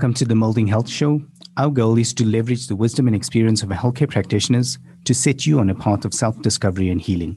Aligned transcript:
Welcome 0.00 0.14
to 0.14 0.24
the 0.24 0.34
Moulding 0.34 0.66
Health 0.66 0.88
Show. 0.88 1.20
Our 1.58 1.68
goal 1.68 1.98
is 1.98 2.14
to 2.14 2.24
leverage 2.24 2.68
the 2.68 2.74
wisdom 2.74 3.06
and 3.06 3.14
experience 3.14 3.62
of 3.62 3.68
healthcare 3.68 4.08
practitioners 4.08 4.78
to 5.04 5.12
set 5.12 5.44
you 5.44 5.58
on 5.58 5.68
a 5.68 5.74
path 5.74 6.06
of 6.06 6.14
self 6.14 6.40
discovery 6.40 6.88
and 6.88 6.98
healing. 6.98 7.36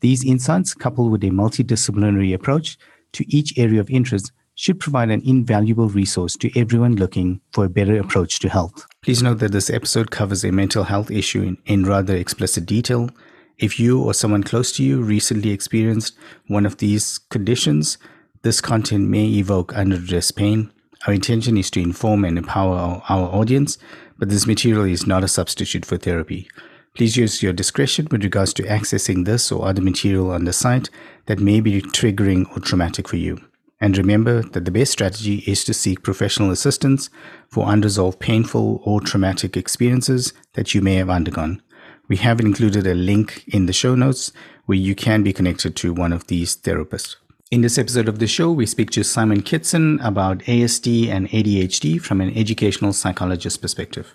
These 0.00 0.24
insights, 0.24 0.72
coupled 0.72 1.12
with 1.12 1.22
a 1.22 1.26
multidisciplinary 1.26 2.32
approach 2.32 2.78
to 3.12 3.26
each 3.28 3.58
area 3.58 3.78
of 3.78 3.90
interest, 3.90 4.32
should 4.54 4.80
provide 4.80 5.10
an 5.10 5.20
invaluable 5.22 5.90
resource 5.90 6.34
to 6.36 6.58
everyone 6.58 6.96
looking 6.96 7.42
for 7.52 7.66
a 7.66 7.68
better 7.68 8.00
approach 8.00 8.38
to 8.38 8.48
health. 8.48 8.86
Please 9.02 9.22
note 9.22 9.40
that 9.40 9.52
this 9.52 9.68
episode 9.68 10.10
covers 10.10 10.44
a 10.44 10.50
mental 10.50 10.84
health 10.84 11.10
issue 11.10 11.42
in, 11.42 11.58
in 11.66 11.84
rather 11.84 12.16
explicit 12.16 12.64
detail. 12.64 13.10
If 13.58 13.78
you 13.78 14.02
or 14.02 14.14
someone 14.14 14.44
close 14.44 14.72
to 14.76 14.82
you 14.82 15.02
recently 15.02 15.50
experienced 15.50 16.16
one 16.46 16.64
of 16.64 16.78
these 16.78 17.18
conditions, 17.18 17.98
this 18.40 18.62
content 18.62 19.10
may 19.10 19.26
evoke 19.26 19.74
underdress 19.74 20.34
pain. 20.34 20.72
Our 21.06 21.14
intention 21.14 21.56
is 21.56 21.70
to 21.70 21.80
inform 21.80 22.24
and 22.24 22.36
empower 22.36 22.76
our, 22.76 23.02
audience, 23.08 23.78
but 24.18 24.28
this 24.28 24.46
material 24.46 24.84
is 24.84 25.06
not 25.06 25.22
a 25.22 25.28
substitute 25.28 25.86
for 25.86 25.96
therapy. 25.96 26.48
Please 26.94 27.16
use 27.16 27.42
your 27.42 27.52
discretion 27.52 28.08
with 28.10 28.24
regards 28.24 28.52
to 28.54 28.64
accessing 28.64 29.24
this 29.24 29.52
or 29.52 29.66
other 29.66 29.80
material 29.80 30.32
on 30.32 30.44
the 30.44 30.52
site 30.52 30.90
that 31.26 31.38
may 31.38 31.60
be 31.60 31.80
triggering 31.80 32.44
or 32.56 32.60
traumatic 32.60 33.06
for 33.06 33.16
you. 33.16 33.40
And 33.80 33.96
remember 33.96 34.42
that 34.42 34.64
the 34.64 34.72
best 34.72 34.90
strategy 34.90 35.44
is 35.46 35.62
to 35.64 35.74
seek 35.74 36.02
professional 36.02 36.50
assistance 36.50 37.10
for 37.48 37.72
unresolved 37.72 38.18
painful 38.18 38.82
or 38.84 39.00
traumatic 39.00 39.56
experiences 39.56 40.32
that 40.54 40.74
you 40.74 40.80
may 40.80 40.96
have 40.96 41.10
undergone. 41.10 41.62
We 42.08 42.16
have 42.16 42.40
included 42.40 42.88
a 42.88 42.94
link 42.94 43.44
in 43.46 43.66
the 43.66 43.72
show 43.72 43.94
notes 43.94 44.32
where 44.66 44.78
you 44.78 44.96
can 44.96 45.22
be 45.22 45.32
connected 45.32 45.76
to 45.76 45.92
one 45.92 46.12
of 46.12 46.26
these 46.26 46.56
therapists. 46.56 47.14
In 47.50 47.62
this 47.62 47.78
episode 47.78 48.08
of 48.08 48.18
the 48.18 48.26
show, 48.26 48.52
we 48.52 48.66
speak 48.66 48.90
to 48.90 49.02
Simon 49.02 49.40
Kitson 49.40 49.98
about 50.00 50.40
ASD 50.40 51.08
and 51.08 51.26
ADHD 51.30 51.98
from 51.98 52.20
an 52.20 52.36
educational 52.36 52.92
psychologist 52.92 53.62
perspective. 53.62 54.14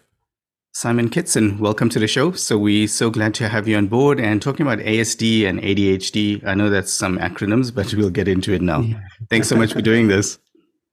Simon 0.71 1.09
Kitson, 1.09 1.57
welcome 1.57 1.89
to 1.89 1.97
the 1.97 2.05
show. 2.05 2.33
So 2.33 2.59
we're 2.59 2.87
so 2.87 3.09
glad 3.09 3.33
to 3.35 3.49
have 3.49 3.67
you 3.67 3.75
on 3.75 3.87
board 3.87 4.19
and 4.19 4.39
talking 4.39 4.67
about 4.67 4.77
ASD 4.85 5.49
and 5.49 5.59
ADHD. 5.59 6.45
I 6.45 6.53
know 6.53 6.69
that's 6.69 6.93
some 6.93 7.17
acronyms, 7.17 7.73
but 7.73 7.91
we'll 7.95 8.11
get 8.11 8.27
into 8.27 8.53
it 8.53 8.61
now. 8.61 8.81
Yeah. 8.81 8.99
Thanks 9.31 9.49
so 9.49 9.55
much 9.55 9.73
for 9.73 9.81
doing 9.81 10.09
this. 10.09 10.37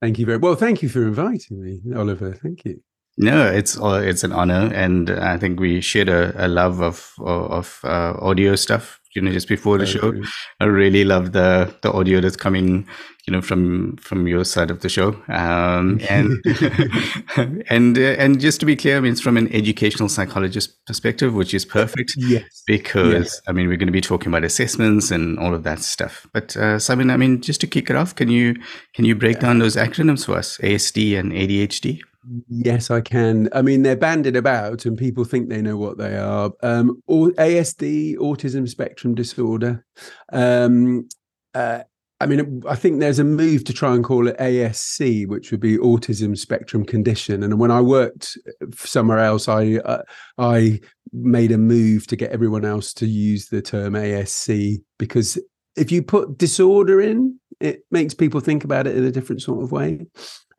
Thank 0.01 0.19
you 0.19 0.25
very 0.25 0.39
well. 0.39 0.55
Thank 0.55 0.83
you 0.83 0.89
for 0.89 1.03
inviting 1.03 1.63
me, 1.63 1.83
Oliver. 1.95 2.33
Thank 2.33 2.65
you. 2.65 2.83
No, 3.19 3.53
it's 3.53 3.79
uh, 3.79 4.01
it's 4.03 4.25
an 4.25 4.33
honor, 4.33 4.71
and 4.73 5.11
I 5.11 5.37
think 5.37 5.61
we 5.61 5.83
shared 5.83 6.09
a, 6.09 6.47
a 6.47 6.49
love 6.49 6.81
of 6.81 7.13
of 7.19 7.81
uh, 7.85 8.15
audio 8.19 8.57
stuff 8.57 9.00
you 9.15 9.23
know 9.23 9.33
just 9.33 9.49
before 9.49 9.79
the 9.79 9.87
show. 9.87 10.13
i 10.61 10.65
really 10.65 11.05
love 11.05 11.33
the 11.33 11.75
the 11.83 11.93
audio 11.93 12.21
that's 12.21 12.37
coming 12.37 12.87
you 13.27 13.33
know 13.33 13.43
from 13.43 13.97
from 13.97 14.27
your 14.27 14.45
side 14.45 14.71
of 14.71 14.81
the 14.81 14.89
show. 14.89 15.11
Um, 15.29 16.01
and 16.09 16.43
and 17.69 17.99
uh, 17.99 18.17
and 18.19 18.41
just 18.41 18.61
to 18.61 18.67
be 18.67 18.77
clear 18.77 18.97
i 18.97 19.01
mean 19.01 19.13
it's 19.13 19.21
from 19.21 19.37
an 19.37 19.53
educational 19.53 20.09
psychologist 20.09 20.85
perspective 20.87 21.35
which 21.35 21.55
is 21.55 21.65
perfect 21.65 22.13
yes. 22.17 22.63
because 22.67 23.13
yes. 23.13 23.41
i 23.47 23.53
mean 23.53 23.69
we're 23.69 23.77
going 23.77 23.87
to 23.87 23.93
be 23.93 24.01
talking 24.01 24.29
about 24.29 24.45
assessments 24.45 25.11
and 25.11 25.39
all 25.39 25.55
of 25.55 25.63
that 25.63 25.81
stuff. 25.81 26.27
But 26.33 26.57
uh, 26.57 26.79
simon 26.79 27.11
i 27.11 27.17
mean 27.17 27.41
just 27.41 27.61
to 27.61 27.67
kick 27.67 27.91
it 27.91 27.97
off 27.97 28.15
can 28.15 28.29
you 28.29 28.57
can 28.95 29.05
you 29.05 29.15
break 29.15 29.37
yeah. 29.37 29.43
down 29.43 29.59
those 29.59 29.77
acronyms 29.77 30.27
for 30.27 30.37
us 30.37 30.59
asd 30.59 31.19
and 31.19 31.33
adhd 31.33 32.01
Yes, 32.49 32.91
I 32.91 33.01
can. 33.01 33.49
I 33.53 33.63
mean, 33.63 33.83
they're 33.83 33.97
banded 33.97 34.37
about, 34.37 34.85
and 34.85 34.97
people 34.97 35.25
think 35.25 35.49
they 35.49 35.63
know 35.63 35.77
what 35.77 35.97
they 35.97 36.17
are. 36.19 36.53
Um, 36.63 37.03
ASD, 37.09 38.17
autism 38.17 38.69
spectrum 38.69 39.15
disorder. 39.15 39.85
Um, 40.33 41.09
uh, 41.55 41.81
I 42.23 42.27
mean, 42.27 42.63
I 42.69 42.77
think 42.77 43.01
there's 43.01 43.19
a 43.19 43.25
move 43.25 43.65
to 43.65 43.73
try 43.73 43.95
and 43.95 44.05
call 44.05 44.29
it 44.29 44.37
ASC, 44.37 45.27
which 45.27 45.51
would 45.51 45.61
be 45.61 45.79
autism 45.79 46.37
spectrum 46.37 46.85
condition. 46.85 47.43
And 47.43 47.59
when 47.59 47.71
I 47.71 47.81
worked 47.81 48.37
somewhere 48.75 49.21
else, 49.21 49.49
I 49.49 49.77
uh, 49.77 50.03
I 50.37 50.81
made 51.13 51.53
a 51.53 51.59
move 51.59 52.07
to 52.09 52.17
get 52.17 52.31
everyone 52.33 52.67
else 52.67 52.93
to 52.95 53.07
use 53.07 53.49
the 53.49 53.63
term 53.63 53.95
ASC 53.95 54.83
because 54.99 55.39
if 55.77 55.91
you 55.91 56.03
put 56.03 56.37
disorder 56.37 57.01
in, 57.01 57.41
it 57.59 57.85
makes 57.91 58.13
people 58.13 58.41
think 58.41 58.65
about 58.65 58.87
it 58.87 58.97
in 58.97 59.05
a 59.05 59.11
different 59.11 59.41
sort 59.41 59.63
of 59.63 59.73
way. 59.73 60.07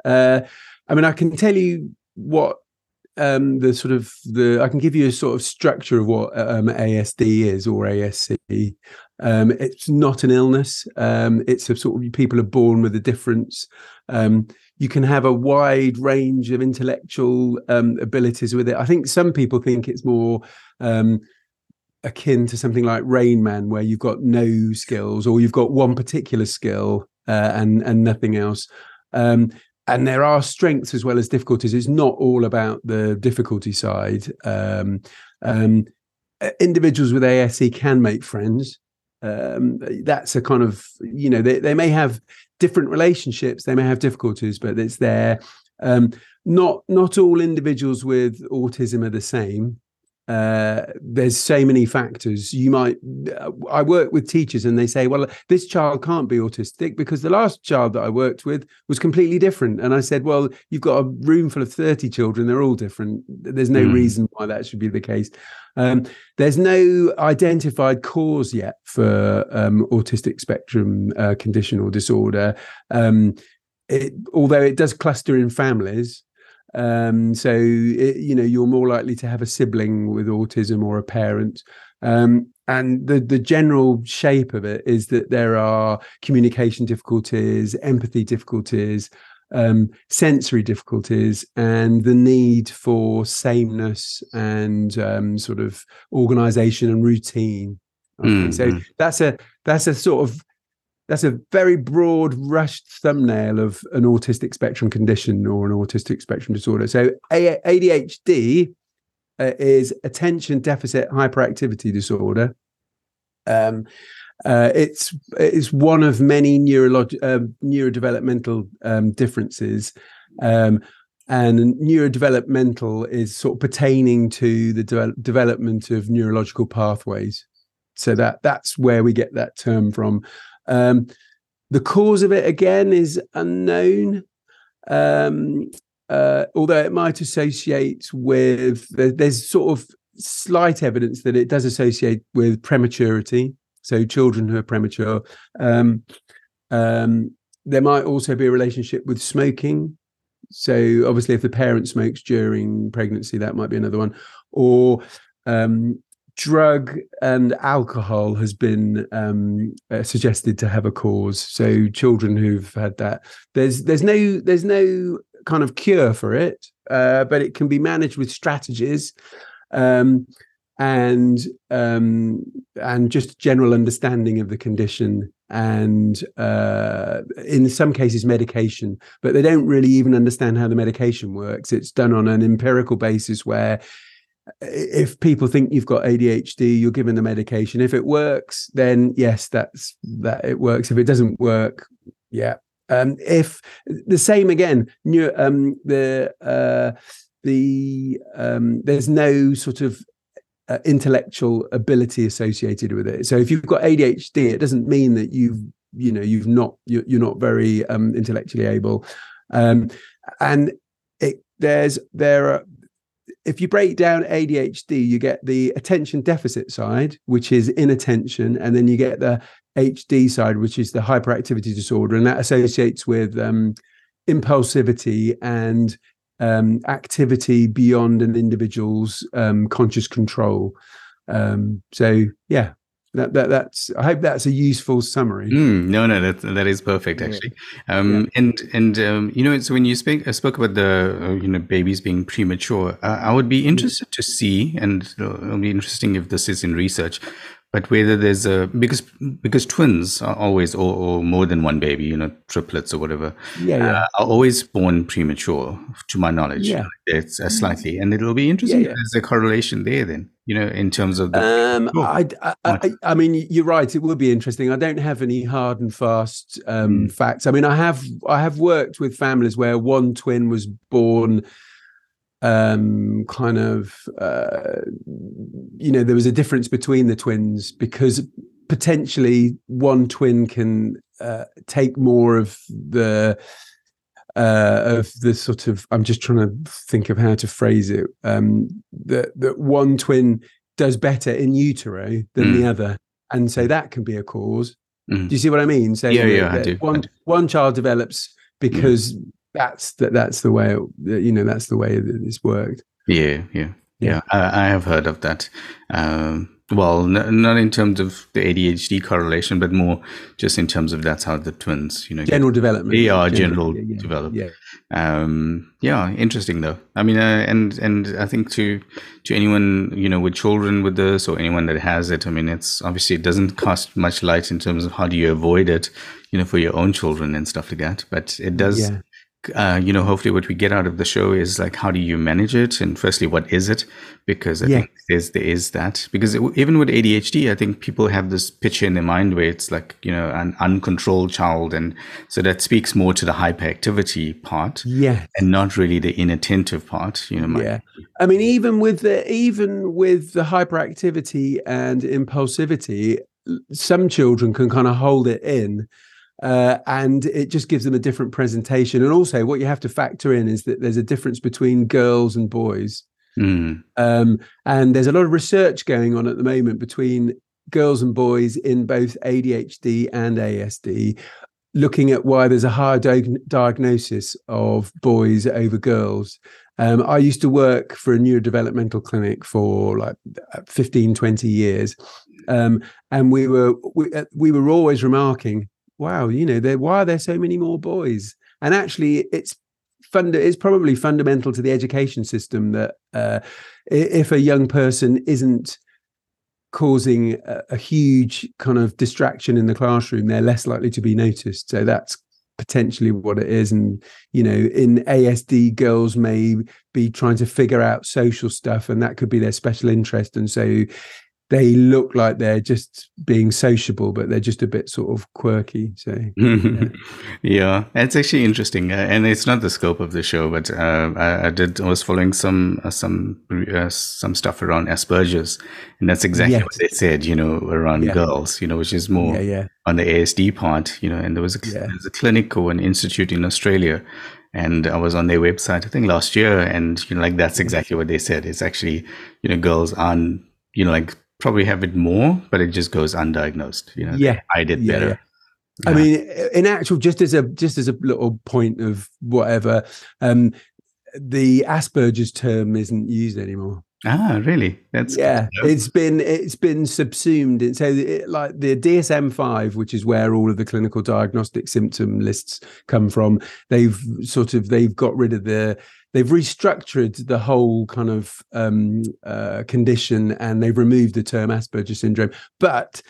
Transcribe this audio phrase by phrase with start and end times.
[0.04, 0.42] Uh,
[0.92, 2.58] I mean, I can tell you what
[3.16, 6.38] um, the sort of the I can give you a sort of structure of what
[6.38, 8.76] um, ASD is or ASC.
[9.22, 10.86] Um, it's not an illness.
[10.98, 13.68] Um, it's a sort of people are born with a difference.
[14.10, 18.76] Um, you can have a wide range of intellectual um, abilities with it.
[18.76, 20.42] I think some people think it's more
[22.04, 25.96] akin to something like Rain Man, where you've got no skills or you've got one
[25.96, 28.68] particular skill uh, and and nothing else.
[29.14, 29.52] Um,
[29.88, 31.74] and there are strengths as well as difficulties.
[31.74, 34.32] It's not all about the difficulty side.
[34.44, 35.02] Um,
[35.42, 35.86] um,
[36.60, 38.80] individuals with ASC can make friends.
[39.24, 42.20] Um, that's a kind of you know they, they may have
[42.60, 45.40] different relationships, they may have difficulties, but it's there.
[45.80, 46.12] Um,
[46.46, 49.80] not not all individuals with autism are the same
[50.32, 52.54] uh, there's so many factors.
[52.54, 52.96] You might,
[53.38, 57.22] uh, I work with teachers and they say, well, this child can't be autistic because
[57.22, 59.82] the last child that I worked with was completely different.
[59.82, 63.26] And I said, well, you've got a room full of 30 children, they're all different.
[63.28, 63.94] There's no mm.
[63.94, 65.30] reason why that should be the case.
[65.76, 66.06] Um,
[66.38, 72.56] there's no identified cause yet for um, autistic spectrum uh, condition or disorder.
[72.90, 73.36] Um,
[73.90, 76.24] it, although it does cluster in families,
[76.74, 80.98] um, so it, you know you're more likely to have a sibling with autism or
[80.98, 81.64] a parent.
[82.02, 88.24] Um, and the the general shape of it is that there are communication difficulties, empathy
[88.24, 89.10] difficulties,
[89.54, 97.80] um, sensory difficulties, and the need for sameness and um, sort of organization and routine.
[98.22, 98.52] Mm-hmm.
[98.52, 100.42] So that's a that's a sort of
[101.12, 106.54] that's a very broad rushed thumbnail of an autistic spectrum condition or an autistic spectrum
[106.54, 106.88] disorder.
[106.88, 108.74] So adhd
[109.38, 112.56] uh, is attention deficit hyperactivity disorder.
[113.46, 113.88] Um,
[114.46, 119.92] uh, it's it's one of many neurolog- uh, neurodevelopmental um, differences.
[120.42, 120.80] Um,
[121.28, 127.46] and neurodevelopmental is sort of pertaining to the de- development of neurological pathways.
[127.96, 130.24] So that that's where we get that term from
[130.68, 131.08] um,
[131.70, 134.24] the cause of it again is unknown.
[134.88, 135.72] Um,
[136.10, 142.22] uh, although it might associate with there's sort of slight evidence that it does associate
[142.34, 145.22] with prematurity so children who are premature.
[145.60, 146.04] Um,
[146.70, 147.36] um,
[147.66, 149.98] there might also be a relationship with smoking.
[150.52, 154.16] So obviously if the parent smokes during pregnancy that might be another one.
[154.52, 155.04] Or
[155.46, 156.02] um,
[156.42, 161.40] drug and alcohol has been um, uh, suggested to have a cause.
[161.40, 163.24] So children who've had that,
[163.54, 167.78] there's there's no there's no kind of cure for it, uh, but it can be
[167.78, 169.14] managed with strategies.
[169.70, 170.26] Um,
[170.80, 172.44] and um,
[172.82, 179.42] and just general understanding of the condition and uh, in some cases medication but they
[179.42, 183.82] don't really even understand how the medication works it's done on an empirical basis where
[184.62, 187.82] if people think you've got ADHD, you're given the medication.
[187.82, 190.92] If it works, then yes, that's that it works.
[190.92, 191.88] If it doesn't work,
[192.30, 192.56] yeah.
[192.90, 197.00] Um, if the same again, new, um, the uh,
[197.44, 200.04] the um, there's no sort of
[200.68, 203.26] uh, intellectual ability associated with it.
[203.26, 205.60] So if you've got ADHD, it doesn't mean that you've
[205.94, 209.06] you know you've not you're, you're not very um, intellectually able.
[209.52, 209.90] Um,
[210.40, 210.74] and
[211.20, 212.64] it, there's there are
[213.46, 218.76] if you break down ADHD, you get the attention deficit side, which is inattention, and
[218.76, 219.42] then you get the
[219.78, 223.74] HD side, which is the hyperactivity disorder, and that associates with um,
[224.30, 225.98] impulsivity and
[226.40, 230.74] um, activity beyond an individual's um, conscious control.
[231.28, 232.74] Um, so yeah,
[233.14, 235.52] that, that that's I hope that's a useful summary.
[235.52, 237.54] Mm, no, no, that that is perfect actually.
[237.88, 238.30] Um, yeah.
[238.36, 241.48] And and um, you know, so when you speak I spoke about the uh, you
[241.48, 246.16] know babies being premature, uh, I would be interested to see, and it'll be interesting
[246.16, 247.20] if this is in research
[247.72, 249.02] but whether there's a because
[249.42, 253.34] because twins are always or, or more than one baby you know triplets or whatever
[253.62, 253.92] yeah, yeah.
[253.92, 255.80] Uh, are always born premature
[256.10, 256.68] to my knowledge.
[256.68, 256.86] Yeah.
[257.06, 258.96] It's uh, slightly and it'll be interesting yeah, yeah.
[258.96, 262.92] there's a correlation there then you know in terms of the um I, I, I,
[263.04, 264.72] I mean you're right it would be interesting.
[264.72, 267.12] I don't have any hard and fast um mm.
[267.12, 267.48] facts.
[267.48, 271.44] I mean i have i have worked with families where one twin was born
[272.42, 274.82] um, kind of, uh,
[275.78, 278.26] you know, there was a difference between the twins because
[278.68, 283.38] potentially one twin can uh, take more of the
[284.36, 285.86] uh, of the sort of.
[285.92, 288.08] I'm just trying to think of how to phrase it.
[288.24, 290.42] Um, that that one twin
[290.78, 292.58] does better in utero than mm.
[292.58, 292.98] the other,
[293.32, 294.76] and so that can be a cause.
[295.12, 295.28] Mm.
[295.30, 295.96] Do you see what I mean?
[295.96, 296.76] So yeah, yeah, I do.
[296.78, 297.08] One I do.
[297.26, 300.76] one child develops because mm that's that that's the way
[301.06, 302.84] it, you know that's the way that it's worked.
[303.08, 303.70] Yeah yeah
[304.00, 305.48] yeah, I, I, have heard of that.
[305.92, 310.02] Um, well n- not in terms of the adhd correlation but more
[310.38, 312.92] just in terms of that's how the twins you know general development.
[312.92, 314.50] They are general, general yeah, develop yeah.
[314.92, 316.78] Um, yeah interesting though.
[316.96, 318.82] I mean uh, and and i think to
[319.26, 322.50] to anyone you know with children with this or anyone that has it i mean
[322.50, 325.90] it's obviously it doesn't cast much light in terms of how do you avoid it
[326.32, 329.02] you know for your own children and stuff like that but it does yeah
[329.56, 332.00] uh, you know, hopefully what we get out of the show is like, how do
[332.00, 332.80] you manage it?
[332.80, 333.86] And firstly, what is it?
[334.26, 334.78] Because I yeah.
[334.78, 336.08] think there's, there is that.
[336.12, 339.46] Because it, even with ADHD, I think people have this picture in their mind where
[339.46, 341.74] it's like, you know, an uncontrolled child.
[341.74, 341.96] And
[342.28, 344.86] so that speaks more to the hyperactivity part.
[344.86, 345.26] Yeah.
[345.38, 347.48] And not really the inattentive part, you know.
[347.48, 347.80] My, yeah.
[348.20, 353.20] I mean, even with the, even with the hyperactivity and impulsivity,
[353.72, 355.88] some children can kind of hold it in
[356.42, 359.04] uh, and it just gives them a different presentation.
[359.04, 362.36] And also, what you have to factor in is that there's a difference between girls
[362.36, 363.04] and boys.
[363.38, 363.84] Mm.
[363.98, 367.34] Um, and there's a lot of research going on at the moment between
[367.70, 371.18] girls and boys in both ADHD and ASD,
[371.74, 376.40] looking at why there's a higher di- diagnosis of boys over girls.
[376.78, 380.16] Um, I used to work for a neurodevelopmental clinic for like
[380.68, 381.96] 15, 20 years.
[382.48, 382.82] Um,
[383.12, 385.70] and we were we, uh, we were always remarking
[386.02, 388.36] wow, you know, there why are there so many more boys?
[388.62, 389.56] And actually, it's
[390.12, 393.40] fund it's probably fundamental to the education system that uh,
[393.86, 395.78] if a young person isn't
[396.72, 401.14] causing a, a, huge kind of distraction in the classroom, they're less likely to be
[401.14, 401.70] noticed.
[401.70, 402.18] So that's
[402.58, 403.72] potentially what it is.
[403.72, 406.56] And you know, in ASD, girls may
[406.94, 410.36] be trying to figure out social stuff, and that could be their special interest.
[410.36, 410.84] And so
[411.52, 415.92] they look like they're just being sociable, but they're just a bit sort of quirky.
[415.98, 416.86] So, yeah,
[417.44, 421.12] yeah it's actually interesting, uh, and it's not the scope of the show, but uh,
[421.18, 421.82] I, I, did.
[421.82, 425.60] I was following some uh, some uh, some stuff around Asperger's,
[426.00, 426.64] and that's exactly yes.
[426.64, 427.26] what they said.
[427.26, 428.14] You know, around yeah.
[428.14, 428.62] girls.
[428.62, 429.68] You know, which is more yeah, yeah.
[429.86, 431.04] on the ASD part.
[431.04, 434.04] You know, and there was a, there was a clinic or an institute in Australia
[434.54, 437.60] and I was on their website I think last year, and you know, like that's
[437.60, 438.46] exactly what they said.
[438.46, 439.06] It's actually
[439.42, 440.42] you know girls aren't
[440.74, 443.96] you know like probably have it more, but it just goes undiagnosed.
[443.96, 445.10] You know, yeah, I did yeah, better.
[445.10, 445.18] Yeah.
[445.90, 449.84] I mean, in actual, just as a just as a little point of whatever,
[450.22, 450.54] um,
[451.20, 453.84] the Asperger's term isn't used anymore.
[454.06, 454.80] Ah, really?
[454.94, 455.48] That's yeah.
[455.64, 457.62] It's been it's been subsumed.
[457.62, 461.68] And so, it, like the DSM five, which is where all of the clinical diagnostic
[461.68, 465.78] symptom lists come from, they've sort of they've got rid of the
[466.14, 471.96] they've restructured the whole kind of um, uh, condition and they've removed the term Asperger
[471.96, 473.02] syndrome, but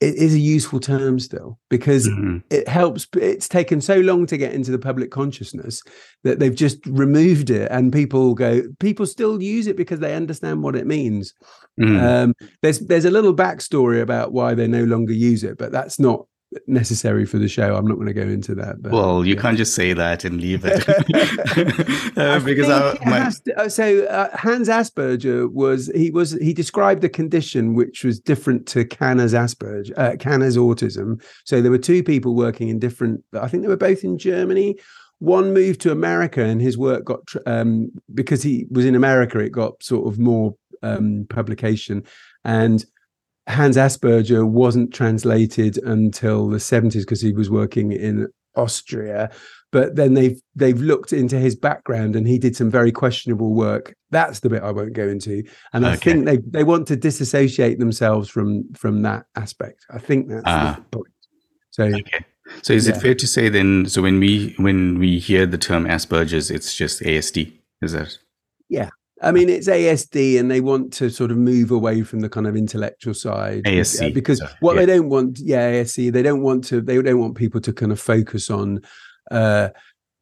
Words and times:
it 0.00 0.16
is 0.16 0.34
a 0.34 0.38
useful 0.38 0.80
term 0.80 1.18
still 1.18 1.58
because 1.70 2.08
mm-hmm. 2.08 2.38
it 2.50 2.68
helps 2.68 3.06
it's 3.14 3.48
taken 3.48 3.80
so 3.80 3.96
long 4.00 4.26
to 4.26 4.36
get 4.36 4.52
into 4.52 4.70
the 4.70 4.78
public 4.78 5.10
consciousness 5.10 5.82
that 6.24 6.38
they've 6.38 6.54
just 6.54 6.84
removed 6.86 7.48
it 7.48 7.70
and 7.70 7.92
people 7.92 8.34
go 8.34 8.62
people 8.80 9.06
still 9.06 9.40
use 9.40 9.66
it 9.66 9.76
because 9.76 10.00
they 10.00 10.14
understand 10.14 10.62
what 10.62 10.76
it 10.76 10.86
means 10.86 11.32
mm. 11.80 12.02
um, 12.02 12.34
there's 12.60 12.80
there's 12.80 13.04
a 13.04 13.10
little 13.10 13.34
backstory 13.34 14.02
about 14.02 14.32
why 14.32 14.52
they 14.52 14.66
no 14.66 14.84
longer 14.84 15.12
use 15.12 15.44
it 15.44 15.56
but 15.56 15.72
that's 15.72 15.98
not 15.98 16.26
necessary 16.66 17.24
for 17.24 17.38
the 17.38 17.48
show. 17.48 17.74
I'm 17.74 17.86
not 17.86 17.94
going 17.96 18.06
to 18.06 18.14
go 18.14 18.22
into 18.22 18.54
that. 18.56 18.82
But, 18.82 18.92
well, 18.92 19.24
you 19.24 19.34
yeah. 19.34 19.40
can't 19.40 19.56
just 19.56 19.74
say 19.74 19.92
that 19.92 20.24
and 20.24 20.40
leave 20.40 20.64
it 20.64 20.88
uh, 22.18 22.40
because 22.40 22.68
I, 22.68 22.98
my... 23.04 23.30
to, 23.44 23.60
uh, 23.60 23.68
so 23.68 24.04
uh, 24.06 24.36
Hans 24.36 24.68
Asperger 24.68 25.50
was 25.50 25.90
he 25.94 26.10
was 26.10 26.32
he 26.32 26.52
described 26.52 27.04
a 27.04 27.08
condition 27.08 27.74
which 27.74 28.04
was 28.04 28.18
different 28.18 28.66
to 28.68 28.84
Kanner's 28.84 29.34
Asperger, 29.34 29.92
uh, 29.96 30.16
Kanner's 30.16 30.56
autism. 30.56 31.22
So 31.44 31.60
there 31.60 31.70
were 31.70 31.78
two 31.78 32.02
people 32.02 32.34
working 32.34 32.68
in 32.68 32.78
different. 32.78 33.24
I 33.34 33.48
think 33.48 33.62
they 33.62 33.68
were 33.68 33.76
both 33.76 34.04
in 34.04 34.18
Germany. 34.18 34.76
One 35.18 35.54
moved 35.54 35.80
to 35.82 35.92
America, 35.92 36.44
and 36.44 36.60
his 36.60 36.76
work 36.76 37.04
got 37.04 37.22
um, 37.46 37.90
because 38.12 38.42
he 38.42 38.66
was 38.70 38.84
in 38.84 38.94
America. 38.94 39.38
It 39.38 39.52
got 39.52 39.82
sort 39.82 40.06
of 40.06 40.18
more 40.18 40.54
um, 40.82 41.26
publication, 41.30 42.04
and 42.44 42.84
Hans 43.48 43.76
Asperger 43.76 44.46
wasn't 44.46 44.94
translated 44.94 45.78
until 45.78 46.48
the 46.48 46.58
70s 46.58 47.00
because 47.00 47.20
he 47.20 47.32
was 47.32 47.50
working 47.50 47.92
in 47.92 48.28
Austria. 48.56 49.30
But 49.70 49.96
then 49.96 50.14
they've 50.14 50.40
they've 50.54 50.80
looked 50.80 51.12
into 51.12 51.36
his 51.36 51.56
background 51.56 52.14
and 52.14 52.28
he 52.28 52.38
did 52.38 52.54
some 52.54 52.70
very 52.70 52.92
questionable 52.92 53.54
work. 53.54 53.92
That's 54.10 54.40
the 54.40 54.48
bit 54.48 54.62
I 54.62 54.70
won't 54.70 54.92
go 54.92 55.08
into. 55.08 55.42
And 55.72 55.84
I 55.84 55.96
think 55.96 56.26
they 56.26 56.36
they 56.36 56.62
want 56.62 56.86
to 56.88 56.96
disassociate 56.96 57.80
themselves 57.80 58.28
from 58.30 58.72
from 58.74 59.02
that 59.02 59.26
aspect. 59.34 59.84
I 59.90 59.98
think 59.98 60.28
that's 60.28 60.44
the 60.44 60.50
ah. 60.50 60.80
point. 60.92 61.12
So 61.70 61.84
okay. 61.86 62.24
So 62.62 62.72
is 62.72 62.86
yeah. 62.86 62.94
it 62.94 63.00
fair 63.00 63.14
to 63.16 63.26
say 63.26 63.48
then? 63.48 63.86
So 63.86 64.00
when 64.00 64.20
we 64.20 64.54
when 64.58 64.98
we 65.00 65.18
hear 65.18 65.44
the 65.44 65.58
term 65.58 65.86
Asperger's, 65.86 66.52
it's 66.52 66.74
just 66.74 67.00
ASD, 67.00 67.52
is 67.82 67.92
that? 67.92 68.16
Yeah, 68.68 68.90
I 69.24 69.32
mean, 69.32 69.48
it's 69.48 69.68
ASD, 69.68 70.38
and 70.38 70.50
they 70.50 70.60
want 70.60 70.92
to 70.94 71.08
sort 71.08 71.30
of 71.30 71.38
move 71.38 71.70
away 71.70 72.02
from 72.02 72.20
the 72.20 72.28
kind 72.28 72.46
of 72.46 72.56
intellectual 72.56 73.14
side. 73.14 73.64
ASC, 73.64 74.12
because 74.12 74.42
what 74.60 74.74
yeah. 74.74 74.80
they 74.80 74.86
don't 74.86 75.08
want, 75.08 75.38
yeah, 75.38 75.72
ASC, 75.72 76.12
they 76.12 76.22
don't 76.22 76.42
want 76.42 76.64
to, 76.64 76.80
they 76.80 77.00
don't 77.00 77.18
want 77.18 77.36
people 77.36 77.60
to 77.62 77.72
kind 77.72 77.90
of 77.90 77.98
focus 77.98 78.50
on 78.50 78.82
uh, 79.30 79.70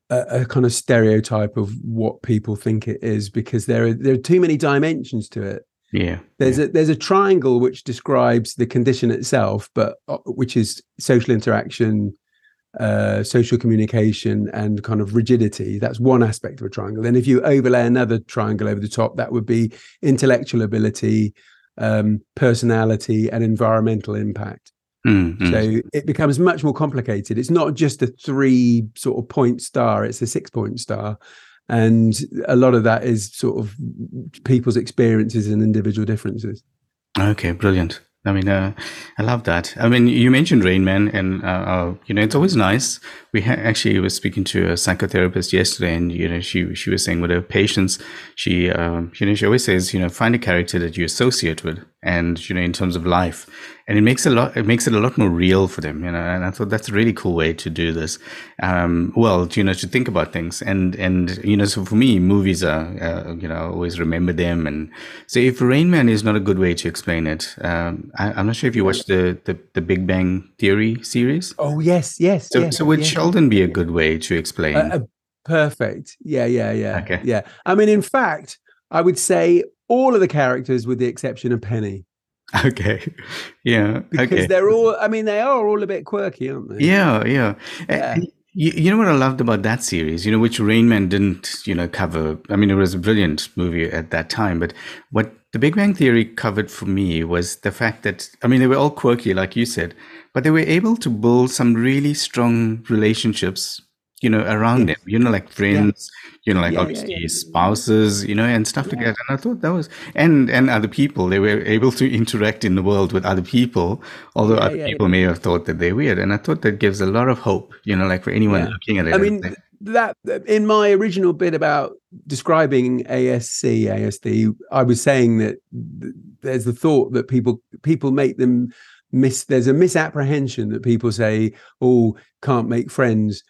a, 0.09 0.21
a, 0.43 0.45
kind 0.45 0.65
of 0.65 0.73
stereotype 0.73 1.57
of 1.57 1.73
what 1.83 2.23
people 2.23 2.55
think 2.55 2.87
it 2.87 3.03
is, 3.03 3.29
because 3.29 3.67
there 3.67 3.87
are 3.87 3.93
there 3.93 4.15
are 4.15 4.19
too 4.19 4.41
many 4.41 4.57
dimensions 4.57 5.29
to 5.31 5.43
it. 5.43 5.67
Yeah, 5.93 6.21
there's 6.39 6.59
yeah. 6.59 6.67
a 6.67 6.69
there's 6.69 6.89
a 6.89 6.97
triangle 6.97 7.59
which 7.59 7.83
describes 7.83 8.55
the 8.55 8.67
condition 8.67 9.11
itself, 9.11 9.69
but 9.75 9.97
uh, 10.07 10.19
which 10.27 10.57
is 10.57 10.81
social 11.01 11.35
interaction, 11.35 12.17
uh, 12.81 13.23
social 13.23 13.59
communication 13.59 14.49
and 14.53 14.83
kind 14.83 15.01
of 15.01 15.15
rigidity. 15.15 15.79
That's 15.79 16.01
one 16.01 16.23
aspect 16.23 16.61
of 16.61 16.67
a 16.67 16.71
triangle. 16.71 17.03
Then, 17.03 17.17
if 17.17 17.27
you 17.27 17.43
overlay 17.43 17.87
another 17.87 18.19
triangle 18.19 18.69
over 18.69 18.81
the 18.81 18.89
top, 18.89 19.17
that 19.17 19.33
would 19.33 19.47
be 19.47 19.73
intellectual 20.01 20.63
ability, 20.63 21.35
um, 21.79 22.21
personality, 22.35 23.31
and 23.31 23.45
environmental 23.45 24.15
impact. 24.15 24.73
Mm-hmm. 25.07 25.51
So 25.51 25.81
it 25.93 26.07
becomes 26.07 26.39
much 26.39 26.63
more 26.63 26.73
complicated. 26.73 27.37
It's 27.37 27.51
not 27.51 27.75
just 27.75 28.03
a 28.03 28.07
three 28.07 28.87
sort 28.95 29.23
of 29.23 29.29
point 29.29 29.61
star; 29.61 30.05
it's 30.05 30.23
a 30.23 30.27
six 30.27 30.49
point 30.49 30.81
star, 30.81 31.19
and 31.69 32.15
a 32.47 32.57
lot 32.57 32.75
of 32.75 32.85
that 32.85 33.05
is 33.05 33.35
sort 33.35 33.59
of 33.59 33.75
people's 34.45 34.77
experiences 34.77 35.49
and 35.49 35.63
individual 35.63 36.07
differences. 36.07 36.63
Okay, 37.19 37.53
brilliant. 37.53 38.01
I 38.25 38.33
mean, 38.33 38.49
uh, 38.49 38.73
I 39.19 39.23
love 39.23 39.43
that. 39.45 39.75
I 39.77 39.89
mean, 39.89 40.07
you 40.07 40.31
mentioned 40.31 40.63
Rain 40.63 40.85
Man, 40.85 41.09
and 41.09 41.43
uh, 41.43 41.47
uh, 41.47 41.95
you 42.07 42.15
know, 42.15 42.23
it's 42.23 42.37
always 42.37 42.55
nice. 42.55 43.01
We 43.33 43.43
ha- 43.43 43.55
actually 43.55 43.99
was 43.99 44.15
speaking 44.15 44.45
to 44.45 44.67
a 44.71 44.75
psychotherapist 44.75 45.53
yesterday, 45.53 45.97
and 45.97 46.13
you 46.13 46.29
know, 46.29 46.41
she 46.41 46.73
she 46.77 46.91
was 46.91 47.05
saying 47.05 47.21
with 47.21 47.33
her 47.33 47.43
patients, 47.43 47.99
she 48.37 48.71
um, 48.71 49.11
you 49.19 49.27
know, 49.27 49.35
she 49.35 49.45
always 49.45 49.65
says, 49.65 49.93
you 49.93 49.99
know, 49.99 50.09
find 50.09 50.37
a 50.37 50.39
character 50.39 50.79
that 50.79 50.97
you 50.97 51.05
associate 51.05 51.65
with, 51.65 51.85
and 52.01 52.49
you 52.49 52.55
know, 52.55 52.61
in 52.61 52.73
terms 52.73 52.95
of 52.95 53.05
life, 53.05 53.51
and 53.93 53.99
it 53.99 54.03
makes 54.03 54.25
a 54.25 54.31
lot 54.31 54.57
it 54.57 54.65
makes 54.65 54.87
it 54.87 54.95
a 54.95 55.01
lot 55.01 55.19
more 55.19 55.29
real 55.29 55.69
for 55.69 55.83
them 55.83 56.03
you 56.03 56.11
know 56.11 56.19
and 56.19 56.47
i 56.47 56.51
thought 56.51 56.71
that's 56.71 56.89
a 56.89 56.93
really 56.93 57.13
cool 57.13 57.35
way 57.35 57.53
to 57.53 57.69
do 57.69 57.93
this. 57.93 58.19
Um, 58.63 59.13
well 59.17 59.47
you 59.53 59.63
know 59.63 59.75
to 59.75 59.87
think 59.87 60.09
about 60.09 60.33
things. 60.33 60.63
And 60.63 60.95
and 60.97 61.39
you 61.45 61.59
know 61.59 61.67
so 61.67 61.85
for 61.85 61.97
me 61.97 62.19
movies 62.19 62.65
are 62.65 62.87
uh, 63.09 63.35
you 63.35 63.49
know 63.49 63.55
I 63.55 63.65
always 63.65 64.01
remember 64.01 64.33
them. 64.33 64.67
And 64.67 64.91
so 65.27 65.41
if 65.41 65.61
rain 65.61 65.91
man 65.91 66.09
is 66.09 66.25
not 66.25 66.37
a 66.37 66.41
good 66.41 66.59
way 66.59 66.73
to 66.75 66.89
explain 66.89 67.27
it 67.27 67.55
um, 67.61 68.11
I, 68.19 68.41
am 68.41 68.47
not 68.47 68.57
sure 68.57 68.69
if 68.69 68.77
you 68.77 68.85
watched 68.85 69.09
the, 69.09 69.39
the, 69.45 69.59
the 69.75 69.83
big 69.83 70.07
bang 70.07 70.49
theory 70.59 71.03
series. 71.03 71.55
Oh 71.59 71.79
yes 71.81 72.19
yes 72.19 72.49
so, 72.51 72.61
yes, 72.61 72.79
so 72.79 72.87
would 72.87 73.01
yes. 73.01 73.09
sheldon 73.09 73.51
be 73.51 73.61
a 73.61 73.69
good 73.69 73.91
way 73.91 74.17
to 74.19 74.35
explain 74.35 74.77
uh, 74.77 74.89
uh, 74.95 75.01
perfect. 75.45 76.17
Yeah 76.21 76.47
yeah 76.47 76.73
yeah. 76.73 77.01
Okay. 77.03 77.21
Yeah. 77.25 77.43
I 77.67 77.75
mean 77.75 77.91
in 77.91 78.03
fact 78.03 78.59
i 78.91 79.01
would 79.01 79.19
say 79.19 79.65
all 79.89 80.15
of 80.15 80.21
the 80.21 80.29
characters 80.29 80.87
with 80.87 80.99
the 80.99 81.07
exception 81.07 81.53
of 81.53 81.61
penny 81.61 82.07
Okay. 82.65 83.13
Yeah. 83.65 84.01
Because 84.11 84.33
okay. 84.33 84.47
they're 84.47 84.71
all, 84.71 84.97
I 85.01 85.09
mean, 85.09 85.25
they 85.25 85.41
are 85.41 85.67
all 85.67 85.83
a 85.83 85.87
bit 85.87 86.05
quirky, 86.05 86.51
aren't 86.51 86.69
they? 86.69 86.85
Yeah. 86.85 87.25
Yeah. 87.25 87.55
Eh, 87.89 87.97
yeah. 87.97 88.17
You, 88.55 88.73
you, 88.73 88.91
know 88.91 88.99
what 88.99 89.09
I 89.09 89.15
loved 89.15 89.41
about 89.41 89.63
that 89.63 89.83
series, 89.83 90.27
you 90.27 90.33
know, 90.33 90.39
which 90.39 90.61
Rain 90.61 90.87
Man 90.87 91.09
didn't, 91.09 91.57
you 91.65 91.75
know, 91.75 91.89
cover. 91.89 92.39
I 92.51 92.57
mean, 92.57 92.71
it 92.71 92.75
was 92.75 92.93
a 92.93 92.99
brilliant 92.99 93.49
movie 93.57 93.91
at 93.91 94.11
that 94.11 94.29
time, 94.29 94.59
but 94.59 94.75
what 95.11 95.33
The 95.53 95.59
Big 95.59 95.75
Bang 95.75 95.95
Theory 95.95 96.27
covered 96.27 96.71
for 96.71 96.85
me 96.85 97.25
was 97.25 97.57
the 97.61 97.73
fact 97.73 98.03
that, 98.03 98.29
I 98.43 98.49
mean, 98.49 98.61
they 98.61 98.67
were 98.67 98.77
all 98.77 98.91
quirky, 98.91 99.33
like 99.33 99.57
you 99.57 99.65
said, 99.65 99.95
but 100.35 100.45
they 100.45 100.51
were 100.51 100.59
able 100.59 100.97
to 100.99 101.09
build 101.09 101.51
some 101.51 101.73
really 101.73 102.13
strong 102.13 102.85
relationships 102.91 103.81
you 104.23 104.31
know, 104.31 104.45
around 104.45 104.87
them, 104.87 104.97
you 105.05 105.19
know, 105.19 105.31
like 105.31 105.51
friends, 105.51 106.11
yeah. 106.25 106.32
You 106.45 106.53
know, 106.53 106.61
like 106.61 106.73
yeah, 106.73 106.81
obviously 106.81 107.15
yeah, 107.15 107.29
spouses, 107.29 108.25
you 108.25 108.35
know, 108.35 108.45
and 108.45 108.67
stuff 108.67 108.89
together. 108.89 109.15
And 109.29 109.39
I 109.39 109.41
thought 109.41 109.61
that 109.61 109.73
was, 109.73 109.89
and, 110.15 110.51
and 110.51 110.69
other 110.71 110.89
people, 110.89 111.29
they 111.29 111.39
were 111.39 111.63
able 111.63 111.93
to 111.93 112.13
interact 112.13 112.65
in 112.65 112.75
the 112.75 112.83
world 112.83 113.13
with 113.13 113.25
other 113.25 113.43
people, 113.43 114.03
although 114.35 114.57
other 114.57 114.85
people 114.85 115.09
may 115.09 115.21
have 115.23 115.39
thought 115.39 115.67
that 115.67 115.79
they're 115.79 115.95
weird. 115.95 116.19
And 116.19 116.33
I 116.33 116.39
thought 116.39 116.63
that 116.63 116.81
gives 116.81 117.01
a 117.01 117.07
lot 117.07 117.29
of 117.29 117.39
hope, 117.39 117.75
you 117.85 117.95
know, 117.95 118.07
like 118.07 118.25
for 118.25 118.31
anyone 118.31 118.69
looking 118.69 118.99
at 118.99 119.07
it. 119.07 119.15
I 119.15 119.19
mean, 119.19 119.41
that 119.83 120.17
in 120.47 120.67
my 120.67 120.91
original 120.91 121.33
bit 121.33 121.55
about 121.55 121.93
describing 122.27 123.05
ASC, 123.05 123.85
ASD, 123.85 124.57
I 124.73 124.83
was 124.83 125.01
saying 125.01 125.39
that 125.39 125.59
there's 126.41 126.65
the 126.65 126.73
thought 126.73 127.13
that 127.13 127.29
people, 127.29 127.61
people 127.83 128.11
make 128.11 128.39
them 128.39 128.73
miss, 129.13 129.45
there's 129.45 129.69
a 129.69 129.73
misapprehension 129.73 130.71
that 130.71 130.83
people 130.83 131.13
say, 131.13 131.53
oh, 131.81 132.17
can't 132.43 132.69
make 132.69 132.91
friends 132.91 133.45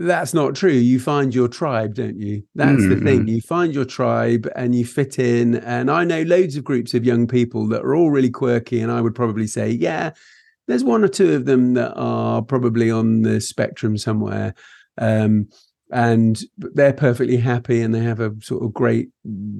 that's 0.00 0.32
not 0.32 0.54
true. 0.54 0.72
You 0.72 0.98
find 0.98 1.34
your 1.34 1.46
tribe, 1.46 1.94
don't 1.94 2.18
you? 2.18 2.42
That's 2.54 2.80
mm-hmm. 2.80 2.88
the 2.88 3.04
thing. 3.04 3.28
You 3.28 3.42
find 3.42 3.74
your 3.74 3.84
tribe 3.84 4.48
and 4.56 4.74
you 4.74 4.86
fit 4.86 5.18
in. 5.18 5.56
And 5.56 5.90
I 5.90 6.04
know 6.04 6.22
loads 6.22 6.56
of 6.56 6.64
groups 6.64 6.94
of 6.94 7.04
young 7.04 7.26
people 7.26 7.68
that 7.68 7.82
are 7.82 7.94
all 7.94 8.10
really 8.10 8.30
quirky. 8.30 8.80
And 8.80 8.90
I 8.90 9.02
would 9.02 9.14
probably 9.14 9.46
say, 9.46 9.70
yeah, 9.70 10.12
there's 10.66 10.82
one 10.82 11.04
or 11.04 11.08
two 11.08 11.34
of 11.34 11.44
them 11.44 11.74
that 11.74 11.92
are 11.96 12.40
probably 12.40 12.90
on 12.90 13.20
the 13.22 13.42
spectrum 13.42 13.98
somewhere. 13.98 14.54
Um, 14.96 15.48
and 15.92 16.40
they're 16.56 16.92
perfectly 16.92 17.36
happy 17.36 17.80
and 17.80 17.94
they 17.94 18.00
have 18.00 18.20
a 18.20 18.32
sort 18.40 18.62
of 18.64 18.72
great 18.72 19.08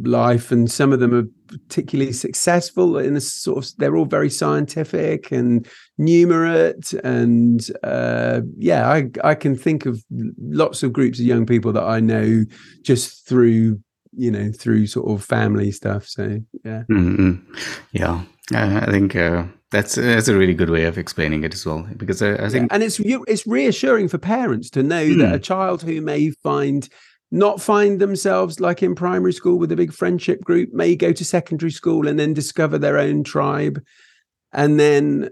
life. 0.03 0.53
And 0.53 0.71
some 0.71 0.93
of 0.93 1.01
them 1.01 1.15
are 1.15 1.27
particularly 1.49 2.13
successful 2.13 2.99
in 2.99 3.17
a 3.17 3.21
sort 3.21 3.65
of 3.65 3.71
they're 3.79 3.97
all 3.97 4.05
very 4.05 4.31
scientific 4.31 5.33
and 5.33 5.67
numerate. 5.99 6.95
And 7.05 7.69
uh, 7.83 8.43
yeah 8.57 8.89
I, 8.89 9.11
I 9.25 9.35
can 9.35 9.57
think 9.57 9.87
of 9.87 10.05
lots 10.11 10.83
of 10.83 10.93
groups 10.93 11.19
of 11.19 11.27
young 11.27 11.47
people 11.47 11.73
that 11.73 11.85
i 11.85 12.01
know 12.01 12.45
just 12.83 13.27
through 13.29 13.81
you 14.13 14.31
know 14.31 14.51
through 14.53 14.87
sort 14.87 15.11
of 15.11 15.25
family 15.25 15.71
stuff. 15.71 16.07
So 16.07 16.41
yeah. 16.65 16.83
Mm-hmm. 16.91 17.55
yeah. 17.93 18.25
I 18.53 18.87
think 18.87 19.15
uh 19.15 19.45
that's 19.71 19.95
that's 19.95 20.29
a 20.29 20.37
really 20.37 20.55
good 20.55 20.71
way 20.71 20.85
of 20.85 20.99
explaining 20.99 21.45
it 21.45 21.55
as 21.55 21.65
well, 21.65 21.87
because 21.97 22.23
I, 22.23 22.35
I 22.35 22.49
think, 22.49 22.71
yeah. 22.71 22.75
and 22.75 22.83
it's 22.83 22.99
it's 23.01 23.47
reassuring 23.47 24.09
for 24.09 24.19
parents 24.19 24.69
to 24.71 24.83
know 24.83 25.05
mm. 25.05 25.19
that 25.19 25.29
hmm. 25.29 25.35
a 25.35 25.39
child 25.39 25.83
who 25.83 26.01
may 26.01 26.31
find 26.31 26.89
not 27.31 27.61
find 27.61 28.01
themselves 28.01 28.59
like 28.59 28.83
in 28.83 28.97
primary 28.97 29.33
school 29.33 29.59
with 29.59 29.71
a 29.71 29.77
big 29.77 29.93
friendship 29.93 30.43
group 30.43 30.73
may 30.73 30.97
go 30.97 31.13
to 31.13 31.25
secondary 31.25 31.71
school 31.71 32.09
and 32.09 32.19
then 32.19 32.35
discover 32.35 32.79
their 32.79 32.99
own 32.99 33.23
tribe, 33.23 33.81
and 34.53 34.81
then 34.81 35.31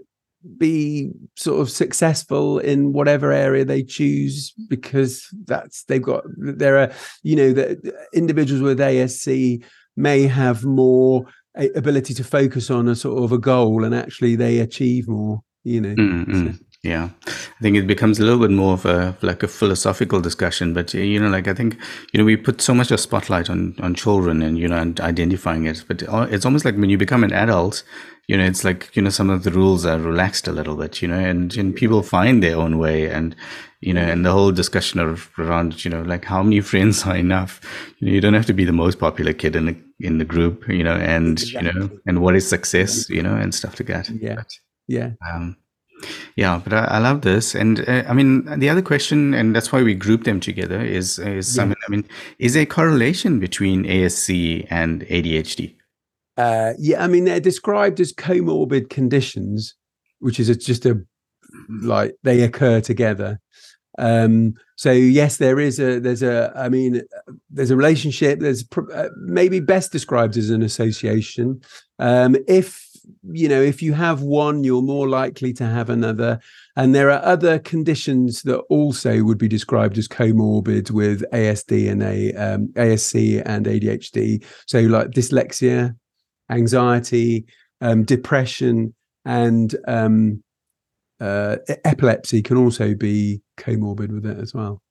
be 0.57 1.11
sort 1.35 1.59
of 1.59 1.69
successful 1.69 2.59
in 2.59 2.93
whatever 2.93 3.33
area 3.33 3.65
they 3.65 3.83
choose 3.83 4.53
because 4.69 5.27
that's 5.45 5.83
they've 5.83 6.01
got 6.01 6.23
there 6.37 6.77
are 6.77 6.91
you 7.23 7.35
know 7.35 7.51
that 7.51 7.77
individuals 8.13 8.61
with 8.61 8.79
ASC 8.79 9.61
may 9.97 10.23
have 10.23 10.63
more 10.63 11.25
ability 11.55 12.13
to 12.13 12.23
focus 12.23 12.69
on 12.69 12.87
a 12.87 12.95
sort 12.95 13.23
of 13.23 13.31
a 13.31 13.37
goal 13.37 13.83
and 13.83 13.93
actually 13.93 14.35
they 14.35 14.59
achieve 14.59 15.07
more 15.07 15.41
you 15.63 15.81
know 15.81 15.95
mm-hmm. 15.95 16.47
so. 16.47 16.53
yeah 16.83 17.09
i 17.27 17.61
think 17.61 17.75
it 17.75 17.87
becomes 17.87 18.19
a 18.19 18.23
little 18.23 18.39
bit 18.39 18.51
more 18.51 18.73
of 18.73 18.85
a 18.85 19.17
like 19.21 19.43
a 19.43 19.47
philosophical 19.47 20.21
discussion 20.21 20.73
but 20.73 20.93
you 20.93 21.19
know 21.19 21.27
like 21.27 21.47
i 21.47 21.53
think 21.53 21.77
you 22.13 22.17
know 22.17 22.23
we 22.23 22.37
put 22.37 22.61
so 22.61 22.73
much 22.73 22.91
of 22.91 22.99
spotlight 22.99 23.49
on 23.49 23.75
on 23.79 23.93
children 23.93 24.41
and 24.41 24.57
you 24.57 24.67
know 24.67 24.77
and 24.77 24.99
identifying 25.01 25.65
it 25.65 25.83
but 25.87 26.03
it's 26.31 26.45
almost 26.45 26.65
like 26.65 26.75
when 26.77 26.89
you 26.89 26.97
become 26.97 27.23
an 27.23 27.33
adult 27.33 27.83
you 28.27 28.37
know 28.37 28.45
it's 28.45 28.63
like 28.63 28.95
you 28.95 29.01
know 29.01 29.09
some 29.09 29.29
of 29.29 29.43
the 29.43 29.51
rules 29.51 29.85
are 29.85 29.99
relaxed 29.99 30.47
a 30.47 30.51
little 30.51 30.75
bit 30.75 31.01
you 31.01 31.07
know 31.07 31.19
and, 31.19 31.57
and 31.57 31.75
people 31.75 32.03
find 32.03 32.41
their 32.41 32.55
own 32.55 32.77
way 32.77 33.09
and 33.09 33.35
you 33.81 33.93
know 33.93 34.01
and 34.01 34.25
the 34.25 34.31
whole 34.31 34.51
discussion 34.51 34.99
of 34.99 35.29
around 35.37 35.83
you 35.83 35.91
know 35.91 36.01
like 36.01 36.25
how 36.25 36.43
many 36.43 36.61
friends 36.61 37.05
are 37.05 37.15
enough? 37.15 37.61
You 37.99 38.07
know 38.07 38.13
you 38.13 38.21
don't 38.21 38.33
have 38.33 38.45
to 38.47 38.53
be 38.53 38.65
the 38.65 38.73
most 38.73 38.99
popular 38.99 39.33
kid 39.33 39.55
in 39.55 39.65
the 39.65 39.77
in 39.99 40.17
the 40.17 40.25
group 40.25 40.67
you 40.67 40.83
know 40.83 40.95
and 40.95 41.39
exactly. 41.39 41.67
you 41.67 41.79
know 41.79 41.89
and 42.05 42.21
what 42.21 42.35
is 42.35 42.47
success 42.47 43.09
you 43.09 43.21
know 43.21 43.35
and 43.35 43.53
stuff 43.53 43.79
like 43.79 43.87
that. 43.87 44.09
Yeah. 44.09 44.35
But, 44.35 44.51
yeah. 44.87 45.11
um 45.31 45.55
yeah 46.35 46.61
but 46.63 46.73
I, 46.73 46.85
I 46.85 46.97
love 46.99 47.21
this. 47.21 47.55
And 47.55 47.87
uh, 47.87 48.03
i 48.07 48.13
mean 48.13 48.45
the 48.59 48.69
other 48.69 48.81
question 48.81 49.33
and 49.33 49.55
that's 49.55 49.71
why 49.71 49.83
we 49.83 49.93
group 49.95 50.23
them 50.23 50.39
together 50.39 50.81
is 50.81 51.19
is 51.19 51.57
yeah. 51.57 51.63
I, 51.63 51.65
mean, 51.65 51.75
I 51.87 51.91
mean 51.91 52.05
is 52.39 52.53
there 52.53 52.63
a 52.63 52.65
correlation 52.65 53.39
between 53.39 53.83
asc 53.83 54.67
and 54.69 55.01
adhd 55.01 55.75
uh, 56.39 56.73
yeah, 56.79 57.03
I 57.03 57.07
mean 57.07 57.25
they're 57.25 57.41
described 57.41 57.99
as 57.99 58.13
comorbid 58.13 58.89
conditions, 58.89 59.75
which 60.19 60.39
is 60.39 60.47
a, 60.47 60.55
just 60.55 60.85
a 60.85 61.03
like 61.81 62.15
they 62.23 62.43
occur 62.43 62.79
together. 62.79 63.41
Um, 63.99 64.53
so 64.75 64.91
yes, 64.91 65.37
there 65.37 65.59
is 65.59 65.79
a 65.79 65.99
there's 65.99 66.23
a 66.23 66.51
I 66.55 66.69
mean 66.69 67.01
there's 67.49 67.71
a 67.71 67.75
relationship. 67.75 68.39
There's 68.39 68.63
uh, 68.93 69.09
maybe 69.17 69.59
best 69.59 69.91
described 69.91 70.37
as 70.37 70.49
an 70.49 70.63
association. 70.63 71.61
Um, 71.99 72.35
if 72.47 72.87
you 73.23 73.49
know 73.49 73.61
if 73.61 73.81
you 73.81 73.93
have 73.93 74.21
one, 74.21 74.63
you're 74.63 74.81
more 74.81 75.07
likely 75.09 75.53
to 75.53 75.65
have 75.65 75.89
another. 75.89 76.39
And 76.77 76.95
there 76.95 77.11
are 77.11 77.23
other 77.25 77.59
conditions 77.59 78.43
that 78.43 78.59
also 78.69 79.21
would 79.23 79.37
be 79.37 79.49
described 79.49 79.97
as 79.97 80.07
comorbid 80.07 80.91
with 80.91 81.29
ASD 81.33 81.91
and 81.91 82.01
a 82.01 82.33
um, 82.33 82.67
ASC 82.69 83.43
and 83.45 83.65
ADHD. 83.65 84.43
So 84.65 84.79
like 84.81 85.09
dyslexia, 85.09 85.95
anxiety, 86.49 87.45
um, 87.81 88.05
depression, 88.05 88.95
and 89.25 89.75
um, 89.87 90.41
uh, 91.19 91.57
epilepsy 91.85 92.41
can 92.41 92.57
also 92.57 92.93
be 92.93 93.41
comorbid 93.57 94.11
with 94.11 94.25
it 94.25 94.37
as 94.37 94.53
well. 94.53 94.81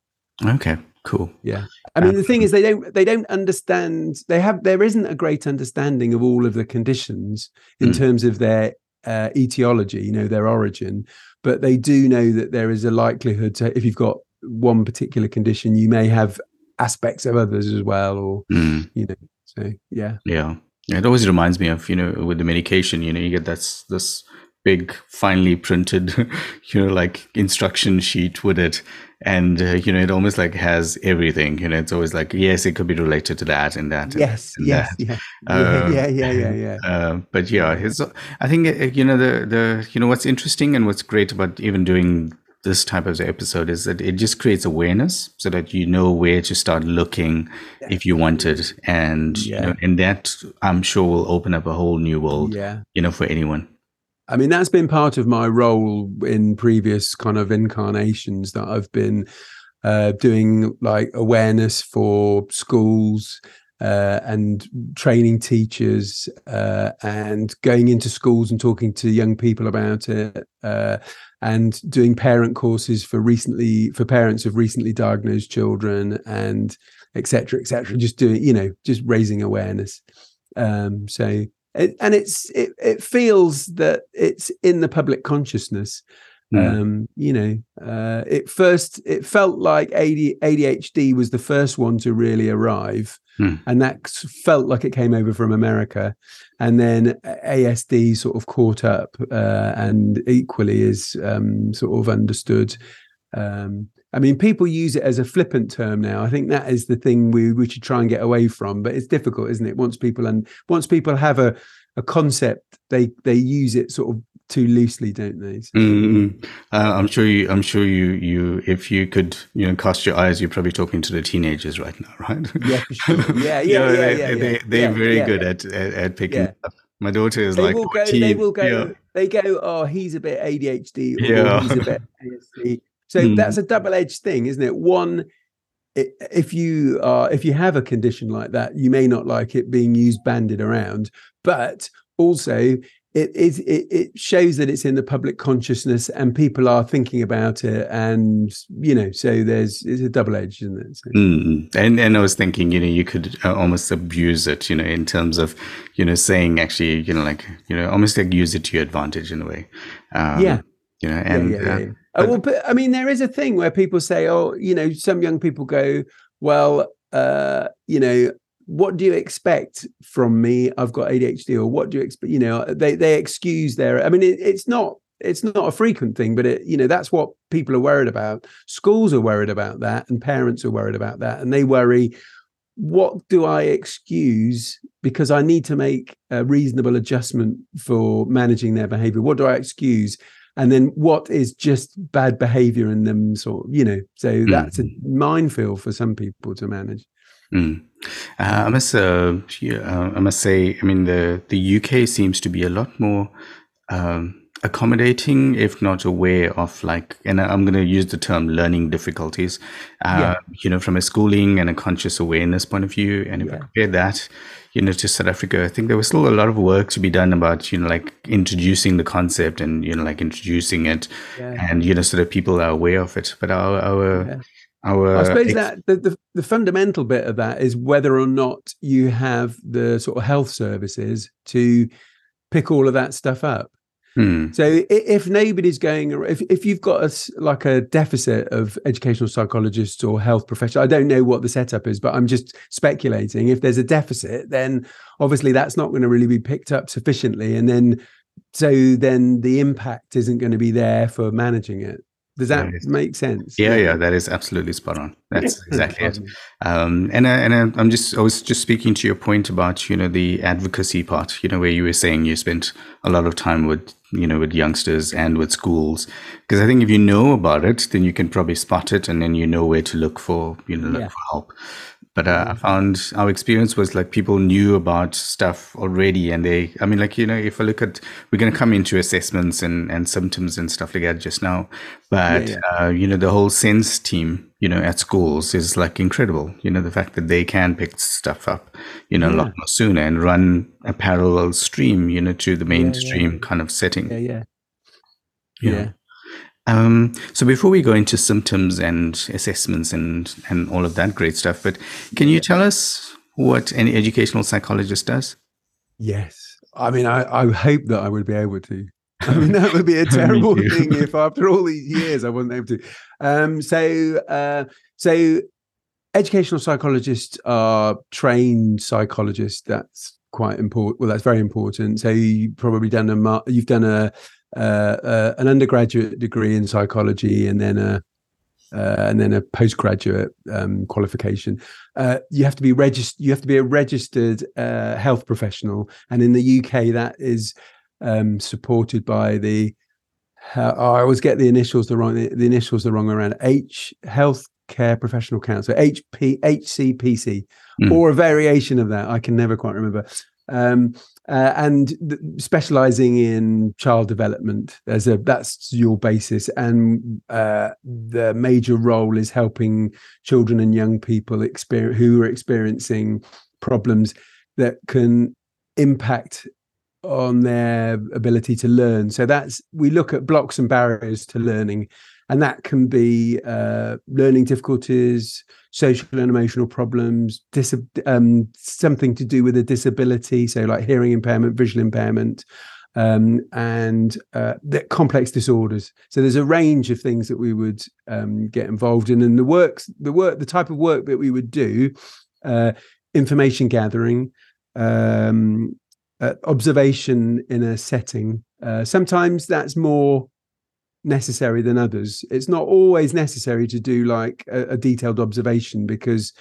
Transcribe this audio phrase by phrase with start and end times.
[0.44, 1.30] Okay, cool.
[1.42, 4.16] Yeah, I mean um, the thing is they don't they don't understand.
[4.28, 7.98] They have there isn't a great understanding of all of the conditions in mm.
[7.98, 11.06] terms of their uh, etiology, you know, their origin.
[11.42, 15.28] But they do know that there is a likelihood to, if you've got one particular
[15.28, 16.40] condition, you may have
[16.78, 18.88] aspects of others as well, or mm.
[18.94, 19.14] you know.
[19.44, 20.56] So yeah, yeah.
[20.88, 23.84] It always reminds me of you know with the medication, you know, you get that's
[23.84, 24.24] this
[24.64, 26.14] big finely printed,
[26.72, 28.82] you know, like instruction sheet with it,
[29.22, 31.58] and uh, you know it almost like has everything.
[31.58, 34.14] You know, it's always like yes, it could be related to that and that.
[34.14, 35.06] Yes, and yes, that.
[35.06, 35.18] Yeah.
[35.46, 38.00] Uh, yeah, yeah, yeah, yeah, uh, but yeah, it's,
[38.40, 41.58] I think uh, you know the the you know what's interesting and what's great about
[41.60, 42.32] even doing
[42.64, 46.42] this type of episode is that it just creates awareness so that you know where
[46.42, 47.48] to start looking
[47.82, 49.60] if you want it and yeah.
[49.60, 53.00] you know, and that i'm sure will open up a whole new world yeah you
[53.00, 53.68] know for anyone
[54.28, 58.90] i mean that's been part of my role in previous kind of incarnations that i've
[58.92, 59.26] been
[59.84, 63.40] uh, doing like awareness for schools
[63.80, 70.08] uh, and training teachers uh, and going into schools and talking to young people about
[70.08, 70.98] it uh,
[71.42, 76.76] and doing parent courses for recently for parents of recently diagnosed children and
[77.14, 80.02] etc etc just doing you know just raising awareness.
[80.56, 81.44] Um so
[81.78, 86.02] it, and it's it, it feels that it's in the public consciousness
[86.52, 86.80] mm.
[86.80, 91.98] um you know uh it first it felt like AD, adhd was the first one
[91.98, 93.58] to really arrive mm.
[93.66, 94.06] and that
[94.44, 96.14] felt like it came over from america
[96.60, 102.76] and then ASD sort of caught up uh, and equally is um, sort of understood.
[103.36, 106.22] Um, I mean, people use it as a flippant term now.
[106.22, 108.82] I think that is the thing we, we should try and get away from.
[108.82, 109.76] But it's difficult, isn't it?
[109.76, 111.56] Once people and once people have a
[111.96, 115.60] a concept, they they use it sort of too loosely, don't they?
[115.60, 116.44] So, mm-hmm.
[116.72, 117.50] uh, I'm sure you.
[117.50, 118.12] I'm sure you.
[118.12, 121.78] You, if you could, you know, cast your eyes, you're probably talking to the teenagers
[121.78, 122.46] right now, right?
[122.64, 123.38] Yeah, for sure.
[123.38, 125.94] Yeah, yeah, you know, yeah, they, yeah, They, they're yeah, very yeah, good at, at,
[125.94, 126.72] at picking up.
[127.00, 128.94] My daughter is they like, will go, they will go.
[129.14, 129.60] They go.
[129.62, 131.16] Oh, he's a bit ADHD.
[131.18, 132.80] yeah, he's a bit ASD.
[133.08, 133.36] So mm.
[133.36, 134.76] that's a double-edged thing, isn't it?
[134.76, 135.24] One,
[135.94, 139.70] if you are if you have a condition like that, you may not like it
[139.70, 141.10] being used banded around,
[141.42, 142.76] but also
[143.14, 147.64] it, it, it shows that it's in the public consciousness and people are thinking about
[147.64, 151.10] it and you know so there's it's a double edge isn't it so.
[151.16, 151.74] mm.
[151.74, 154.84] and and i was thinking you know you could uh, almost abuse it you know
[154.84, 155.56] in terms of
[155.94, 158.82] you know saying actually you know like you know almost like use it to your
[158.82, 159.66] advantage in a way
[160.14, 160.60] um, yeah
[161.00, 161.86] you know and yeah, yeah, uh, yeah.
[161.86, 164.92] Uh, well, but, i mean there is a thing where people say oh you know
[164.92, 166.02] some young people go
[166.40, 168.30] well uh you know
[168.68, 170.70] what do you expect from me?
[170.76, 172.30] I've got ADHD, or what do you expect?
[172.30, 174.04] You know, they they excuse their.
[174.04, 177.10] I mean, it, it's not it's not a frequent thing, but it you know that's
[177.10, 178.46] what people are worried about.
[178.66, 182.14] Schools are worried about that, and parents are worried about that, and they worry.
[182.74, 188.86] What do I excuse because I need to make a reasonable adjustment for managing their
[188.86, 189.22] behavior?
[189.22, 190.18] What do I excuse?
[190.58, 194.78] And then what is just bad behavior in them sort of, you know so that's
[194.78, 197.04] a minefield for some people to manage
[197.52, 197.82] Mm.
[198.38, 202.40] Uh, I must, uh, yeah, uh, I must say, I mean, the the UK seems
[202.42, 203.30] to be a lot more.
[203.88, 208.90] Um, accommodating, if not aware of like, and I'm going to use the term learning
[208.90, 209.58] difficulties,
[210.04, 210.34] uh, yeah.
[210.62, 213.26] you know, from a schooling and a conscious awareness point of view.
[213.30, 213.54] And if yeah.
[213.54, 214.28] I compare that,
[214.78, 217.00] you know, to South Africa, I think there was still a lot of work to
[217.00, 221.08] be done about, you know, like introducing the concept and, you know, like introducing it
[221.36, 221.56] yeah.
[221.68, 223.34] and, you know, so that people are aware of it.
[223.40, 224.40] But our, our,
[224.84, 228.28] our I suppose ex- that the, the, the fundamental bit of that is whether or
[228.28, 231.88] not you have the sort of health services to
[232.52, 233.72] pick all of that stuff up.
[234.14, 234.52] Hmm.
[234.52, 240.02] So if nobody's going, if if you've got a like a deficit of educational psychologists
[240.02, 243.48] or health professionals, I don't know what the setup is, but I'm just speculating.
[243.48, 244.86] If there's a deficit, then
[245.20, 248.04] obviously that's not going to really be picked up sufficiently, and then
[248.52, 252.04] so then the impact isn't going to be there for managing it.
[252.38, 253.58] Does that make sense?
[253.58, 255.16] Yeah, yeah, that is absolutely spot on.
[255.30, 256.20] That's exactly it.
[256.64, 259.90] Um, and uh, and uh, I'm just I was just speaking to your point about
[259.90, 261.42] you know the advocacy part.
[261.42, 264.38] You know where you were saying you spent a lot of time with you know
[264.38, 266.06] with youngsters and with schools
[266.42, 269.20] because I think if you know about it, then you can probably spot it, and
[269.20, 271.08] then you know where to look for you know look yeah.
[271.08, 271.52] for help.
[272.18, 276.74] But uh, I found our experience was like people knew about stuff already, and they,
[276.80, 278.00] I mean, like you know, if I look at,
[278.32, 281.68] we're going to come into assessments and and symptoms and stuff like that just now,
[282.10, 282.86] but yeah, yeah.
[282.86, 286.52] Uh, you know, the whole sense team, you know, at schools is like incredible.
[286.62, 288.76] You know, the fact that they can pick stuff up,
[289.10, 289.36] you know, yeah.
[289.36, 293.60] a lot more sooner and run a parallel stream, you know, to the mainstream kind
[293.60, 294.10] of setting.
[294.10, 294.42] Yeah, yeah,
[295.62, 295.92] yeah.
[296.68, 301.36] Um, so before we go into symptoms and assessments and and all of that great
[301.36, 301.78] stuff, but
[302.14, 305.36] can you tell us what an educational psychologist does?
[305.98, 308.86] Yes, I mean, I, I hope that I would be able to.
[309.22, 312.52] I mean, that would be a terrible thing if after all these years I wasn't
[312.52, 312.82] able to.
[313.20, 314.64] Um, so, uh,
[314.96, 315.40] so
[316.14, 319.62] educational psychologists are trained psychologists.
[319.62, 321.00] That's quite important.
[321.00, 322.00] Well, that's very important.
[322.00, 324.12] So you probably done a you've done a
[324.56, 328.02] uh, uh, an undergraduate degree in psychology and then a
[328.72, 331.60] uh, and then a postgraduate um, qualification.
[331.96, 333.24] Uh, you have to be registered.
[333.24, 337.54] You have to be a registered uh, health professional, and in the UK, that is
[338.00, 339.74] um, supported by the.
[340.54, 342.14] I always get the initials the wrong.
[342.14, 343.36] The, the initials the wrong around.
[343.40, 347.44] H Healthcare Professional Council, HP HCPC,
[347.82, 347.90] mm.
[347.90, 349.08] or a variation of that.
[349.08, 350.06] I can never quite remember.
[350.50, 350.94] Um,
[351.28, 356.48] uh, and th- specializing in child development as a that's your basis.
[356.50, 359.92] And uh, the major role is helping
[360.24, 363.22] children and young people experience who are experiencing
[363.60, 364.14] problems
[364.56, 365.34] that can
[365.76, 366.48] impact
[367.04, 369.10] on their ability to learn.
[369.10, 371.88] So that's we look at blocks and barriers to learning
[372.28, 377.74] and that can be uh, learning difficulties, social and emotional problems, dis-
[378.06, 382.44] um, something to do with a disability, so like hearing impairment, visual impairment,
[382.96, 384.54] um, and uh,
[384.90, 385.92] complex disorders.
[386.10, 389.44] So there's a range of things that we would um, get involved in, and the
[389.44, 391.90] works, the work, the type of work that we would do,
[392.44, 392.72] uh,
[393.14, 394.32] information gathering.
[394.76, 395.76] Um,
[396.20, 398.42] uh, observation in a setting.
[398.62, 400.28] Uh, sometimes that's more
[401.08, 402.24] necessary than others.
[402.30, 406.32] It's not always necessary to do like a, a, detailed observation because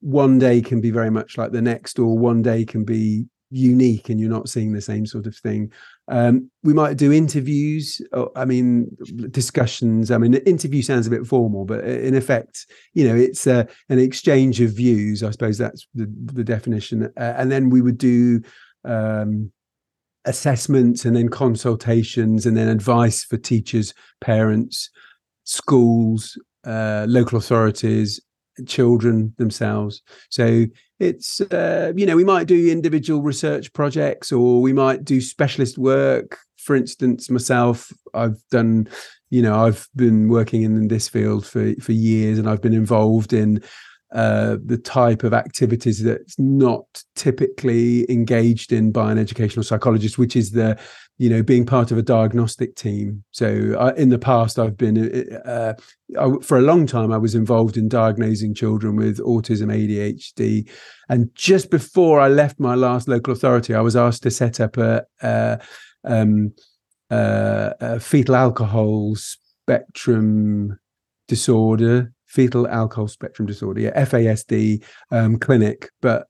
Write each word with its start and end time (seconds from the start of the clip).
one 0.00 0.38
day 0.38 0.60
can 0.60 0.80
be 0.80 0.90
very 0.90 1.10
much 1.10 1.38
like 1.38 1.52
the 1.52 1.62
next, 1.62 1.98
or 1.98 2.18
one 2.18 2.42
day 2.42 2.64
can 2.64 2.84
be 2.84 3.26
unique 3.50 4.08
and 4.08 4.18
you're 4.18 4.30
not 4.30 4.48
seeing 4.48 4.72
the 4.72 4.80
same 4.80 5.06
sort 5.06 5.26
of 5.26 5.36
thing. 5.36 5.70
Um, 6.08 6.50
we 6.62 6.72
might 6.72 6.96
do 6.96 7.12
interviews. 7.12 8.00
I 8.34 8.44
mean, 8.44 8.96
discussions. 9.30 10.10
I 10.10 10.18
mean, 10.18 10.34
interview 10.34 10.82
sounds 10.82 11.06
a 11.06 11.10
bit 11.10 11.26
formal, 11.26 11.64
but 11.64 11.84
in 11.84 12.14
effect, 12.14 12.66
you 12.94 13.06
know, 13.06 13.14
it's 13.14 13.46
uh, 13.46 13.64
an 13.88 13.98
exchange 13.98 14.60
of 14.60 14.72
views. 14.72 15.22
I 15.22 15.30
suppose 15.30 15.58
that's 15.58 15.86
the, 15.94 16.12
the 16.32 16.44
definition. 16.44 17.04
Uh, 17.16 17.34
and 17.36 17.52
then 17.52 17.70
we 17.70 17.82
would 17.82 17.98
do 17.98 18.42
um, 18.84 19.52
assessments 20.24 21.04
and 21.04 21.16
then 21.16 21.28
consultations 21.28 22.46
and 22.46 22.56
then 22.56 22.68
advice 22.68 23.24
for 23.24 23.36
teachers, 23.36 23.94
parents, 24.20 24.90
schools, 25.44 26.38
uh, 26.64 27.06
local 27.08 27.38
authorities, 27.38 28.20
children 28.66 29.34
themselves. 29.38 30.02
So 30.30 30.66
it's, 31.00 31.40
uh, 31.40 31.92
you 31.96 32.06
know, 32.06 32.16
we 32.16 32.24
might 32.24 32.46
do 32.46 32.70
individual 32.70 33.22
research 33.22 33.72
projects 33.72 34.30
or 34.30 34.60
we 34.60 34.72
might 34.72 35.04
do 35.04 35.20
specialist 35.20 35.78
work. 35.78 36.38
For 36.58 36.76
instance, 36.76 37.28
myself, 37.28 37.90
I've 38.14 38.40
done, 38.50 38.88
you 39.30 39.42
know, 39.42 39.64
I've 39.64 39.88
been 39.96 40.28
working 40.28 40.62
in 40.62 40.88
this 40.88 41.08
field 41.08 41.44
for, 41.44 41.74
for 41.80 41.92
years 41.92 42.38
and 42.38 42.48
I've 42.48 42.62
been 42.62 42.74
involved 42.74 43.32
in 43.32 43.62
uh, 44.14 44.56
the 44.64 44.76
type 44.76 45.22
of 45.24 45.32
activities 45.32 46.02
that's 46.02 46.38
not 46.38 46.84
typically 47.14 48.10
engaged 48.10 48.72
in 48.72 48.92
by 48.92 49.10
an 49.10 49.18
educational 49.18 49.62
psychologist, 49.62 50.18
which 50.18 50.36
is 50.36 50.50
the, 50.50 50.78
you 51.16 51.30
know, 51.30 51.42
being 51.42 51.64
part 51.64 51.90
of 51.90 51.96
a 51.96 52.02
diagnostic 52.02 52.76
team. 52.76 53.24
So 53.30 53.74
uh, 53.78 53.92
in 53.96 54.10
the 54.10 54.18
past, 54.18 54.58
I've 54.58 54.76
been, 54.76 55.38
uh, 55.46 55.74
I, 56.18 56.30
for 56.42 56.58
a 56.58 56.62
long 56.62 56.86
time, 56.86 57.10
I 57.10 57.16
was 57.16 57.34
involved 57.34 57.78
in 57.78 57.88
diagnosing 57.88 58.52
children 58.54 58.96
with 58.96 59.18
autism, 59.18 59.72
ADHD. 59.72 60.68
And 61.08 61.34
just 61.34 61.70
before 61.70 62.20
I 62.20 62.28
left 62.28 62.60
my 62.60 62.74
last 62.74 63.08
local 63.08 63.32
authority, 63.32 63.74
I 63.74 63.80
was 63.80 63.96
asked 63.96 64.24
to 64.24 64.30
set 64.30 64.60
up 64.60 64.76
a, 64.76 65.06
a, 65.22 65.58
um, 66.04 66.52
a 67.10 67.98
fetal 67.98 68.36
alcohol 68.36 69.14
spectrum 69.16 70.78
disorder 71.28 72.12
fetal 72.32 72.66
alcohol 72.66 73.08
spectrum 73.08 73.46
disorder, 73.46 73.82
yeah, 73.82 74.04
FASD 74.04 74.82
um, 75.10 75.38
clinic, 75.38 75.90
but 76.00 76.26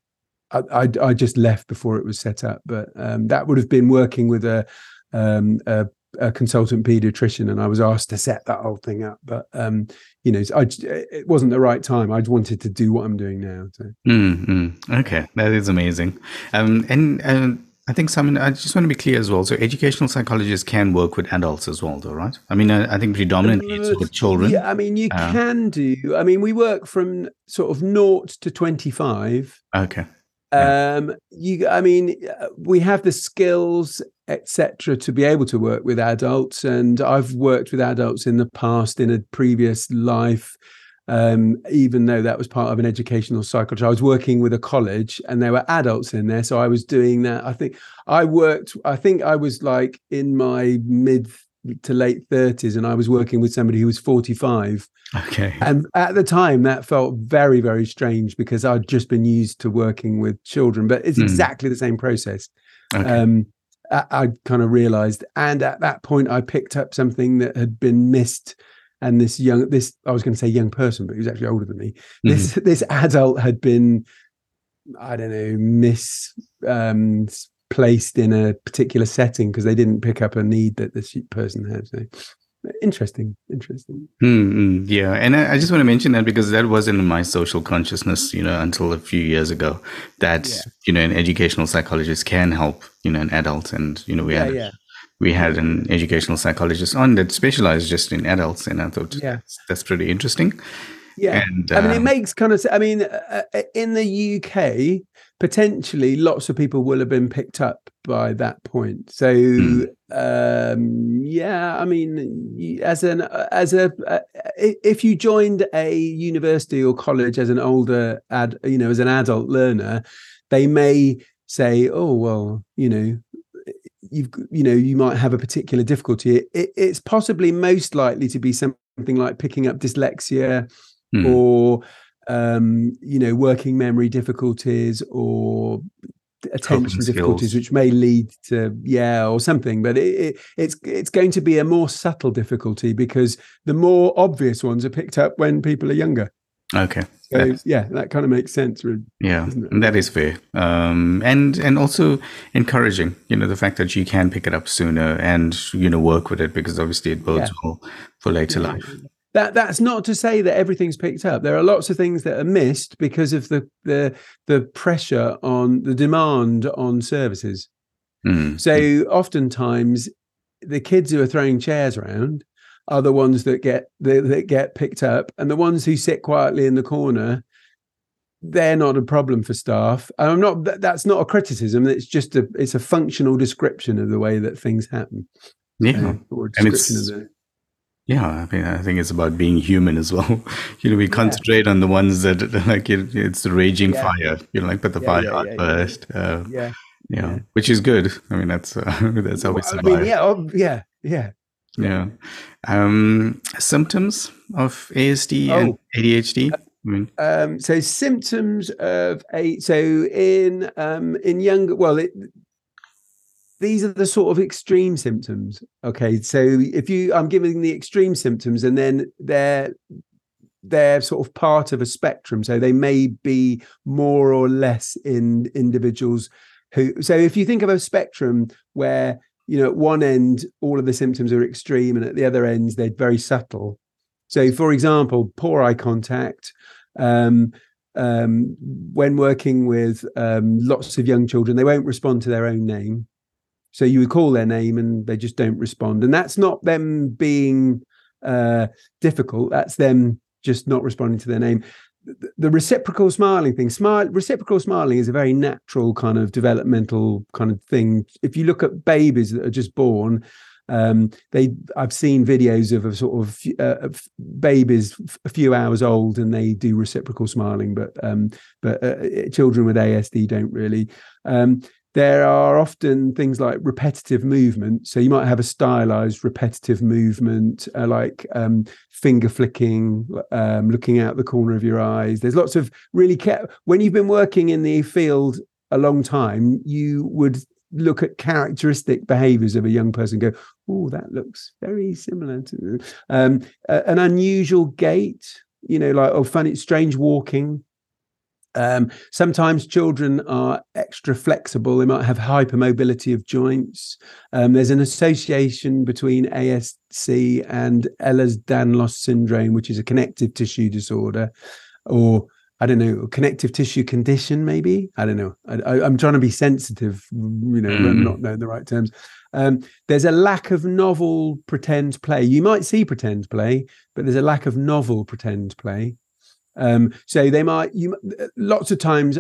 I, 0.50 0.62
I, 0.72 0.88
I, 1.00 1.14
just 1.14 1.36
left 1.36 1.68
before 1.68 1.96
it 1.96 2.04
was 2.04 2.18
set 2.18 2.42
up. 2.42 2.60
But 2.66 2.88
um, 2.96 3.28
that 3.28 3.46
would 3.46 3.56
have 3.56 3.68
been 3.68 3.88
working 3.88 4.26
with 4.26 4.44
a, 4.44 4.66
um, 5.12 5.60
a, 5.66 5.86
a, 6.18 6.32
consultant 6.32 6.84
pediatrician, 6.84 7.48
and 7.48 7.62
I 7.62 7.68
was 7.68 7.80
asked 7.80 8.10
to 8.10 8.18
set 8.18 8.44
that 8.46 8.60
whole 8.60 8.78
thing 8.78 9.04
up. 9.04 9.18
But 9.24 9.46
um, 9.52 9.86
you 10.24 10.32
know, 10.32 10.42
I, 10.56 10.66
it 10.80 11.28
wasn't 11.28 11.52
the 11.52 11.60
right 11.60 11.82
time. 11.82 12.10
I 12.10 12.20
wanted 12.20 12.60
to 12.62 12.68
do 12.68 12.92
what 12.92 13.06
I'm 13.06 13.16
doing 13.16 13.40
now. 13.40 13.68
So. 13.72 13.84
Mm-hmm. 14.08 14.92
Okay, 14.92 15.28
that 15.36 15.52
is 15.52 15.68
amazing. 15.68 16.18
Um, 16.52 16.84
and. 16.88 17.66
I 17.88 17.92
think 17.92 18.10
Simon, 18.10 18.38
I 18.38 18.50
just 18.50 18.76
want 18.76 18.84
to 18.84 18.88
be 18.88 18.94
clear 18.94 19.18
as 19.18 19.28
well. 19.28 19.44
So 19.44 19.56
educational 19.56 20.08
psychologists 20.08 20.62
can 20.62 20.92
work 20.92 21.16
with 21.16 21.32
adults 21.32 21.66
as 21.66 21.82
well, 21.82 21.98
though, 21.98 22.12
right? 22.12 22.38
I 22.48 22.54
mean, 22.54 22.70
I, 22.70 22.94
I 22.94 22.98
think 22.98 23.16
predominantly 23.16 23.74
it's 23.74 23.98
with 23.98 24.12
children. 24.12 24.52
Yeah, 24.52 24.70
I 24.70 24.74
mean, 24.74 24.96
you 24.96 25.08
uh, 25.10 25.32
can 25.32 25.68
do. 25.68 26.14
I 26.16 26.22
mean, 26.22 26.40
we 26.40 26.52
work 26.52 26.86
from 26.86 27.28
sort 27.48 27.72
of 27.72 27.82
naught 27.82 28.28
to 28.42 28.52
twenty-five. 28.52 29.60
Okay. 29.74 30.06
Um, 30.52 31.16
you, 31.30 31.66
I 31.66 31.80
mean, 31.80 32.14
we 32.56 32.78
have 32.80 33.02
the 33.02 33.10
skills, 33.10 34.00
etc., 34.28 34.96
to 34.98 35.12
be 35.12 35.24
able 35.24 35.46
to 35.46 35.58
work 35.58 35.82
with 35.82 35.98
adults, 35.98 36.62
and 36.62 37.00
I've 37.00 37.32
worked 37.32 37.72
with 37.72 37.80
adults 37.80 38.26
in 38.26 38.36
the 38.36 38.46
past 38.46 39.00
in 39.00 39.10
a 39.10 39.20
previous 39.32 39.90
life 39.90 40.56
um, 41.08 41.56
even 41.70 42.06
though 42.06 42.22
that 42.22 42.38
was 42.38 42.48
part 42.48 42.72
of 42.72 42.78
an 42.78 42.86
educational 42.86 43.42
psychology. 43.42 43.84
I 43.84 43.88
was 43.88 44.02
working 44.02 44.40
with 44.40 44.52
a 44.52 44.58
college 44.58 45.20
and 45.28 45.42
there 45.42 45.52
were 45.52 45.64
adults 45.68 46.14
in 46.14 46.28
there. 46.28 46.44
So 46.44 46.60
I 46.60 46.68
was 46.68 46.84
doing 46.84 47.22
that. 47.22 47.44
I 47.44 47.52
think 47.52 47.76
I 48.06 48.24
worked, 48.24 48.76
I 48.84 48.96
think 48.96 49.22
I 49.22 49.36
was 49.36 49.62
like 49.62 50.00
in 50.10 50.36
my 50.36 50.78
mid 50.84 51.30
to 51.82 51.94
late 51.94 52.28
30s 52.28 52.76
and 52.76 52.86
I 52.86 52.94
was 52.94 53.08
working 53.08 53.40
with 53.40 53.52
somebody 53.52 53.80
who 53.80 53.86
was 53.86 53.98
45. 53.98 54.88
Okay. 55.14 55.54
And 55.60 55.86
at 55.94 56.14
the 56.14 56.24
time 56.24 56.62
that 56.62 56.84
felt 56.84 57.16
very, 57.18 57.60
very 57.60 57.86
strange 57.86 58.36
because 58.36 58.64
I'd 58.64 58.88
just 58.88 59.08
been 59.08 59.24
used 59.24 59.60
to 59.60 59.70
working 59.70 60.20
with 60.20 60.42
children, 60.44 60.88
but 60.88 61.04
it's 61.04 61.18
mm. 61.18 61.24
exactly 61.24 61.68
the 61.68 61.76
same 61.76 61.96
process. 61.96 62.48
Okay. 62.94 63.08
Um, 63.08 63.46
I, 63.90 64.04
I 64.10 64.28
kind 64.44 64.62
of 64.62 64.70
realized. 64.70 65.24
And 65.36 65.62
at 65.62 65.80
that 65.80 66.02
point, 66.02 66.30
I 66.30 66.40
picked 66.40 66.76
up 66.76 66.94
something 66.94 67.38
that 67.38 67.56
had 67.56 67.78
been 67.78 68.10
missed 68.10 68.56
and 69.02 69.20
this 69.20 69.38
young 69.38 69.68
this 69.68 69.92
i 70.06 70.12
was 70.12 70.22
going 70.22 70.32
to 70.32 70.38
say 70.38 70.46
young 70.46 70.70
person 70.70 71.06
but 71.06 71.12
he 71.14 71.18
was 71.18 71.28
actually 71.28 71.46
older 71.46 71.66
than 71.66 71.76
me 71.76 71.90
mm-hmm. 71.90 72.30
this 72.30 72.54
this 72.64 72.82
adult 72.88 73.38
had 73.38 73.60
been 73.60 74.04
i 74.98 75.16
don't 75.16 75.30
know 75.30 75.56
mis 75.58 76.32
um, 76.66 77.26
placed 77.68 78.18
in 78.18 78.32
a 78.32 78.54
particular 78.54 79.06
setting 79.06 79.50
because 79.50 79.64
they 79.64 79.74
didn't 79.74 80.00
pick 80.00 80.22
up 80.22 80.36
a 80.36 80.42
need 80.42 80.76
that 80.76 80.94
this 80.94 81.16
person 81.30 81.68
had 81.68 81.88
so 81.88 81.98
interesting 82.80 83.34
interesting 83.50 84.08
mm-hmm. 84.22 84.84
yeah 84.86 85.12
and 85.14 85.34
I, 85.34 85.54
I, 85.54 85.58
just 85.58 85.72
want 85.72 85.80
to 85.80 85.84
mention 85.84 86.12
that 86.12 86.24
because 86.24 86.52
that 86.52 86.66
wasn't 86.66 87.00
in 87.00 87.06
my 87.06 87.22
social 87.22 87.60
consciousness 87.60 88.32
you 88.32 88.42
know 88.42 88.60
until 88.60 88.92
a 88.92 88.98
few 88.98 89.20
years 89.20 89.50
ago 89.50 89.80
that 90.20 90.48
yeah. 90.48 90.60
you 90.86 90.92
know 90.92 91.00
an 91.00 91.12
educational 91.12 91.66
psychologist 91.66 92.24
can 92.24 92.52
help 92.52 92.84
you 93.02 93.10
know 93.10 93.20
an 93.20 93.30
adult 93.30 93.72
and 93.72 94.06
you 94.06 94.14
know 94.14 94.22
we 94.22 94.34
yeah, 94.34 94.44
had 94.44 94.54
yeah 94.54 94.70
we 95.22 95.32
had 95.32 95.56
an 95.56 95.86
educational 95.88 96.36
psychologist 96.36 96.96
on 96.96 97.14
that 97.14 97.30
specialized 97.30 97.88
just 97.88 98.12
in 98.12 98.26
adults, 98.26 98.66
and 98.66 98.82
I 98.82 98.90
thought 98.90 99.14
yeah. 99.14 99.38
that's, 99.68 99.84
pretty 99.84 100.10
interesting. 100.10 100.52
Yeah, 101.16 101.44
and, 101.46 101.70
I 101.70 101.80
mean, 101.80 101.90
it 101.92 101.96
um, 101.98 102.04
makes 102.04 102.34
kind 102.34 102.52
of. 102.52 102.66
I 102.72 102.78
mean, 102.78 103.02
uh, 103.02 103.42
uh 103.54 103.62
in 103.72 103.94
the 103.94 104.36
UK, 104.36 105.06
potentially, 105.38 106.16
lots 106.16 106.48
of 106.48 106.56
people 106.56 106.82
will 106.82 106.98
have 106.98 107.08
been 107.08 107.28
picked 107.28 107.60
up 107.60 107.88
by 108.02 108.32
that 108.32 108.64
point. 108.64 109.12
So, 109.12 109.32
mm. 109.32 109.86
um, 110.10 111.22
yeah, 111.22 111.78
I 111.78 111.84
mean, 111.84 112.80
as 112.82 113.04
an 113.04 113.20
as 113.52 113.72
a 113.74 113.92
uh, 114.08 114.20
if 114.56 115.04
you 115.04 115.14
joined 115.14 115.66
a 115.72 115.96
university 115.96 116.82
or 116.82 116.94
college 116.94 117.38
as 117.38 117.48
an 117.48 117.60
older 117.60 118.20
ad, 118.30 118.58
you 118.64 118.78
know, 118.78 118.90
as 118.90 118.98
an 118.98 119.08
adult 119.08 119.48
learner, 119.48 120.02
they 120.50 120.66
may 120.66 121.18
say, 121.46 121.88
"Oh, 121.90 122.14
well, 122.14 122.64
you 122.74 122.88
know, 122.88 123.18
you've 124.12 124.30
you 124.50 124.62
know 124.62 124.72
you 124.72 124.96
might 124.96 125.16
have 125.16 125.34
a 125.34 125.38
particular 125.38 125.82
difficulty 125.82 126.42
it, 126.52 126.70
it's 126.76 127.00
possibly 127.00 127.50
most 127.50 127.94
likely 127.94 128.28
to 128.28 128.38
be 128.38 128.52
something 128.52 129.16
like 129.16 129.38
picking 129.38 129.66
up 129.66 129.78
dyslexia 129.78 130.70
mm. 131.14 131.34
or 131.34 131.82
um, 132.28 132.92
you 133.00 133.18
know 133.18 133.34
working 133.34 133.76
memory 133.76 134.08
difficulties 134.08 135.02
or 135.10 135.82
attention 136.52 137.00
difficulties 137.04 137.54
which 137.54 137.70
may 137.70 137.90
lead 137.90 138.30
to 138.44 138.76
yeah 138.82 139.26
or 139.26 139.40
something. 139.40 139.82
But 139.82 139.98
it, 139.98 140.20
it, 140.20 140.36
it's 140.56 140.76
it's 140.82 141.10
going 141.10 141.30
to 141.32 141.40
be 141.40 141.58
a 141.58 141.64
more 141.64 141.88
subtle 141.88 142.30
difficulty 142.30 142.92
because 142.92 143.36
the 143.64 143.74
more 143.74 144.12
obvious 144.16 144.62
ones 144.64 144.84
are 144.84 144.90
picked 144.90 145.18
up 145.18 145.34
when 145.38 145.62
people 145.62 145.90
are 145.90 145.94
younger 145.94 146.32
Okay. 146.74 147.02
So, 147.32 147.44
yeah. 147.44 147.56
yeah, 147.64 147.88
that 147.92 148.10
kind 148.10 148.24
of 148.24 148.30
makes 148.30 148.52
sense. 148.52 148.84
Really, 148.84 149.02
yeah, 149.20 149.48
that 149.54 149.96
is 149.96 150.10
fair, 150.10 150.36
um, 150.52 151.22
and 151.24 151.56
and 151.56 151.78
also 151.78 152.18
encouraging. 152.52 153.16
You 153.28 153.36
know, 153.36 153.46
the 153.46 153.56
fact 153.56 153.78
that 153.78 153.96
you 153.96 154.04
can 154.04 154.30
pick 154.30 154.46
it 154.46 154.52
up 154.52 154.68
sooner 154.68 155.16
and 155.16 155.56
you 155.72 155.88
know 155.88 155.98
work 155.98 156.28
with 156.28 156.42
it 156.42 156.52
because 156.52 156.78
obviously 156.78 157.12
it 157.12 157.24
bodes 157.24 157.50
yeah. 157.50 157.54
well 157.64 157.80
for 158.18 158.32
later 158.32 158.60
yeah. 158.60 158.72
life. 158.72 158.96
That 159.32 159.54
that's 159.54 159.80
not 159.80 160.04
to 160.04 160.14
say 160.14 160.42
that 160.42 160.56
everything's 160.56 160.98
picked 160.98 161.24
up. 161.24 161.42
There 161.42 161.56
are 161.56 161.62
lots 161.62 161.88
of 161.88 161.96
things 161.96 162.22
that 162.24 162.38
are 162.38 162.44
missed 162.44 162.98
because 162.98 163.32
of 163.32 163.48
the 163.48 163.66
the 163.84 164.14
the 164.46 164.60
pressure 164.60 165.38
on 165.42 165.84
the 165.84 165.94
demand 165.94 166.66
on 166.66 167.00
services. 167.00 167.68
Mm. 168.26 168.60
So 168.60 169.08
oftentimes, 169.10 170.10
the 170.60 170.80
kids 170.80 171.10
who 171.10 171.22
are 171.22 171.26
throwing 171.26 171.58
chairs 171.58 171.96
around 171.96 172.44
are 172.88 173.02
the 173.02 173.12
ones 173.12 173.44
that 173.44 173.62
get 173.62 173.86
that, 174.00 174.28
that 174.28 174.46
get 174.46 174.74
picked 174.74 175.02
up, 175.02 175.32
and 175.38 175.50
the 175.50 175.56
ones 175.56 175.84
who 175.84 175.96
sit 175.96 176.22
quietly 176.22 176.66
in 176.66 176.74
the 176.74 176.82
corner 176.82 177.44
they're 178.42 178.76
not 178.76 178.96
a 178.96 179.02
problem 179.02 179.42
for 179.42 179.54
staff. 179.54 180.10
I'm 180.18 180.40
not. 180.40 180.64
That's 180.80 181.06
not 181.06 181.20
a 181.20 181.24
criticism. 181.24 181.86
It's 181.86 182.06
just 182.06 182.34
a. 182.34 182.48
It's 182.56 182.74
a 182.74 182.80
functional 182.80 183.36
description 183.36 183.98
of 183.98 184.10
the 184.10 184.18
way 184.18 184.38
that 184.38 184.58
things 184.58 184.88
happen. 184.90 185.28
Yeah, 185.78 186.10
uh, 186.10 186.14
or 186.30 186.50
and 186.58 186.66
it's, 186.66 187.10
yeah. 188.06 188.26
I 188.26 188.54
mean, 188.54 188.64
I 188.64 188.78
think 188.78 188.98
it's 188.98 189.10
about 189.10 189.38
being 189.38 189.58
human 189.58 189.96
as 189.96 190.12
well. 190.12 190.42
you 190.80 190.90
know, 190.90 190.96
we 190.96 191.04
yeah. 191.04 191.10
concentrate 191.10 191.66
on 191.66 191.80
the 191.80 191.86
ones 191.86 192.22
that 192.22 192.52
like 192.66 192.90
it, 192.90 193.14
it's 193.14 193.44
the 193.44 193.52
raging 193.52 193.92
yeah. 193.92 194.02
fire. 194.02 194.38
You 194.52 194.60
know, 194.60 194.66
like 194.66 194.82
put 194.82 194.92
the 194.92 195.00
yeah, 195.00 195.06
fire 195.06 195.32
out 195.32 195.48
first. 195.56 196.06
Uh, 196.12 196.44
yeah. 196.48 196.72
yeah, 197.08 197.38
which 197.52 197.70
is 197.70 197.80
good. 197.80 198.12
I 198.30 198.36
mean, 198.36 198.48
that's 198.48 198.76
uh, 198.76 198.98
that's 199.14 199.44
how 199.44 199.52
we 199.52 199.62
survive. 199.62 199.86
I 199.86 199.96
mean, 199.98 200.06
yeah, 200.06 200.20
oh, 200.20 200.48
yeah, 200.52 200.82
yeah. 201.02 201.30
Yeah. 201.78 202.08
Um, 202.66 203.40
symptoms 203.58 204.30
of 204.54 204.90
ASD 204.94 205.48
oh. 205.48 205.58
and 205.58 205.78
ADHD. 205.96 206.52
I 206.52 206.58
mean. 206.84 207.10
um, 207.18 207.60
so 207.60 207.80
symptoms 207.80 208.70
of 208.70 209.22
a 209.32 209.58
so 209.60 209.74
in 209.76 210.70
um, 210.76 211.16
in 211.16 211.40
young 211.40 211.76
well 211.76 211.98
it, 211.98 212.10
these 213.60 213.84
are 213.84 213.92
the 213.92 214.06
sort 214.06 214.36
of 214.36 214.42
extreme 214.42 214.96
symptoms. 214.96 215.62
Okay, 215.84 216.20
so 216.20 216.40
if 216.40 216.90
you 216.90 217.14
I'm 217.14 217.28
giving 217.28 217.62
the 217.62 217.72
extreme 217.72 218.14
symptoms 218.14 218.64
and 218.64 218.76
then 218.76 219.12
they're 219.18 219.72
they're 220.62 221.00
sort 221.00 221.26
of 221.26 221.34
part 221.34 221.72
of 221.72 221.82
a 221.82 221.86
spectrum. 221.86 222.44
So 222.44 222.58
they 222.58 222.72
may 222.72 223.08
be 223.08 223.62
more 223.84 224.32
or 224.32 224.48
less 224.48 224.96
in 225.04 225.50
individuals 225.54 226.30
who. 226.72 227.00
So 227.02 227.16
if 227.16 227.36
you 227.36 227.44
think 227.44 227.62
of 227.62 227.68
a 227.68 227.80
spectrum 227.80 228.48
where 228.72 229.20
you 229.46 229.58
know, 229.58 229.66
at 229.66 229.76
one 229.76 230.02
end, 230.02 230.44
all 230.60 230.78
of 230.78 230.86
the 230.86 230.92
symptoms 230.92 231.32
are 231.32 231.42
extreme, 231.42 231.96
and 231.96 232.04
at 232.04 232.14
the 232.14 232.24
other 232.24 232.44
ends, 232.44 232.76
they're 232.76 232.90
very 232.96 233.18
subtle. 233.18 233.78
So, 234.28 234.50
for 234.52 234.72
example, 234.72 235.32
poor 235.36 235.62
eye 235.62 235.74
contact. 235.74 236.52
Um, 236.98 237.52
um, 237.94 238.56
when 238.60 239.16
working 239.16 239.66
with 239.66 240.04
um, 240.16 240.58
lots 240.60 240.96
of 240.96 241.06
young 241.06 241.26
children, 241.26 241.56
they 241.56 241.64
won't 241.64 241.84
respond 241.84 242.22
to 242.22 242.30
their 242.30 242.46
own 242.46 242.64
name. 242.64 243.06
So 243.72 243.84
you 243.84 244.00
would 244.00 244.10
call 244.10 244.30
their 244.30 244.46
name 244.46 244.78
and 244.78 245.06
they 245.06 245.16
just 245.16 245.36
don't 245.36 245.58
respond. 245.58 246.04
And 246.04 246.12
that's 246.12 246.38
not 246.38 246.62
them 246.64 247.08
being 247.10 247.82
uh, 248.22 248.68
difficult. 249.00 249.50
That's 249.50 249.76
them 249.76 250.20
just 250.42 250.66
not 250.68 250.82
responding 250.82 251.18
to 251.20 251.28
their 251.28 251.38
name 251.38 251.64
the 252.36 252.50
reciprocal 252.50 253.10
smiling 253.10 253.54
thing. 253.54 253.70
Smile 253.70 254.08
reciprocal 254.08 254.60
smiling 254.60 254.98
is 254.98 255.08
a 255.08 255.12
very 255.12 255.32
natural 255.32 255.94
kind 255.94 256.18
of 256.18 256.32
developmental 256.32 257.24
kind 257.32 257.50
of 257.50 257.62
thing. 257.64 258.04
If 258.22 258.36
you 258.36 258.44
look 258.44 258.62
at 258.62 258.84
babies 258.84 259.30
that 259.32 259.44
are 259.44 259.50
just 259.50 259.74
born 259.74 260.24
um, 260.68 261.10
they 261.32 261.50
i've 261.76 261.92
seen 261.92 262.24
videos 262.24 262.74
of 262.74 262.84
a 262.84 262.94
sort 262.94 263.20
of, 263.20 263.38
uh, 263.58 263.88
babies 264.40 264.96
a 265.24 265.28
few 265.28 265.54
hours 265.54 265.82
old 265.82 266.18
and 266.18 266.32
they 266.32 266.54
do 266.54 266.76
reciprocal 266.76 267.26
smiling 267.26 267.74
but 267.74 267.92
um, 268.02 268.30
but 268.60 268.82
uh, 268.82 269.28
children 269.30 269.66
with 269.66 269.76
asd 269.76 270.26
don't 270.26 270.52
really. 270.52 270.88
Um, 271.24 271.62
there 271.94 272.24
are 272.24 272.58
often 272.58 273.14
things 273.14 273.40
like 273.40 273.58
repetitive 273.60 274.24
movement. 274.24 274.86
So 274.86 274.98
you 274.98 275.10
might 275.10 275.26
have 275.26 275.40
a 275.40 275.44
stylized 275.44 276.24
repetitive 276.24 276.80
movement, 276.80 277.68
uh, 277.74 277.86
like 277.86 278.26
um, 278.34 278.64
finger 278.90 279.28
flicking, 279.28 280.08
um, 280.30 280.70
looking 280.70 280.98
out 280.98 281.16
the 281.16 281.24
corner 281.24 281.54
of 281.54 281.62
your 281.62 281.80
eyes. 281.80 282.20
There's 282.20 282.36
lots 282.36 282.56
of 282.56 282.70
really. 282.92 283.18
When 283.64 283.80
you've 283.80 283.92
been 283.92 284.08
working 284.08 284.48
in 284.48 284.62
the 284.62 284.82
field 284.82 285.38
a 285.70 285.78
long 285.78 286.02
time, 286.02 286.60
you 286.64 287.04
would 287.06 287.38
look 287.72 288.02
at 288.02 288.18
characteristic 288.18 289.06
behaviors 289.06 289.56
of 289.56 289.64
a 289.64 289.70
young 289.70 289.92
person 289.92 290.18
go 290.18 290.30
oh 290.68 290.90
that 290.90 291.10
looks 291.10 291.52
very 291.62 291.94
similar 291.94 292.42
to 292.42 292.78
um, 293.08 293.40
an 293.70 293.98
unusual 293.98 294.66
gait 294.66 295.42
you 295.62 295.78
know 295.78 295.90
like 295.90 296.10
oh 296.12 296.22
funny 296.22 296.54
strange 296.54 296.96
walking 296.96 297.64
um, 298.54 298.90
sometimes 299.10 299.66
children 299.66 300.20
are 300.26 300.62
extra 300.74 301.14
flexible. 301.14 301.78
They 301.78 301.86
might 301.86 302.04
have 302.04 302.18
hypermobility 302.18 303.14
of 303.14 303.26
joints. 303.26 303.98
Um, 304.32 304.52
there's 304.52 304.70
an 304.70 304.80
association 304.80 305.84
between 305.84 306.26
ASC 306.26 307.44
and 307.48 307.88
Ehlers-Danlos 308.00 308.92
syndrome, 308.92 309.54
which 309.54 309.70
is 309.70 309.78
a 309.78 309.84
connective 309.84 310.34
tissue 310.34 310.68
disorder, 310.68 311.30
or 311.86 312.26
I 312.60 312.66
don't 312.66 312.78
know, 312.78 313.08
connective 313.08 313.50
tissue 313.50 313.82
condition, 313.82 314.44
maybe. 314.44 314.88
I 314.96 315.04
don't 315.04 315.16
know. 315.16 315.34
I, 315.48 315.80
am 315.80 315.96
trying 315.96 316.12
to 316.12 316.20
be 316.20 316.30
sensitive, 316.30 317.04
you 317.10 317.60
know, 317.60 317.70
mm. 317.70 318.04
not 318.04 318.20
knowing 318.20 318.38
the 318.38 318.46
right 318.46 318.64
terms. 318.64 318.92
Um, 319.32 319.64
there's 319.88 320.04
a 320.04 320.12
lack 320.12 320.52
of 320.52 320.64
novel 320.64 321.40
pretend 321.46 322.00
play. 322.02 322.22
You 322.22 322.40
might 322.40 322.64
see 322.64 322.84
pretend 322.84 323.28
play, 323.30 323.66
but 323.96 324.04
there's 324.04 324.16
a 324.16 324.22
lack 324.22 324.46
of 324.46 324.56
novel 324.56 325.04
pretend 325.04 325.56
play. 325.56 325.96
Um, 326.56 326.92
so 327.06 327.30
they 327.30 327.42
might 327.42 327.74
you 327.74 327.96
lots 328.36 328.70
of 328.70 328.78
times 328.78 329.18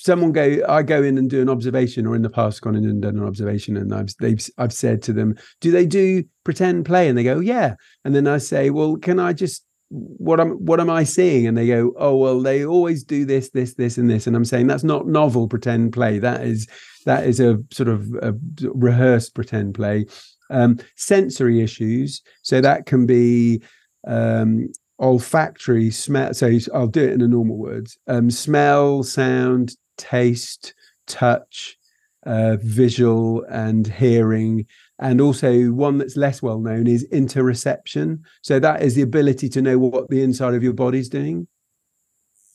someone 0.00 0.32
go 0.32 0.64
I 0.66 0.82
go 0.82 1.02
in 1.02 1.18
and 1.18 1.28
do 1.28 1.42
an 1.42 1.50
observation 1.50 2.06
or 2.06 2.16
in 2.16 2.22
the 2.22 2.30
past 2.30 2.62
gone 2.62 2.74
in 2.74 2.86
and 2.86 3.02
done 3.02 3.18
an 3.18 3.26
observation 3.26 3.76
and 3.76 3.94
I've 3.94 4.14
they've 4.18 4.44
I've 4.56 4.72
said 4.72 5.02
to 5.02 5.12
them, 5.12 5.36
do 5.60 5.70
they 5.70 5.86
do 5.86 6.24
pretend 6.44 6.86
play? 6.86 7.08
And 7.08 7.18
they 7.18 7.24
go, 7.24 7.40
yeah. 7.40 7.74
And 8.04 8.14
then 8.14 8.26
I 8.26 8.38
say, 8.38 8.70
well, 8.70 8.96
can 8.96 9.18
I 9.20 9.32
just 9.34 9.64
what 9.90 10.40
am 10.40 10.52
what 10.52 10.80
am 10.80 10.88
I 10.88 11.04
seeing? 11.04 11.46
And 11.46 11.58
they 11.58 11.66
go, 11.66 11.92
oh 11.98 12.16
well, 12.16 12.40
they 12.40 12.64
always 12.64 13.04
do 13.04 13.24
this, 13.24 13.50
this, 13.50 13.74
this, 13.74 13.98
and 13.98 14.08
this. 14.08 14.26
And 14.26 14.34
I'm 14.34 14.44
saying 14.44 14.68
that's 14.68 14.84
not 14.84 15.06
novel 15.06 15.48
pretend 15.48 15.92
play. 15.92 16.18
That 16.18 16.42
is 16.42 16.66
that 17.04 17.26
is 17.26 17.40
a 17.40 17.58
sort 17.70 17.88
of 17.88 18.12
a 18.22 18.34
rehearsed 18.62 19.34
pretend 19.34 19.74
play. 19.74 20.06
Um, 20.48 20.80
sensory 20.96 21.60
issues, 21.60 22.22
so 22.42 22.60
that 22.60 22.86
can 22.86 23.06
be 23.06 23.62
um, 24.06 24.72
olfactory 25.00 25.90
smell. 25.90 26.34
So 26.34 26.58
I'll 26.74 26.86
do 26.86 27.04
it 27.04 27.12
in 27.12 27.22
a 27.22 27.28
normal 27.28 27.56
words: 27.56 27.98
um, 28.06 28.30
smell, 28.30 29.02
sound, 29.02 29.74
taste, 29.96 30.74
touch, 31.06 31.76
uh, 32.26 32.56
visual, 32.60 33.44
and 33.44 33.86
hearing. 33.86 34.66
And 34.98 35.20
also 35.20 35.70
one 35.70 35.96
that's 35.98 36.16
less 36.16 36.42
well 36.42 36.60
known 36.60 36.86
is 36.86 37.06
interoception. 37.08 38.20
So 38.42 38.60
that 38.60 38.82
is 38.82 38.94
the 38.94 39.02
ability 39.02 39.48
to 39.50 39.62
know 39.62 39.78
what 39.78 40.10
the 40.10 40.22
inside 40.22 40.54
of 40.54 40.62
your 40.62 40.74
body's 40.74 41.08
doing. 41.08 41.48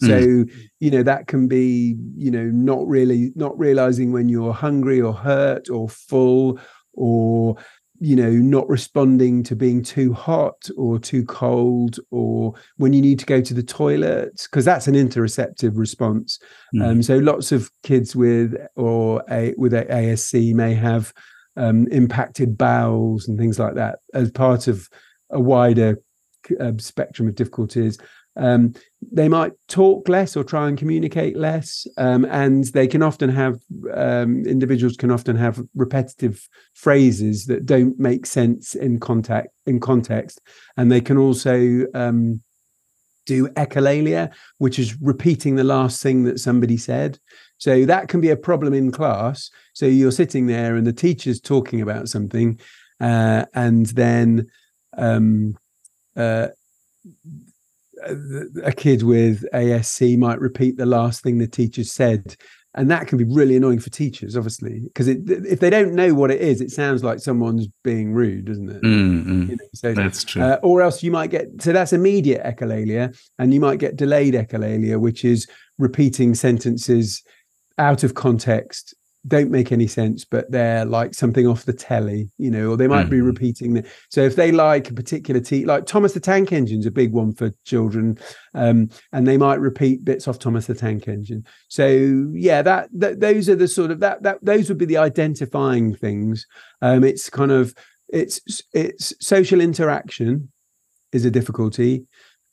So 0.01 0.07
mm. 0.07 0.51
you 0.79 0.91
know 0.91 1.03
that 1.03 1.27
can 1.27 1.47
be 1.47 1.95
you 2.17 2.29
know 2.29 2.43
not 2.43 2.85
really 2.85 3.31
not 3.35 3.57
realizing 3.57 4.11
when 4.11 4.27
you're 4.27 4.53
hungry 4.53 5.01
or 5.01 5.13
hurt 5.13 5.69
or 5.69 5.87
full 5.87 6.59
or 6.93 7.55
you 7.99 8.15
know 8.15 8.29
not 8.29 8.67
responding 8.67 9.41
to 9.43 9.55
being 9.55 9.81
too 9.81 10.11
hot 10.13 10.69
or 10.77 10.99
too 10.99 11.23
cold 11.25 11.97
or 12.11 12.53
when 12.77 12.93
you 12.93 13.01
need 13.01 13.19
to 13.19 13.25
go 13.25 13.39
to 13.39 13.53
the 13.53 13.63
toilet 13.63 14.47
because 14.49 14.65
that's 14.65 14.87
an 14.87 14.95
interoceptive 14.95 15.71
response 15.75 16.39
mm. 16.75 16.85
um, 16.85 17.01
so 17.01 17.17
lots 17.17 17.51
of 17.51 17.69
kids 17.83 18.15
with 18.15 18.55
or 18.75 19.23
a 19.31 19.53
with 19.57 19.73
a 19.73 19.85
asc 19.85 20.53
may 20.53 20.73
have 20.73 21.13
um, 21.57 21.87
impacted 21.87 22.57
bowels 22.57 23.27
and 23.27 23.37
things 23.37 23.57
like 23.57 23.75
that 23.75 23.99
as 24.13 24.29
part 24.29 24.67
of 24.67 24.89
a 25.29 25.39
wider 25.39 25.97
uh, 26.59 26.73
spectrum 26.77 27.27
of 27.29 27.35
difficulties 27.35 27.97
um, 28.37 28.73
they 29.11 29.29
might 29.29 29.53
talk 29.67 30.09
less 30.09 30.35
or 30.35 30.43
try 30.43 30.67
and 30.67 30.77
communicate 30.77 31.37
less 31.37 31.87
um, 31.97 32.25
and 32.25 32.65
they 32.65 32.87
can 32.87 33.01
often 33.01 33.29
have 33.29 33.59
um, 33.93 34.45
individuals 34.45 34.97
can 34.97 35.11
often 35.11 35.35
have 35.35 35.61
repetitive 35.75 36.47
phrases 36.73 37.45
that 37.45 37.65
don't 37.65 37.99
make 37.99 38.25
sense 38.25 38.75
in 38.75 38.99
contact 38.99 39.49
in 39.65 39.79
context. 39.79 40.41
And 40.77 40.91
they 40.91 41.01
can 41.01 41.17
also 41.17 41.85
um, 41.93 42.41
do 43.25 43.47
echolalia 43.49 44.33
which 44.57 44.79
is 44.79 44.99
repeating 45.01 45.55
the 45.55 45.63
last 45.63 46.03
thing 46.03 46.23
that 46.25 46.39
somebody 46.39 46.77
said. 46.77 47.19
So 47.57 47.85
that 47.85 48.09
can 48.09 48.19
be 48.19 48.29
a 48.29 48.37
problem 48.37 48.73
in 48.73 48.91
class. 48.91 49.49
So 49.73 49.85
you're 49.85 50.11
sitting 50.11 50.47
there 50.47 50.75
and 50.75 50.85
the 50.85 50.93
teacher's 50.93 51.39
talking 51.39 51.81
about 51.81 52.09
something 52.09 52.59
uh, 52.99 53.45
and 53.53 53.85
then 53.87 54.47
um, 54.97 55.57
uh, 56.15 56.47
a 58.63 58.71
kid 58.71 59.03
with 59.03 59.45
ASC 59.53 60.17
might 60.17 60.39
repeat 60.39 60.77
the 60.77 60.85
last 60.85 61.23
thing 61.23 61.37
the 61.37 61.47
teacher 61.47 61.83
said. 61.83 62.35
And 62.77 62.91
that 62.91 63.07
can 63.07 63.17
be 63.17 63.23
really 63.23 63.55
annoying 63.55 63.79
for 63.79 63.89
teachers, 63.89 64.35
obviously, 64.35 64.81
because 64.81 65.07
if 65.07 65.61
they 65.61 65.69
don't 65.69 65.93
know 65.93 66.13
what 66.13 66.29
it 66.29 66.41
is, 66.41 66.59
it 66.59 66.71
sounds 66.71 67.05
like 67.05 67.19
someone's 67.19 67.69
being 67.85 68.13
rude, 68.13 68.45
doesn't 68.45 68.69
it? 68.69 68.81
Mm-hmm. 68.81 69.41
You 69.43 69.55
know, 69.55 69.67
so, 69.73 69.93
that's 69.93 70.25
true. 70.25 70.41
Uh, 70.41 70.59
or 70.61 70.81
else 70.81 71.01
you 71.01 71.09
might 71.09 71.29
get 71.29 71.61
so 71.61 71.71
that's 71.71 71.93
immediate 71.93 72.43
echolalia, 72.43 73.17
and 73.39 73.53
you 73.53 73.61
might 73.61 73.79
get 73.79 73.95
delayed 73.95 74.33
echolalia, 74.33 74.99
which 74.99 75.23
is 75.23 75.47
repeating 75.77 76.35
sentences 76.35 77.23
out 77.77 78.03
of 78.03 78.13
context 78.13 78.93
don't 79.27 79.49
make 79.49 79.71
any 79.71 79.87
sense, 79.87 80.23
but 80.23 80.49
they're 80.51 80.85
like 80.85 81.13
something 81.13 81.47
off 81.47 81.65
the 81.65 81.73
telly, 81.73 82.29
you 82.37 82.51
know, 82.51 82.71
or 82.71 82.77
they 82.77 82.87
might 82.87 83.07
mm. 83.07 83.11
be 83.11 83.19
hmm. 83.19 83.25
repeating 83.25 83.73
the. 83.73 83.87
So 84.09 84.21
if 84.21 84.35
they 84.35 84.51
like 84.51 84.89
a 84.89 84.93
particular 84.93 85.41
tea, 85.41 85.65
like 85.65 85.85
Thomas 85.85 86.13
the 86.13 86.19
Tank 86.19 86.51
Engine's 86.51 86.85
a 86.85 86.91
big 86.91 87.11
one 87.11 87.33
for 87.33 87.51
children, 87.65 88.17
um, 88.53 88.89
and 89.11 89.27
they 89.27 89.37
might 89.37 89.59
repeat 89.59 90.05
bits 90.05 90.27
off 90.27 90.39
Thomas 90.39 90.67
the 90.67 90.75
Tank 90.75 91.07
Engine. 91.07 91.45
So 91.67 92.29
yeah, 92.33 92.61
that, 92.61 92.89
that 92.93 93.19
those 93.19 93.49
are 93.49 93.55
the 93.55 93.67
sort 93.67 93.91
of 93.91 93.99
that 94.01 94.23
that 94.23 94.43
those 94.43 94.69
would 94.69 94.77
be 94.77 94.85
the 94.85 94.97
identifying 94.97 95.95
things. 95.95 96.45
Um, 96.81 97.03
it's 97.03 97.29
kind 97.29 97.51
of 97.51 97.73
it's 98.09 98.41
it's 98.73 99.13
social 99.19 99.59
interaction 99.59 100.51
is 101.11 101.25
a 101.25 101.31
difficulty. 101.31 102.05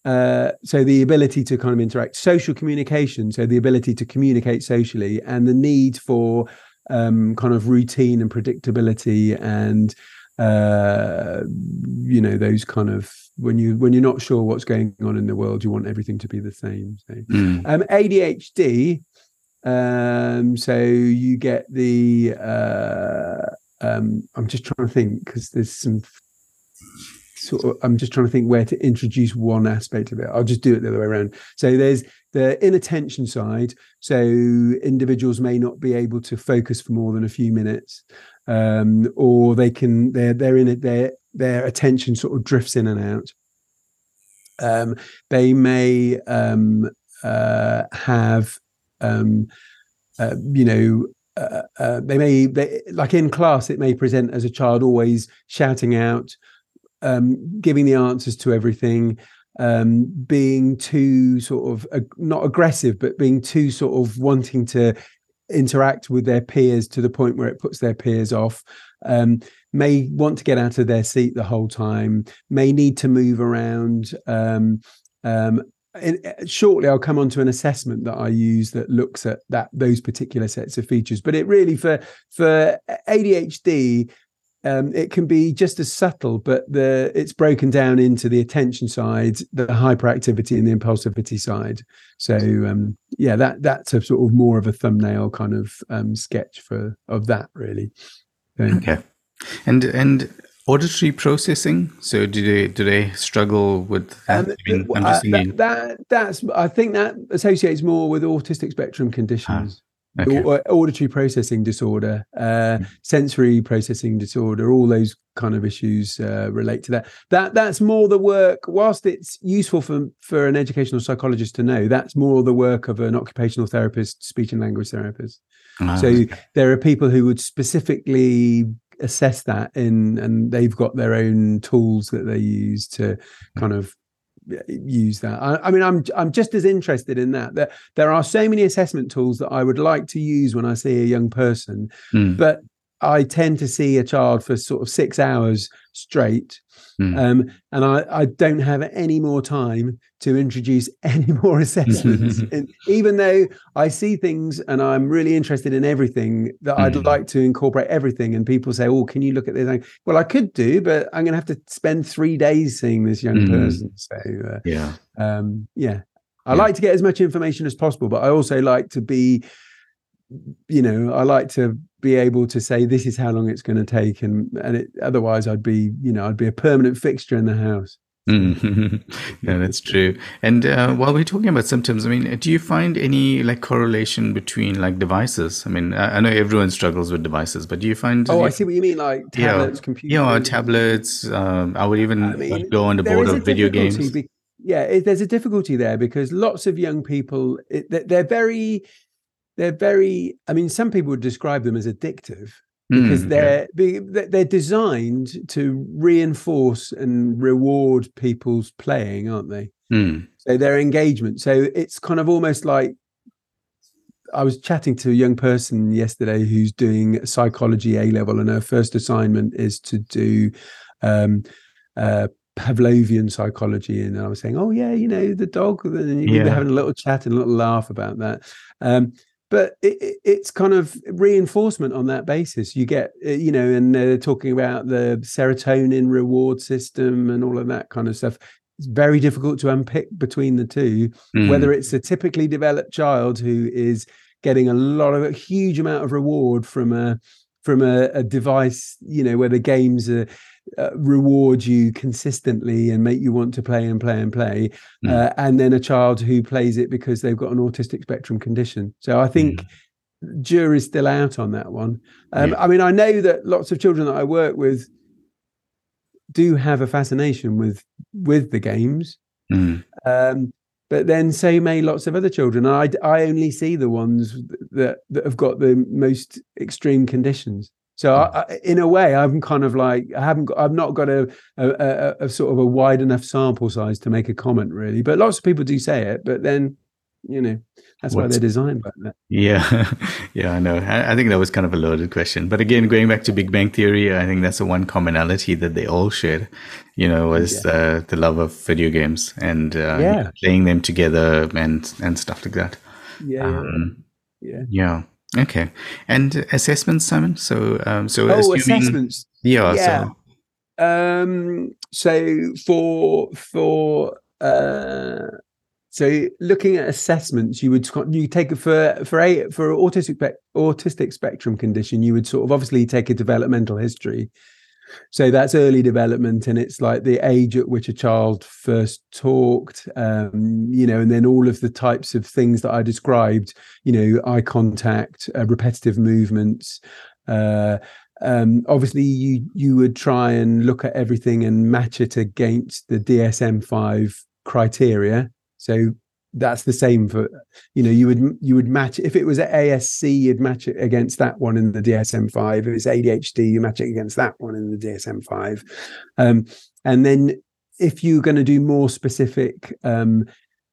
Uh, 0.05 0.53
so 0.65 0.83
the 0.83 1.03
ability 1.03 1.45
to 1.45 1.57
kind 1.57 1.73
of 1.73 1.81
interact, 1.81 2.17
social 2.17 2.55
communication, 2.55 3.31
so 3.31 3.47
the 3.47 3.57
ability 3.57 3.95
to 3.95 4.05
communicate 4.05 4.63
socially, 4.63 5.23
and 5.23 5.47
the 5.47 5.55
need 5.55 5.97
for 5.97 6.47
um, 6.91 7.37
kind 7.37 7.55
of 7.55 7.69
routine 7.69 8.21
and 8.21 8.31
predictability, 8.31 9.41
and 9.41 9.95
uh, 10.39 11.43
you 11.87 12.21
know 12.21 12.37
those 12.37 12.65
kind 12.65 12.91
of 12.91 13.15
when 13.37 13.59
you 13.59 13.77
when 13.77 13.93
you're 13.93 14.03
not 14.03 14.21
sure 14.21 14.43
what's 14.43 14.65
going 14.65 14.95
on 15.03 15.17
in 15.17 15.27
the 15.27 15.37
world, 15.37 15.63
you 15.63 15.71
want 15.71 15.87
everything 15.87 16.19
to 16.19 16.29
be 16.29 16.41
the 16.41 16.53
same. 16.53 16.97
So, 17.07 17.15
mm. 17.15 17.63
um, 17.65 17.83
ADHD. 17.83 19.03
Um, 19.65 20.57
so 20.57 20.77
you 20.77 21.37
get 21.37 21.73
the. 21.73 22.35
Uh, 22.41 23.55
um, 23.81 24.29
I'm 24.35 24.47
just 24.47 24.65
trying 24.65 24.89
to 24.89 24.93
think 24.93 25.25
because 25.25 25.51
there's 25.51 25.73
some 25.73 26.03
sort 27.43 27.65
of 27.65 27.77
i'm 27.83 27.97
just 27.97 28.13
trying 28.13 28.27
to 28.27 28.33
think 28.33 28.49
where 28.49 28.65
to 28.65 28.79
introduce 28.85 29.35
one 29.35 29.67
aspect 29.67 30.13
of 30.13 30.19
it. 30.19 30.29
I'll 30.33 30.45
just 30.45 30.63
do 30.63 30.75
it 30.75 30.81
the 30.81 30.89
other 30.89 31.01
way 31.01 31.07
around. 31.07 31.35
So 31.57 31.77
there's 31.77 32.05
the 32.33 32.65
inattention 32.65 33.27
side. 33.27 33.75
So 34.01 34.17
individuals 34.17 35.41
may 35.41 35.59
not 35.59 35.81
be 35.81 35.95
able 35.95 36.21
to 36.23 36.37
focus 36.37 36.81
for 36.81 36.93
more 36.93 37.13
than 37.13 37.25
a 37.25 37.29
few 37.29 37.53
minutes 37.53 38.05
um, 38.47 39.09
or 39.17 39.55
they 39.55 39.71
can 39.71 40.13
they're 40.13 40.35
they're 40.35 40.57
in 40.57 40.69
it 40.69 40.83
their 40.83 41.13
their 41.35 41.65
attention 41.65 42.15
sort 42.15 42.35
of 42.37 42.45
drifts 42.45 42.77
in 42.77 42.87
and 42.87 43.01
out. 43.01 43.33
Um, 44.59 44.97
they 45.31 45.55
may 45.55 46.21
um, 46.27 46.91
uh, 47.25 47.85
have 47.93 48.59
um, 49.01 49.49
uh, 50.19 50.37
you 50.53 50.65
know 50.65 51.07
uh, 51.37 51.63
uh, 51.79 52.01
they 52.01 52.19
may 52.19 52.47
they, 52.47 52.83
like 52.93 53.15
in 53.15 53.31
class 53.31 53.71
it 53.71 53.79
may 53.79 53.95
present 53.95 54.33
as 54.33 54.45
a 54.45 54.51
child 54.51 54.83
always 54.83 55.29
shouting 55.47 55.95
out 55.95 56.37
um, 57.03 57.61
giving 57.61 57.85
the 57.85 57.95
answers 57.95 58.37
to 58.39 58.53
everything, 58.53 59.19
um, 59.59 60.07
being 60.27 60.77
too 60.77 61.41
sort 61.41 61.71
of 61.71 62.05
not 62.17 62.45
aggressive, 62.45 62.99
but 62.99 63.19
being 63.19 63.41
too 63.41 63.71
sort 63.71 64.09
of 64.09 64.19
wanting 64.19 64.65
to 64.67 64.95
interact 65.51 66.09
with 66.11 66.25
their 66.25 66.41
peers 66.41 66.89
to 66.89 67.01
the 67.01 67.11
point 67.11 67.37
where 67.37 67.49
it 67.49 67.61
puts 67.61 67.79
their 67.79 67.95
peers 67.95 68.33
off. 68.33 68.63
Um, 69.05 69.41
may 69.73 70.09
want 70.13 70.39
to 70.39 70.45
get 70.45 70.59
out 70.59 70.79
of 70.79 70.87
their 70.87 71.05
seat 71.05 71.35
the 71.35 71.45
whole 71.45 71.69
time. 71.69 72.25
May 72.51 72.73
need 72.73 72.97
to 72.99 73.09
move 73.09 73.41
around. 73.41 74.15
Um, 74.27 74.81
um, 75.25 75.63
uh, 75.95 76.13
shortly, 76.47 76.89
I'll 76.89 76.99
come 76.99 77.19
on 77.19 77.29
to 77.31 77.41
an 77.41 77.49
assessment 77.49 78.05
that 78.05 78.17
I 78.17 78.29
use 78.29 78.71
that 78.71 78.89
looks 78.89 79.27
at 79.27 79.41
that 79.51 79.69
those 79.73 80.01
particular 80.01 80.49
sets 80.49 80.79
of 80.79 80.87
features. 80.87 81.21
But 81.21 81.35
it 81.35 81.47
really 81.47 81.77
for 81.77 82.01
for 82.31 82.79
ADHD, 83.09 84.11
um, 84.65 84.95
it 84.95 85.11
can 85.11 85.27
be 85.27 85.53
just 85.53 85.81
as 85.81 85.93
subtle, 85.93 86.39
but 86.39 86.71
the 86.71 87.11
it's 87.15 87.33
broken 87.33 87.71
down 87.71 87.99
into 87.99 88.29
the 88.29 88.41
attention 88.41 88.89
side, 88.89 89.39
the 89.53 89.67
hyperactivity, 89.67 90.57
and 90.57 90.67
the 90.67 90.75
impulsivity 90.75 91.39
side. 91.39 91.83
So 92.19 92.37
um, 92.37 92.97
yeah, 93.19 93.37
that 93.37 93.63
that's 93.63 93.93
a 93.93 94.01
sort 94.01 94.25
of 94.25 94.35
more 94.35 94.59
of 94.59 94.67
a 94.67 94.73
thumbnail 94.73 95.31
kind 95.31 95.55
of 95.55 95.73
um, 95.91 96.15
sketch 96.15 96.61
for 96.61 96.97
of 97.09 97.27
that 97.27 97.49
really. 97.55 97.91
So, 98.57 98.65
okay, 98.65 98.99
and 99.67 99.85
and 99.85 100.33
auditory 100.67 101.11
processing. 101.11 101.93
So 102.01 102.27
do 102.27 102.45
they 102.45 102.69
do 102.69 102.85
they 102.85 103.11
struggle 103.11 103.83
with 103.83 104.11
that? 104.27 104.49
Um, 104.49 104.55
I 104.71 104.71
mean, 104.71 104.87
uh, 104.95 105.21
that, 105.25 105.57
that, 105.57 106.09
that's 106.09 106.45
I 106.55 106.69
think 106.69 106.93
that 106.93 107.17
associates 107.31 107.83
more 107.83 108.09
with 108.09 108.23
autistic 108.23 108.71
spectrum 108.71 109.11
conditions. 109.11 109.83
Ah. 109.83 109.89
Okay. 110.21 110.43
auditory 110.43 111.09
processing 111.09 111.63
disorder, 111.63 112.27
uh, 112.37 112.79
mm. 112.79 112.87
sensory 113.03 113.63
processing 113.63 114.19
disorder, 114.19 114.71
all 114.71 114.87
those 114.87 115.17
kind 115.37 115.55
of 115.55 115.65
issues 115.65 116.21
uh, 116.21 116.51
relate 116.53 116.83
to 116.83 116.91
that. 116.93 117.07
That 117.31 117.55
that's 117.55 117.81
more 117.81 118.09
the 118.09 118.19
work. 118.19 118.61
Whilst 118.69 119.07
it's 119.07 119.39
useful 119.41 119.81
for 119.81 120.09
for 120.21 120.47
an 120.47 120.57
educational 120.57 121.01
psychologist 121.01 121.55
to 121.55 121.63
know, 121.63 121.89
that's 121.89 122.15
more 122.15 122.43
the 122.43 122.53
work 122.53 122.89
of 122.89 123.01
an 123.01 123.17
occupational 123.17 123.67
therapist, 123.67 124.23
speech 124.23 124.53
and 124.53 124.61
language 124.61 124.91
therapist. 124.91 125.41
Oh, 125.81 125.97
so 125.97 126.09
okay. 126.09 126.37
there 126.55 126.71
are 126.73 126.77
people 126.77 127.09
who 127.09 127.25
would 127.25 127.41
specifically 127.41 128.67
assess 129.01 129.45
that 129.45 129.71
in, 129.75 130.19
and 130.19 130.53
they've 130.53 130.77
got 130.77 130.95
their 130.95 131.15
own 131.15 131.61
tools 131.61 132.09
that 132.09 132.27
they 132.27 132.39
use 132.39 132.87
to 132.89 133.17
kind 133.59 133.73
of 133.73 133.95
use 134.69 135.21
that. 135.21 135.43
I, 135.43 135.57
I, 135.63 135.71
mean, 135.71 135.83
I'm 135.83 136.05
I'm 136.17 136.33
just 136.33 136.55
as 136.55 136.65
interested 136.65 137.19
in 137.19 137.33
that. 137.33 137.55
That 137.55 137.73
there 137.95 138.13
are 138.13 138.25
so 138.25 138.49
many 138.49 138.63
assessment 138.63 139.11
tools 139.11 139.39
that 139.39 139.49
I 139.49 139.65
would 139.65 139.79
like 139.79 140.07
to 140.09 140.21
use 140.21 140.55
when 140.55 140.65
I 140.65 140.75
see 140.75 141.03
a 141.03 141.07
young 141.07 141.31
person, 141.31 141.91
mm. 142.13 142.37
but 142.37 142.61
I 143.01 143.25
tend 143.25 143.59
to 143.59 143.69
see 143.69 143.99
a 143.99 144.05
child 144.05 144.45
for 144.45 144.57
sort 144.57 144.83
of 144.83 144.89
six 144.89 145.19
hours 145.19 145.69
straight 145.93 146.61
Mm. 147.03 147.19
Um, 147.19 147.51
and 147.73 147.85
I, 147.85 148.05
I, 148.11 148.25
don't 148.27 148.61
have 148.61 148.83
any 148.93 149.21
more 149.21 149.43
time 149.43 149.99
to 150.21 150.37
introduce 150.37 150.89
any 151.03 151.33
more 151.43 151.61
assessments. 151.61 152.39
and 152.53 152.73
even 152.87 153.17
though 153.17 153.47
I 153.77 153.89
see 153.89 154.17
things 154.17 154.61
and 154.61 154.83
I'm 154.83 155.09
really 155.09 155.37
interested 155.37 155.73
in 155.73 155.85
everything, 155.85 156.53
that 156.63 156.77
mm. 156.77 156.81
I'd 156.81 156.97
like 156.97 157.27
to 157.29 157.41
incorporate 157.41 157.89
everything. 157.89 158.35
And 158.35 158.47
people 158.47 158.73
say, 158.73 158.87
"Oh, 158.89 159.05
can 159.05 159.23
you 159.23 159.33
look 159.33 159.49
at 159.49 159.55
this?" 159.55 159.85
well, 160.07 160.17
I 160.17 160.25
could 160.25 160.53
do, 160.53 160.81
but 160.81 161.09
I'm 161.13 161.25
going 161.25 161.33
to 161.33 161.39
have 161.39 161.45
to 161.47 161.61
spend 161.67 162.07
three 162.07 162.37
days 162.37 162.81
seeing 162.81 163.05
this 163.05 163.23
young 163.23 163.37
mm. 163.37 163.51
person. 163.51 163.91
So 163.97 164.17
uh, 164.17 164.59
yeah, 164.65 164.95
um, 165.19 165.69
yeah. 165.75 166.01
I 166.45 166.55
yeah. 166.55 166.63
like 166.63 166.75
to 166.75 166.81
get 166.81 166.95
as 166.95 167.03
much 167.03 167.21
information 167.21 167.67
as 167.67 167.75
possible, 167.75 168.09
but 168.09 168.25
I 168.25 168.29
also 168.29 168.61
like 168.61 168.89
to 168.91 169.01
be 169.01 169.45
you 170.69 170.83
know 170.83 171.13
i 171.13 171.23
like 171.23 171.49
to 171.49 171.79
be 172.01 172.17
able 172.17 172.47
to 172.47 172.61
say 172.61 172.85
this 172.85 173.07
is 173.07 173.17
how 173.17 173.31
long 173.31 173.49
it's 173.49 173.63
going 173.63 173.77
to 173.77 173.85
take 173.85 174.23
and 174.23 174.51
and 174.63 174.77
it, 174.77 174.89
otherwise 175.03 175.47
i'd 175.47 175.63
be 175.63 175.93
you 176.03 176.13
know 176.13 176.27
i'd 176.27 176.37
be 176.37 176.47
a 176.47 176.53
permanent 176.53 176.97
fixture 176.99 177.37
in 177.37 177.47
the 177.47 177.57
house. 177.57 177.99
Mm 178.29 179.03
yeah 179.43 179.57
that's 179.59 179.81
true. 179.81 180.17
And 180.43 180.65
uh, 180.65 180.95
while 180.95 181.13
we're 181.13 181.25
talking 181.25 181.49
about 181.49 181.65
symptoms 181.65 182.07
i 182.07 182.09
mean 182.09 182.39
do 182.39 182.53
you 182.53 182.61
find 182.61 182.97
any 182.97 183.43
like 183.43 183.63
correlation 183.63 184.33
between 184.33 184.81
like 184.81 185.01
devices? 185.01 185.65
I 185.67 185.71
mean 185.71 185.93
i, 185.93 186.19
I 186.19 186.21
know 186.21 186.31
everyone 186.31 186.71
struggles 186.71 187.11
with 187.11 187.25
devices 187.25 187.67
but 187.67 187.81
do 187.81 187.89
you 187.89 187.97
find 187.97 188.31
oh 188.31 188.39
you, 188.39 188.45
i 188.45 188.49
see 188.51 188.63
what 188.63 188.75
you 188.75 188.83
mean 188.83 188.99
like 188.99 189.25
tablets 189.33 189.81
yeah, 189.81 189.85
computers. 189.85 190.13
Yeah 190.13 190.39
tablets 190.39 191.31
um, 191.31 191.77
i 191.77 191.85
would 191.85 191.99
even 191.99 192.23
I 192.23 192.37
mean, 192.37 192.51
like, 192.51 192.71
go 192.71 192.85
on 192.85 192.97
the 192.97 193.03
board 193.03 193.29
of 193.29 193.45
video 193.45 193.69
games. 193.69 194.13
be- 194.13 194.29
yeah 194.63 194.83
it, 194.83 195.05
there's 195.05 195.21
a 195.21 195.27
difficulty 195.27 195.75
there 195.75 195.99
because 195.99 196.33
lots 196.33 196.69
of 196.69 196.79
young 196.79 197.03
people 197.03 197.59
it, 197.71 198.09
they're 198.09 198.23
very 198.23 198.85
they're 199.57 199.73
very 199.73 200.37
i 200.49 200.53
mean 200.53 200.69
some 200.69 200.91
people 200.91 201.11
would 201.11 201.21
describe 201.21 201.65
them 201.65 201.77
as 201.77 201.87
addictive 201.87 202.53
because 202.89 203.25
mm, 203.25 203.29
they're 203.29 203.69
yeah. 203.75 204.23
they're 204.29 204.45
designed 204.45 205.49
to 205.49 205.87
reinforce 205.95 206.93
and 206.93 207.41
reward 207.41 208.09
people's 208.17 208.71
playing 208.73 209.31
aren't 209.31 209.49
they 209.49 209.71
mm. 209.93 210.27
so 210.39 210.57
their 210.57 210.79
engagement 210.79 211.41
so 211.41 211.69
it's 211.75 211.99
kind 211.99 212.21
of 212.21 212.29
almost 212.29 212.65
like 212.65 212.95
i 214.35 214.43
was 214.43 214.61
chatting 214.61 214.95
to 214.95 215.11
a 215.11 215.15
young 215.15 215.37
person 215.37 215.93
yesterday 215.93 216.45
who's 216.45 216.73
doing 216.73 217.25
psychology 217.25 217.97
a 217.97 218.11
level 218.11 218.41
and 218.41 218.49
her 218.49 218.61
first 218.61 218.95
assignment 218.95 219.55
is 219.55 219.81
to 219.81 219.99
do 219.99 220.51
um, 221.03 221.43
uh, 221.97 222.29
Pavlovian 222.57 223.33
psychology, 223.33 224.03
and 224.03 224.21
I 224.21 224.29
was 224.29 224.41
saying, 224.41 224.57
"Oh 224.57 224.71
yeah, 224.71 224.93
you 224.93 225.09
know 225.09 225.35
the 225.35 225.47
dog." 225.47 225.85
And 225.85 226.23
you 226.23 226.37
yeah. 226.37 226.45
were 226.45 226.51
having 226.51 226.69
a 226.69 226.73
little 226.73 226.93
chat 226.93 227.25
and 227.25 227.35
a 227.35 227.39
little 227.39 227.55
laugh 227.55 227.89
about 227.89 228.19
that. 228.19 228.43
Um, 228.81 229.15
but 229.53 229.75
it, 229.83 230.17
it's 230.25 230.51
kind 230.51 230.73
of 230.73 230.97
reinforcement 231.09 231.93
on 231.93 232.07
that 232.07 232.25
basis. 232.25 232.75
You 232.75 232.87
get, 232.87 233.13
uh, 233.25 233.33
you 233.33 233.53
know, 233.53 233.69
and 233.69 233.95
they're 233.95 234.17
talking 234.17 234.51
about 234.51 234.87
the 234.87 235.19
serotonin 235.21 236.11
reward 236.11 236.63
system 236.63 237.29
and 237.29 237.45
all 237.45 237.59
of 237.59 237.67
that 237.67 237.91
kind 237.91 238.09
of 238.09 238.17
stuff. 238.17 238.39
It's 238.79 238.89
very 238.89 239.21
difficult 239.21 239.61
to 239.61 239.69
unpick 239.69 240.09
between 240.17 240.57
the 240.57 240.65
two, 240.65 241.11
mm. 241.37 241.51
whether 241.51 241.71
it's 241.71 241.93
a 241.93 242.01
typically 242.01 242.49
developed 242.49 242.95
child 242.95 243.39
who 243.39 243.69
is 243.75 244.07
getting 244.43 244.71
a 244.71 244.75
lot 244.75 245.13
of 245.13 245.23
a 245.23 245.33
huge 245.33 245.79
amount 245.79 246.03
of 246.03 246.13
reward 246.13 246.67
from 246.67 246.95
a 246.95 247.21
from 247.63 247.83
a, 247.83 248.05
a 248.15 248.23
device, 248.23 248.97
you 249.03 249.23
know, 249.23 249.37
where 249.37 249.51
the 249.51 249.59
games 249.59 250.09
are 250.09 250.27
uh, 250.79 250.91
reward 250.97 251.65
you 251.65 251.93
consistently 251.93 252.91
and 252.91 253.05
make 253.05 253.21
you 253.21 253.33
want 253.33 253.53
to 253.55 253.63
play 253.63 253.87
and 253.87 254.01
play 254.01 254.21
and 254.21 254.33
play 254.33 254.71
mm. 255.05 255.11
uh, 255.11 255.33
and 255.37 255.59
then 255.61 255.73
a 255.73 255.81
child 255.81 256.21
who 256.21 256.43
plays 256.43 256.79
it 256.79 256.91
because 256.91 257.21
they've 257.21 257.37
got 257.37 257.53
an 257.53 257.59
autistic 257.59 258.03
spectrum 258.03 258.39
condition 258.39 258.95
so 259.01 259.21
i 259.21 259.29
think 259.29 259.61
mm. 259.61 260.41
jury's 260.41 260.85
still 260.85 261.07
out 261.07 261.39
on 261.39 261.51
that 261.53 261.73
one 261.73 262.01
um, 262.33 262.51
yeah. 262.51 262.63
i 262.63 262.67
mean 262.67 262.81
i 262.81 262.91
know 262.91 263.21
that 263.21 263.45
lots 263.47 263.71
of 263.71 263.79
children 263.79 264.07
that 264.07 264.17
i 264.17 264.25
work 264.25 264.57
with 264.57 264.89
do 266.31 266.57
have 266.57 266.81
a 266.81 266.87
fascination 266.87 267.59
with 267.59 267.85
with 268.15 268.51
the 268.51 268.61
games 268.61 269.19
mm. 269.53 269.83
um, 270.07 270.53
but 270.89 271.07
then 271.07 271.33
so 271.33 271.61
may 271.61 271.83
lots 271.83 272.07
of 272.07 272.15
other 272.15 272.29
children 272.29 272.67
I, 272.67 272.89
I 273.03 273.23
only 273.25 273.51
see 273.51 273.77
the 273.77 273.89
ones 273.91 274.37
that, 274.71 274.99
that 275.11 275.25
have 275.25 275.37
got 275.37 275.59
the 275.59 275.87
most 275.89 276.41
extreme 276.61 277.07
conditions 277.07 277.71
so 277.97 278.15
I, 278.15 278.59
in 278.65 278.79
a 278.79 278.89
way, 278.89 279.15
I'm 279.15 279.41
kind 279.41 279.65
of 279.65 279.75
like 279.75 280.07
I 280.17 280.25
haven't 280.25 280.47
got, 280.47 280.59
I've 280.59 280.73
not 280.73 280.95
got 280.95 281.09
a, 281.09 281.33
a, 281.57 281.69
a, 281.69 282.15
a, 282.25 282.29
sort 282.29 282.53
of 282.53 282.59
a 282.59 282.67
wide 282.67 283.03
enough 283.03 283.25
sample 283.25 283.71
size 283.71 283.99
to 284.01 284.11
make 284.11 284.29
a 284.29 284.35
comment 284.35 284.73
really. 284.73 285.03
But 285.03 285.19
lots 285.19 285.39
of 285.39 285.45
people 285.45 285.65
do 285.65 285.79
say 285.79 286.03
it. 286.03 286.25
But 286.25 286.43
then, 286.43 286.77
you 287.23 287.41
know, 287.41 287.61
that's 288.03 288.15
What's, 288.15 288.25
why 288.25 288.29
they're 288.29 288.41
designed 288.41 288.83
like 288.85 288.95
that. 289.03 289.15
Yeah, 289.29 289.93
yeah, 290.35 290.53
I 290.53 290.59
know. 290.59 290.79
I, 290.79 291.13
I, 291.13 291.15
think 291.15 291.29
that 291.29 291.39
was 291.39 291.51
kind 291.51 291.65
of 291.65 291.73
a 291.73 291.77
loaded 291.77 292.11
question. 292.11 292.49
But 292.49 292.61
again, 292.61 292.89
going 292.89 293.07
back 293.07 293.23
to 293.25 293.33
Big 293.33 293.53
Bang 293.53 293.71
Theory, 293.71 294.17
I 294.17 294.27
think 294.27 294.43
that's 294.43 294.59
the 294.59 294.67
one 294.67 294.87
commonality 294.87 295.55
that 295.55 295.75
they 295.75 295.87
all 295.87 296.11
shared. 296.11 296.49
You 296.97 297.09
know, 297.09 297.29
was 297.29 297.65
yeah. 297.65 297.71
uh, 297.71 298.01
the 298.01 298.17
love 298.17 298.39
of 298.39 298.53
video 298.53 298.91
games 298.91 299.33
and 299.39 299.77
uh, 299.77 299.99
yeah. 300.01 300.31
playing 300.43 300.65
them 300.65 300.81
together 300.81 301.49
and 301.55 301.93
and 302.03 302.19
stuff 302.19 302.45
like 302.45 302.55
that. 302.55 302.77
Yeah, 303.25 303.47
um, 303.47 304.05
yeah, 304.41 304.65
yeah. 304.69 305.03
Okay, 305.39 305.71
and 306.09 306.47
assessments, 306.53 307.07
Simon. 307.07 307.37
So, 307.37 307.83
um, 307.87 308.09
so 308.09 308.29
oh, 308.31 308.39
assuming, 308.39 308.83
assessments. 308.83 309.27
Yeah. 309.43 309.75
yeah. 309.75 310.09
So. 310.79 310.85
Um. 310.85 311.75
So 311.93 312.55
for 312.67 313.31
for 313.35 314.19
uh. 314.41 315.39
So 315.91 316.27
looking 316.41 316.79
at 316.79 316.89
assessments, 316.89 317.63
you 317.63 317.71
would 317.71 317.89
you 318.11 318.27
take 318.27 318.51
it 318.51 318.57
for 318.57 318.97
for 319.05 319.21
a 319.21 319.51
for 319.51 319.75
autistic 319.75 320.33
autistic 320.57 321.13
spectrum 321.13 321.57
condition. 321.57 322.03
You 322.03 322.15
would 322.15 322.27
sort 322.27 322.45
of 322.45 322.53
obviously 322.53 322.87
take 322.87 323.11
a 323.11 323.15
developmental 323.15 323.77
history 323.77 324.31
so 325.11 325.31
that's 325.31 325.55
early 325.55 325.83
development 325.83 326.47
and 326.47 326.59
it's 326.59 326.81
like 326.81 327.05
the 327.05 327.19
age 327.27 327.57
at 327.57 327.69
which 327.69 327.89
a 327.89 327.93
child 327.93 328.45
first 328.45 329.03
talked 329.13 329.89
um, 329.97 330.67
you 330.71 330.87
know 330.87 331.01
and 331.01 331.11
then 331.11 331.27
all 331.27 331.49
of 331.49 331.61
the 331.61 331.71
types 331.71 332.15
of 332.15 332.27
things 332.27 332.63
that 332.63 332.73
i 332.73 332.83
described 332.83 333.55
you 333.85 333.93
know 333.93 334.21
eye 334.25 334.41
contact 334.41 335.29
uh, 335.35 335.47
repetitive 335.47 335.99
movements 335.99 336.81
uh, 337.29 337.79
um, 338.21 338.63
obviously 338.69 339.03
you 339.03 339.49
you 339.55 339.77
would 339.77 339.97
try 339.97 340.31
and 340.31 340.65
look 340.65 340.85
at 340.85 340.93
everything 340.95 341.45
and 341.45 341.71
match 341.71 342.01
it 342.01 342.17
against 342.17 342.89
the 342.89 342.99
dsm-5 342.99 344.15
criteria. 344.45 345.31
So 345.59 345.93
that's 346.35 346.63
the 346.63 346.73
same 346.73 347.09
for 347.09 347.29
you 347.75 347.83
know 347.83 347.91
you 347.91 348.07
would 348.07 348.39
you 348.41 348.55
would 348.55 348.69
match 348.69 348.99
if 348.99 349.15
it 349.15 349.25
was 349.25 349.39
at 349.39 349.53
ASC 349.53 350.19
you'd 350.19 350.41
match 350.41 350.67
it 350.67 350.77
against 350.79 351.19
that 351.19 351.39
one 351.39 351.57
in 351.57 351.73
the 351.73 351.83
DSM-5 351.83 352.59
if 352.61 352.67
it's 352.67 352.87
ADHD 352.87 353.51
you 353.51 353.61
match 353.61 353.81
it 353.81 353.91
against 353.91 354.17
that 354.17 354.35
one 354.39 354.55
in 354.55 354.71
the 354.71 354.79
DSM-5 354.79 355.63
um, 356.19 356.47
and 356.85 357.05
then 357.05 357.43
if 357.79 358.03
you're 358.03 358.23
going 358.23 358.37
to 358.37 358.45
do 358.45 358.61
more 358.61 358.89
specific 358.89 359.75
um, 359.85 360.25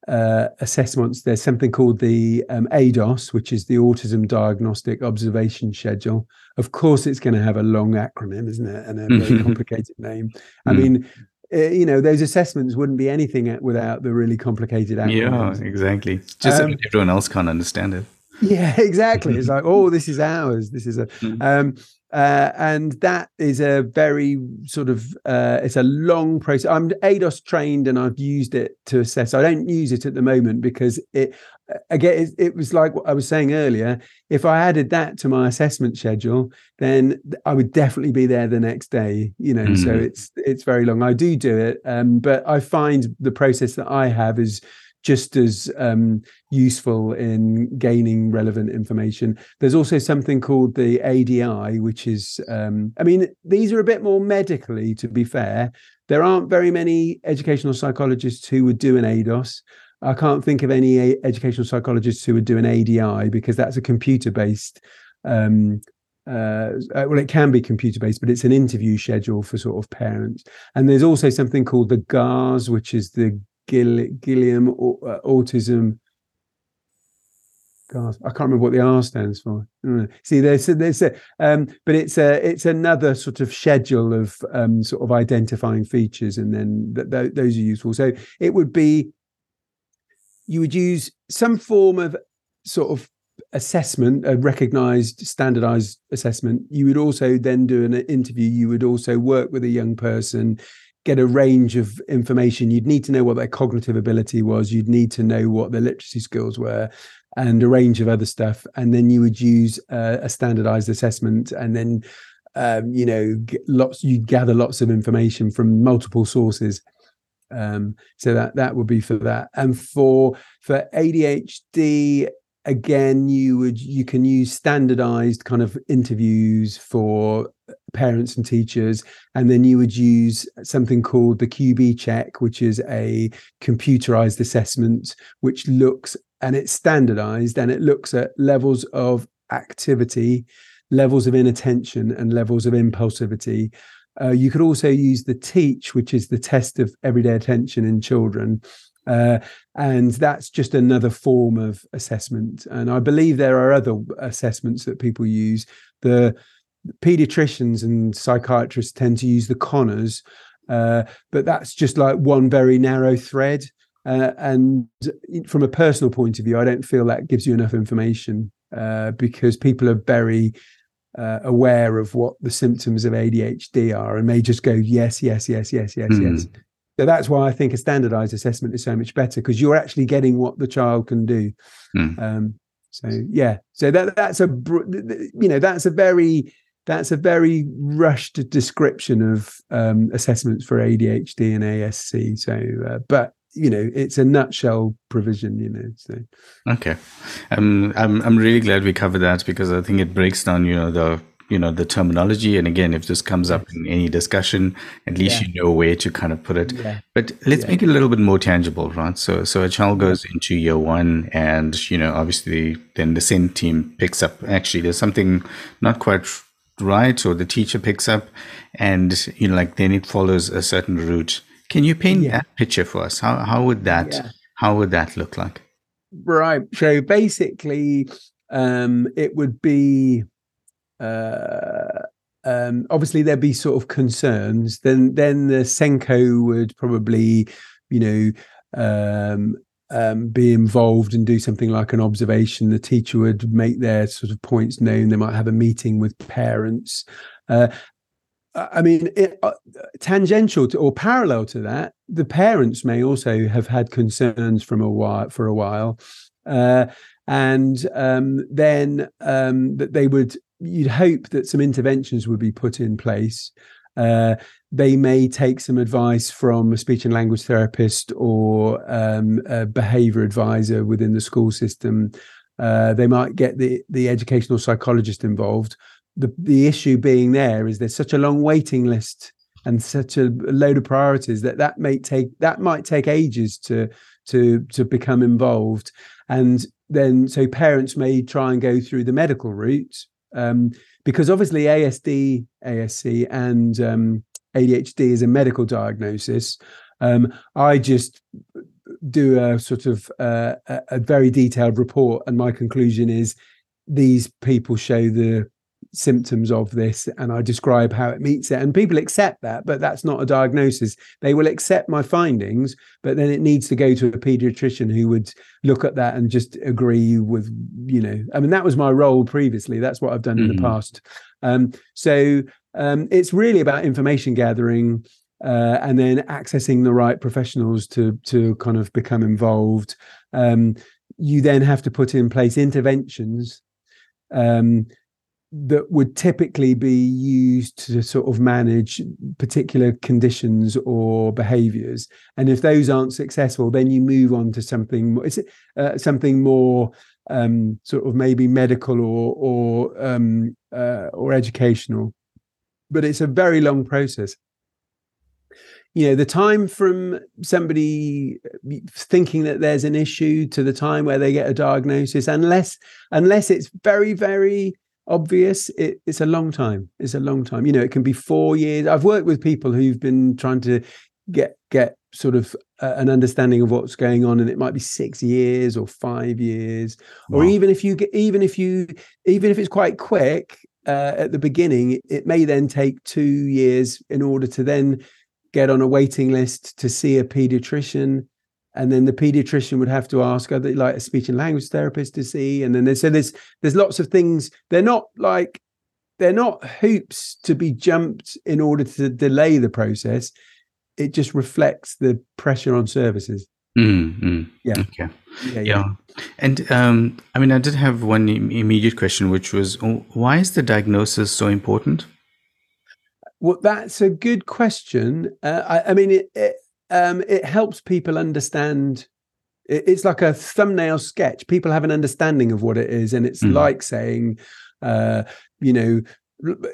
uh, 0.08 0.48
assessments 0.60 1.22
there's 1.22 1.42
something 1.42 1.70
called 1.70 1.98
the 1.98 2.42
um, 2.48 2.66
ADOS 2.72 3.34
which 3.34 3.52
is 3.52 3.66
the 3.66 3.76
autism 3.76 4.26
diagnostic 4.26 5.02
observation 5.02 5.72
schedule. 5.74 6.26
Of 6.56 6.72
course 6.72 7.06
it's 7.06 7.20
going 7.20 7.34
to 7.34 7.42
have 7.42 7.58
a 7.58 7.62
long 7.62 7.92
acronym 7.92 8.48
isn't 8.48 8.66
it? 8.66 8.86
And 8.86 8.98
a 8.98 9.24
very 9.24 9.42
complicated 9.42 9.94
name. 9.98 10.30
I 10.66 10.72
mm. 10.72 10.78
mean 10.78 11.10
you 11.50 11.84
know 11.86 12.00
those 12.00 12.20
assessments 12.20 12.76
wouldn't 12.76 12.98
be 12.98 13.08
anything 13.08 13.58
without 13.60 14.02
the 14.02 14.12
really 14.12 14.36
complicated 14.36 14.98
acronyms. 14.98 15.60
yeah 15.60 15.66
exactly 15.66 16.20
just 16.38 16.62
um, 16.62 16.76
everyone 16.86 17.10
else 17.10 17.28
can't 17.28 17.48
understand 17.48 17.94
it 17.94 18.04
yeah 18.40 18.74
exactly 18.78 19.36
it's 19.36 19.48
like 19.48 19.64
oh 19.64 19.90
this 19.90 20.08
is 20.08 20.18
ours 20.20 20.70
this 20.70 20.86
is 20.86 20.98
a 20.98 21.06
mm. 21.06 21.42
um 21.42 21.76
uh, 22.12 22.50
and 22.56 22.92
that 23.00 23.30
is 23.38 23.60
a 23.60 23.82
very 23.82 24.36
sort 24.66 24.88
of 24.88 25.16
uh, 25.26 25.60
it's 25.62 25.76
a 25.76 25.82
long 25.84 26.40
process. 26.40 26.68
I'm 26.68 26.90
ADOS 26.90 27.44
trained 27.44 27.86
and 27.86 27.96
I've 27.96 28.18
used 28.18 28.56
it 28.56 28.76
to 28.86 28.98
assess. 28.98 29.32
I 29.32 29.42
don't 29.42 29.68
use 29.68 29.92
it 29.92 30.04
at 30.04 30.14
the 30.14 30.22
moment 30.22 30.60
because 30.60 31.00
it 31.12 31.36
again 31.90 32.22
it, 32.22 32.30
it, 32.38 32.56
was 32.56 32.72
like 32.74 32.94
what 32.94 33.08
I 33.08 33.14
was 33.14 33.26
saying 33.26 33.52
earlier. 33.52 34.00
If 34.28 34.44
I 34.44 34.58
added 34.58 34.90
that 34.90 35.18
to 35.18 35.28
my 35.28 35.48
assessment 35.48 35.96
schedule, 35.96 36.50
then 36.78 37.20
I 37.44 37.54
would 37.54 37.72
definitely 37.72 38.12
be 38.12 38.26
there 38.26 38.46
the 38.46 38.60
next 38.60 38.90
day. 38.90 39.32
You 39.38 39.54
know, 39.54 39.64
mm-hmm. 39.64 39.76
so 39.76 39.94
it's 39.94 40.30
it's 40.36 40.64
very 40.64 40.84
long. 40.84 41.02
I 41.02 41.12
do 41.12 41.36
do 41.36 41.56
it, 41.56 41.78
um, 41.84 42.18
but 42.18 42.48
I 42.48 42.60
find 42.60 43.14
the 43.18 43.32
process 43.32 43.74
that 43.74 43.90
I 43.90 44.08
have 44.08 44.38
is 44.38 44.60
just 45.02 45.36
as 45.36 45.70
um, 45.78 46.22
useful 46.50 47.12
in 47.14 47.76
gaining 47.78 48.30
relevant 48.30 48.70
information. 48.70 49.38
There's 49.58 49.74
also 49.74 49.98
something 49.98 50.40
called 50.40 50.74
the 50.74 51.00
ADI, 51.00 51.80
which 51.80 52.06
is, 52.06 52.40
um, 52.48 52.92
I 52.98 53.04
mean, 53.04 53.28
these 53.44 53.72
are 53.72 53.80
a 53.80 53.84
bit 53.84 54.02
more 54.02 54.20
medically, 54.20 54.94
to 54.96 55.08
be 55.08 55.24
fair. 55.24 55.72
There 56.08 56.22
aren't 56.22 56.50
very 56.50 56.70
many 56.70 57.20
educational 57.24 57.72
psychologists 57.72 58.46
who 58.48 58.64
would 58.64 58.78
do 58.78 58.96
an 58.96 59.04
ADOS. 59.04 59.62
I 60.02 60.14
can't 60.14 60.44
think 60.44 60.62
of 60.62 60.70
any 60.70 61.16
educational 61.24 61.66
psychologists 61.66 62.24
who 62.24 62.34
would 62.34 62.44
do 62.44 62.58
an 62.58 62.66
ADI 62.66 63.28
because 63.28 63.56
that's 63.56 63.76
a 63.76 63.82
computer 63.82 64.30
based. 64.30 64.80
Um, 65.24 65.82
uh, 66.30 66.72
uh, 66.94 67.06
well, 67.08 67.18
it 67.18 67.28
can 67.28 67.50
be 67.50 67.60
computer 67.60 67.98
based, 67.98 68.20
but 68.20 68.30
it's 68.30 68.44
an 68.44 68.52
interview 68.52 68.96
schedule 68.96 69.42
for 69.42 69.58
sort 69.58 69.82
of 69.82 69.90
parents. 69.90 70.44
And 70.74 70.88
there's 70.88 71.02
also 71.02 71.28
something 71.28 71.64
called 71.64 71.88
the 71.88 71.98
GARS, 71.98 72.70
which 72.70 72.94
is 72.94 73.10
the 73.10 73.40
Gilliam 73.66 74.68
uh, 74.68 75.18
autism. 75.24 75.98
God, 77.92 78.16
I 78.24 78.28
can't 78.28 78.50
remember 78.50 78.62
what 78.62 78.72
the 78.72 78.80
R 78.80 79.02
stands 79.02 79.40
for. 79.40 79.66
See, 80.22 80.40
there's 80.40 80.66
there's 80.66 81.02
um, 81.40 81.66
but 81.84 81.96
it's 81.96 82.18
a 82.18 82.34
it's 82.48 82.64
another 82.64 83.16
sort 83.16 83.40
of 83.40 83.52
schedule 83.52 84.14
of 84.14 84.36
um, 84.52 84.84
sort 84.84 85.02
of 85.02 85.10
identifying 85.10 85.84
features, 85.84 86.38
and 86.38 86.54
then 86.54 86.92
th- 86.94 87.10
th- 87.10 87.34
those 87.34 87.56
are 87.56 87.60
useful. 87.60 87.92
So 87.92 88.12
it 88.38 88.54
would 88.54 88.72
be 88.72 89.10
you 90.50 90.58
would 90.58 90.74
use 90.74 91.12
some 91.30 91.56
form 91.56 92.00
of 92.00 92.16
sort 92.64 92.90
of 92.90 93.08
assessment, 93.52 94.26
a 94.26 94.36
recognized 94.36 95.24
standardized 95.24 96.00
assessment. 96.10 96.62
You 96.70 96.86
would 96.86 96.96
also 96.96 97.38
then 97.38 97.68
do 97.68 97.84
an 97.84 97.94
interview. 97.94 98.50
You 98.50 98.68
would 98.68 98.82
also 98.82 99.16
work 99.16 99.52
with 99.52 99.62
a 99.62 99.68
young 99.68 99.94
person, 99.94 100.58
get 101.04 101.20
a 101.20 101.26
range 101.26 101.76
of 101.76 102.00
information. 102.08 102.72
You'd 102.72 102.84
need 102.84 103.04
to 103.04 103.12
know 103.12 103.22
what 103.22 103.36
their 103.36 103.46
cognitive 103.46 103.94
ability 103.94 104.42
was. 104.42 104.72
You'd 104.72 104.88
need 104.88 105.12
to 105.12 105.22
know 105.22 105.48
what 105.48 105.70
their 105.70 105.80
literacy 105.80 106.18
skills 106.18 106.58
were 106.58 106.90
and 107.36 107.62
a 107.62 107.68
range 107.68 108.00
of 108.00 108.08
other 108.08 108.26
stuff. 108.26 108.66
And 108.74 108.92
then 108.92 109.08
you 109.08 109.20
would 109.20 109.40
use 109.40 109.78
uh, 109.88 110.16
a 110.20 110.28
standardized 110.28 110.88
assessment 110.88 111.52
and 111.52 111.76
then 111.76 112.02
um, 112.56 112.92
you 112.92 113.06
know, 113.06 113.36
lots 113.68 114.02
you 114.02 114.18
gather 114.18 114.52
lots 114.52 114.80
of 114.80 114.90
information 114.90 115.52
from 115.52 115.84
multiple 115.84 116.24
sources. 116.24 116.82
Um, 117.50 117.96
so 118.16 118.34
that 118.34 118.56
that 118.56 118.76
would 118.76 118.86
be 118.86 119.00
for 119.00 119.18
that. 119.18 119.48
And 119.54 119.78
for 119.78 120.36
for 120.60 120.88
ADHD, 120.94 122.30
again 122.66 123.28
you 123.28 123.56
would 123.56 123.80
you 123.80 124.04
can 124.04 124.24
use 124.24 124.52
standardized 124.52 125.44
kind 125.44 125.62
of 125.62 125.78
interviews 125.88 126.76
for 126.76 127.50
parents 127.94 128.36
and 128.36 128.44
teachers 128.44 129.02
and 129.34 129.50
then 129.50 129.64
you 129.64 129.78
would 129.78 129.96
use 129.96 130.46
something 130.62 131.02
called 131.02 131.38
the 131.38 131.46
QbCheck 131.46 132.40
which 132.40 132.60
is 132.60 132.80
a 132.88 133.30
computerized 133.62 134.40
assessment 134.40 135.16
which 135.40 135.66
looks 135.68 136.16
and 136.42 136.54
it's 136.54 136.72
standardized 136.72 137.58
and 137.58 137.70
it 137.70 137.80
looks 137.80 138.12
at 138.12 138.30
levels 138.36 138.84
of 138.92 139.26
activity 139.52 140.44
levels 140.90 141.26
of 141.26 141.34
inattention 141.34 142.10
and 142.10 142.32
levels 142.32 142.66
of 142.66 142.74
impulsivity 142.74 143.72
uh, 144.20 144.30
you 144.30 144.50
could 144.50 144.60
also 144.60 144.88
use 144.88 145.24
the 145.24 145.34
TEA-Ch 145.34 145.94
which 145.94 146.12
is 146.14 146.28
the 146.28 146.38
test 146.38 146.78
of 146.78 146.94
everyday 147.02 147.32
attention 147.32 147.84
in 147.84 148.00
children 148.00 148.60
uh, 149.06 149.38
and 149.76 150.12
that's 150.12 150.50
just 150.50 150.74
another 150.74 151.10
form 151.10 151.58
of 151.58 151.84
assessment. 151.92 152.66
And 152.70 152.90
I 152.90 153.00
believe 153.00 153.36
there 153.36 153.58
are 153.58 153.72
other 153.72 153.96
assessments 154.18 154.84
that 154.84 154.98
people 154.98 155.26
use. 155.26 155.66
The 156.02 156.34
pediatricians 157.02 157.82
and 157.82 158.14
psychiatrists 158.14 158.92
tend 158.92 159.18
to 159.18 159.26
use 159.26 159.48
the 159.48 159.54
Conners, 159.54 160.22
uh, 160.68 161.04
but 161.32 161.44
that's 161.44 161.74
just 161.74 161.98
like 161.98 162.16
one 162.16 162.48
very 162.48 162.78
narrow 162.78 163.16
thread. 163.16 163.64
Uh, 164.06 164.32
and 164.38 164.86
from 165.46 165.62
a 165.62 165.68
personal 165.68 166.10
point 166.10 166.38
of 166.38 166.44
view, 166.44 166.58
I 166.58 166.64
don't 166.64 166.84
feel 166.84 167.04
that 167.06 167.26
gives 167.26 167.46
you 167.46 167.54
enough 167.54 167.74
information 167.74 168.50
uh, 168.74 169.10
because 169.12 169.56
people 169.56 169.88
are 169.88 170.02
very 170.06 170.52
uh, 171.18 171.40
aware 171.44 171.98
of 171.98 172.14
what 172.14 172.34
the 172.40 172.50
symptoms 172.50 173.04
of 173.04 173.12
ADHD 173.12 173.96
are 173.96 174.16
and 174.16 174.26
may 174.26 174.40
just 174.40 174.62
go, 174.62 174.72
yes, 174.72 175.22
yes, 175.22 175.48
yes, 175.48 175.72
yes, 175.72 175.96
yes, 175.96 176.10
mm. 176.10 176.36
yes. 176.36 176.46
So 176.98 177.06
that's 177.06 177.28
why 177.28 177.48
I 177.48 177.52
think 177.52 177.72
a 177.72 177.78
standardized 177.78 178.34
assessment 178.34 178.74
is 178.74 178.84
so 178.84 178.94
much 178.94 179.14
better 179.14 179.40
because 179.40 179.60
you're 179.60 179.76
actually 179.76 180.04
getting 180.06 180.38
what 180.38 180.58
the 180.58 180.66
child 180.66 181.06
can 181.06 181.24
do. 181.24 181.52
Mm. 181.96 182.22
Um, 182.22 182.54
so 182.90 183.08
yeah, 183.30 183.58
so 183.72 183.90
that 183.90 184.16
that's 184.16 184.40
a 184.40 184.46
you 184.46 185.48
know 185.48 185.60
that's 185.60 185.86
a 185.86 185.90
very 185.90 186.52
that's 186.86 187.12
a 187.12 187.16
very 187.16 187.66
rushed 187.78 188.50
description 188.50 189.22
of 189.22 189.54
um, 189.70 190.10
assessments 190.12 190.64
for 190.64 190.78
ADHD 190.78 191.54
and 191.54 191.62
ASC. 191.62 192.38
So, 192.38 192.60
uh, 192.86 192.98
but 193.08 193.32
you 193.54 193.70
know, 193.70 193.90
it's 193.94 194.18
a 194.18 194.24
nutshell 194.24 194.94
provision. 195.08 195.58
You 195.58 195.70
know, 195.70 195.90
so 195.96 196.14
okay, 196.68 196.96
um, 197.50 197.92
I'm 197.96 198.22
I'm 198.22 198.36
really 198.36 198.60
glad 198.60 198.84
we 198.84 198.92
covered 198.92 199.20
that 199.20 199.44
because 199.44 199.72
I 199.72 199.80
think 199.80 200.00
it 200.00 200.14
breaks 200.14 200.44
down 200.44 200.64
you 200.64 200.74
know 200.74 200.90
the 200.90 201.20
you 201.50 201.58
know 201.58 201.70
the 201.70 201.84
terminology 201.84 202.56
and 202.56 202.66
again 202.66 202.94
if 202.94 203.06
this 203.06 203.20
comes 203.20 203.50
up 203.50 203.66
in 203.74 203.86
any 203.88 204.08
discussion 204.08 204.74
at 205.06 205.18
least 205.18 205.42
yeah. 205.42 205.48
you 205.48 205.62
know 205.62 205.70
where 205.70 205.96
to 205.96 206.10
kind 206.10 206.32
of 206.32 206.42
put 206.42 206.56
it 206.56 206.72
yeah. 206.72 207.00
but 207.12 207.32
let's 207.44 207.62
yeah. 207.64 207.70
make 207.70 207.82
it 207.82 207.88
a 207.88 207.92
little 207.92 208.08
bit 208.08 208.20
more 208.20 208.38
tangible 208.38 208.88
right 208.90 209.18
so 209.18 209.44
so 209.44 209.62
a 209.62 209.68
child 209.68 209.98
goes 209.98 210.24
into 210.32 210.54
year 210.54 210.78
one 210.78 211.28
and 211.32 211.90
you 211.90 211.98
know 211.98 212.14
obviously 212.14 212.76
then 212.94 213.14
the 213.14 213.20
SEND 213.20 213.54
team 213.54 213.94
picks 213.98 214.22
up 214.22 214.42
actually 214.44 214.80
there's 214.80 214.96
something 214.96 215.42
not 215.80 215.98
quite 215.98 216.24
right 216.80 217.26
or 217.26 217.34
the 217.34 217.44
teacher 217.44 217.78
picks 217.78 218.08
up 218.08 218.28
and 218.76 219.26
you 219.36 219.48
know 219.48 219.54
like 219.54 219.76
then 219.76 219.92
it 219.92 220.06
follows 220.06 220.48
a 220.48 220.62
certain 220.62 220.96
route 220.96 221.42
can 221.70 221.84
you 221.84 221.94
paint 221.94 222.28
that 222.30 222.46
picture 222.56 222.84
for 222.84 223.02
us 223.02 223.20
how 223.20 223.36
how 223.38 223.62
would 223.62 223.84
that 223.84 224.32
how 224.56 224.76
would 224.76 224.90
that 224.90 225.16
look 225.16 225.38
like 225.38 225.62
right 226.24 226.62
so 226.74 227.00
basically 227.00 228.08
um 228.50 229.08
it 229.16 229.34
would 229.36 229.62
be 229.62 230.24
uh, 231.00 232.02
um, 232.44 232.86
obviously 232.90 233.22
there'd 233.22 233.40
be 233.40 233.52
sort 233.52 233.82
of 233.82 233.88
concerns. 233.88 234.80
Then 234.80 235.14
then 235.14 235.48
the 235.48 235.64
SENCO 235.64 236.44
would 236.44 236.76
probably, 236.76 237.48
you 237.88 238.00
know, 238.00 238.32
um, 238.76 239.56
um, 239.90 240.28
be 240.28 240.52
involved 240.52 241.14
and 241.14 241.26
do 241.26 241.38
something 241.38 241.70
like 241.70 241.92
an 241.92 242.00
observation. 242.00 242.70
The 242.70 242.78
teacher 242.78 243.18
would 243.18 243.52
make 243.52 243.80
their 243.80 244.06
sort 244.06 244.30
of 244.30 244.40
points 244.42 244.80
known. 244.80 245.08
They 245.08 245.16
might 245.16 245.34
have 245.34 245.48
a 245.48 245.52
meeting 245.52 245.98
with 245.98 246.16
parents. 246.18 247.04
Uh, 247.48 247.68
I 248.54 248.82
mean, 248.82 249.10
it, 249.16 249.38
uh, 249.42 249.52
tangential 250.00 250.66
to 250.68 250.78
or 250.78 250.92
parallel 250.92 251.44
to 251.46 251.60
that, 251.60 251.94
the 252.08 252.24
parents 252.24 252.84
may 252.84 253.02
also 253.02 253.46
have 253.46 253.68
had 253.68 253.90
concerns 253.90 254.62
from 254.62 254.80
a 254.80 254.90
while 254.90 255.30
for 255.30 255.46
a 255.46 255.54
while, 255.54 256.00
uh, 256.46 256.86
and 257.28 257.86
um, 257.94 258.44
then 258.50 259.08
um, 259.20 259.76
that 259.76 259.92
they 259.92 260.08
would 260.08 260.36
you'd 260.58 260.88
hope 260.88 261.28
that 261.30 261.46
some 261.46 261.60
interventions 261.60 262.26
would 262.26 262.40
be 262.40 262.52
put 262.52 262.80
in 262.80 262.96
place. 262.96 263.52
Uh, 263.96 264.36
they 264.72 264.96
may 264.96 265.28
take 265.28 265.60
some 265.60 265.78
advice 265.78 266.30
from 266.30 266.72
a 266.72 266.76
speech 266.76 267.04
and 267.04 267.14
language 267.14 267.42
therapist 267.42 268.12
or 268.16 268.82
um, 268.90 269.40
a 269.46 269.66
behavior 269.66 270.22
advisor 270.22 270.84
within 270.84 271.12
the 271.12 271.20
school 271.20 271.50
system. 271.50 272.10
Uh, 272.58 272.94
they 272.94 273.06
might 273.06 273.36
get 273.36 273.58
the 273.58 273.82
the 273.88 274.08
educational 274.08 274.58
psychologist 274.58 275.24
involved. 275.24 275.76
The 276.20 276.32
the 276.38 276.66
issue 276.66 276.98
being 276.98 277.32
there 277.32 277.66
is 277.66 277.78
there's 277.78 277.96
such 277.96 278.12
a 278.12 278.18
long 278.18 278.42
waiting 278.42 278.84
list 278.84 279.32
and 279.64 279.82
such 279.82 280.16
a 280.16 280.30
load 280.40 280.78
of 280.78 280.84
priorities 280.84 281.42
that 281.42 281.58
that 281.58 281.78
may 281.78 281.98
take 281.98 282.28
that 282.38 282.60
might 282.60 282.84
take 282.84 283.08
ages 283.08 283.58
to 283.58 283.88
to 284.26 284.60
to 284.72 284.84
become 284.84 285.22
involved 285.22 285.92
and 286.28 286.66
then 286.88 287.28
so 287.28 287.46
parents 287.46 287.96
may 287.96 288.22
try 288.22 288.52
and 288.52 288.60
go 288.60 288.80
through 288.80 289.04
the 289.04 289.12
medical 289.12 289.52
route 289.52 289.96
um, 290.34 290.72
because 291.04 291.30
obviously 291.30 291.64
ASD, 291.64 292.46
ASC, 292.64 293.26
and 293.30 293.80
um, 293.80 294.24
ADHD 294.56 295.00
is 295.10 295.22
a 295.22 295.26
medical 295.26 295.64
diagnosis. 295.64 296.58
Um, 297.00 297.32
I 297.54 297.78
just 297.78 298.20
do 299.08 299.42
a 299.42 299.58
sort 299.58 299.86
of 299.86 300.10
uh, 300.18 300.56
a 300.66 300.98
very 300.98 301.30
detailed 301.30 301.78
report, 301.78 302.22
and 302.26 302.36
my 302.36 302.52
conclusion 302.52 303.08
is 303.08 303.34
these 303.86 304.30
people 304.42 304.76
show 304.76 305.08
the 305.08 305.48
symptoms 305.92 306.52
of 306.52 306.70
this 306.70 307.08
and 307.18 307.32
I 307.32 307.42
describe 307.42 307.92
how 307.92 308.10
it 308.10 308.20
meets 308.20 308.50
it. 308.50 308.62
And 308.62 308.74
people 308.74 308.98
accept 308.98 309.42
that, 309.42 309.66
but 309.66 309.80
that's 309.80 310.04
not 310.04 310.22
a 310.22 310.26
diagnosis. 310.26 310.96
They 311.20 311.34
will 311.34 311.46
accept 311.46 311.88
my 311.88 312.02
findings, 312.02 312.76
but 313.02 313.16
then 313.16 313.30
it 313.30 313.40
needs 313.40 313.68
to 313.68 313.76
go 313.76 313.94
to 313.94 314.08
a 314.08 314.12
pediatrician 314.12 314.92
who 314.92 315.08
would 315.08 315.32
look 315.64 315.84
at 315.84 315.96
that 315.96 316.14
and 316.14 316.30
just 316.30 316.56
agree 316.64 317.18
with, 317.18 317.50
you 317.86 318.00
know, 318.00 318.24
I 318.34 318.40
mean, 318.40 318.50
that 318.50 318.64
was 318.64 318.76
my 318.76 318.90
role 318.90 319.24
previously. 319.24 319.80
That's 319.80 320.00
what 320.00 320.12
I've 320.12 320.22
done 320.22 320.36
mm-hmm. 320.36 320.50
in 320.50 320.56
the 320.56 320.62
mm-hmm. 320.62 320.66
past. 320.66 321.00
Um, 321.42 321.72
so 321.94 322.42
um, 322.74 323.08
it's 323.10 323.32
really 323.32 323.60
about 323.60 323.84
information 323.84 324.34
gathering. 324.34 325.04
Uh, 325.42 325.78
and 325.80 325.98
then 325.98 326.18
accessing 326.24 326.84
the 326.84 326.92
right 326.92 327.18
professionals 327.18 327.86
to 327.86 328.20
to 328.26 328.54
kind 328.56 328.76
of 328.76 328.92
become 328.92 329.22
involved. 329.22 329.96
Um, 330.34 330.76
you 331.16 331.40
then 331.40 331.62
have 331.62 331.80
to 331.80 331.90
put 331.90 332.14
in 332.14 332.28
place 332.28 332.58
interventions 332.58 333.62
um, 334.34 334.86
that 335.52 335.90
would 335.90 336.14
typically 336.16 336.74
be 336.74 336.94
used 336.94 337.76
to 337.76 338.02
sort 338.02 338.28
of 338.28 338.38
manage 338.38 339.02
particular 339.38 339.92
conditions 340.00 340.76
or 340.84 341.32
behaviors. 341.32 342.08
And 342.36 342.48
if 342.48 342.62
those 342.62 342.88
aren't 342.88 343.12
successful 343.12 343.70
then 343.70 343.90
you 343.90 344.00
move 344.00 344.32
on 344.32 344.52
to 344.52 344.62
something 344.62 345.20
is 345.24 345.42
uh, 345.76 345.98
something 345.98 346.42
more 346.42 346.92
um, 347.28 347.78
sort 347.82 348.06
of 348.06 348.14
maybe 348.14 348.46
medical 348.46 349.00
or 349.00 349.34
or 349.36 350.04
um, 350.04 350.56
uh, 350.72 351.08
or 351.12 351.32
educational. 351.32 352.14
But 352.90 353.04
it's 353.04 353.20
a 353.20 353.26
very 353.26 353.60
long 353.60 353.84
process. 353.84 354.36
You 355.94 356.08
know 356.08 356.14
the 356.14 356.24
time 356.24 356.68
from 356.68 357.18
somebody 357.42 358.38
thinking 358.88 359.42
that 359.42 359.60
there's 359.60 359.82
an 359.82 359.96
issue 359.96 360.46
to 360.48 360.62
the 360.62 360.72
time 360.72 361.04
where 361.04 361.18
they 361.18 361.32
get 361.32 361.50
a 361.50 361.54
diagnosis 361.54 362.28
unless 362.28 362.78
unless 363.10 363.50
it's 363.50 363.68
very 363.82 364.12
very 364.12 364.74
obvious. 365.06 365.68
It, 365.70 366.00
it's 366.06 366.20
a 366.20 366.26
long 366.26 366.50
time. 366.50 366.88
It's 366.98 367.14
a 367.14 367.20
long 367.20 367.44
time. 367.44 367.66
You 367.66 367.72
know 367.72 367.80
it 367.80 367.90
can 367.90 368.02
be 368.02 368.12
four 368.12 368.56
years. 368.56 368.86
I've 368.86 369.04
worked 369.04 369.26
with 369.26 369.42
people 369.42 369.72
who've 369.72 370.00
been 370.00 370.36
trying 370.36 370.60
to 370.62 370.82
get 371.30 371.56
get 371.70 371.96
sort 372.12 372.34
of 372.34 372.56
uh, 372.80 372.94
an 372.96 373.08
understanding 373.08 373.62
of 373.62 373.70
what's 373.70 373.94
going 373.94 374.24
on 374.24 374.40
and 374.40 374.50
it 374.50 374.58
might 374.58 374.74
be 374.74 374.80
six 374.80 375.22
years 375.22 375.76
or 375.76 375.86
five 375.86 376.40
years. 376.40 376.96
Wow. 377.28 377.38
or 377.38 377.44
even 377.44 377.70
if 377.70 377.84
you 377.84 377.94
get 377.94 378.10
even 378.12 378.42
if 378.42 378.58
you 378.58 378.88
even 379.26 379.50
if 379.50 379.58
it's 379.58 379.68
quite 379.68 379.98
quick 379.98 380.58
uh, 380.86 381.14
at 381.16 381.32
the 381.32 381.38
beginning 381.38 382.00
it 382.08 382.26
may 382.26 382.44
then 382.44 382.66
take 382.66 383.02
two 383.04 383.46
years 383.48 384.02
in 384.10 384.22
order 384.22 384.46
to 384.48 384.64
then 384.64 385.04
get 385.52 385.70
on 385.70 385.80
a 385.80 385.86
waiting 385.86 386.32
list 386.32 386.78
to 386.78 386.88
see 386.88 387.18
a 387.18 387.24
pediatrician 387.24 388.26
and 388.74 388.92
then 388.92 389.04
the 389.04 389.12
pediatrician 389.12 389.78
would 389.78 389.88
have 389.88 390.08
to 390.08 390.22
ask 390.22 390.52
are 390.52 390.58
they 390.58 390.74
like 390.74 390.96
a 390.96 391.00
speech 391.00 391.28
and 391.28 391.38
language 391.38 391.68
therapist 391.68 392.14
to 392.14 392.24
see 392.24 392.62
and 392.62 392.74
then 392.74 392.84
there's, 392.84 393.00
so 393.00 393.10
there's 393.10 393.32
there's 393.62 393.76
lots 393.76 394.00
of 394.00 394.08
things. 394.08 394.50
They're 394.70 394.82
not 394.82 395.04
like 395.16 395.60
they're 396.18 396.32
not 396.32 396.64
hoops 396.64 397.36
to 397.44 397.54
be 397.54 397.72
jumped 397.72 398.36
in 398.44 398.60
order 398.60 398.84
to 398.84 399.08
delay 399.08 399.58
the 399.58 399.70
process. 399.70 400.32
It 400.96 401.14
just 401.14 401.34
reflects 401.34 401.96
the 401.96 402.22
pressure 402.36 402.74
on 402.76 402.86
services. 402.86 403.48
Mm-hmm. 403.78 404.42
yeah. 404.64 404.80
Okay. 404.80 404.88
yeah 404.98 405.08
yeah. 405.52 405.60
yeah. 405.60 405.84
And 406.38 406.70
um, 406.72 407.16
i 407.34 407.38
mean 407.38 407.52
i 407.52 407.58
did 407.58 407.74
have 407.74 408.02
one 408.02 408.28
immediate 408.28 408.96
question 408.96 409.30
which 409.30 409.52
was 409.52 409.80
why 409.80 410.38
is 410.38 410.54
the 410.54 410.62
diagnosis 410.62 411.30
so 411.30 411.46
important? 411.48 412.06
Well 413.40 413.58
that's 413.62 414.00
a 414.00 414.10
good 414.10 414.46
question. 414.46 415.36
Uh, 415.42 415.62
I, 415.66 415.90
I, 415.90 415.94
mean 415.94 416.10
it, 416.10 416.30
it 416.34 416.56
um, 416.90 417.22
it 417.28 417.44
helps 417.44 417.80
people 417.80 418.18
understand 418.18 419.06
it's 419.66 420.04
like 420.04 420.20
a 420.20 420.34
thumbnail 420.34 420.98
sketch 420.98 421.46
people 421.46 421.70
have 421.70 421.84
an 421.84 421.92
understanding 421.92 422.50
of 422.50 422.62
what 422.62 422.76
it 422.76 422.90
is 422.90 423.14
and 423.14 423.24
it's 423.24 423.42
mm. 423.42 423.52
like 423.52 423.82
saying 423.82 424.38
uh, 424.82 425.22
you 425.60 425.72
know 425.72 426.00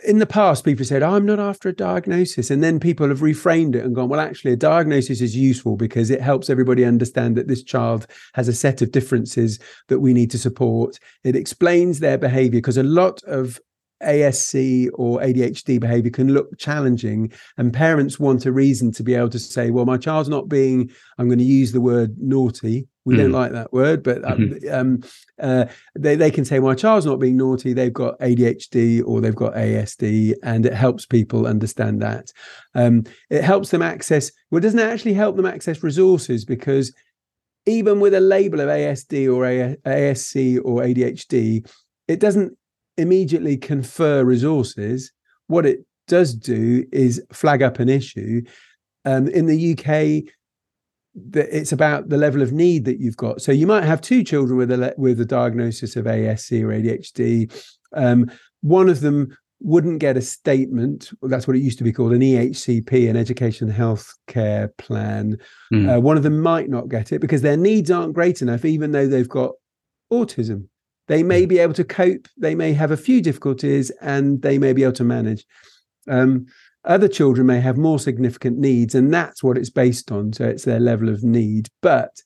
in 0.06 0.18
the 0.18 0.26
past 0.26 0.64
people 0.64 0.84
said 0.84 1.02
oh, 1.02 1.14
i'm 1.14 1.26
not 1.26 1.40
after 1.40 1.68
a 1.68 1.74
diagnosis 1.74 2.50
and 2.50 2.62
then 2.62 2.80
people 2.80 3.08
have 3.08 3.18
reframed 3.18 3.74
it 3.74 3.84
and 3.84 3.94
gone 3.94 4.08
well 4.08 4.20
actually 4.20 4.52
a 4.52 4.56
diagnosis 4.56 5.20
is 5.20 5.36
useful 5.36 5.76
because 5.76 6.10
it 6.10 6.20
helps 6.20 6.48
everybody 6.48 6.84
understand 6.84 7.36
that 7.36 7.48
this 7.48 7.62
child 7.62 8.06
has 8.34 8.48
a 8.48 8.52
set 8.52 8.80
of 8.80 8.92
differences 8.92 9.58
that 9.88 9.98
we 9.98 10.14
need 10.14 10.30
to 10.30 10.38
support 10.38 10.98
it 11.24 11.36
explains 11.36 11.98
their 11.98 12.16
behavior 12.16 12.58
because 12.58 12.78
a 12.78 12.82
lot 12.82 13.22
of 13.24 13.60
ASC 14.02 14.88
or 14.94 15.20
ADHD 15.20 15.80
behavior 15.80 16.10
can 16.10 16.32
look 16.32 16.56
challenging, 16.58 17.32
and 17.56 17.72
parents 17.72 18.18
want 18.18 18.46
a 18.46 18.52
reason 18.52 18.92
to 18.92 19.02
be 19.02 19.14
able 19.14 19.30
to 19.30 19.38
say, 19.38 19.70
Well, 19.70 19.86
my 19.86 19.96
child's 19.96 20.28
not 20.28 20.48
being, 20.48 20.90
I'm 21.18 21.28
going 21.28 21.38
to 21.38 21.44
use 21.44 21.72
the 21.72 21.80
word 21.80 22.16
naughty. 22.18 22.88
We 23.04 23.14
mm. 23.14 23.18
don't 23.18 23.32
like 23.32 23.52
that 23.52 23.72
word, 23.72 24.02
but 24.02 24.24
um, 24.24 24.38
mm-hmm. 24.38 24.74
um, 24.74 25.02
uh, 25.40 25.66
they, 25.94 26.16
they 26.16 26.30
can 26.30 26.44
say, 26.44 26.58
My 26.58 26.74
child's 26.74 27.06
not 27.06 27.20
being 27.20 27.36
naughty. 27.36 27.72
They've 27.72 27.92
got 27.92 28.18
ADHD 28.20 29.02
or 29.06 29.20
they've 29.20 29.34
got 29.34 29.54
ASD, 29.54 30.34
and 30.42 30.66
it 30.66 30.74
helps 30.74 31.06
people 31.06 31.46
understand 31.46 32.02
that. 32.02 32.32
Um, 32.74 33.04
it 33.30 33.42
helps 33.42 33.70
them 33.70 33.82
access, 33.82 34.30
well, 34.50 34.58
it 34.58 34.62
doesn't 34.62 34.80
actually 34.80 35.14
help 35.14 35.36
them 35.36 35.46
access 35.46 35.82
resources 35.82 36.44
because 36.44 36.92
even 37.66 37.98
with 37.98 38.14
a 38.14 38.20
label 38.20 38.60
of 38.60 38.68
ASD 38.68 39.26
or 39.26 39.42
ASC 39.84 40.58
or 40.64 40.82
ADHD, 40.82 41.68
it 42.06 42.20
doesn't 42.20 42.56
immediately 42.96 43.56
confer 43.56 44.24
resources. 44.24 45.12
What 45.48 45.66
it 45.66 45.84
does 46.06 46.34
do 46.34 46.84
is 46.92 47.22
flag 47.32 47.62
up 47.62 47.78
an 47.78 47.88
issue. 47.88 48.42
Um, 49.04 49.28
in 49.28 49.46
the 49.46 49.72
UK, 49.72 50.32
it's 51.34 51.72
about 51.72 52.08
the 52.08 52.16
level 52.16 52.42
of 52.42 52.52
need 52.52 52.84
that 52.84 53.00
you've 53.00 53.16
got. 53.16 53.40
So 53.40 53.52
you 53.52 53.66
might 53.66 53.84
have 53.84 54.00
two 54.00 54.22
children 54.22 54.58
with 54.58 54.70
a 54.70 54.94
with 54.98 55.20
a 55.20 55.24
diagnosis 55.24 55.96
of 55.96 56.04
ASC 56.04 56.62
or 56.62 56.68
ADHD. 56.68 57.52
Um, 57.94 58.30
one 58.60 58.88
of 58.88 59.00
them 59.00 59.36
wouldn't 59.60 60.00
get 60.00 60.16
a 60.16 60.20
statement. 60.20 61.10
That's 61.22 61.46
what 61.46 61.56
it 61.56 61.62
used 61.62 61.78
to 61.78 61.84
be 61.84 61.92
called, 61.92 62.12
an 62.12 62.20
EHCP, 62.20 63.08
an 63.08 63.16
Education 63.16 63.68
Health 63.68 64.12
Care 64.26 64.68
Plan. 64.76 65.38
Mm. 65.72 65.96
Uh, 65.96 66.00
one 66.00 66.16
of 66.16 66.22
them 66.22 66.40
might 66.40 66.68
not 66.68 66.88
get 66.88 67.12
it 67.12 67.20
because 67.20 67.42
their 67.42 67.56
needs 67.56 67.90
aren't 67.90 68.14
great 68.14 68.42
enough, 68.42 68.64
even 68.64 68.92
though 68.92 69.06
they've 69.06 69.28
got 69.28 69.52
autism. 70.12 70.68
They 71.08 71.22
may 71.22 71.46
be 71.46 71.58
able 71.58 71.74
to 71.74 71.84
cope. 71.84 72.28
They 72.36 72.54
may 72.54 72.72
have 72.72 72.90
a 72.90 72.96
few 72.96 73.20
difficulties, 73.20 73.90
and 74.00 74.42
they 74.42 74.58
may 74.58 74.72
be 74.72 74.82
able 74.82 74.92
to 74.94 75.04
manage. 75.04 75.44
Um, 76.08 76.46
other 76.84 77.08
children 77.08 77.46
may 77.46 77.60
have 77.60 77.76
more 77.76 77.98
significant 77.98 78.58
needs, 78.58 78.94
and 78.94 79.12
that's 79.12 79.42
what 79.42 79.58
it's 79.58 79.70
based 79.70 80.12
on. 80.12 80.32
So 80.32 80.44
it's 80.44 80.64
their 80.64 80.80
level 80.80 81.08
of 81.08 81.22
need. 81.22 81.68
But 81.82 82.22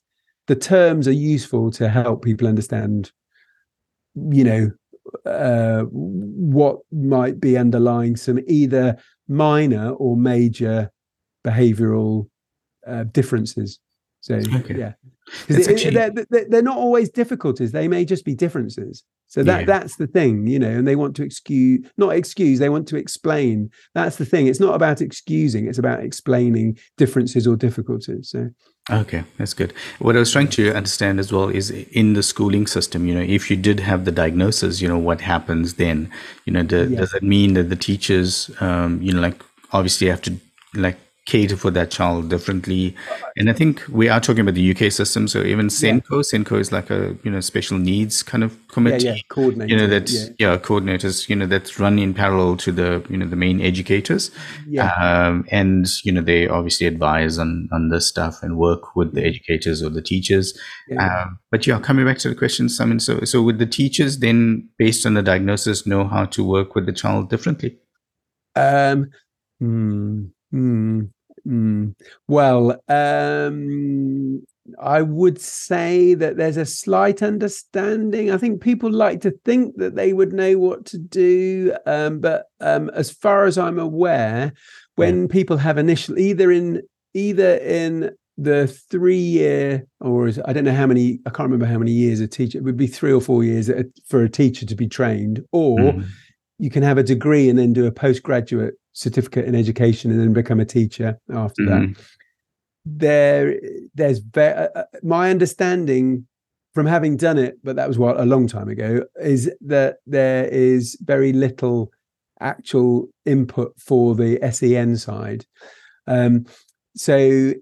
the 0.47 0.55
terms 0.55 1.07
are 1.07 1.13
useful 1.13 1.71
to 1.71 1.89
help 1.89 2.23
people 2.23 2.47
understand, 2.47 3.11
you 4.15 4.43
know, 4.43 4.71
uh, 5.25 5.83
what 5.91 6.79
might 6.91 7.39
be 7.39 7.57
underlying 7.57 8.15
some 8.15 8.39
either 8.47 8.97
minor 9.27 9.91
or 9.91 10.15
major 10.15 10.91
behavioral 11.45 12.27
uh, 12.85 13.03
differences. 13.05 13.79
So 14.21 14.35
okay. 14.35 14.77
yeah, 14.77 14.93
actually... 15.49 15.91
they're, 15.91 16.45
they're 16.49 16.61
not 16.61 16.77
always 16.77 17.09
difficulties. 17.09 17.71
They 17.71 17.87
may 17.87 18.05
just 18.05 18.23
be 18.23 18.35
differences. 18.35 19.03
So 19.27 19.43
that 19.43 19.61
yeah. 19.61 19.65
that's 19.65 19.95
the 19.95 20.07
thing, 20.07 20.45
you 20.47 20.59
know, 20.59 20.69
and 20.69 20.85
they 20.85 20.97
want 20.97 21.15
to 21.15 21.23
excuse, 21.23 21.87
not 21.97 22.09
excuse, 22.09 22.59
they 22.59 22.69
want 22.69 22.87
to 22.89 22.97
explain. 22.97 23.71
That's 23.95 24.17
the 24.17 24.25
thing. 24.25 24.47
It's 24.47 24.59
not 24.59 24.75
about 24.75 25.01
excusing, 25.01 25.67
it's 25.67 25.77
about 25.77 26.03
explaining 26.03 26.77
differences 26.97 27.47
or 27.47 27.55
difficulties. 27.55 28.29
So 28.29 28.49
Okay, 28.89 29.23
that's 29.37 29.53
good. 29.53 29.73
What 29.99 30.15
I 30.15 30.19
was 30.19 30.31
trying 30.31 30.49
to 30.49 30.73
understand 30.73 31.19
as 31.19 31.31
well 31.31 31.49
is 31.49 31.69
in 31.69 32.13
the 32.13 32.23
schooling 32.23 32.65
system, 32.65 33.05
you 33.05 33.13
know, 33.13 33.21
if 33.21 33.49
you 33.49 33.55
did 33.55 33.79
have 33.79 34.05
the 34.05 34.11
diagnosis, 34.11 34.81
you 34.81 34.87
know, 34.87 34.97
what 34.97 35.21
happens 35.21 35.75
then? 35.75 36.11
You 36.45 36.53
know, 36.53 36.63
the, 36.63 36.87
yeah. 36.87 36.99
does 36.99 37.11
that 37.11 37.23
mean 37.23 37.53
that 37.53 37.69
the 37.69 37.75
teachers, 37.75 38.49
um, 38.59 39.01
you 39.01 39.13
know, 39.13 39.21
like 39.21 39.41
obviously 39.71 40.07
have 40.07 40.21
to 40.23 40.35
like 40.73 40.97
cater 41.31 41.55
for 41.55 41.71
that 41.71 41.89
child 41.89 42.29
differently. 42.29 42.93
And 43.37 43.49
I 43.49 43.53
think 43.53 43.81
we 43.87 44.09
are 44.09 44.19
talking 44.19 44.41
about 44.41 44.55
the 44.55 44.71
UK 44.71 44.91
system. 44.91 45.29
So 45.29 45.41
even 45.43 45.67
SENCO, 45.67 46.17
yeah. 46.17 46.29
SENCO 46.31 46.59
is 46.59 46.71
like 46.73 46.89
a 46.89 47.15
you 47.23 47.31
know 47.31 47.39
special 47.39 47.77
needs 47.77 48.21
kind 48.21 48.43
of 48.43 48.51
committee. 48.67 49.05
Yeah, 49.05 49.13
yeah. 49.13 49.21
Coordinator. 49.29 49.69
You 49.71 49.77
know 49.77 49.87
that 49.87 50.09
yeah. 50.09 50.25
yeah. 50.39 50.57
coordinators. 50.57 51.29
You 51.29 51.37
know 51.37 51.45
that's 51.45 51.79
run 51.79 51.99
in 51.99 52.13
parallel 52.13 52.57
to 52.57 52.71
the 52.73 53.05
you 53.09 53.17
know 53.17 53.25
the 53.25 53.37
main 53.37 53.61
educators. 53.61 54.29
Yeah. 54.67 54.91
Um, 55.05 55.45
and 55.49 55.87
you 56.03 56.11
know 56.11 56.21
they 56.21 56.49
obviously 56.49 56.85
advise 56.85 57.37
on 57.37 57.69
on 57.71 57.89
this 57.89 58.07
stuff 58.07 58.43
and 58.43 58.57
work 58.57 58.93
with 58.97 59.13
the 59.15 59.23
educators 59.23 59.81
or 59.81 59.89
the 59.89 60.01
teachers. 60.01 60.57
Um, 60.99 61.39
but 61.49 61.65
yeah, 61.65 61.79
coming 61.79 62.05
back 62.05 62.17
to 62.19 62.29
the 62.29 62.35
question, 62.35 62.67
Simon. 62.67 62.99
So 62.99 63.23
so 63.23 63.41
would 63.41 63.57
the 63.57 63.65
teachers 63.65 64.19
then, 64.19 64.67
based 64.77 65.05
on 65.05 65.13
the 65.13 65.23
diagnosis, 65.23 65.87
know 65.87 66.05
how 66.05 66.25
to 66.25 66.43
work 66.43 66.75
with 66.75 66.85
the 66.85 66.93
child 66.93 67.29
differently? 67.29 67.77
Um. 68.57 69.11
Hmm. 69.59 70.25
Mm, 70.53 71.11
mm. 71.47 71.95
Well, 72.27 72.81
um, 72.87 74.43
I 74.79 75.01
would 75.01 75.41
say 75.41 76.13
that 76.13 76.37
there's 76.37 76.57
a 76.57 76.65
slight 76.65 77.21
understanding. 77.21 78.31
I 78.31 78.37
think 78.37 78.61
people 78.61 78.91
like 78.91 79.21
to 79.21 79.31
think 79.43 79.77
that 79.77 79.95
they 79.95 80.13
would 80.13 80.33
know 80.33 80.57
what 80.57 80.85
to 80.87 80.97
do, 80.97 81.75
um, 81.85 82.19
but 82.19 82.45
um, 82.59 82.89
as 82.93 83.11
far 83.11 83.45
as 83.45 83.57
I'm 83.57 83.79
aware, 83.79 84.53
when 84.95 85.27
mm. 85.27 85.31
people 85.31 85.57
have 85.57 85.77
initial 85.77 86.17
either 86.17 86.51
in 86.51 86.81
either 87.13 87.55
in 87.57 88.11
the 88.37 88.67
three 88.67 89.17
year 89.17 89.85
or 89.99 90.27
is, 90.27 90.39
I 90.45 90.53
don't 90.53 90.63
know 90.63 90.73
how 90.73 90.87
many 90.87 91.19
I 91.25 91.29
can't 91.29 91.49
remember 91.49 91.65
how 91.65 91.77
many 91.77 91.91
years 91.91 92.19
a 92.19 92.27
teacher 92.27 92.57
it 92.57 92.63
would 92.63 92.77
be 92.77 92.87
three 92.87 93.11
or 93.11 93.21
four 93.21 93.43
years 93.43 93.69
for 94.07 94.23
a 94.23 94.29
teacher 94.29 94.65
to 94.65 94.75
be 94.75 94.87
trained, 94.87 95.43
or 95.51 95.77
mm. 95.79 96.05
you 96.59 96.69
can 96.69 96.83
have 96.83 96.97
a 96.97 97.03
degree 97.03 97.49
and 97.49 97.57
then 97.57 97.73
do 97.73 97.85
a 97.85 97.91
postgraduate 97.91 98.75
certificate 98.93 99.45
in 99.45 99.55
education 99.55 100.11
and 100.11 100.19
then 100.19 100.33
become 100.33 100.59
a 100.59 100.65
teacher 100.65 101.19
after 101.33 101.63
mm-hmm. 101.63 101.93
that. 101.93 102.01
There, 102.83 103.59
there's 103.93 104.21
uh, 104.35 104.67
uh, 104.75 104.83
my 105.03 105.29
understanding 105.29 106.27
from 106.73 106.85
having 106.85 107.17
done 107.17 107.37
it, 107.37 107.55
but 107.63 107.75
that 107.75 107.87
was 107.87 107.99
what 107.99 108.19
a 108.19 108.25
long 108.25 108.47
time 108.47 108.69
ago, 108.69 109.01
is 109.21 109.51
that 109.61 109.97
there 110.07 110.45
is 110.45 110.97
very 111.01 111.33
little 111.33 111.91
actual 112.39 113.07
input 113.25 113.73
for 113.77 114.15
the 114.15 114.39
SEN 114.51 114.97
side. 114.97 115.45
Um, 116.07 116.45
so 116.95 117.53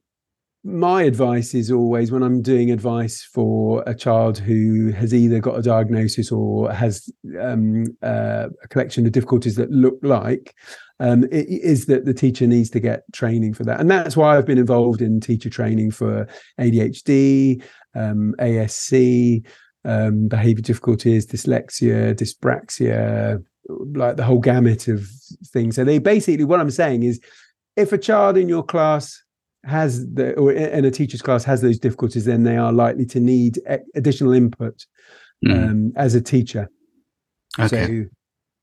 my 0.63 1.03
advice 1.03 1.53
is 1.53 1.71
always 1.71 2.11
when 2.11 2.23
I'm 2.23 2.41
doing 2.41 2.71
advice 2.71 3.23
for 3.23 3.83
a 3.87 3.95
child 3.95 4.37
who 4.37 4.91
has 4.91 5.13
either 5.13 5.39
got 5.39 5.57
a 5.57 5.61
diagnosis 5.61 6.31
or 6.31 6.71
has 6.71 7.09
um, 7.41 7.85
uh, 8.01 8.47
a 8.63 8.67
collection 8.67 9.05
of 9.05 9.11
difficulties 9.11 9.55
that 9.55 9.71
look 9.71 9.97
like, 10.01 10.53
um, 10.99 11.25
is 11.31 11.85
that 11.85 12.05
the 12.05 12.13
teacher 12.13 12.45
needs 12.45 12.69
to 12.71 12.79
get 12.79 13.03
training 13.13 13.53
for 13.53 13.63
that. 13.63 13.79
And 13.79 13.89
that's 13.89 14.17
why 14.17 14.37
I've 14.37 14.45
been 14.45 14.57
involved 14.57 15.01
in 15.01 15.19
teacher 15.19 15.49
training 15.49 15.91
for 15.91 16.27
ADHD, 16.59 17.63
um, 17.95 18.35
ASC, 18.39 19.45
um, 19.85 20.27
behavior 20.27 20.61
difficulties, 20.61 21.25
dyslexia, 21.25 22.13
dyspraxia, 22.13 23.43
like 23.69 24.17
the 24.17 24.23
whole 24.23 24.39
gamut 24.39 24.87
of 24.87 25.07
things. 25.47 25.75
So 25.75 25.83
they 25.83 25.99
basically, 25.99 26.43
what 26.43 26.59
I'm 26.59 26.71
saying 26.71 27.03
is, 27.03 27.19
if 27.77 27.93
a 27.93 27.97
child 27.97 28.37
in 28.37 28.49
your 28.49 28.63
class 28.63 29.21
has 29.65 30.05
the 30.13 30.33
or 30.35 30.51
in 30.51 30.85
a 30.85 30.91
teacher's 30.91 31.21
class 31.21 31.43
has 31.45 31.61
those 31.61 31.79
difficulties, 31.79 32.25
then 32.25 32.43
they 32.43 32.57
are 32.57 32.73
likely 32.73 33.05
to 33.05 33.19
need 33.19 33.59
additional 33.95 34.33
input 34.33 34.85
mm. 35.45 35.69
um, 35.69 35.93
as 35.95 36.15
a 36.15 36.21
teacher. 36.21 36.69
Okay. 37.57 37.87
So, 37.87 38.05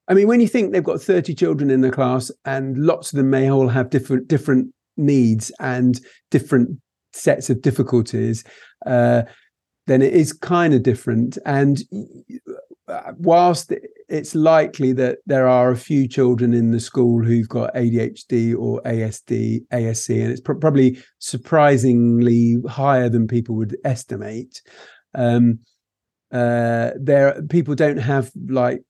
I 0.09 0.15
mean, 0.15 0.29
when 0.29 0.41
you 0.41 0.49
think 0.49 0.73
they've 0.73 0.85
got 0.85 1.01
30 1.01 1.35
children 1.35 1.71
in 1.71 1.81
the 1.81 1.91
class 1.91 2.31
and 2.45 2.79
lots 2.79 3.13
of 3.13 3.17
them 3.17 3.31
may 3.31 3.51
all 3.51 3.69
have 3.69 3.91
different 3.91 4.29
different 4.29 4.73
needs 4.97 5.53
and 5.61 6.01
different 6.31 6.79
sets 7.13 7.51
of 7.51 7.63
difficulties, 7.63 8.45
uh, 8.87 9.23
then 9.87 10.03
it 10.03 10.13
is 10.13 10.33
kind 10.33 10.75
of 10.75 10.83
different. 10.83 11.39
And 11.45 11.83
whilst 13.19 13.73
it's 14.09 14.35
likely 14.35 14.93
that 14.93 15.19
there 15.27 15.49
are 15.49 15.71
a 15.71 15.77
few 15.77 16.07
children 16.07 16.55
in 16.55 16.71
the 16.71 16.81
school 16.81 17.23
who've 17.23 17.49
got 17.49 17.75
ADHD 17.75 18.57
or 18.57 18.81
ASD, 18.83 19.67
ASC, 19.73 20.23
and 20.23 20.31
it's 20.31 20.41
pr- 20.41 20.55
probably 20.55 21.03
surprisingly 21.19 22.57
higher 22.69 23.09
than 23.09 23.27
people 23.27 23.57
would 23.57 23.77
estimate. 23.85 24.63
Um, 25.15 25.61
uh, 26.33 26.91
there, 27.01 27.43
people 27.49 27.75
don't 27.75 27.99
have 27.99 28.31
like 28.49 28.83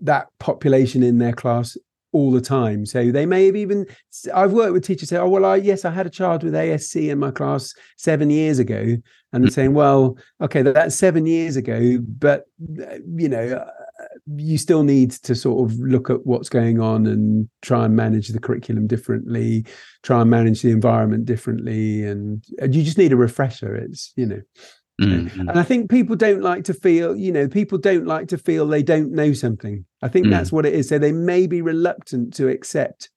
that 0.00 0.28
population 0.38 1.02
in 1.02 1.18
their 1.18 1.32
class 1.32 1.76
all 2.12 2.30
the 2.30 2.40
time. 2.40 2.86
So 2.86 3.10
they 3.10 3.26
may 3.26 3.46
have 3.46 3.56
even. 3.56 3.86
I've 4.34 4.52
worked 4.52 4.72
with 4.72 4.84
teachers 4.84 5.08
say, 5.10 5.16
"Oh 5.16 5.28
well, 5.28 5.44
I 5.44 5.56
yes, 5.56 5.84
I 5.84 5.90
had 5.90 6.06
a 6.06 6.10
child 6.10 6.42
with 6.42 6.54
ASC 6.54 7.10
in 7.10 7.18
my 7.18 7.30
class 7.30 7.74
seven 7.96 8.30
years 8.30 8.58
ago," 8.58 8.96
and 9.32 9.44
mm-hmm. 9.44 9.48
saying, 9.48 9.74
"Well, 9.74 10.16
okay, 10.40 10.62
that's 10.62 10.96
seven 10.96 11.26
years 11.26 11.56
ago, 11.56 11.98
but 12.00 12.44
you 12.58 13.28
know." 13.28 13.64
Uh, 13.64 13.70
you 14.36 14.58
still 14.58 14.84
need 14.84 15.10
to 15.10 15.34
sort 15.34 15.68
of 15.68 15.76
look 15.80 16.08
at 16.08 16.24
what's 16.24 16.48
going 16.48 16.80
on 16.80 17.06
and 17.06 17.48
try 17.62 17.84
and 17.84 17.96
manage 17.96 18.28
the 18.28 18.38
curriculum 18.38 18.86
differently, 18.86 19.64
try 20.02 20.20
and 20.20 20.30
manage 20.30 20.62
the 20.62 20.70
environment 20.70 21.24
differently, 21.24 22.04
and, 22.04 22.44
and 22.60 22.74
you 22.76 22.84
just 22.84 22.98
need 22.98 23.12
a 23.12 23.16
refresher. 23.16 23.74
It's 23.74 24.12
you 24.16 24.26
know, 24.26 24.40
Mm-hmm. 25.00 25.48
And 25.48 25.58
I 25.58 25.62
think 25.62 25.90
people 25.90 26.16
don't 26.16 26.42
like 26.42 26.64
to 26.64 26.74
feel, 26.74 27.16
you 27.16 27.30
know, 27.30 27.46
people 27.46 27.78
don't 27.78 28.06
like 28.06 28.28
to 28.28 28.38
feel 28.38 28.66
they 28.66 28.82
don't 28.82 29.12
know 29.12 29.32
something. 29.32 29.84
I 30.02 30.08
think 30.08 30.26
mm. 30.26 30.30
that's 30.30 30.50
what 30.50 30.66
it 30.66 30.74
is. 30.74 30.88
So 30.88 30.98
they 30.98 31.12
may 31.12 31.46
be 31.46 31.62
reluctant 31.62 32.34
to 32.34 32.48
accept 32.48 33.10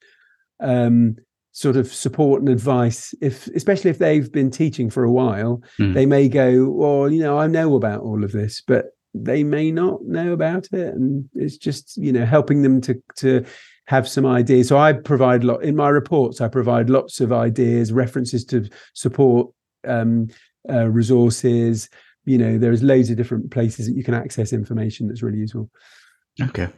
um, 0.59 1.15
sort 1.53 1.75
of 1.75 1.91
support 1.91 2.41
and 2.41 2.49
advice, 2.49 3.15
if 3.21 3.47
especially 3.47 3.89
if 3.89 3.97
they've 3.97 4.31
been 4.31 4.51
teaching 4.51 4.89
for 4.89 5.03
a 5.03 5.11
while. 5.11 5.61
Mm. 5.79 5.93
They 5.93 6.05
may 6.05 6.29
go, 6.29 6.69
well, 6.69 7.11
you 7.11 7.21
know, 7.21 7.39
I 7.39 7.47
know 7.47 7.75
about 7.75 8.01
all 8.01 8.23
of 8.23 8.31
this, 8.31 8.61
but 8.65 8.85
they 9.13 9.43
may 9.43 9.71
not 9.71 10.03
know 10.03 10.31
about 10.31 10.67
it, 10.71 10.93
and 10.93 11.27
it's 11.35 11.57
just 11.57 11.97
you 11.97 12.13
know 12.13 12.25
helping 12.25 12.61
them 12.61 12.79
to 12.81 13.01
to 13.17 13.45
have 13.85 14.07
some 14.07 14.25
ideas. 14.25 14.69
So 14.69 14.77
I 14.77 14.93
provide 14.93 15.43
a 15.43 15.47
lot 15.47 15.63
in 15.63 15.75
my 15.75 15.89
reports. 15.89 16.39
I 16.39 16.47
provide 16.47 16.89
lots 16.89 17.19
of 17.19 17.33
ideas, 17.33 17.91
references 17.91 18.45
to 18.45 18.69
support 18.93 19.49
um, 19.85 20.29
uh, 20.69 20.87
resources. 20.87 21.89
You 22.25 22.37
know, 22.37 22.57
there's 22.57 22.83
loads 22.83 23.09
of 23.09 23.17
different 23.17 23.51
places 23.51 23.87
that 23.87 23.93
you 23.93 24.03
can 24.03 24.13
access 24.13 24.53
information 24.53 25.07
that's 25.07 25.23
really 25.23 25.39
useful. 25.39 25.69
Okay. 26.41 26.69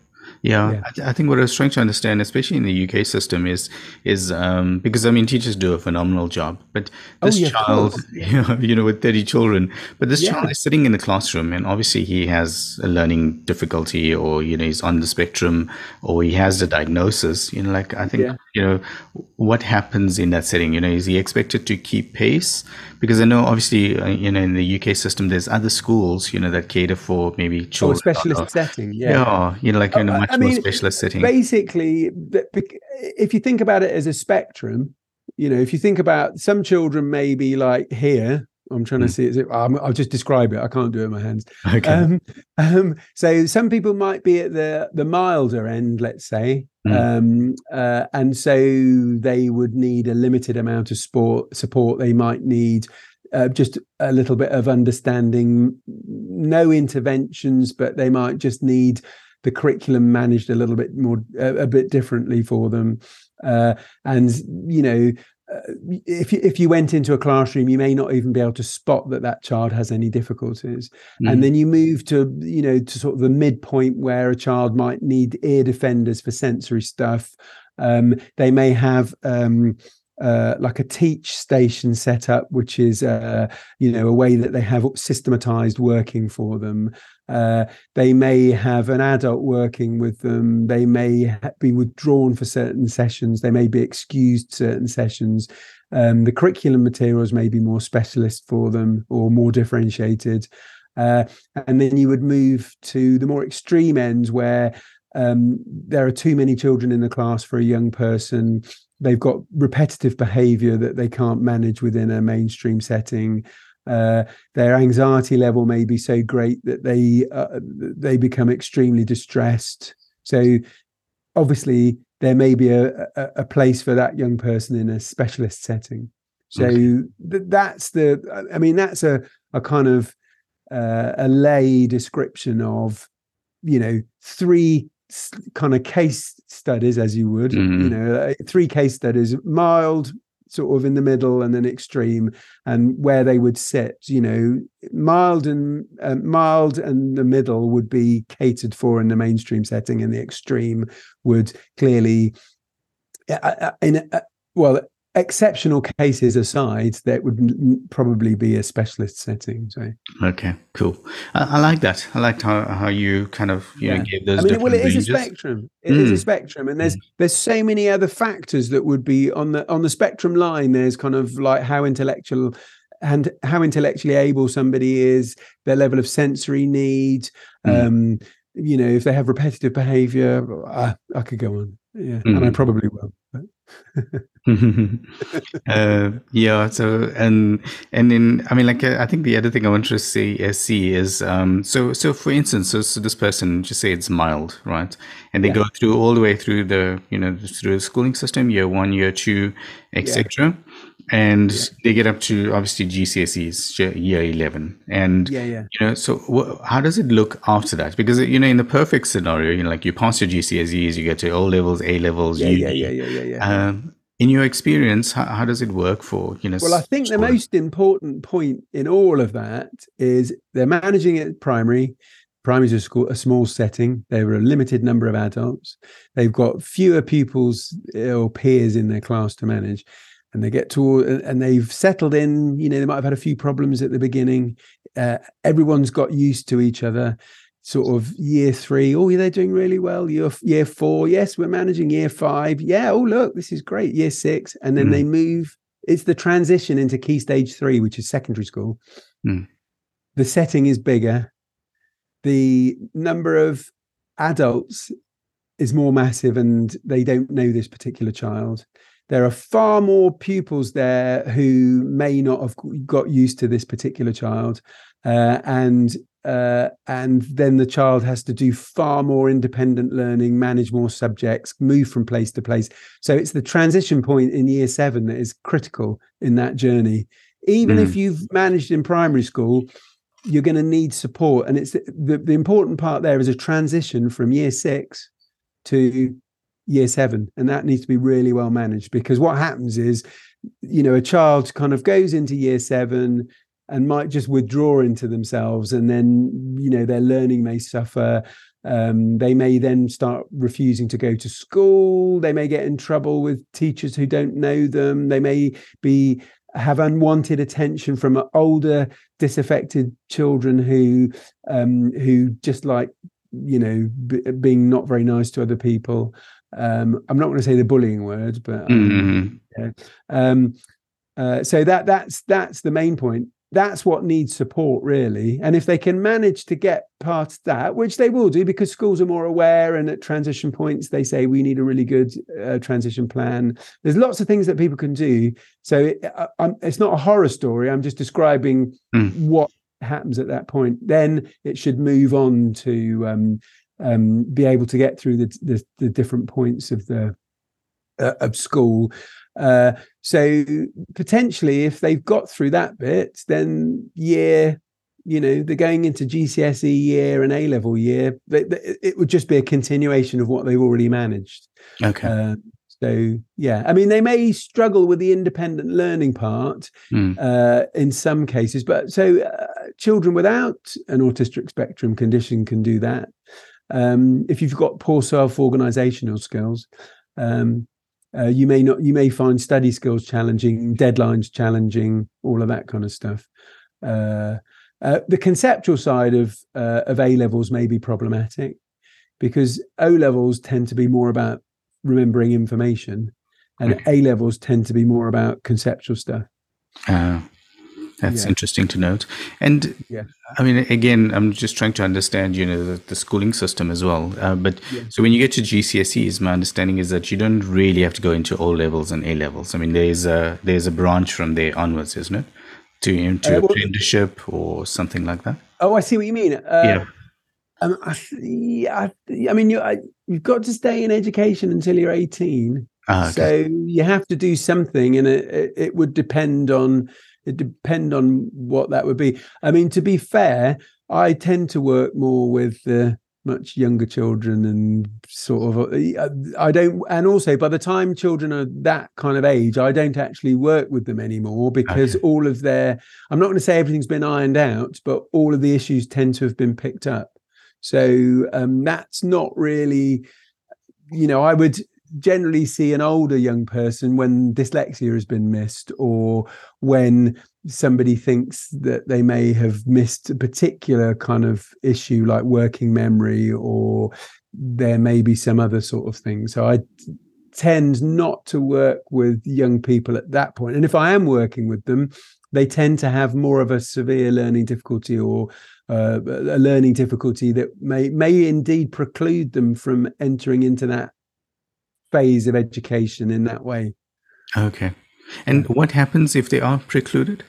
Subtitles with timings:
[0.41, 0.82] Yeah, yeah.
[0.86, 3.47] I, th- I, think what I was trying to understand, especially in the UK system,
[3.47, 3.69] is
[4.03, 6.89] is um, because I mean teachers do a phenomenal job, but
[7.21, 10.51] oh, this oh, yeah, child, you know, you know, with thirty children, but this child
[10.51, 14.65] is sitting in the classroom, and obviously he has a learning difficulty, or you know,
[14.65, 15.71] he's on the spectrum,
[16.01, 17.53] or he has a diagnosis.
[17.53, 18.80] You know, like I think you know,
[19.38, 20.74] what happens in that setting?
[20.74, 22.63] You know, is he expected to keep pace?
[22.99, 26.39] Because I know, obviously, uh, you know, in the UK system, there's other schools, you
[26.39, 27.97] know, that cater for maybe oh, children.
[27.97, 29.09] Oh, specialist setting, yeah.
[29.11, 31.22] Yeah, you know, like in a much I more mean, specialist setting.
[31.22, 32.11] Basically,
[33.18, 34.95] if you think about it as a spectrum,
[35.38, 39.07] you know, if you think about some children maybe like here, I'm trying mm.
[39.07, 39.47] to see it.
[39.51, 40.59] I'll just describe it.
[40.59, 41.45] I can't do it in my hands.
[41.74, 41.91] Okay.
[41.91, 42.22] Um,
[42.57, 47.18] um, so some people might be at the the milder end, let's say, mm.
[47.18, 48.55] um, uh, and so
[49.20, 51.99] they would need a limited amount of sport support.
[51.99, 52.88] They might need
[53.34, 59.01] uh, just a little bit of understanding, no interventions, but they might just need
[59.43, 62.99] the curriculum managed a little bit more, uh, a bit differently for them.
[63.43, 63.75] Uh,
[64.05, 64.31] and
[64.67, 65.11] you know
[65.53, 65.59] uh,
[66.05, 68.63] if you, if you went into a classroom, you may not even be able to
[68.63, 70.89] spot that that child has any difficulties.
[71.21, 71.31] Mm.
[71.31, 74.75] And then you move to you know to sort of the midpoint where a child
[74.75, 77.35] might need ear defenders for sensory stuff.
[77.77, 79.77] Um, they may have um,
[80.21, 83.47] uh, like a TEACCH station set up, which is uh,
[83.79, 86.91] you know a way that they have systematized working for them.
[87.30, 87.65] Uh,
[87.95, 90.67] they may have an adult working with them.
[90.67, 93.41] They may be withdrawn for certain sessions.
[93.41, 95.47] They may be excused certain sessions.
[95.91, 100.47] Um, the curriculum materials may be more specialist for them or more differentiated.
[100.97, 101.26] Uh,
[101.67, 104.74] and then you would move to the more extreme ends where
[105.15, 108.63] um, there are too many children in the class for a young person.
[108.99, 113.45] They've got repetitive behavior that they can't manage within a mainstream setting.
[113.86, 114.23] Uh,
[114.55, 119.95] their anxiety level may be so great that they uh, they become extremely distressed.
[120.23, 120.57] So
[121.36, 125.63] obviously there may be a, a, a place for that young person in a specialist
[125.63, 126.09] setting.
[126.49, 127.03] So okay.
[127.31, 129.21] th- that's the I mean that's a
[129.53, 130.15] a kind of
[130.71, 133.09] uh, a lay description of
[133.63, 134.89] you know three
[135.53, 137.81] kind of case studies as you would mm-hmm.
[137.81, 140.11] you know uh, three case studies mild
[140.54, 142.32] sort of in the middle and then extreme
[142.66, 144.60] and where they would sit you know
[144.91, 150.01] mild and uh, mild and the middle would be catered for in the mainstream setting
[150.01, 150.86] and the extreme
[151.24, 152.34] would clearly
[153.30, 154.22] uh, uh in uh,
[154.56, 154.80] well
[155.16, 159.70] exceptional cases aside, that would probably be a specialist setting.
[159.70, 159.91] So
[160.24, 160.97] okay, cool.
[161.34, 162.07] I, I like that.
[162.14, 163.97] I liked how, how you kind of you yeah.
[163.97, 164.39] know gave those.
[164.39, 165.07] I mean, well, it ranges.
[165.07, 165.70] is a spectrum.
[165.82, 165.97] It mm.
[165.97, 167.01] is a spectrum, and there's mm.
[167.20, 170.72] there's so many other factors that would be on the on the spectrum line.
[170.72, 172.55] There's kind of like how intellectual
[173.01, 175.36] and how intellectually able somebody is,
[175.66, 177.30] their level of sensory need.
[177.68, 177.88] Mm.
[177.88, 178.20] Um,
[178.55, 181.78] you know, if they have repetitive behavior, I, I could go on.
[181.93, 182.53] Yeah, and I mm.
[182.53, 183.14] probably will.
[185.69, 186.69] Uh, yeah.
[186.69, 187.63] So and
[187.93, 190.43] and in I mean, like uh, I think the other thing I want to see
[190.43, 194.09] uh, see is um, so so for instance, so, so this person just say it's
[194.09, 194.95] mild, right?
[195.31, 195.53] And they yeah.
[195.53, 198.91] go through all the way through the you know through the schooling system, year one,
[198.91, 199.53] year two,
[199.93, 200.57] etc.
[201.12, 201.66] And yeah.
[201.84, 205.64] they get up to obviously GCSEs year 11 and yeah, yeah.
[205.72, 209.08] you know so how does it look after that because you know in the perfect
[209.08, 212.39] scenario you know like you pass your GCSEs you get to O levels A levels
[212.39, 216.01] yeah, yeah yeah yeah yeah yeah um, in your experience, how, how, does it work
[216.01, 216.58] for you know?
[216.62, 221.41] Well, I think the most important point in all of that is they're managing it
[221.41, 221.95] primary.
[222.43, 224.06] Primary is a school, a small setting.
[224.10, 225.78] They are a limited number of adults.
[226.16, 229.84] They've got fewer pupils or peers in their class to manage,
[230.34, 232.59] and they get to and they've settled in.
[232.59, 234.57] You know, they might have had a few problems at the beginning.
[234.97, 237.17] Uh, everyone's got used to each other
[237.63, 240.09] sort of year three, oh, they're doing really well.
[240.09, 241.89] Year year four, yes, we're managing.
[241.89, 243.95] Year five, yeah, oh look, this is great.
[243.95, 244.91] Year six, and then mm.
[244.91, 245.57] they move.
[245.88, 248.77] It's the transition into key stage three, which is secondary school.
[249.25, 249.47] Mm.
[250.15, 251.34] The setting is bigger.
[252.23, 253.69] The number of
[254.17, 254.91] adults
[255.57, 258.65] is more massive, and they don't know this particular child.
[259.10, 264.14] There are far more pupils there who may not have got used to this particular
[264.14, 264.62] child.
[265.06, 265.95] Uh, and
[266.26, 271.54] uh, and then the child has to do far more independent learning, manage more subjects,
[271.60, 272.70] move from place to place.
[273.01, 277.08] So it's the transition point in year seven that is critical in that journey.
[277.47, 277.82] Even mm.
[277.82, 279.66] if you've managed in primary school,
[280.24, 281.49] you're going to need support.
[281.49, 285.10] And it's the, the, the important part there is a transition from year six
[285.66, 286.16] to
[286.66, 287.32] year seven.
[287.38, 290.03] And that needs to be really well managed because what happens is,
[290.61, 293.30] you know, a child kind of goes into year seven,
[293.70, 298.22] and might just withdraw into themselves and then you know their learning may suffer
[298.66, 303.22] um, they may then start refusing to go to school they may get in trouble
[303.22, 305.51] with teachers who don't know them they may
[305.82, 306.22] be
[306.55, 308.88] have unwanted attention from older
[309.18, 311.09] disaffected children who
[311.47, 312.89] um, who just like
[313.34, 316.13] you know b- being not very nice to other people
[316.55, 319.61] um, i'm not going to say the bullying word but um, mm-hmm.
[319.61, 319.71] yeah.
[320.09, 320.53] um,
[321.17, 325.67] uh, so that that's that's the main point that's what needs support really and if
[325.67, 329.25] they can manage to get past that which they will do because schools are more
[329.25, 332.11] aware and at transition points they say we need a really good
[332.41, 335.31] uh, transition plan there's lots of things that people can do
[335.61, 339.15] so it, uh, it's not a horror story i'm just describing mm.
[339.19, 339.51] what
[339.84, 343.39] happens at that point then it should move on to um,
[343.79, 347.15] um, be able to get through the, the, the different points of the
[347.99, 348.91] uh, of school
[349.39, 350.45] uh, so
[350.95, 354.61] potentially, if they've got through that bit, then year,
[355.05, 358.17] you know, they're going into GCSE year and A level year.
[358.29, 361.47] it would just be a continuation of what they've already managed.
[361.81, 362.07] Okay.
[362.07, 362.36] Uh,
[362.81, 367.17] so yeah, I mean, they may struggle with the independent learning part mm.
[367.17, 369.47] uh, in some cases, but so uh,
[369.78, 373.09] children without an autistic spectrum condition can do that.
[373.69, 376.67] Um, if you've got poor self-organizational skills,
[377.17, 377.67] um,
[378.15, 382.67] uh, you may not you may find study skills challenging deadlines challenging all of that
[382.67, 383.28] kind of stuff.
[383.82, 384.36] Uh,
[384.82, 388.57] uh, the conceptual side of uh, of a levels may be problematic
[389.19, 391.41] because o levels tend to be more about
[391.84, 393.11] remembering information
[393.59, 396.24] and a levels tend to be more about conceptual stuff.
[396.88, 397.21] Uh,
[398.04, 398.30] that's yeah.
[398.30, 399.06] interesting to note.
[399.39, 400.04] And yeah.
[400.38, 403.84] I mean, again, I'm just trying to understand, you know, the, the schooling system as
[403.84, 404.14] well.
[404.20, 404.84] Uh, but yeah.
[404.89, 408.01] so when you get to GCSEs, my understanding is that you don't really have to
[408.01, 409.56] go into O levels and A levels.
[409.56, 412.26] I mean, there's a there's a branch from there onwards, isn't it?
[412.82, 415.38] To into uh, well, apprenticeship or something like that.
[415.62, 416.34] Oh, I see what you mean.
[416.34, 416.86] Uh, yeah.
[417.62, 419.78] Um, I, yeah, I, I mean, you, I,
[420.08, 422.68] you've got to stay in education until you're 18.
[422.89, 423.14] Ah, okay.
[423.14, 426.89] So you have to do something, and it, it would depend on
[427.26, 429.19] it depend on what that would be.
[429.41, 430.57] I mean, to be fair,
[430.89, 436.51] I tend to work more with the much younger children and sort of uh, I
[436.51, 440.36] don't and also by the time children are that kind of age I don't actually
[440.36, 442.03] work with them anymore because okay.
[442.03, 445.41] all of their I'm not going to say everything's been ironed out but all of
[445.41, 447.13] the issues tend to have been picked up
[447.61, 450.05] so um, that's not really
[450.91, 451.59] you know I would
[451.99, 456.26] generally see an older young person when dyslexia has been missed or
[456.64, 462.74] when somebody thinks that they may have missed a particular kind of issue like working
[462.74, 463.91] memory or
[464.32, 466.59] there may be some other sort of thing so i
[467.36, 470.55] tend not to work with young people at that point.
[470.55, 471.89] and if i am working with them
[472.32, 475.28] they tend to have more of a severe learning difficulty or
[475.70, 480.91] uh, a learning difficulty that may may indeed preclude them from entering into that
[481.91, 483.74] phase of education in that way.
[484.36, 484.74] Okay.
[485.26, 487.24] And what happens if they are precluded?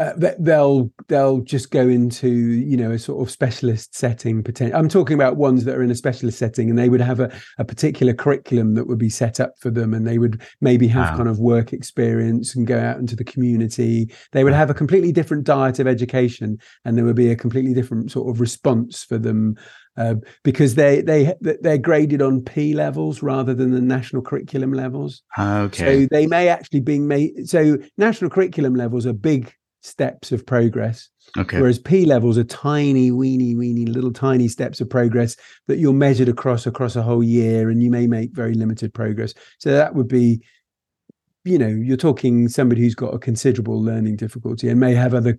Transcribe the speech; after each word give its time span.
Uh, 0.00 0.12
they'll 0.38 0.90
they'll 1.06 1.40
just 1.40 1.70
go 1.70 1.86
into 1.86 2.28
you 2.28 2.76
know 2.76 2.90
a 2.90 2.98
sort 2.98 3.22
of 3.22 3.30
specialist 3.30 3.94
setting. 3.94 4.42
Potential. 4.42 4.76
I'm 4.76 4.88
talking 4.88 5.14
about 5.14 5.36
ones 5.36 5.64
that 5.64 5.76
are 5.76 5.82
in 5.82 5.90
a 5.90 5.94
specialist 5.94 6.38
setting, 6.38 6.68
and 6.68 6.78
they 6.78 6.88
would 6.88 7.00
have 7.00 7.20
a, 7.20 7.32
a 7.58 7.64
particular 7.64 8.12
curriculum 8.12 8.74
that 8.74 8.88
would 8.88 8.98
be 8.98 9.08
set 9.08 9.38
up 9.38 9.52
for 9.60 9.70
them, 9.70 9.94
and 9.94 10.06
they 10.06 10.18
would 10.18 10.42
maybe 10.60 10.88
have 10.88 11.10
wow. 11.10 11.16
kind 11.16 11.28
of 11.28 11.38
work 11.38 11.72
experience 11.72 12.56
and 12.56 12.66
go 12.66 12.78
out 12.78 12.98
into 12.98 13.14
the 13.14 13.24
community. 13.24 14.12
They 14.32 14.42
would 14.42 14.52
have 14.52 14.68
a 14.68 14.74
completely 14.74 15.12
different 15.12 15.44
diet 15.44 15.78
of 15.78 15.86
education, 15.86 16.58
and 16.84 16.96
there 16.96 17.04
would 17.04 17.14
be 17.14 17.30
a 17.30 17.36
completely 17.36 17.72
different 17.72 18.10
sort 18.10 18.28
of 18.28 18.40
response 18.40 19.04
for 19.04 19.16
them 19.18 19.54
uh, 19.96 20.16
because 20.42 20.74
they 20.74 21.02
they 21.02 21.32
they're 21.40 21.78
graded 21.78 22.20
on 22.20 22.42
P 22.42 22.74
levels 22.74 23.22
rather 23.22 23.54
than 23.54 23.70
the 23.70 23.80
national 23.80 24.22
curriculum 24.22 24.72
levels. 24.72 25.22
Okay. 25.38 26.02
So 26.02 26.08
they 26.10 26.26
may 26.26 26.48
actually 26.48 26.80
be 26.80 26.98
made. 26.98 27.48
So 27.48 27.78
national 27.96 28.30
curriculum 28.30 28.74
levels 28.74 29.06
are 29.06 29.12
big 29.12 29.54
steps 29.84 30.32
of 30.32 30.46
progress. 30.46 31.10
Okay. 31.36 31.60
Whereas 31.60 31.78
P 31.78 32.06
levels 32.06 32.38
are 32.38 32.44
tiny, 32.44 33.10
weeny, 33.10 33.54
weeny, 33.54 33.86
little 33.86 34.12
tiny 34.12 34.48
steps 34.48 34.80
of 34.80 34.88
progress 34.88 35.36
that 35.66 35.78
you're 35.78 35.92
measured 35.92 36.28
across 36.28 36.66
across 36.66 36.96
a 36.96 37.02
whole 37.02 37.22
year, 37.22 37.70
and 37.70 37.82
you 37.82 37.90
may 37.90 38.06
make 38.06 38.32
very 38.32 38.54
limited 38.54 38.94
progress. 38.94 39.34
So 39.58 39.72
that 39.72 39.94
would 39.94 40.08
be, 40.08 40.40
you 41.44 41.58
know, 41.58 41.68
you're 41.68 41.96
talking 41.96 42.48
somebody 42.48 42.80
who's 42.80 42.94
got 42.94 43.14
a 43.14 43.18
considerable 43.18 43.80
learning 43.80 44.16
difficulty 44.16 44.68
and 44.68 44.80
may 44.80 44.94
have 44.94 45.12
other 45.12 45.38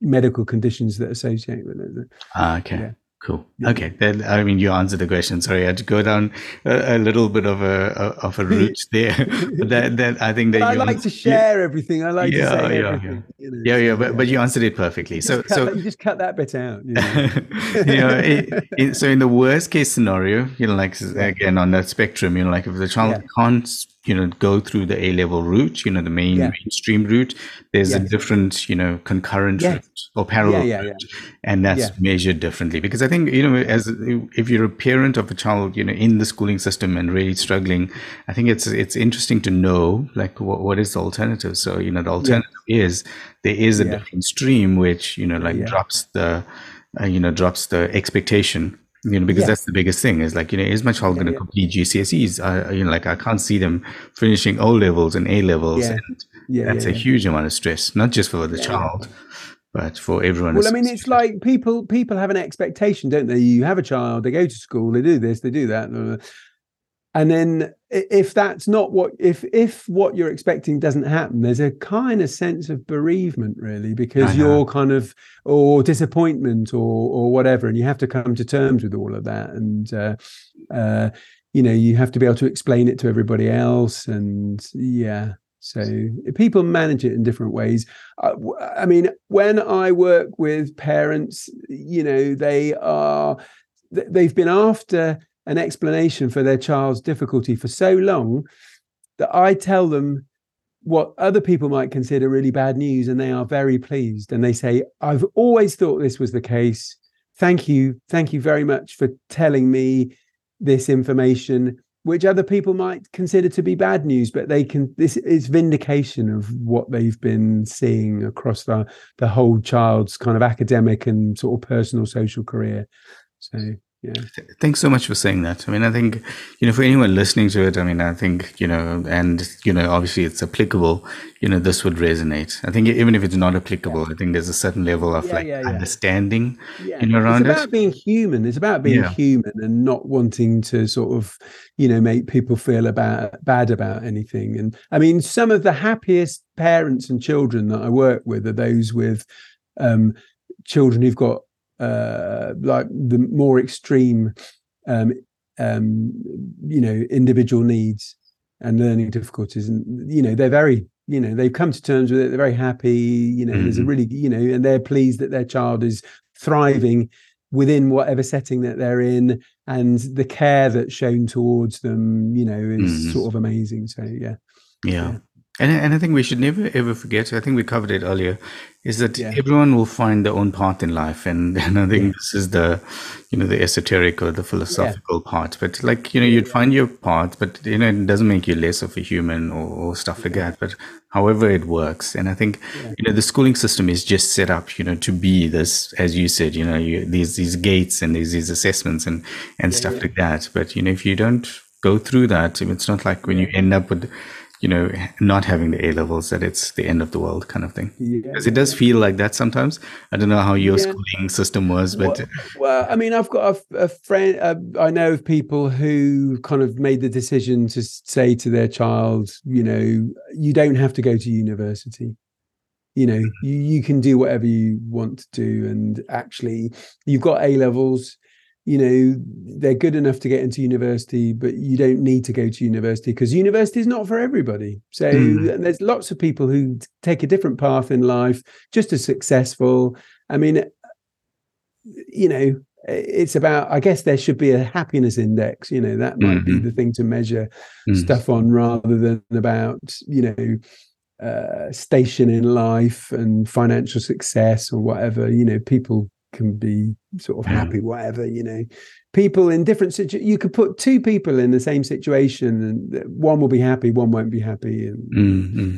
medical 0.00 0.44
conditions 0.44 0.98
that 0.98 1.10
associate 1.10 1.64
with 1.64 1.80
it. 1.80 2.08
Ah, 2.34 2.58
okay. 2.58 2.78
Yeah. 2.78 2.90
Cool. 3.20 3.44
Okay. 3.64 3.88
Then 3.98 4.22
I 4.22 4.44
mean, 4.44 4.60
you 4.60 4.70
answered 4.70 5.00
the 5.00 5.06
question. 5.06 5.40
Sorry, 5.40 5.64
I 5.64 5.66
had 5.66 5.76
to 5.78 5.84
go 5.84 6.02
down 6.02 6.32
a, 6.64 6.96
a 6.96 6.98
little 6.98 7.28
bit 7.28 7.46
of 7.46 7.62
a, 7.62 7.88
a 7.96 8.26
of 8.26 8.38
a 8.38 8.44
route 8.52 8.78
there. 8.92 9.12
but 9.58 9.68
that, 9.70 9.96
that 9.96 10.22
I 10.22 10.32
think 10.32 10.52
that 10.52 10.62
I 10.62 10.74
like 10.74 11.00
to 11.00 11.10
share 11.10 11.60
everything. 11.60 12.04
I 12.04 12.12
like 12.12 12.32
yeah, 12.32 12.50
to 12.50 12.50
say 12.50 12.78
yeah, 12.80 12.86
everything. 12.86 13.24
Yeah, 13.38 13.44
you 13.44 13.50
know, 13.50 13.62
yeah, 13.64 13.76
yeah. 13.76 13.96
But, 13.96 14.16
but 14.16 14.28
you 14.28 14.38
answered 14.38 14.62
it 14.62 14.76
perfectly. 14.76 15.20
So 15.20 15.42
so 15.48 15.72
you 15.72 15.82
just 15.82 15.98
cut 15.98 16.18
that 16.18 16.36
bit 16.36 16.54
out. 16.54 16.84
You 16.84 16.94
know, 16.94 17.28
you 17.74 18.00
know 18.00 18.18
it, 18.18 18.64
it, 18.78 18.94
so 18.94 19.08
in 19.08 19.18
the 19.18 19.28
worst 19.28 19.72
case 19.72 19.90
scenario, 19.90 20.48
you 20.56 20.68
know, 20.68 20.76
like 20.76 21.00
again 21.00 21.58
on 21.58 21.72
that 21.72 21.88
spectrum, 21.88 22.36
you 22.36 22.44
know, 22.44 22.50
like 22.50 22.68
if 22.68 22.76
the 22.76 22.88
child 22.88 23.20
can't 23.36 23.68
you 24.04 24.14
know 24.14 24.28
go 24.38 24.60
through 24.60 24.86
the 24.86 25.04
A 25.04 25.12
level 25.12 25.42
route, 25.42 25.84
you 25.84 25.90
know, 25.90 26.00
the 26.00 26.10
main 26.10 26.36
yeah. 26.36 26.50
mainstream 26.50 27.04
route. 27.04 27.34
There's 27.72 27.92
a 27.92 27.98
different, 27.98 28.68
you 28.68 28.74
know, 28.74 29.00
concurrent 29.04 29.62
route 29.62 29.84
or 30.14 30.24
parallel 30.24 30.64
yeah, 30.64 30.80
route, 30.80 31.04
and 31.44 31.64
that's 31.64 31.90
measured 32.00 32.40
differently. 32.40 32.80
Because 32.80 33.02
I 33.02 33.08
think 33.08 33.30
you 33.30 33.48
know, 33.48 33.56
as 33.56 33.88
if 34.36 34.48
you're 34.48 34.64
a 34.64 34.70
parent 34.70 35.16
of 35.16 35.30
a 35.30 35.34
child, 35.34 35.76
you 35.76 35.84
know, 35.84 35.92
in 35.92 36.18
the 36.18 36.24
schooling 36.24 36.58
system 36.58 36.96
and 36.96 37.12
really 37.12 37.34
struggling, 37.34 37.90
I 38.28 38.32
think 38.32 38.48
it's 38.48 38.66
it's 38.66 38.96
interesting 38.96 39.40
to 39.42 39.50
know 39.50 40.08
like 40.14 40.40
what, 40.40 40.60
what 40.60 40.78
is 40.78 40.94
the 40.94 41.00
alternative. 41.00 41.58
So 41.58 41.78
you 41.78 41.90
know, 41.90 42.02
the 42.02 42.10
alternative 42.10 42.50
is 42.66 43.04
there 43.42 43.56
is 43.56 43.80
a 43.80 43.84
different 43.84 44.24
stream 44.24 44.76
which 44.76 45.18
you 45.18 45.26
know 45.26 45.38
like 45.38 45.64
drops 45.66 46.04
the 46.14 46.44
uh, 47.00 47.04
you 47.04 47.20
know 47.20 47.30
drops 47.30 47.66
the 47.66 47.90
expectation 47.94 48.78
you 49.04 49.18
know 49.18 49.26
because 49.26 49.46
that's 49.46 49.64
the 49.64 49.72
biggest 49.72 50.00
thing 50.00 50.20
is 50.20 50.34
like 50.34 50.50
you 50.52 50.58
know 50.58 50.64
is 50.64 50.82
my 50.82 50.92
child 50.92 51.16
yeah, 51.16 51.22
going 51.22 51.26
to 51.26 51.32
yeah. 51.32 51.38
complete 51.38 51.70
gcse's 51.70 52.40
uh, 52.40 52.68
you 52.72 52.84
know 52.84 52.90
like 52.90 53.06
i 53.06 53.14
can't 53.14 53.40
see 53.40 53.58
them 53.58 53.84
finishing 54.16 54.58
o 54.58 54.70
levels 54.70 55.14
and 55.14 55.28
a 55.28 55.42
levels 55.42 55.84
yeah. 55.84 55.92
and 55.92 56.24
yeah, 56.48 56.64
that's 56.64 56.84
a 56.84 56.92
huge 56.92 57.24
amount 57.26 57.46
of 57.46 57.52
stress 57.52 57.94
not 57.94 58.10
just 58.10 58.30
for 58.30 58.46
the 58.46 58.58
child 58.58 59.08
but 59.72 59.98
for 59.98 60.24
everyone 60.24 60.54
well 60.54 60.66
i 60.66 60.70
mean 60.70 60.86
it's 60.86 61.06
like 61.06 61.40
people 61.42 61.86
people 61.86 62.16
have 62.16 62.30
an 62.30 62.36
expectation 62.36 63.08
don't 63.08 63.26
they? 63.26 63.38
You 63.38 63.64
have 63.64 63.78
a 63.78 63.82
child 63.82 64.24
they 64.24 64.30
go 64.30 64.46
to 64.46 64.54
school 64.54 64.90
they 64.90 65.02
do 65.02 65.18
this 65.18 65.40
they 65.40 65.50
do 65.50 65.66
that 65.68 65.90
and 67.18 67.32
then 67.32 67.74
if 67.90 68.32
that's 68.32 68.68
not 68.68 68.92
what 68.92 69.10
if 69.18 69.44
if 69.52 69.88
what 69.88 70.14
you're 70.14 70.30
expecting 70.30 70.78
doesn't 70.78 71.02
happen 71.02 71.40
there's 71.40 71.58
a 71.58 71.72
kind 71.72 72.22
of 72.22 72.30
sense 72.30 72.68
of 72.68 72.86
bereavement 72.86 73.56
really 73.58 73.92
because 73.92 74.36
you're 74.36 74.64
kind 74.64 74.92
of 74.92 75.14
or 75.44 75.82
disappointment 75.82 76.72
or 76.72 77.10
or 77.10 77.32
whatever 77.32 77.66
and 77.66 77.76
you 77.76 77.82
have 77.82 77.98
to 77.98 78.06
come 78.06 78.36
to 78.36 78.44
terms 78.44 78.84
with 78.84 78.94
all 78.94 79.14
of 79.16 79.24
that. 79.24 79.50
And 79.50 79.92
uh, 79.92 80.14
uh, 80.72 81.10
you 81.52 81.62
know 81.62 81.72
you 81.72 81.96
have 81.96 82.12
to 82.12 82.20
be 82.20 82.26
able 82.26 82.36
to 82.36 82.46
explain 82.46 82.86
it 82.86 83.00
to 83.00 83.08
everybody 83.08 83.50
else 83.50 84.06
and 84.06 84.64
yeah 84.74 85.32
so 85.60 85.82
people 86.36 86.62
manage 86.62 87.04
it 87.04 87.12
in 87.12 87.24
different 87.24 87.52
ways. 87.52 87.84
Uh, 88.22 88.34
i 88.76 88.86
mean 88.86 89.08
when 89.26 89.58
i 89.58 89.90
work 89.90 90.38
with 90.38 90.76
parents 90.76 91.48
you 91.68 92.04
know 92.04 92.34
they 92.34 92.74
are 92.74 93.36
they've 93.90 94.34
been 94.34 94.48
after 94.48 95.18
an 95.48 95.58
explanation 95.58 96.28
for 96.28 96.42
their 96.42 96.58
child's 96.58 97.00
difficulty 97.00 97.56
for 97.56 97.68
so 97.68 97.94
long 97.94 98.46
that 99.16 99.34
I 99.34 99.54
tell 99.54 99.88
them 99.88 100.26
what 100.82 101.14
other 101.18 101.40
people 101.40 101.70
might 101.70 101.90
consider 101.90 102.28
really 102.28 102.50
bad 102.50 102.76
news 102.76 103.08
and 103.08 103.18
they 103.18 103.32
are 103.32 103.46
very 103.46 103.78
pleased 103.78 104.30
and 104.30 104.44
they 104.44 104.52
say 104.52 104.84
I've 105.00 105.24
always 105.34 105.74
thought 105.74 105.98
this 105.98 106.18
was 106.18 106.32
the 106.32 106.40
case. 106.40 106.96
Thank 107.38 107.66
you. 107.66 108.00
Thank 108.10 108.32
you 108.32 108.40
very 108.40 108.62
much 108.62 108.94
for 108.96 109.08
telling 109.30 109.70
me 109.70 110.16
this 110.60 110.88
information 110.88 111.78
which 112.02 112.24
other 112.24 112.42
people 112.42 112.74
might 112.74 113.10
consider 113.12 113.48
to 113.48 113.62
be 113.62 113.74
bad 113.74 114.04
news 114.04 114.30
but 114.30 114.48
they 114.48 114.64
can 114.64 114.94
this 114.98 115.16
is 115.16 115.46
vindication 115.46 116.30
of 116.30 116.50
what 116.54 116.90
they've 116.90 117.20
been 117.20 117.64
seeing 117.64 118.24
across 118.24 118.64
the 118.64 118.86
the 119.16 119.28
whole 119.28 119.60
child's 119.60 120.16
kind 120.16 120.36
of 120.36 120.42
academic 120.42 121.06
and 121.06 121.38
sort 121.38 121.62
of 121.62 121.66
personal 121.66 122.04
social 122.04 122.44
career. 122.44 122.86
So 123.40 123.58
yeah. 124.00 124.12
Thanks 124.60 124.78
so 124.78 124.88
much 124.88 125.08
for 125.08 125.16
saying 125.16 125.42
that. 125.42 125.68
I 125.68 125.72
mean 125.72 125.82
i 125.82 125.90
think 125.90 126.22
you 126.60 126.66
know 126.66 126.72
for 126.72 126.82
anyone 126.82 127.14
listening 127.16 127.48
to 127.50 127.66
it 127.66 127.76
i 127.76 127.82
mean 127.82 128.00
i 128.00 128.14
think 128.14 128.60
you 128.60 128.66
know 128.66 129.02
and 129.08 129.48
you 129.64 129.72
know 129.72 129.90
obviously 129.90 130.24
it's 130.24 130.40
applicable 130.40 131.04
you 131.40 131.48
know 131.48 131.58
this 131.58 131.82
would 131.82 131.94
resonate. 131.94 132.64
I 132.64 132.70
think 132.70 132.86
even 132.86 133.16
if 133.16 133.24
it's 133.24 133.34
not 133.34 133.56
applicable 133.56 134.06
yeah. 134.06 134.12
i 134.12 134.16
think 134.16 134.32
there's 134.34 134.48
a 134.48 134.54
certain 134.54 134.84
level 134.84 135.16
of 135.16 135.26
yeah, 135.26 135.34
like 135.34 135.46
yeah, 135.46 135.62
understanding 135.66 136.58
you 136.78 137.06
know 137.06 137.18
around 137.18 137.46
it's 137.46 137.50
about 137.50 137.64
it. 137.64 137.72
being 137.72 137.92
human. 137.92 138.44
It's 138.44 138.56
about 138.56 138.82
being 138.84 139.02
human 139.04 139.52
and 139.56 139.84
not 139.84 140.06
wanting 140.06 140.62
to 140.62 140.86
sort 140.86 141.16
of 141.16 141.36
you 141.76 141.88
know 141.88 142.00
make 142.00 142.28
people 142.28 142.56
feel 142.56 142.86
about 142.86 143.44
bad 143.44 143.70
about 143.70 144.04
anything. 144.04 144.58
And 144.58 144.76
i 144.92 144.98
mean 144.98 145.20
some 145.20 145.50
of 145.50 145.64
the 145.64 145.72
happiest 145.72 146.44
parents 146.56 147.10
and 147.10 147.22
children 147.22 147.68
that 147.68 147.82
i 147.82 147.88
work 147.88 148.22
with 148.24 148.46
are 148.46 148.52
those 148.52 148.92
with 148.92 149.24
um, 149.80 150.14
children 150.64 151.02
who've 151.02 151.16
got 151.16 151.42
uh, 151.80 152.54
like 152.60 152.86
the 152.88 153.18
more 153.18 153.58
extreme, 153.58 154.34
um, 154.86 155.12
um, 155.58 156.12
you 156.66 156.80
know, 156.80 157.04
individual 157.10 157.62
needs 157.62 158.16
and 158.60 158.78
learning 158.78 159.10
difficulties, 159.10 159.68
and 159.68 160.12
you 160.12 160.22
know, 160.22 160.34
they're 160.34 160.48
very, 160.48 160.86
you 161.06 161.20
know, 161.20 161.34
they've 161.34 161.52
come 161.52 161.72
to 161.72 161.82
terms 161.82 162.10
with 162.10 162.20
it. 162.20 162.28
They're 162.28 162.36
very 162.36 162.54
happy. 162.54 162.90
You 162.90 163.46
know, 163.46 163.52
mm-hmm. 163.52 163.62
there's 163.62 163.78
a 163.78 163.80
mm-hmm. 163.80 163.90
really, 163.90 164.06
you 164.06 164.28
know, 164.28 164.54
and 164.54 164.64
they're 164.64 164.80
pleased 164.80 165.20
that 165.20 165.30
their 165.30 165.44
child 165.44 165.84
is 165.84 166.02
thriving 166.38 167.10
within 167.50 167.90
whatever 167.90 168.22
setting 168.22 168.60
that 168.60 168.78
they're 168.78 169.00
in 169.00 169.42
and 169.66 170.00
the 170.14 170.24
care 170.24 170.68
that's 170.68 170.92
shown 170.92 171.26
towards 171.26 171.80
them 171.80 172.36
you 172.36 172.44
know 172.44 172.58
is 172.58 172.92
mm-hmm. 172.92 173.10
sort 173.10 173.26
of 173.26 173.34
amazing 173.34 173.86
so 173.86 174.02
yeah 174.02 174.34
yeah, 174.84 174.92
yeah. 174.92 175.18
And, 175.60 175.72
and 175.72 175.94
I 175.94 175.98
think 175.98 176.14
we 176.14 176.22
should 176.22 176.38
never 176.38 176.70
ever 176.72 176.94
forget. 176.94 177.32
I 177.32 177.40
think 177.40 177.56
we 177.56 177.64
covered 177.64 177.90
it 177.90 178.02
earlier. 178.02 178.38
Is 178.88 178.96
that 179.00 179.18
yeah. 179.18 179.34
everyone 179.36 179.76
will 179.76 179.84
find 179.84 180.24
their 180.24 180.32
own 180.32 180.50
path 180.50 180.82
in 180.82 180.94
life, 180.94 181.26
and, 181.26 181.58
and 181.64 181.78
I 181.78 181.86
think 181.86 182.04
yeah. 182.04 182.12
this 182.16 182.32
is 182.32 182.50
the, 182.50 182.80
you 183.28 183.36
know, 183.36 183.46
the 183.46 183.60
esoteric 183.60 184.22
or 184.22 184.30
the 184.32 184.42
philosophical 184.42 185.22
yeah. 185.22 185.30
part. 185.30 185.58
But 185.60 185.82
like 185.82 186.14
you 186.14 186.22
know, 186.22 186.26
you'd 186.26 186.48
find 186.48 186.72
your 186.72 186.86
path, 186.86 187.38
but 187.38 187.64
you 187.66 187.76
know, 187.76 187.88
it 187.88 188.06
doesn't 188.06 188.26
make 188.26 188.48
you 188.48 188.54
less 188.54 188.80
of 188.80 188.96
a 188.96 189.00
human 189.00 189.52
or, 189.52 189.66
or 189.68 189.94
stuff 189.94 190.24
like 190.24 190.32
that. 190.34 190.58
But 190.58 190.74
however 191.10 191.50
it 191.50 191.66
works, 191.66 192.14
and 192.14 192.30
I 192.30 192.34
think 192.34 192.60
you 192.96 193.04
know, 193.06 193.12
the 193.12 193.20
schooling 193.20 193.56
system 193.56 193.90
is 193.90 194.06
just 194.06 194.32
set 194.32 194.48
up, 194.48 194.78
you 194.78 194.86
know, 194.86 194.94
to 194.94 195.12
be 195.12 195.48
this, 195.48 195.92
as 195.98 196.16
you 196.16 196.26
said, 196.26 196.54
you 196.54 196.64
know, 196.64 196.78
you, 196.78 197.04
these 197.04 197.36
these 197.36 197.56
gates 197.56 198.00
and 198.00 198.16
these 198.16 198.32
these 198.32 198.48
assessments 198.48 199.06
and 199.06 199.22
and 199.58 199.74
stuff 199.74 200.00
like 200.00 200.14
that. 200.14 200.48
But 200.54 200.74
you 200.74 200.80
know, 200.80 200.92
if 200.92 201.04
you 201.04 201.14
don't 201.14 201.46
go 201.82 201.98
through 201.98 202.28
that, 202.28 202.62
it's 202.62 202.88
not 202.88 203.04
like 203.04 203.26
when 203.26 203.36
you 203.36 203.48
end 203.52 203.74
up 203.74 203.90
with 203.90 204.10
you 204.60 204.68
know, 204.68 204.90
not 205.20 205.44
having 205.44 205.72
the 205.72 205.86
A 205.86 205.92
levels, 205.92 206.30
that 206.30 206.42
it's 206.42 206.72
the 206.72 206.86
end 206.86 207.02
of 207.02 207.10
the 207.10 207.18
world 207.18 207.48
kind 207.48 207.64
of 207.64 207.72
thing. 207.72 207.92
Because 207.98 208.46
yeah. 208.46 208.50
it 208.50 208.54
does 208.54 208.72
feel 208.74 208.98
like 208.98 209.16
that 209.16 209.34
sometimes. 209.34 209.80
I 210.12 210.16
don't 210.16 210.28
know 210.28 210.40
how 210.40 210.54
your 210.54 210.78
yeah. 210.78 210.84
schooling 210.84 211.28
system 211.28 211.68
was, 211.68 211.96
but. 211.96 212.18
Well, 212.58 212.68
well, 212.68 212.86
I 212.88 212.96
mean, 212.96 213.12
I've 213.12 213.30
got 213.30 213.56
a, 213.56 213.84
a 213.84 213.88
friend, 213.88 214.38
uh, 214.40 214.80
I 214.80 214.90
know 214.90 215.12
of 215.12 215.24
people 215.24 215.68
who 215.68 216.38
kind 216.42 216.62
of 216.62 216.78
made 216.78 217.00
the 217.00 217.08
decision 217.08 217.66
to 217.68 217.82
say 217.82 218.34
to 218.36 218.50
their 218.50 218.68
child, 218.68 219.30
you 219.44 219.62
know, 219.62 220.10
you 220.34 220.52
don't 220.52 220.76
have 220.76 220.92
to 220.94 221.02
go 221.02 221.16
to 221.16 221.30
university. 221.30 222.16
You 222.94 223.06
know, 223.06 223.22
you, 223.42 223.54
you 223.54 223.82
can 223.82 224.00
do 224.00 224.18
whatever 224.18 224.46
you 224.46 224.80
want 224.88 225.18
to 225.18 225.26
do. 225.32 225.68
And 225.68 226.02
actually, 226.08 226.72
you've 227.06 227.20
got 227.20 227.42
A 227.42 227.56
levels 227.56 228.16
you 228.68 228.76
know 228.76 229.16
they're 229.60 229.72
good 229.72 229.94
enough 229.94 230.20
to 230.20 230.28
get 230.28 230.40
into 230.42 230.60
university 230.60 231.32
but 231.32 231.54
you 231.54 231.74
don't 231.78 232.00
need 232.00 232.22
to 232.22 232.34
go 232.34 232.50
to 232.50 232.64
university 232.64 233.12
because 233.12 233.32
university 233.32 233.80
is 233.80 233.86
not 233.86 234.06
for 234.06 234.18
everybody 234.18 234.78
so 234.90 235.10
mm. 235.10 235.58
there's 235.58 235.80
lots 235.80 236.10
of 236.10 236.18
people 236.18 236.46
who 236.46 236.78
take 237.02 237.22
a 237.22 237.26
different 237.26 237.58
path 237.58 237.90
in 237.90 238.02
life 238.02 238.42
just 238.70 238.92
as 238.92 239.02
successful 239.02 239.96
i 240.28 240.36
mean 240.36 240.62
you 241.84 242.28
know 242.28 242.54
it's 242.86 243.34
about 243.34 243.70
i 243.72 243.80
guess 243.80 244.02
there 244.02 244.18
should 244.18 244.36
be 244.36 244.50
a 244.50 244.62
happiness 244.62 245.16
index 245.16 245.70
you 245.70 245.80
know 245.80 245.96
that 245.96 246.20
might 246.20 246.36
mm-hmm. 246.38 246.58
be 246.58 246.58
the 246.58 246.72
thing 246.72 246.92
to 246.92 247.02
measure 247.02 247.48
mm. 247.88 247.96
stuff 247.96 248.28
on 248.28 248.50
rather 248.50 248.98
than 248.98 249.22
about 249.30 249.80
you 250.06 250.20
know 250.20 250.58
uh, 251.20 251.72
station 251.72 252.28
in 252.28 252.44
life 252.44 253.10
and 253.10 253.48
financial 253.48 254.00
success 254.00 254.72
or 254.72 254.80
whatever. 254.80 255.28
You 255.28 255.44
know, 255.44 255.58
people 255.58 256.08
can 256.32 256.56
be 256.56 256.94
sort 257.18 257.38
of 257.38 257.46
hmm. 257.46 257.56
happy, 257.56 257.80
whatever. 257.80 258.26
You 258.26 258.42
know, 258.42 258.64
people 259.12 259.48
in 259.50 259.64
different 259.64 259.94
situations. 259.94 260.28
You 260.28 260.38
could 260.38 260.52
put 260.52 260.78
two 260.78 261.00
people 261.00 261.38
in 261.38 261.50
the 261.50 261.60
same 261.60 261.84
situation, 261.84 262.62
and 262.62 262.96
uh, 262.96 263.00
one 263.08 263.40
will 263.40 263.48
be 263.48 263.60
happy, 263.60 263.90
one 263.90 264.10
won't 264.10 264.30
be 264.30 264.40
happy, 264.40 264.86
and 264.86 265.08
Mm-hmm. 265.12 265.76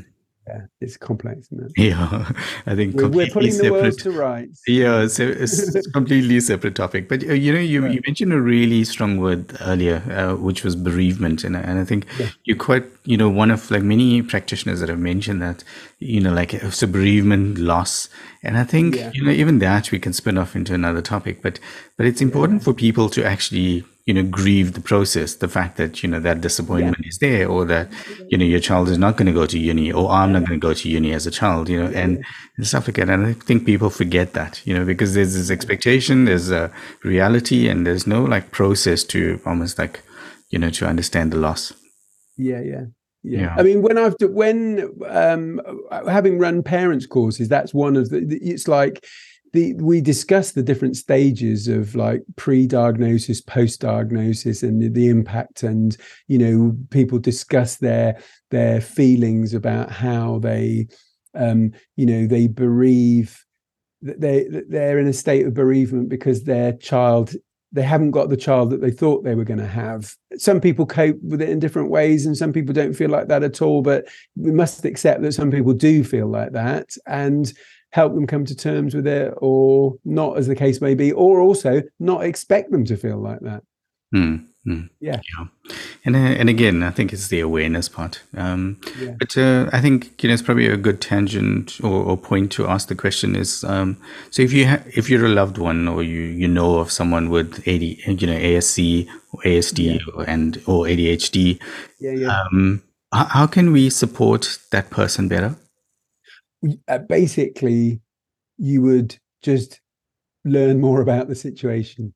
Yeah, 0.50 0.60
it's 0.80 0.96
complex. 0.96 1.46
Isn't 1.52 1.66
it? 1.66 1.72
Yeah, 1.76 2.32
I 2.66 2.74
think 2.74 2.96
We're, 2.96 3.08
we're 3.08 3.28
putting 3.28 3.56
the 3.56 3.70
world 3.70 3.98
to 4.00 4.10
rights. 4.10 4.62
Yeah, 4.66 5.02
it's 5.02 5.18
a, 5.20 5.28
it's 5.42 5.86
completely 5.92 6.40
separate 6.40 6.74
topic. 6.74 7.08
But 7.08 7.22
uh, 7.22 7.32
you 7.34 7.52
know, 7.52 7.60
you, 7.60 7.82
Right. 7.82 7.94
you 7.94 8.00
mentioned 8.06 8.32
a 8.32 8.40
really 8.40 8.84
strong 8.84 9.18
word 9.18 9.56
earlier, 9.60 10.02
uh, 10.10 10.34
which 10.36 10.64
was 10.64 10.74
bereavement, 10.76 11.44
and 11.44 11.56
and 11.56 11.78
I 11.78 11.84
think 11.84 12.06
you're 12.44 12.56
quite 12.56 12.84
you 13.04 13.16
know 13.16 13.28
one 13.28 13.50
of 13.50 13.70
like 13.70 13.82
many 13.82 14.22
practitioners 14.22 14.80
that 14.80 14.88
have 14.88 14.98
mentioned 14.98 15.40
that 15.42 15.62
you 15.98 16.20
know 16.20 16.32
like 16.32 16.52
it's 16.54 16.82
a 16.82 16.88
bereavement 16.88 17.58
loss, 17.58 18.08
and 18.42 18.56
I 18.58 18.64
think 18.64 18.96
Yeah. 18.96 19.10
you 19.14 19.24
know 19.24 19.30
even 19.32 19.58
that 19.60 19.90
we 19.92 19.98
can 19.98 20.12
spin 20.12 20.36
off 20.38 20.56
into 20.56 20.74
another 20.74 21.02
topic. 21.02 21.42
But 21.42 21.60
but 21.96 22.06
it's 22.06 22.20
important 22.20 22.64
for 22.64 22.74
people 22.74 23.08
to 23.10 23.24
actually 23.24 23.84
you 24.06 24.14
know 24.14 24.22
grieve 24.22 24.72
the 24.72 24.80
process, 24.80 25.34
the 25.36 25.48
fact 25.48 25.76
that 25.76 26.02
you 26.02 26.08
know 26.08 26.20
that 26.20 26.40
disappointment 26.40 26.96
is 27.06 27.18
there, 27.18 27.48
or 27.48 27.64
that 27.66 27.88
you 28.28 28.36
know 28.38 28.44
your 28.44 28.60
child 28.60 28.88
is 28.88 28.98
not 28.98 29.16
going 29.16 29.26
to 29.26 29.32
go 29.32 29.46
to 29.46 29.58
uni, 29.58 29.92
or 29.92 30.10
I'm 30.10 30.32
not 30.32 30.40
going 30.46 30.60
to 30.60 30.66
go 30.68 30.74
to 30.74 30.88
uni 30.88 31.12
as 31.12 31.26
a 31.26 31.30
child, 31.30 31.68
you 31.68 31.78
know, 31.82 31.90
and, 31.94 32.24
and 32.56 32.66
stuff 32.66 32.88
like 32.88 32.96
that. 32.96 33.08
And 33.10 33.26
I 33.26 33.32
think 33.34 33.66
people 33.66 33.90
forget 33.90 34.32
that, 34.32 34.60
you 34.66 34.74
know, 34.74 34.84
because 34.84 35.14
there's 35.14 35.34
this 35.34 35.50
expectation, 35.50 36.24
there's 36.24 36.50
a 36.50 36.72
reality, 37.04 37.68
and 37.68 37.86
there's 37.86 38.06
no 38.06 38.24
like 38.24 38.50
process 38.50 39.04
to 39.04 39.40
almost 39.46 39.78
like 39.78 40.00
you 40.50 40.58
know 40.58 40.70
to 40.70 40.86
understand 40.86 41.32
the 41.32 41.36
loss. 41.38 41.72
Yeah, 42.36 42.60
yeah. 42.60 42.84
Yeah. 43.22 43.40
Yeah. 43.40 43.54
I 43.58 43.62
mean, 43.62 43.82
when 43.82 43.98
I've 43.98 44.14
when 44.20 44.90
um 45.08 45.60
having 46.08 46.38
run 46.38 46.62
parents 46.62 47.06
courses, 47.06 47.48
that's 47.48 47.74
one 47.74 47.96
of 47.96 48.08
the- 48.08 48.38
It's 48.42 48.66
like 48.66 49.04
the 49.52 49.74
we 49.74 50.00
discuss 50.00 50.52
the 50.52 50.62
different 50.62 50.96
stages 50.96 51.68
of 51.68 51.94
like 51.94 52.22
pre-diagnosis, 52.36 53.40
post-diagnosis, 53.40 54.62
and 54.62 54.82
the, 54.82 54.88
the 54.88 55.08
impact, 55.08 55.62
and 55.62 55.96
you 56.28 56.38
know, 56.38 56.76
people 56.90 57.18
discuss 57.18 57.76
their 57.76 58.20
their 58.50 58.80
feelings 58.80 59.54
about 59.54 59.90
how 59.90 60.38
they, 60.38 60.88
um, 61.34 61.72
you 61.96 62.06
know, 62.06 62.26
they 62.26 62.46
bereave. 62.46 63.44
They 64.02 64.46
they're 64.68 64.98
in 64.98 65.08
a 65.08 65.12
state 65.12 65.46
of 65.46 65.54
bereavement 65.54 66.08
because 66.08 66.44
their 66.44 66.72
child 66.74 67.34
they 67.72 67.82
haven't 67.82 68.10
got 68.10 68.28
the 68.28 68.36
child 68.36 68.70
that 68.70 68.80
they 68.80 68.90
thought 68.90 69.22
they 69.22 69.36
were 69.36 69.44
going 69.44 69.60
to 69.60 69.66
have. 69.66 70.16
Some 70.36 70.60
people 70.60 70.86
cope 70.86 71.18
with 71.22 71.40
it 71.40 71.48
in 71.48 71.60
different 71.60 71.90
ways, 71.90 72.26
and 72.26 72.36
some 72.36 72.52
people 72.52 72.72
don't 72.72 72.94
feel 72.94 73.10
like 73.10 73.28
that 73.28 73.44
at 73.44 73.62
all. 73.62 73.82
But 73.82 74.06
we 74.36 74.50
must 74.50 74.84
accept 74.84 75.22
that 75.22 75.32
some 75.32 75.50
people 75.50 75.72
do 75.72 76.02
feel 76.02 76.28
like 76.28 76.52
that 76.52 76.96
and 77.06 77.52
help 77.90 78.14
them 78.14 78.26
come 78.26 78.44
to 78.46 78.54
terms 78.56 78.94
with 78.94 79.06
it, 79.06 79.34
or 79.38 79.96
not, 80.04 80.36
as 80.38 80.46
the 80.46 80.54
case 80.56 80.80
may 80.80 80.94
be, 80.94 81.12
or 81.12 81.40
also 81.40 81.82
not 81.98 82.24
expect 82.24 82.70
them 82.70 82.84
to 82.86 82.96
feel 82.96 83.18
like 83.18 83.40
that. 83.40 83.62
Hmm, 84.12 84.36
hmm. 84.64 84.80
Yeah. 85.00 85.20
Yeah, 85.38 85.46
and 86.04 86.16
uh, 86.16 86.18
and 86.40 86.48
again, 86.48 86.82
I 86.82 86.90
think 86.90 87.12
it's 87.12 87.28
the 87.28 87.40
awareness 87.40 87.88
part. 87.88 88.22
Um, 88.36 88.80
Yeah. 89.00 89.14
But 89.18 89.36
uh, 89.38 89.70
I 89.72 89.80
think 89.80 90.22
you 90.22 90.28
know 90.28 90.34
it's 90.34 90.42
probably 90.42 90.66
a 90.66 90.76
good 90.76 91.00
tangent 91.00 91.78
or, 91.82 92.02
or 92.04 92.16
point 92.16 92.50
to 92.52 92.66
ask 92.66 92.88
the 92.88 92.94
question 92.96 93.36
is: 93.36 93.62
um, 93.64 93.96
so 94.30 94.42
if 94.42 94.52
you 94.52 94.66
ha- 94.66 94.82
if 94.96 95.08
you're 95.08 95.26
a 95.26 95.28
loved 95.28 95.58
one 95.58 95.86
or 95.88 96.02
you 96.02 96.20
you 96.22 96.48
know 96.48 96.78
of 96.80 96.90
someone 96.90 97.28
with 97.30 97.58
AD, 97.68 97.82
you 97.82 98.26
know 98.26 98.38
ASC 98.38 99.06
or 99.32 99.42
ASD 99.44 100.00
or, 100.14 100.24
and 100.28 100.56
or 100.66 100.86
ADHD, 100.86 101.60
Yeah, 102.00 102.12
yeah. 102.12 102.40
um, 102.52 102.82
how, 103.12 103.24
how 103.26 103.46
can 103.46 103.70
we 103.72 103.90
support 103.90 104.58
that 104.72 104.90
person 104.90 105.28
better? 105.28 105.54
Uh, 106.88 106.98
basically 106.98 108.00
you 108.58 108.82
would 108.82 109.16
just 109.42 109.80
learn 110.44 110.80
more 110.80 111.00
about 111.00 111.28
the 111.28 111.34
situation. 111.34 112.14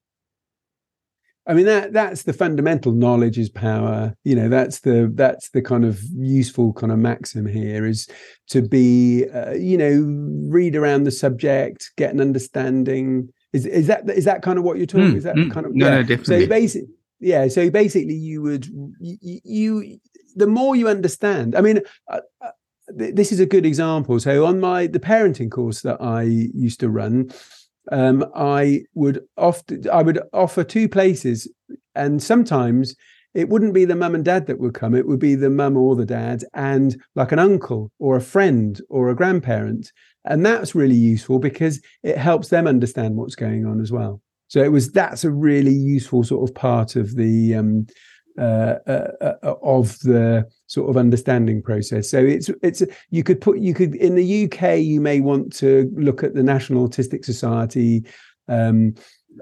I 1.47 1.53
mean 1.53 1.67
that 1.67 1.93
that's 1.93 2.23
the 2.23 2.33
fundamental 2.33 2.93
knowledge 2.93 3.39
is 3.39 3.51
power. 3.51 4.15
You 4.25 4.35
know 4.35 4.49
that's 4.49 4.81
the 4.81 5.11
that's 5.15 5.51
the 5.51 5.61
kind 5.61 5.85
of 5.85 6.01
useful 6.15 6.73
kind 6.73 6.91
of 6.91 6.99
maxim 6.99 7.47
here 7.47 7.85
is 7.85 8.09
to 8.49 8.63
be 8.63 9.27
uh, 9.29 9.53
you 9.53 9.77
know 9.77 10.51
read 10.51 10.75
around 10.75 11.05
the 11.05 11.11
subject 11.11 11.93
get 11.97 12.15
an 12.15 12.21
understanding. 12.21 13.29
Is 13.53 13.67
is 13.67 13.87
that 13.89 14.09
is 14.09 14.25
that 14.25 14.43
kind 14.43 14.59
of 14.59 14.65
what 14.65 14.79
you're 14.79 14.87
talking 14.87 15.13
Mm, 15.13 15.17
is 15.17 15.25
that 15.25 15.37
mm. 15.37 15.51
kind 15.51 15.67
of 15.67 15.75
No, 15.75 15.91
no, 15.91 16.03
so 16.03 16.09
definitely. 16.17 16.47
basic 16.47 16.85
yeah 17.21 17.49
so 17.49 17.71
basically 17.71 18.15
you 18.15 18.43
would 18.43 18.67
you, 19.01 19.41
you 19.45 19.99
the 20.37 20.47
more 20.47 20.77
you 20.77 20.89
understand 20.89 21.55
i 21.55 21.61
mean 21.61 21.81
uh, 22.09 22.21
uh, 22.43 22.51
th- 22.99 23.15
this 23.15 23.33
is 23.33 23.41
a 23.41 23.47
good 23.47 23.67
example. 23.67 24.19
So 24.21 24.47
on 24.47 24.61
my 24.61 24.87
the 24.87 25.01
parenting 25.01 25.51
course 25.51 25.83
that 25.83 26.01
I 26.01 26.23
used 26.23 26.81
to 26.81 26.91
run, 26.91 27.31
um, 27.93 28.25
I 28.35 28.83
would 28.95 29.21
often 29.37 29.89
I 29.91 30.03
would 30.03 30.21
offer 30.33 30.65
two 30.65 30.89
places, 30.89 31.49
and 31.95 32.23
sometimes 32.23 32.95
it 33.35 33.49
wouldn't 33.49 33.75
be 33.75 33.85
the 33.85 33.97
mum 33.97 34.15
and 34.15 34.25
dad 34.25 34.47
that 34.47 34.61
would 34.61 34.75
come; 34.75 34.95
it 34.95 35.07
would 35.07 35.21
be 35.21 35.35
the 35.35 35.51
mum 35.51 35.77
or 35.77 35.97
the 35.97 36.07
dad, 36.07 36.45
and 36.55 37.01
like 37.15 37.33
an 37.33 37.39
uncle 37.39 37.91
or 37.99 38.17
a 38.17 38.21
friend 38.21 38.81
or 38.89 39.09
a 39.09 39.17
grandparent, 39.17 39.93
and 40.25 40.45
that's 40.45 40.75
really 40.75 40.97
useful 40.97 41.39
because 41.39 41.81
it 42.03 42.19
helps 42.19 42.49
them 42.49 42.67
understand 42.67 43.17
what's 43.17 43.35
going 43.35 43.67
on 43.67 43.81
as 43.81 43.93
well. 43.93 44.21
So 44.49 44.63
it 44.63 44.73
was 44.73 44.93
that's 44.93 45.25
a 45.25 45.31
really 45.31 45.75
useful 45.75 46.23
sort 46.23 46.49
of 46.49 46.55
part 46.55 46.97
of 46.97 47.17
the 47.17 47.55
um, 47.55 47.87
uh, 48.39 48.79
uh, 48.87 49.13
uh, 49.21 49.55
of 49.63 49.99
the 50.01 50.45
sort 50.75 50.91
of 50.91 50.97
understanding 50.97 51.63
process. 51.63 52.11
So 52.11 52.19
it's 52.19 52.51
it's 52.63 52.83
you 53.11 53.23
could 53.23 53.41
put 53.41 53.59
you 53.59 53.73
could 53.73 53.95
in 53.95 54.17
the 54.17 54.45
UK 54.45 54.79
you 54.81 55.01
may 55.01 55.21
want 55.21 55.53
to 55.59 55.91
look 55.95 56.23
at 56.23 56.35
the 56.35 56.43
National 56.43 56.89
Autistic 56.89 57.25
Society, 57.25 58.05
um, 58.49 58.95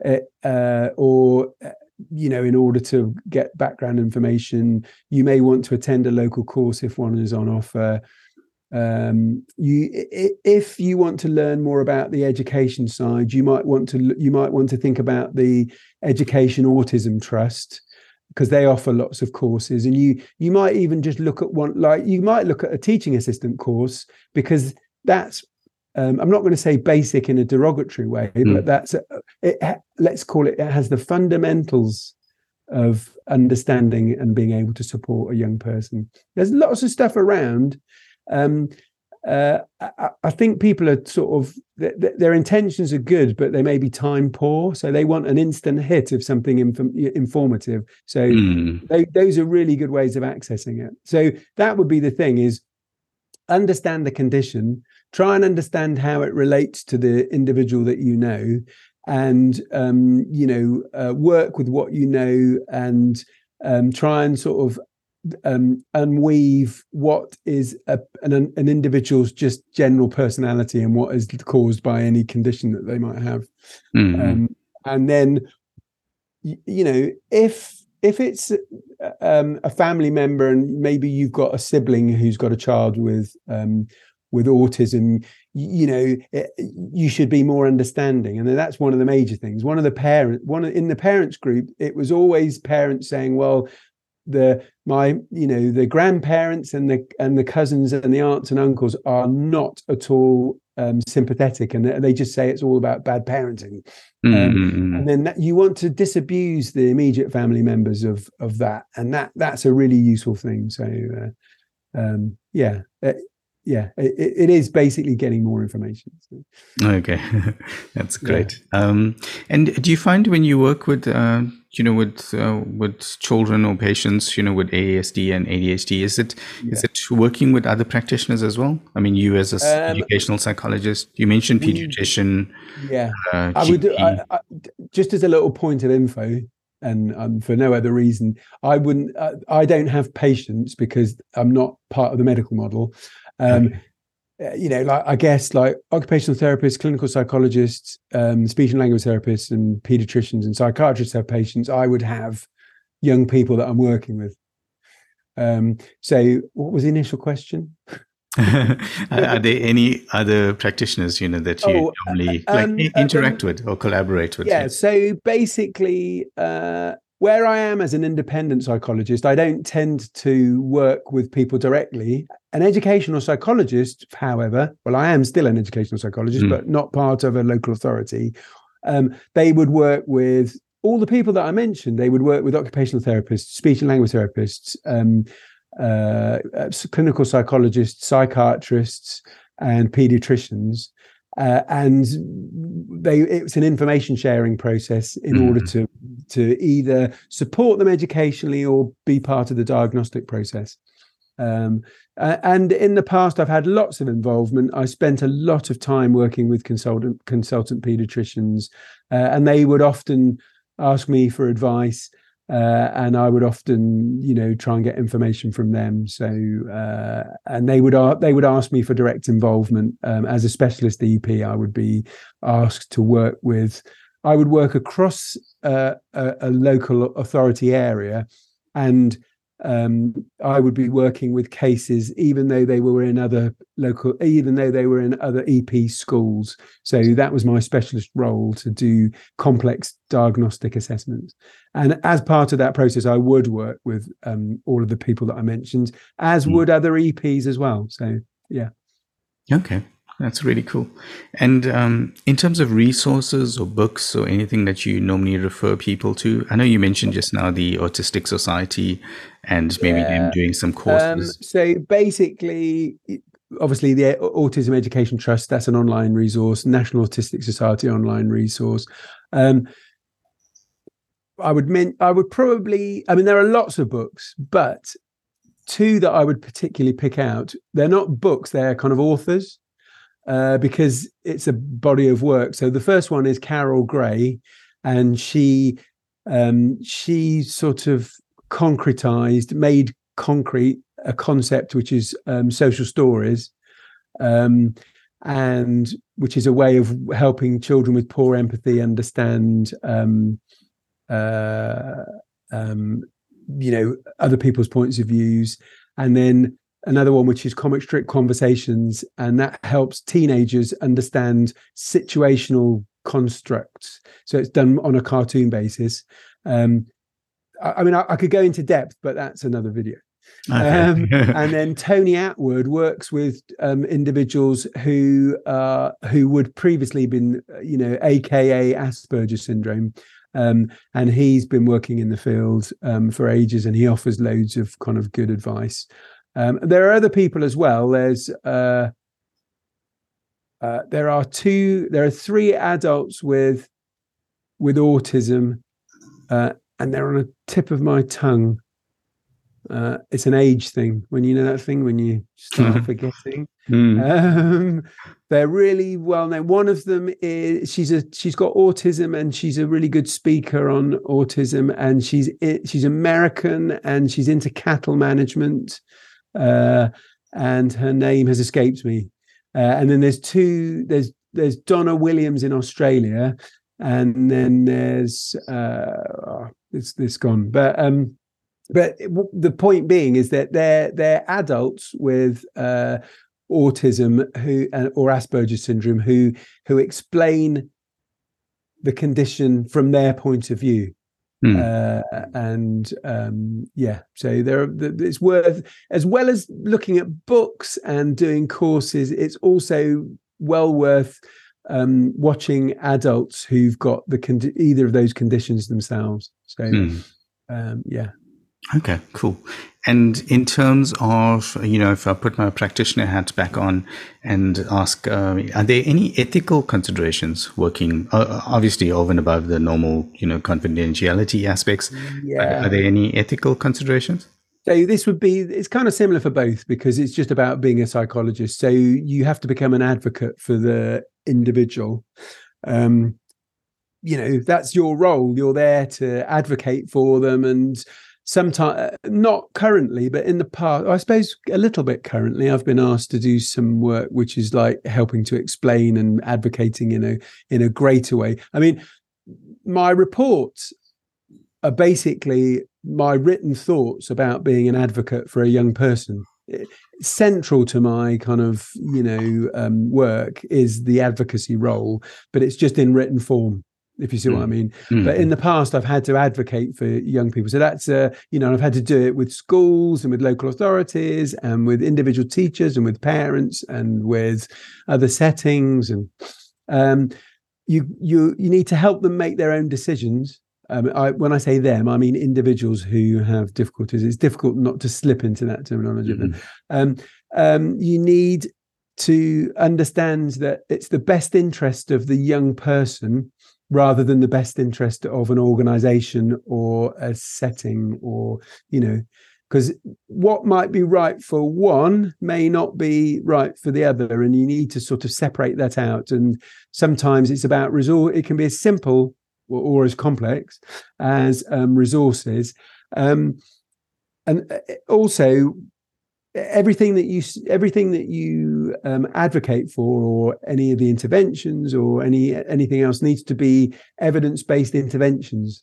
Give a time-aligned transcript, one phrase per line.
[0.04, 1.70] uh, uh, or uh,
[2.10, 6.44] you know in order to get background information you may want to attend a local
[6.44, 8.00] course if one is on offer.
[8.74, 9.90] Um, you
[10.44, 14.30] if you want to learn more about the education side, you might want to you
[14.30, 15.72] might want to think about the
[16.02, 17.80] Education Autism Trust
[18.34, 21.72] because they offer lots of courses and you you might even just look at one
[21.78, 24.74] like you might look at a teaching assistant course because
[25.04, 25.44] that's
[25.94, 28.54] um, I'm not going to say basic in a derogatory way, Mm.
[28.54, 29.02] but that's a,
[29.42, 29.58] it.
[29.98, 30.58] Let's call it.
[30.58, 32.14] It has the fundamentals
[32.68, 36.08] of understanding and being able to support a young person.
[36.34, 37.78] There's lots of stuff around.
[38.30, 38.70] Um,
[39.26, 43.52] uh, I, I think people are sort of th- th- their intentions are good, but
[43.52, 47.84] they may be time poor, so they want an instant hit of something inform- informative.
[48.06, 50.92] So Mm, they, those are really good ways of accessing it.
[51.04, 52.62] So that would be the thing: is
[53.48, 54.82] understand the condition,
[55.12, 58.60] try and understand how it relates to the individual that you know,
[59.06, 63.24] and um, you know uh, work with what you know, and
[63.64, 64.80] um, try and sort of
[65.44, 71.82] um, unweave what is a, an, an individual's just general personality and what is caused
[71.82, 73.44] by any condition that they might have.
[73.96, 75.40] Mm, um, and then
[76.42, 78.50] y- you know if if it's
[79.20, 83.34] um, a family member and maybe you've got a sibling who's got a child with
[83.48, 83.86] um,
[84.32, 85.22] with autism
[85.54, 86.50] y- you know it,
[86.92, 88.40] you should be more understanding.
[88.40, 89.62] And that's one of the major things.
[89.62, 93.36] One of the parent one of, in the parents group it was always parents saying
[93.36, 93.68] well
[94.26, 98.60] the my you know the grandparents and the and the cousins and the aunts and
[98.60, 103.26] uncles are not at all um, sympathetic and they- just say it's all about bad
[103.26, 103.84] parenting
[104.24, 104.98] mm, um, mm.
[104.98, 109.12] and then that, you want to disabuse the immediate family members of of that and
[109.12, 113.12] that that's a really useful thing so uh, um yeah uh,
[113.64, 116.12] yeah, it, it is basically getting more information.
[116.28, 116.44] So.
[116.82, 117.20] Okay,
[117.94, 118.60] that's great.
[118.72, 118.80] Yeah.
[118.80, 119.16] Um,
[119.48, 123.64] and do you find when you work with, uh, you know, with uh, with children
[123.64, 126.34] or patients, you know, with ASD and ADHD, is it
[126.64, 126.72] yeah.
[126.72, 128.80] is it working with other practitioners as well?
[128.96, 132.50] I mean, you as an um, educational psychologist, you mentioned pediatrician.
[132.90, 134.40] Yeah, uh, I would I, I,
[134.90, 136.40] just as a little point of info
[136.82, 138.36] and um, for no other reason.
[138.62, 139.16] I wouldn't.
[139.16, 142.92] Uh, I don't have patients because I'm not part of the medical model.
[143.38, 143.80] Um, okay.
[144.42, 149.02] Uh, you know, like I guess like occupational therapists, clinical psychologists, um, speech and language
[149.02, 151.68] therapists, and pediatricians and psychiatrists have patients.
[151.68, 152.46] I would have
[153.02, 154.36] young people that I'm working with.
[155.36, 157.76] Um, so, what was the initial question?
[158.38, 163.44] are there any other practitioners you know that you oh, normally uh, um, like interact
[163.44, 168.64] um, with or collaborate with yeah so basically uh, where i am as an independent
[168.64, 175.08] psychologist i don't tend to work with people directly an educational psychologist however well i
[175.08, 176.50] am still an educational psychologist mm.
[176.50, 178.34] but not part of a local authority
[178.84, 182.54] um, they would work with all the people that i mentioned they would work with
[182.54, 185.24] occupational therapists speech and language therapists um,
[185.80, 189.22] uh, uh, clinical psychologists, psychiatrists,
[189.58, 190.88] and pediatricians.
[191.38, 192.06] Uh, and
[192.90, 195.48] they it's an information sharing process in mm.
[195.48, 195.88] order to
[196.28, 200.76] to either support them educationally or be part of the diagnostic process
[201.38, 201.80] um,
[202.16, 206.12] and in the past i've had lots of involvement i spent a lot of time
[206.12, 208.64] working with consultant consultant pediatricians
[209.10, 210.38] uh, and they would often
[210.78, 212.10] ask me for advice
[212.52, 216.06] uh, and I would often, you know, try and get information from them.
[216.06, 216.26] So,
[216.70, 221.02] uh, and they would they would ask me for direct involvement um, as a specialist
[221.02, 221.28] EP.
[221.42, 222.04] I would be
[222.42, 223.82] asked to work with.
[224.24, 228.26] I would work across uh, a, a local authority area,
[228.74, 229.16] and
[229.64, 234.54] um, I would be working with cases, even though they were in other local, even
[234.54, 236.56] though they were in other EP schools.
[236.82, 241.34] So that was my specialist role to do complex diagnostic assessments.
[241.74, 245.26] And as part of that process, I would work with um, all of the people
[245.28, 246.54] that I mentioned, as mm.
[246.54, 247.86] would other EPs as well.
[247.88, 248.18] So
[248.50, 248.70] yeah.
[249.50, 249.82] Okay.
[250.22, 250.88] That's really cool.
[251.40, 256.14] And um, in terms of resources or books or anything that you normally refer people
[256.16, 259.02] to, I know you mentioned just now the Autistic Society
[259.42, 260.20] and maybe yeah.
[260.20, 261.36] them doing some courses.
[261.36, 263.00] Um, so basically,
[263.60, 268.86] obviously, the Autism Education Trust, that's an online resource, National Autistic Society online resource.
[269.32, 269.66] Um,
[271.40, 274.84] I would mean I would probably I mean there are lots of books, but
[275.66, 279.58] two that I would particularly pick out, they're not books, they're kind of authors
[280.26, 282.54] uh, because it's a body of work.
[282.54, 284.38] So the first one is Carol Gray,
[284.84, 285.78] and she
[286.30, 288.10] um, she sort of
[288.50, 293.50] concretized, made concrete a concept which is um, social stories,
[294.20, 294.74] um,
[295.24, 299.72] and which is a way of helping children with poor empathy understand.
[299.82, 300.40] Um,
[301.08, 302.04] uh,
[302.52, 303.02] um,
[303.58, 305.58] you know other people's points of views
[305.98, 312.84] and then another one which is comic strip conversations and that helps teenagers understand situational
[313.04, 314.00] constructs.
[314.24, 316.04] So it's done on a cartoon basis.
[316.44, 316.86] Um
[317.62, 319.96] i, I mean I, I, could go into depth but that's another video.
[320.50, 327.42] Um, and then tony attwood works with um, individuals who uh who would previously been
[327.62, 329.94] you know aka asperger's syndrome.
[330.34, 334.56] Um, and he's been working in the field um, for ages and he offers loads
[334.56, 335.86] of kind of good advice
[336.34, 337.88] um, there are other people as well.
[337.88, 338.90] There's uh,
[340.60, 343.68] uh, there are two, there are three adults with
[344.58, 345.60] with autism,
[346.30, 348.60] uh, and they're on the tip of my tongue.
[349.70, 353.46] Uh, it's an age thing when you know that thing when you start forgetting.
[353.68, 354.02] Mm.
[354.10, 354.82] Um,
[355.30, 356.46] they're really well known.
[356.46, 360.68] One of them is she's a she's got autism and she's a really good speaker
[360.70, 362.30] on autism and she's
[362.64, 365.80] she's American and she's into cattle management
[366.34, 366.88] uh,
[367.34, 369.08] and her name has escaped me.
[369.54, 370.84] Uh, and then there's two.
[370.84, 373.36] There's there's Donna Williams in Australia,
[373.78, 375.92] and then there's uh,
[376.26, 377.50] oh, it's this gone.
[377.50, 378.16] But um,
[378.70, 378.96] but
[379.32, 382.98] the point being is that they're they're adults with uh,
[383.50, 386.32] autism who uh, or Asperger's syndrome who
[386.66, 387.70] who explain
[388.82, 390.94] the condition from their point of view.
[391.44, 391.58] Mm.
[391.58, 398.16] Uh, and um, yeah, so there it's worth as well as looking at books and
[398.16, 399.10] doing courses.
[399.10, 400.06] It's also
[400.38, 401.18] well worth
[401.68, 406.30] um, watching adults who've got the con- either of those conditions themselves.
[406.46, 407.12] So mm.
[407.48, 408.10] um, yeah.
[408.76, 409.36] Okay, cool.
[409.84, 413.84] And in terms of, you know, if I put my practitioner hat back on
[414.22, 419.58] and ask, uh, are there any ethical considerations working, uh, obviously over and above the
[419.58, 421.90] normal, you know, confidentiality aspects?
[422.22, 422.60] Yeah.
[422.60, 424.28] Are, are there any ethical considerations?
[424.64, 427.82] So this would be it's kind of similar for both because it's just about being
[427.82, 428.60] a psychologist.
[428.60, 432.04] So you have to become an advocate for the individual.
[432.64, 433.18] Um,
[434.02, 435.34] you know, that's your role.
[435.36, 437.84] You're there to advocate for them and
[438.24, 442.64] sometimes uh, not currently but in the past i suppose a little bit currently i've
[442.64, 447.04] been asked to do some work which is like helping to explain and advocating in
[447.04, 447.18] a
[447.50, 448.36] in a greater way.
[448.52, 448.82] I mean
[449.64, 450.72] my reports
[451.62, 456.24] are basically my written thoughts about being an advocate for a young person.
[457.00, 462.56] Central to my kind of you know um, work is the advocacy role but it's
[462.56, 463.64] just in written form
[464.02, 464.34] if you see mm.
[464.34, 464.50] what I mm.
[464.50, 464.72] mean.
[464.90, 465.04] Mm.
[465.04, 467.48] But in the past, I've had to advocate for young people.
[467.48, 470.48] So that's, uh, you know, I've had to do it with schools and with local
[470.48, 474.48] authorities and with individual teachers and with parents and with
[474.88, 475.90] other settings.
[475.90, 476.08] And
[476.68, 477.10] um,
[477.66, 480.40] you, you, you need to help them make their own decisions.
[480.68, 484.02] Um, I, when I say them, I mean individuals who have difficulties.
[484.02, 486.14] It's difficult not to slip into that terminology.
[486.14, 486.40] Mm-hmm.
[486.70, 486.96] Um,
[487.34, 488.48] um, you need
[488.98, 493.32] to understand that it's the best interest of the young person
[493.72, 498.38] rather than the best interest of an organization or a setting or
[498.68, 499.02] you know
[499.48, 499.72] because
[500.06, 504.46] what might be right for one may not be right for the other and you
[504.46, 506.10] need to sort of separate that out.
[506.10, 509.14] And sometimes it's about resource it can be as simple
[509.48, 510.58] or, or as complex
[511.00, 512.54] as um, resources.
[512.96, 513.36] Um,
[514.26, 515.52] and uh, also
[516.34, 522.02] everything that you everything that you um, advocate for or any of the interventions or
[522.02, 525.62] any anything else needs to be evidence-based interventions.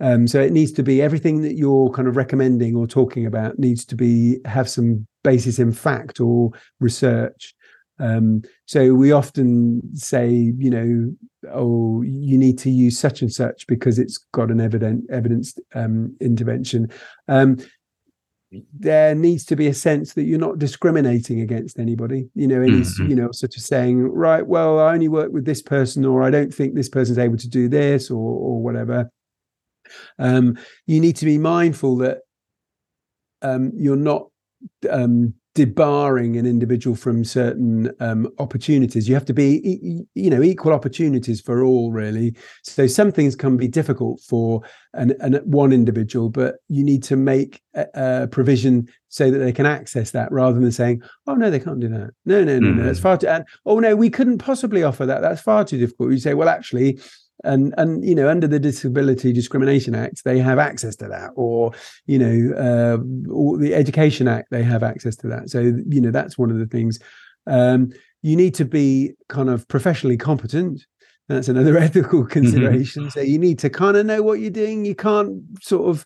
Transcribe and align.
Um, 0.00 0.26
so 0.28 0.40
it 0.40 0.52
needs 0.52 0.72
to 0.72 0.82
be 0.82 1.02
everything 1.02 1.42
that 1.42 1.56
you're 1.56 1.90
kind 1.90 2.06
of 2.06 2.16
recommending 2.16 2.76
or 2.76 2.86
talking 2.86 3.26
about 3.26 3.58
needs 3.58 3.84
to 3.86 3.96
be 3.96 4.38
have 4.44 4.68
some 4.68 5.06
basis 5.24 5.58
in 5.58 5.72
fact 5.72 6.20
or 6.20 6.52
research. 6.80 7.54
Um, 8.00 8.42
so 8.66 8.94
we 8.94 9.10
often 9.10 9.82
say 9.94 10.30
you 10.30 10.70
know 10.70 11.14
oh 11.52 12.02
you 12.02 12.38
need 12.38 12.56
to 12.58 12.70
use 12.70 12.98
such 12.98 13.22
and 13.22 13.32
such 13.32 13.66
because 13.66 13.98
it's 13.98 14.18
got 14.32 14.50
an 14.50 14.60
evident 14.60 15.04
evidence 15.10 15.58
um, 15.74 16.16
intervention. 16.20 16.90
Um, 17.26 17.58
there 18.72 19.14
needs 19.14 19.44
to 19.44 19.56
be 19.56 19.66
a 19.66 19.74
sense 19.74 20.14
that 20.14 20.24
you're 20.24 20.38
not 20.38 20.58
discriminating 20.58 21.40
against 21.40 21.78
anybody 21.78 22.28
you 22.34 22.46
know 22.46 22.62
any 22.62 22.80
mm-hmm. 22.80 23.06
you 23.06 23.14
know 23.14 23.30
sort 23.30 23.54
of 23.54 23.62
saying 23.62 24.02
right 24.08 24.46
well 24.46 24.78
i 24.78 24.94
only 24.94 25.08
work 25.08 25.30
with 25.32 25.44
this 25.44 25.60
person 25.60 26.04
or 26.04 26.22
i 26.22 26.30
don't 26.30 26.54
think 26.54 26.74
this 26.74 26.88
person's 26.88 27.18
able 27.18 27.36
to 27.36 27.48
do 27.48 27.68
this 27.68 28.10
or 28.10 28.16
or 28.16 28.62
whatever 28.62 29.10
um 30.18 30.56
you 30.86 30.98
need 30.98 31.16
to 31.16 31.26
be 31.26 31.36
mindful 31.36 31.96
that 31.96 32.20
um 33.42 33.70
you're 33.74 33.96
not 33.96 34.28
um 34.88 35.34
debarring 35.54 36.36
an 36.36 36.46
individual 36.46 36.94
from 36.94 37.24
certain 37.24 37.90
um, 38.00 38.28
opportunities. 38.38 39.08
You 39.08 39.14
have 39.14 39.24
to 39.24 39.34
be, 39.34 40.06
you 40.14 40.30
know, 40.30 40.42
equal 40.42 40.72
opportunities 40.72 41.40
for 41.40 41.64
all, 41.64 41.90
really. 41.90 42.36
So 42.62 42.86
some 42.86 43.10
things 43.10 43.34
can 43.34 43.56
be 43.56 43.66
difficult 43.66 44.20
for 44.20 44.62
an, 44.94 45.14
an 45.20 45.34
one 45.44 45.72
individual, 45.72 46.28
but 46.28 46.56
you 46.68 46.84
need 46.84 47.02
to 47.04 47.16
make 47.16 47.60
a, 47.74 47.86
a, 47.94 48.28
provision 48.28 48.88
so 49.08 49.30
that 49.30 49.38
they 49.38 49.52
can 49.52 49.66
access 49.66 50.12
that, 50.12 50.30
rather 50.30 50.60
than 50.60 50.70
saying, 50.70 51.02
"Oh 51.26 51.34
no, 51.34 51.50
they 51.50 51.60
can't 51.60 51.80
do 51.80 51.88
that. 51.88 52.10
No, 52.24 52.44
no, 52.44 52.58
no, 52.58 52.68
mm-hmm. 52.68 52.78
no, 52.78 52.84
that's 52.84 53.00
mm. 53.00 53.02
far 53.02 53.18
too." 53.18 53.28
And 53.28 53.44
oh 53.66 53.80
no, 53.80 53.96
we 53.96 54.10
couldn't 54.10 54.38
possibly 54.38 54.82
offer 54.82 55.06
that. 55.06 55.22
That's 55.22 55.42
far 55.42 55.64
too 55.64 55.78
difficult. 55.78 56.12
You 56.12 56.18
say, 56.18 56.34
"Well, 56.34 56.48
actually." 56.48 57.00
And 57.44 57.74
and 57.78 58.04
you 58.04 58.14
know 58.14 58.28
under 58.28 58.46
the 58.46 58.58
disability 58.58 59.32
discrimination 59.32 59.94
act 59.94 60.24
they 60.24 60.38
have 60.38 60.58
access 60.58 60.96
to 60.96 61.06
that 61.06 61.30
or 61.36 61.72
you 62.06 62.18
know 62.18 62.54
uh, 62.56 63.32
or 63.32 63.56
the 63.56 63.74
education 63.74 64.26
act 64.26 64.48
they 64.50 64.62
have 64.62 64.82
access 64.82 65.16
to 65.16 65.28
that. 65.28 65.50
So 65.50 65.60
you 65.60 66.00
know 66.00 66.10
that's 66.10 66.38
one 66.38 66.50
of 66.50 66.58
the 66.58 66.66
things. 66.66 66.98
Um, 67.46 67.92
you 68.22 68.36
need 68.36 68.54
to 68.54 68.64
be 68.64 69.14
kind 69.28 69.48
of 69.48 69.66
professionally 69.68 70.16
competent. 70.16 70.84
That's 71.28 71.48
another 71.48 71.76
ethical 71.78 72.20
mm-hmm. 72.20 72.30
consideration. 72.30 73.04
Mm-hmm. 73.04 73.10
so 73.10 73.20
you 73.20 73.38
need 73.38 73.58
to 73.60 73.70
kind 73.70 73.96
of 73.96 74.06
know 74.06 74.22
what 74.22 74.40
you're 74.40 74.50
doing. 74.50 74.84
You 74.84 74.94
can't 74.94 75.42
sort 75.62 75.88
of 75.88 76.04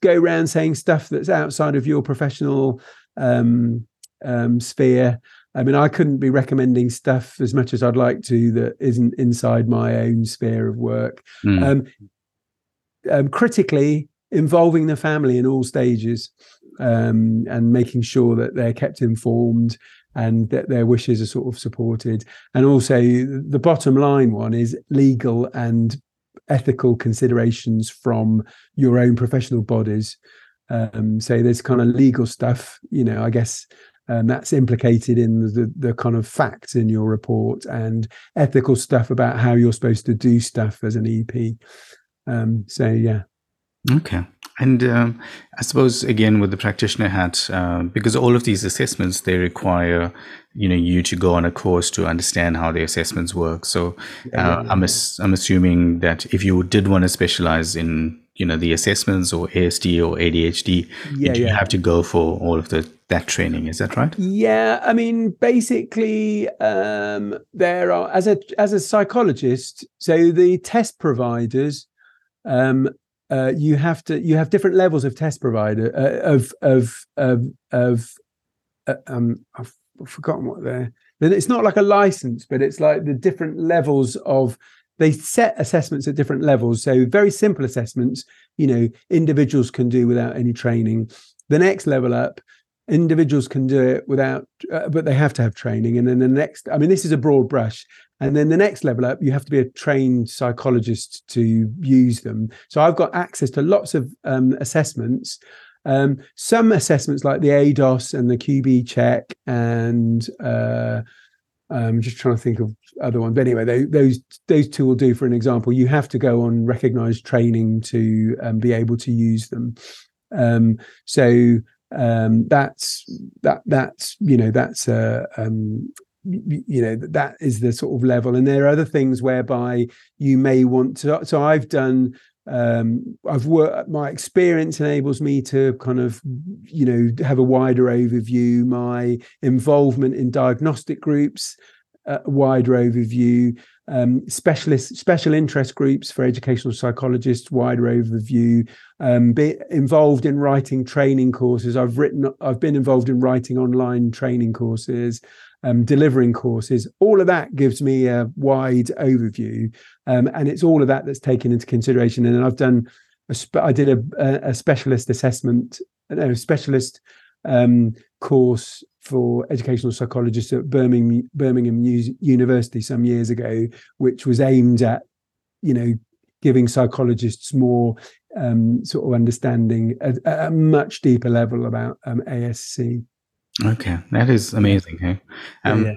go 0.00 0.14
around 0.14 0.46
saying 0.48 0.74
stuff 0.74 1.08
that's 1.08 1.28
outside 1.28 1.76
of 1.76 1.86
your 1.86 2.02
professional 2.02 2.80
um, 3.16 3.86
um, 4.24 4.60
sphere 4.60 5.20
I 5.58 5.64
mean, 5.64 5.74
I 5.74 5.88
couldn't 5.88 6.18
be 6.18 6.30
recommending 6.30 6.88
stuff 6.88 7.40
as 7.40 7.52
much 7.52 7.74
as 7.74 7.82
I'd 7.82 7.96
like 7.96 8.22
to 8.22 8.52
that 8.52 8.76
isn't 8.78 9.14
inside 9.18 9.68
my 9.68 9.96
own 9.96 10.24
sphere 10.24 10.68
of 10.68 10.76
work. 10.76 11.24
Mm. 11.44 11.66
Um, 11.66 12.10
um, 13.10 13.28
critically, 13.28 14.08
involving 14.30 14.86
the 14.86 14.94
family 14.94 15.36
in 15.36 15.46
all 15.46 15.64
stages 15.64 16.30
um, 16.78 17.44
and 17.50 17.72
making 17.72 18.02
sure 18.02 18.36
that 18.36 18.54
they're 18.54 18.72
kept 18.72 19.02
informed 19.02 19.78
and 20.14 20.48
that 20.50 20.68
their 20.68 20.86
wishes 20.86 21.20
are 21.20 21.26
sort 21.26 21.52
of 21.52 21.58
supported. 21.58 22.24
And 22.54 22.64
also, 22.64 23.00
the 23.00 23.60
bottom 23.60 23.96
line 23.96 24.30
one 24.30 24.54
is 24.54 24.78
legal 24.90 25.46
and 25.54 26.00
ethical 26.48 26.94
considerations 26.94 27.90
from 27.90 28.44
your 28.76 29.00
own 29.00 29.16
professional 29.16 29.62
bodies. 29.62 30.18
Um, 30.70 31.20
so 31.20 31.42
there's 31.42 31.62
kind 31.62 31.80
of 31.80 31.88
legal 31.88 32.26
stuff, 32.26 32.78
you 32.90 33.02
know, 33.02 33.24
I 33.24 33.30
guess 33.30 33.66
and 34.08 34.28
that's 34.28 34.52
implicated 34.52 35.18
in 35.18 35.40
the, 35.40 35.72
the 35.76 35.94
kind 35.94 36.16
of 36.16 36.26
facts 36.26 36.74
in 36.74 36.88
your 36.88 37.04
report 37.04 37.64
and 37.66 38.08
ethical 38.36 38.74
stuff 38.74 39.10
about 39.10 39.38
how 39.38 39.54
you're 39.54 39.72
supposed 39.72 40.06
to 40.06 40.14
do 40.14 40.40
stuff 40.40 40.82
as 40.82 40.96
an 40.96 41.06
EP. 41.06 41.54
Um, 42.26 42.64
so 42.66 42.88
yeah. 42.88 43.22
Okay. 43.90 44.24
And 44.60 44.82
um, 44.82 45.20
I 45.58 45.62
suppose 45.62 46.02
again 46.02 46.40
with 46.40 46.50
the 46.50 46.56
practitioner 46.56 47.08
hat, 47.08 47.48
uh, 47.52 47.82
because 47.84 48.16
all 48.16 48.34
of 48.34 48.44
these 48.44 48.64
assessments 48.64 49.20
they 49.20 49.36
require, 49.36 50.12
you 50.52 50.68
know, 50.68 50.74
you 50.74 51.02
to 51.04 51.16
go 51.16 51.34
on 51.34 51.44
a 51.44 51.50
course 51.50 51.90
to 51.92 52.06
understand 52.06 52.56
how 52.56 52.72
the 52.72 52.82
assessments 52.82 53.34
work. 53.34 53.64
So 53.64 53.94
uh, 54.36 54.64
I'm 54.68 54.82
ass- 54.82 55.20
I'm 55.20 55.32
assuming 55.32 56.00
that 56.00 56.26
if 56.34 56.42
you 56.42 56.64
did 56.64 56.88
want 56.88 57.02
to 57.02 57.08
specialize 57.08 57.76
in 57.76 58.20
you 58.34 58.46
know 58.46 58.56
the 58.56 58.72
assessments 58.72 59.32
or 59.32 59.46
ASD 59.48 59.98
or 60.04 60.16
ADHD, 60.16 60.88
yeah, 61.16 61.34
you 61.34 61.46
yeah. 61.46 61.56
have 61.56 61.68
to 61.68 61.78
go 61.78 62.02
for 62.02 62.38
all 62.40 62.58
of 62.58 62.70
the 62.70 62.88
that 63.08 63.26
training. 63.26 63.66
Is 63.66 63.78
that 63.78 63.96
right? 63.96 64.14
Yeah, 64.18 64.80
I 64.82 64.92
mean, 64.92 65.30
basically, 65.30 66.48
um, 66.60 67.38
there 67.52 67.90
are 67.92 68.10
as 68.10 68.26
a 68.26 68.38
as 68.58 68.72
a 68.72 68.80
psychologist. 68.80 69.86
So 69.98 70.30
the 70.30 70.58
test 70.58 70.98
providers, 70.98 71.86
um, 72.44 72.90
uh, 73.30 73.52
you 73.56 73.76
have 73.76 74.04
to 74.04 74.20
you 74.20 74.36
have 74.36 74.50
different 74.50 74.76
levels 74.76 75.04
of 75.04 75.16
test 75.16 75.40
provider 75.40 75.94
uh, 75.96 76.34
of 76.34 76.52
of 76.62 77.06
of 77.16 77.46
of. 77.72 78.12
Uh, 78.86 78.94
um, 79.06 79.44
I've 79.56 79.72
forgotten 80.06 80.46
what 80.46 80.62
they're. 80.62 80.92
Then 81.20 81.32
it's 81.32 81.48
not 81.48 81.64
like 81.64 81.76
a 81.76 81.82
license, 81.82 82.46
but 82.46 82.62
it's 82.62 82.78
like 82.78 83.04
the 83.04 83.14
different 83.14 83.58
levels 83.58 84.14
of 84.24 84.56
they 84.98 85.12
set 85.12 85.54
assessments 85.58 86.06
at 86.06 86.14
different 86.14 86.42
levels. 86.42 86.82
So 86.82 87.06
very 87.06 87.30
simple 87.30 87.64
assessments, 87.64 88.24
you 88.56 88.66
know, 88.66 88.88
individuals 89.10 89.70
can 89.70 89.88
do 89.88 90.06
without 90.06 90.36
any 90.36 90.52
training. 90.52 91.10
The 91.48 91.58
next 91.58 91.86
level 91.86 92.12
up, 92.12 92.40
individuals 92.88 93.48
can 93.48 93.66
do 93.66 93.80
it 93.80 94.08
without, 94.08 94.48
uh, 94.72 94.88
but 94.88 95.04
they 95.04 95.14
have 95.14 95.32
to 95.34 95.42
have 95.42 95.54
training. 95.54 95.98
And 95.98 96.08
then 96.08 96.18
the 96.18 96.28
next, 96.28 96.68
I 96.70 96.78
mean, 96.78 96.88
this 96.88 97.04
is 97.04 97.12
a 97.12 97.18
broad 97.18 97.48
brush. 97.48 97.86
and 98.20 98.34
then 98.36 98.48
the 98.48 98.56
next 98.56 98.82
level 98.84 99.04
up 99.04 99.18
you 99.20 99.30
have 99.30 99.44
to 99.44 99.50
be 99.50 99.60
a 99.60 99.70
trained 99.70 100.28
psychologist 100.28 101.22
to 101.28 101.72
use 101.78 102.22
them 102.22 102.48
so 102.68 102.80
i've 102.80 102.96
got 102.96 103.14
access 103.14 103.48
to 103.48 103.62
lots 103.62 103.94
of 103.94 104.12
um, 104.24 104.56
assessments 104.60 105.38
um, 105.84 106.18
some 106.34 106.72
assessments 106.72 107.24
like 107.24 107.40
the 107.40 107.48
ADOS 107.48 108.12
and 108.12 108.30
the 108.30 108.36
QbCheck 108.36 109.32
and 109.46 110.26
uh, 110.38 111.00
I'm 111.70 112.00
just 112.00 112.18
trying 112.18 112.36
to 112.36 112.42
think 112.42 112.60
of 112.60 112.74
other 113.02 113.20
ones. 113.20 113.34
But 113.34 113.42
anyway, 113.42 113.64
they, 113.64 113.84
those 113.84 114.20
those 114.48 114.68
two 114.68 114.86
will 114.86 114.94
do 114.94 115.14
for 115.14 115.24
an 115.26 115.32
example. 115.32 115.72
You 115.72 115.86
have 115.86 116.08
to 116.10 116.18
go 116.18 116.42
on 116.42 116.66
recognized 116.66 117.24
training 117.24 117.82
to 117.82 118.36
um, 118.42 118.58
be 118.58 118.72
able 118.72 118.96
to 118.98 119.10
use 119.10 119.48
them. 119.48 119.76
Um, 120.36 120.78
so 121.04 121.58
um, 121.96 122.46
that's 122.48 123.04
that 123.42 123.62
that's 123.66 124.16
you 124.20 124.36
know 124.36 124.50
that's 124.50 124.88
a 124.88 125.26
um, 125.36 125.92
you 126.24 126.82
know 126.82 126.96
that 126.96 127.36
is 127.40 127.60
the 127.60 127.72
sort 127.72 127.98
of 127.98 128.04
level 128.06 128.36
and 128.36 128.46
there 128.46 128.64
are 128.64 128.68
other 128.68 128.84
things 128.84 129.22
whereby 129.22 129.86
you 130.18 130.36
may 130.36 130.64
want 130.64 130.96
to 130.96 131.24
so 131.24 131.42
i've 131.42 131.68
done 131.68 132.12
um, 132.50 133.18
I've 133.28 133.46
worked. 133.46 133.88
My 133.88 134.08
experience 134.08 134.80
enables 134.80 135.20
me 135.20 135.42
to 135.42 135.74
kind 135.74 136.00
of, 136.00 136.20
you 136.64 136.86
know, 136.86 137.24
have 137.24 137.38
a 137.38 137.42
wider 137.42 137.84
overview. 137.84 138.64
My 138.64 139.18
involvement 139.42 140.14
in 140.14 140.30
diagnostic 140.30 141.00
groups, 141.00 141.56
a 142.06 142.20
wider 142.24 142.72
overview. 142.72 143.58
Um, 143.90 144.28
specialist 144.28 144.96
special 144.96 145.32
interest 145.32 145.74
groups 145.74 146.10
for 146.10 146.24
educational 146.24 146.74
psychologists, 146.74 147.50
wider 147.50 147.82
overview. 147.82 148.68
Um, 149.00 149.32
be 149.32 149.56
involved 149.70 150.26
in 150.26 150.38
writing 150.38 150.84
training 150.84 151.32
courses. 151.32 151.76
I've 151.76 151.98
written. 151.98 152.32
I've 152.40 152.60
been 152.60 152.76
involved 152.76 153.08
in 153.08 153.20
writing 153.20 153.56
online 153.56 154.10
training 154.10 154.52
courses 154.52 155.20
um, 155.62 155.84
delivering 155.84 156.32
courses. 156.32 156.88
All 157.00 157.20
of 157.20 157.26
that 157.26 157.54
gives 157.54 157.82
me 157.82 158.06
a 158.06 158.30
wide 158.36 158.86
overview, 158.98 159.74
um, 160.06 160.28
and 160.34 160.48
it's 160.48 160.62
all 160.62 160.82
of 160.82 160.88
that 160.88 161.06
that's 161.06 161.18
taken 161.18 161.52
into 161.52 161.66
consideration. 161.66 162.26
And 162.26 162.44
I've 162.44 162.56
done, 162.56 162.88
a 163.28 163.34
spe- 163.34 163.56
I 163.56 163.72
did 163.72 163.88
a, 163.88 164.48
a 164.48 164.54
specialist 164.54 165.10
assessment, 165.10 165.80
no, 166.10 166.34
specialist 166.34 167.00
um, 167.44 167.94
course 168.20 168.84
for 169.08 169.46
educational 169.50 169.92
psychologists 169.92 170.52
at 170.52 170.68
Birmingham, 170.68 171.28
Birmingham 171.34 171.82
University 171.84 172.80
some 172.80 173.04
years 173.04 173.30
ago, 173.30 173.66
which 173.96 174.26
was 174.26 174.40
aimed 174.40 174.82
at, 174.82 175.02
you 175.62 175.72
know, 175.72 175.94
giving 176.42 176.68
psychologists 176.68 177.54
more 177.54 177.96
um, 178.36 178.84
sort 178.84 179.06
of 179.06 179.14
understanding 179.14 179.96
at, 180.00 180.18
at, 180.24 180.48
a 180.48 180.50
much 180.50 181.00
deeper 181.00 181.30
level 181.30 181.66
about 181.66 181.98
um, 182.04 182.20
ASC. 182.28 183.02
Okay, 183.64 183.98
that 184.12 184.28
is 184.28 184.52
amazing. 184.52 184.98
Hey? 184.98 185.20
Um, 185.64 185.84
yeah, 185.84 185.90
yeah. 185.90 185.96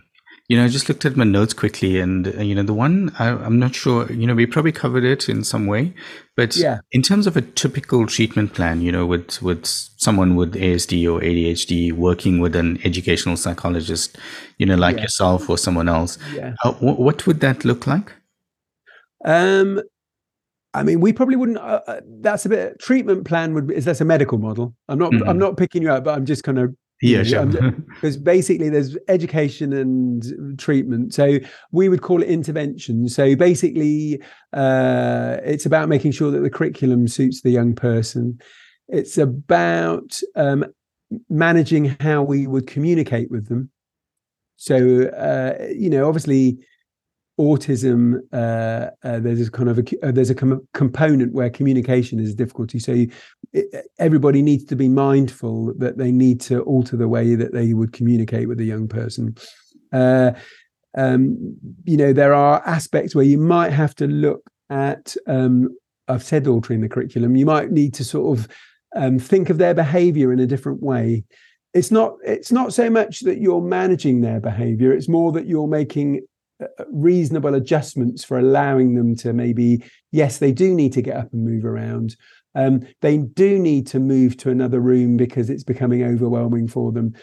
You 0.52 0.58
know, 0.58 0.66
I 0.66 0.68
just 0.68 0.90
looked 0.90 1.06
at 1.06 1.16
my 1.16 1.24
notes 1.24 1.54
quickly, 1.54 1.98
and 1.98 2.28
uh, 2.28 2.42
you 2.42 2.54
know, 2.54 2.64
the 2.64 2.74
one 2.74 3.16
I, 3.18 3.30
am 3.30 3.58
not 3.58 3.74
sure. 3.74 4.12
You 4.12 4.28
know, 4.28 4.36
we 4.36 4.46
probably 4.46 4.74
covered 4.74 5.06
it 5.06 5.30
in 5.30 5.46
some 5.46 5.66
way, 5.66 5.94
but 6.36 6.58
yeah. 6.58 6.82
in 6.92 7.02
terms 7.02 7.26
of 7.26 7.38
a 7.38 7.42
typical 7.42 8.06
treatment 8.06 8.54
plan, 8.54 8.82
you 8.82 8.92
know, 8.92 9.06
with 9.06 9.42
with 9.42 9.66
someone 9.66 10.36
with 10.36 10.56
ASD 10.56 11.06
or 11.06 11.22
ADHD 11.22 11.94
working 11.94 12.42
with 12.42 12.54
an 12.58 12.82
educational 12.84 13.38
psychologist, 13.38 14.18
you 14.58 14.66
know, 14.66 14.76
like 14.76 14.98
yeah. 14.98 15.04
yourself 15.04 15.50
or 15.50 15.58
someone 15.58 15.88
else, 15.88 16.18
yeah. 16.36 16.54
Uh, 16.66 16.72
w- 16.72 16.96
what 16.96 17.26
would 17.26 17.40
that 17.40 17.64
look 17.64 17.88
like? 17.88 18.12
Um, 19.24 19.82
I 20.74 20.84
mean, 20.84 21.00
we 21.00 21.14
probably 21.14 21.38
wouldn't. 21.38 21.60
Uh, 21.60 21.80
uh 21.88 22.02
that's 22.20 22.46
a 22.46 22.50
bit 22.50 22.78
treatment 22.82 23.24
plan 23.24 23.54
would. 23.54 23.72
Is 23.72 23.86
that's 23.86 24.02
a 24.02 24.06
medical 24.06 24.38
model? 24.38 24.76
I'm 24.90 25.00
not. 25.00 25.14
Mm-hmm. 25.14 25.30
I'm 25.30 25.40
not 25.40 25.56
picking 25.56 25.82
you 25.82 25.92
out, 25.92 26.04
but 26.04 26.14
I'm 26.18 26.26
just 26.26 26.44
kind 26.44 26.60
of 26.60 26.76
yeah, 27.02 27.24
sure. 27.24 27.46
Because 27.46 28.18
basically, 28.36 28.70
there's 28.70 28.98
education 29.08 29.74
and 29.74 30.60
treatment. 30.60 31.14
So 31.14 31.40
we 31.72 31.90
would 31.90 32.02
call 32.02 32.22
it 32.22 32.30
intervention. 32.30 33.10
So 33.10 33.36
basically, 33.36 34.22
uh, 34.54 35.38
it's 35.44 35.66
about 35.66 35.90
making 35.90 36.12
sure 36.12 36.32
that 36.32 36.40
the 36.40 36.50
curriculum 36.50 37.08
suits 37.08 37.42
the 37.42 37.50
young 37.50 37.74
person. 37.74 38.40
It's 38.88 39.18
about 39.18 40.20
um, 40.36 40.66
managing 41.30 41.96
how 42.00 42.22
we 42.22 42.46
would 42.46 42.68
communicate 42.68 43.32
with 43.32 43.48
them. 43.50 43.72
So 44.58 44.76
uh, 45.08 45.68
you 45.74 45.90
know, 45.90 46.08
obviously, 46.08 46.60
autism 47.40 48.20
uh, 48.34 48.90
uh, 49.04 49.20
there's 49.20 49.48
a 49.48 49.52
kind 49.52 49.70
of 49.70 49.80
a, 49.80 49.84
uh, 50.06 50.12
there's 50.12 50.30
a 50.30 50.36
com- 50.36 50.68
component 50.74 51.34
where 51.34 51.50
communication 51.50 52.20
is 52.20 52.32
a 52.32 52.36
difficulty. 52.36 52.78
So 52.80 52.92
you, 52.92 53.12
it, 53.54 53.88
everybody 54.00 54.42
needs 54.42 54.66
to 54.66 54.76
be 54.76 54.90
mindful 54.90 55.74
that 55.78 55.98
they 55.98 56.12
need 56.12 56.42
to 56.42 56.62
alter 56.64 56.98
the 56.98 57.08
way 57.08 57.36
that 57.36 57.54
they 57.54 57.74
would 57.74 57.94
communicate 57.94 58.48
with 58.48 58.60
a 58.60 58.66
young 58.66 58.88
person. 58.88 59.36
Uh, 59.92 60.32
um, 60.98 61.58
you 61.86 61.96
know 61.96 62.12
there 62.12 62.34
are 62.34 62.62
aspects 62.68 63.16
where 63.16 63.24
you 63.24 63.38
might 63.38 63.72
have 63.72 63.96
to 63.96 64.08
look 64.08 64.42
at 64.70 65.16
um, 65.26 65.70
i've 66.10 66.24
said 66.24 66.48
altering 66.48 66.82
the 66.82 66.90
curriculum. 66.90 67.36
You 67.36 67.46
might 67.46 67.72
need 67.72 67.94
to 67.96 68.04
sort 68.04 68.38
of 68.38 68.48
um, 68.96 69.20
think 69.20 69.50
of 69.50 69.58
their 69.58 69.74
behavior 69.74 70.34
in 70.34 70.40
a 70.40 70.46
different 70.46 70.84
way. 70.84 71.24
It's 71.74 71.92
not 71.92 72.16
it's 72.26 72.52
not 72.52 72.74
so 72.74 72.90
much 72.90 73.22
that 73.22 73.40
you're 73.40 73.62
managing 73.62 74.20
their 74.20 74.42
behavior 74.42 74.92
it's 74.92 75.08
more 75.08 75.32
that 75.32 75.48
you're 75.48 75.70
making 75.70 76.22
reasonable 76.90 77.56
adjustments 77.56 78.24
for 78.24 78.38
allowing 78.38 78.96
them 78.96 79.16
to 79.16 79.34
maybe 79.34 79.84
yes 80.12 80.38
they 80.38 80.52
do 80.52 80.74
need 80.74 80.94
to 80.94 81.02
get 81.02 81.18
up 81.18 81.32
and 81.34 81.44
move 81.44 81.66
around 81.66 82.16
um, 82.54 82.82
they 83.02 83.18
do 83.18 83.58
need 83.58 83.88
to 83.88 84.00
move 84.00 84.36
to 84.38 84.50
another 84.50 84.82
room 84.82 85.16
because 85.16 85.50
it's 85.50 85.64
becoming 85.64 86.04
overwhelming 86.04 86.68
for 86.68 86.92
them 86.92 87.14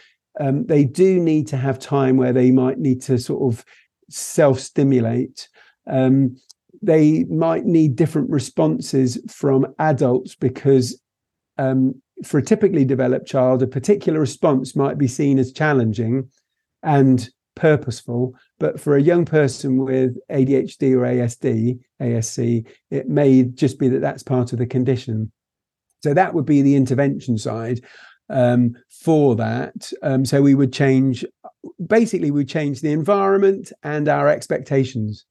um, 0.41 0.65
they 0.67 0.85
do 0.85 1.19
need 1.21 1.47
to 1.49 1.57
have 1.57 1.79
time 1.79 2.17
where 2.17 2.33
they 2.33 2.51
might 2.51 2.79
need 2.79 3.03
to 3.03 3.19
sort 3.19 3.53
of 3.53 3.65
self-stimulate 4.11 5.49
um, 5.89 6.37
they 6.81 7.25
might 7.25 7.65
need 7.65 7.97
different 7.97 8.31
responses 8.31 9.19
from 9.29 9.67
adults 9.79 10.35
because 10.35 11.01
um, 11.59 12.01
for 12.25 12.39
a 12.39 12.43
typically 12.43 12.85
developed 12.85 13.27
child 13.27 13.63
a 13.63 13.67
particular 13.67 14.21
response 14.21 14.75
might 14.75 14.99
be 14.99 15.09
seen 15.09 15.39
as 15.39 15.53
challenging 15.53 16.29
and 16.83 17.29
purposeful. 17.59 18.35
But 18.59 18.81
for 18.81 18.97
a 18.97 19.03
young 19.03 19.25
person 19.25 19.85
with 19.85 20.17
ADHD 20.31 20.95
or 20.95 21.03
ASD, 21.03 21.79
ASC, 22.01 22.67
it 22.91 23.09
may 23.09 23.45
just 23.45 23.79
be 23.79 23.89
that 23.89 24.01
that's 24.01 24.23
part 24.23 24.53
of 24.53 24.59
the 24.59 24.67
condition. 24.67 25.31
So 26.03 26.15
that 26.15 26.35
would 26.35 26.47
be 26.47 26.63
the 26.63 26.75
intervention 26.75 27.39
side 27.39 27.81
um, 28.29 28.77
for 28.91 29.37
that. 29.37 29.93
Um, 30.03 30.25
so 30.25 30.43
we 30.43 30.55
would 30.55 30.73
change, 30.73 31.25
basically, 31.87 32.31
we 32.31 32.45
change 32.45 32.81
the 32.81 32.93
environment 32.93 33.73
and 33.83 34.09
our 34.09 34.29
expectations. 34.29 35.25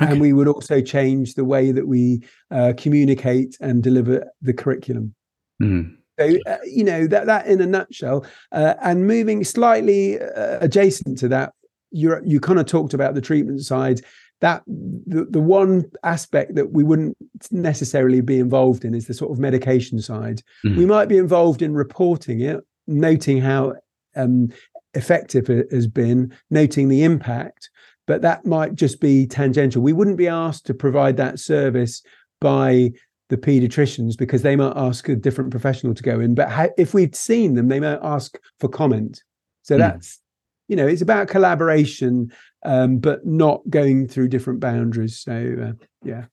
Okay. 0.00 0.10
And 0.10 0.20
we 0.20 0.32
would 0.32 0.48
also 0.48 0.80
change 0.80 1.34
the 1.34 1.44
way 1.44 1.70
that 1.70 1.86
we 1.86 2.24
uh, 2.50 2.72
communicate 2.76 3.58
and 3.60 3.82
deliver 3.82 4.26
the 4.40 4.54
curriculum. 4.54 5.14
Mm. 5.62 5.96
So 6.18 6.36
uh, 6.46 6.58
you 6.64 6.84
know 6.84 7.06
that 7.06 7.26
that 7.26 7.46
in 7.46 7.60
a 7.60 7.66
nutshell, 7.66 8.26
uh, 8.52 8.74
and 8.82 9.06
moving 9.06 9.44
slightly 9.44 10.20
uh, 10.20 10.58
adjacent 10.60 11.18
to 11.18 11.28
that, 11.28 11.52
you 11.92 12.20
you 12.24 12.40
kind 12.40 12.58
of 12.58 12.66
talked 12.66 12.94
about 12.94 13.14
the 13.14 13.20
treatment 13.20 13.60
side. 13.62 14.00
That 14.40 14.62
the, 14.66 15.24
the 15.30 15.40
one 15.40 15.84
aspect 16.02 16.56
that 16.56 16.72
we 16.72 16.82
wouldn't 16.82 17.16
necessarily 17.52 18.20
be 18.20 18.40
involved 18.40 18.84
in 18.84 18.92
is 18.92 19.06
the 19.06 19.14
sort 19.14 19.30
of 19.30 19.38
medication 19.38 20.00
side. 20.00 20.42
Mm. 20.66 20.78
We 20.78 20.86
might 20.86 21.08
be 21.08 21.16
involved 21.16 21.62
in 21.62 21.74
reporting 21.74 22.40
it, 22.40 22.60
noting 22.88 23.40
how 23.40 23.74
um, 24.16 24.48
effective 24.94 25.48
it 25.48 25.68
has 25.70 25.86
been, 25.86 26.34
noting 26.50 26.88
the 26.88 27.04
impact, 27.04 27.70
but 28.06 28.22
that 28.22 28.44
might 28.44 28.74
just 28.74 29.00
be 29.00 29.26
tangential. 29.26 29.80
We 29.80 29.92
wouldn't 29.92 30.16
be 30.16 30.28
asked 30.28 30.66
to 30.66 30.74
provide 30.74 31.16
that 31.18 31.38
service 31.38 32.02
by 32.40 32.90
the 33.28 33.36
pediatricians 33.36 34.18
because 34.18 34.42
they 34.42 34.56
might 34.56 34.76
ask 34.76 35.08
a 35.08 35.16
different 35.16 35.50
professional 35.50 35.94
to 35.94 36.02
go 36.02 36.20
in. 36.20 36.34
But 36.34 36.50
how, 36.50 36.68
if 36.76 36.94
we'd 36.94 37.14
seen 37.14 37.54
them, 37.54 37.68
they 37.68 37.80
might 37.80 38.00
ask 38.02 38.36
for 38.58 38.68
comment. 38.68 39.22
So 39.62 39.76
mm. 39.76 39.78
that's, 39.78 40.20
you 40.72 40.76
know, 40.76 40.86
it's 40.86 41.02
about 41.02 41.28
collaboration, 41.28 42.32
um, 42.64 42.96
but 42.96 43.26
not 43.26 43.60
going 43.68 44.08
through 44.08 44.28
different 44.28 44.58
boundaries. 44.58 45.20
So, 45.20 45.54
uh, 45.62 45.84
yeah. 46.02 46.24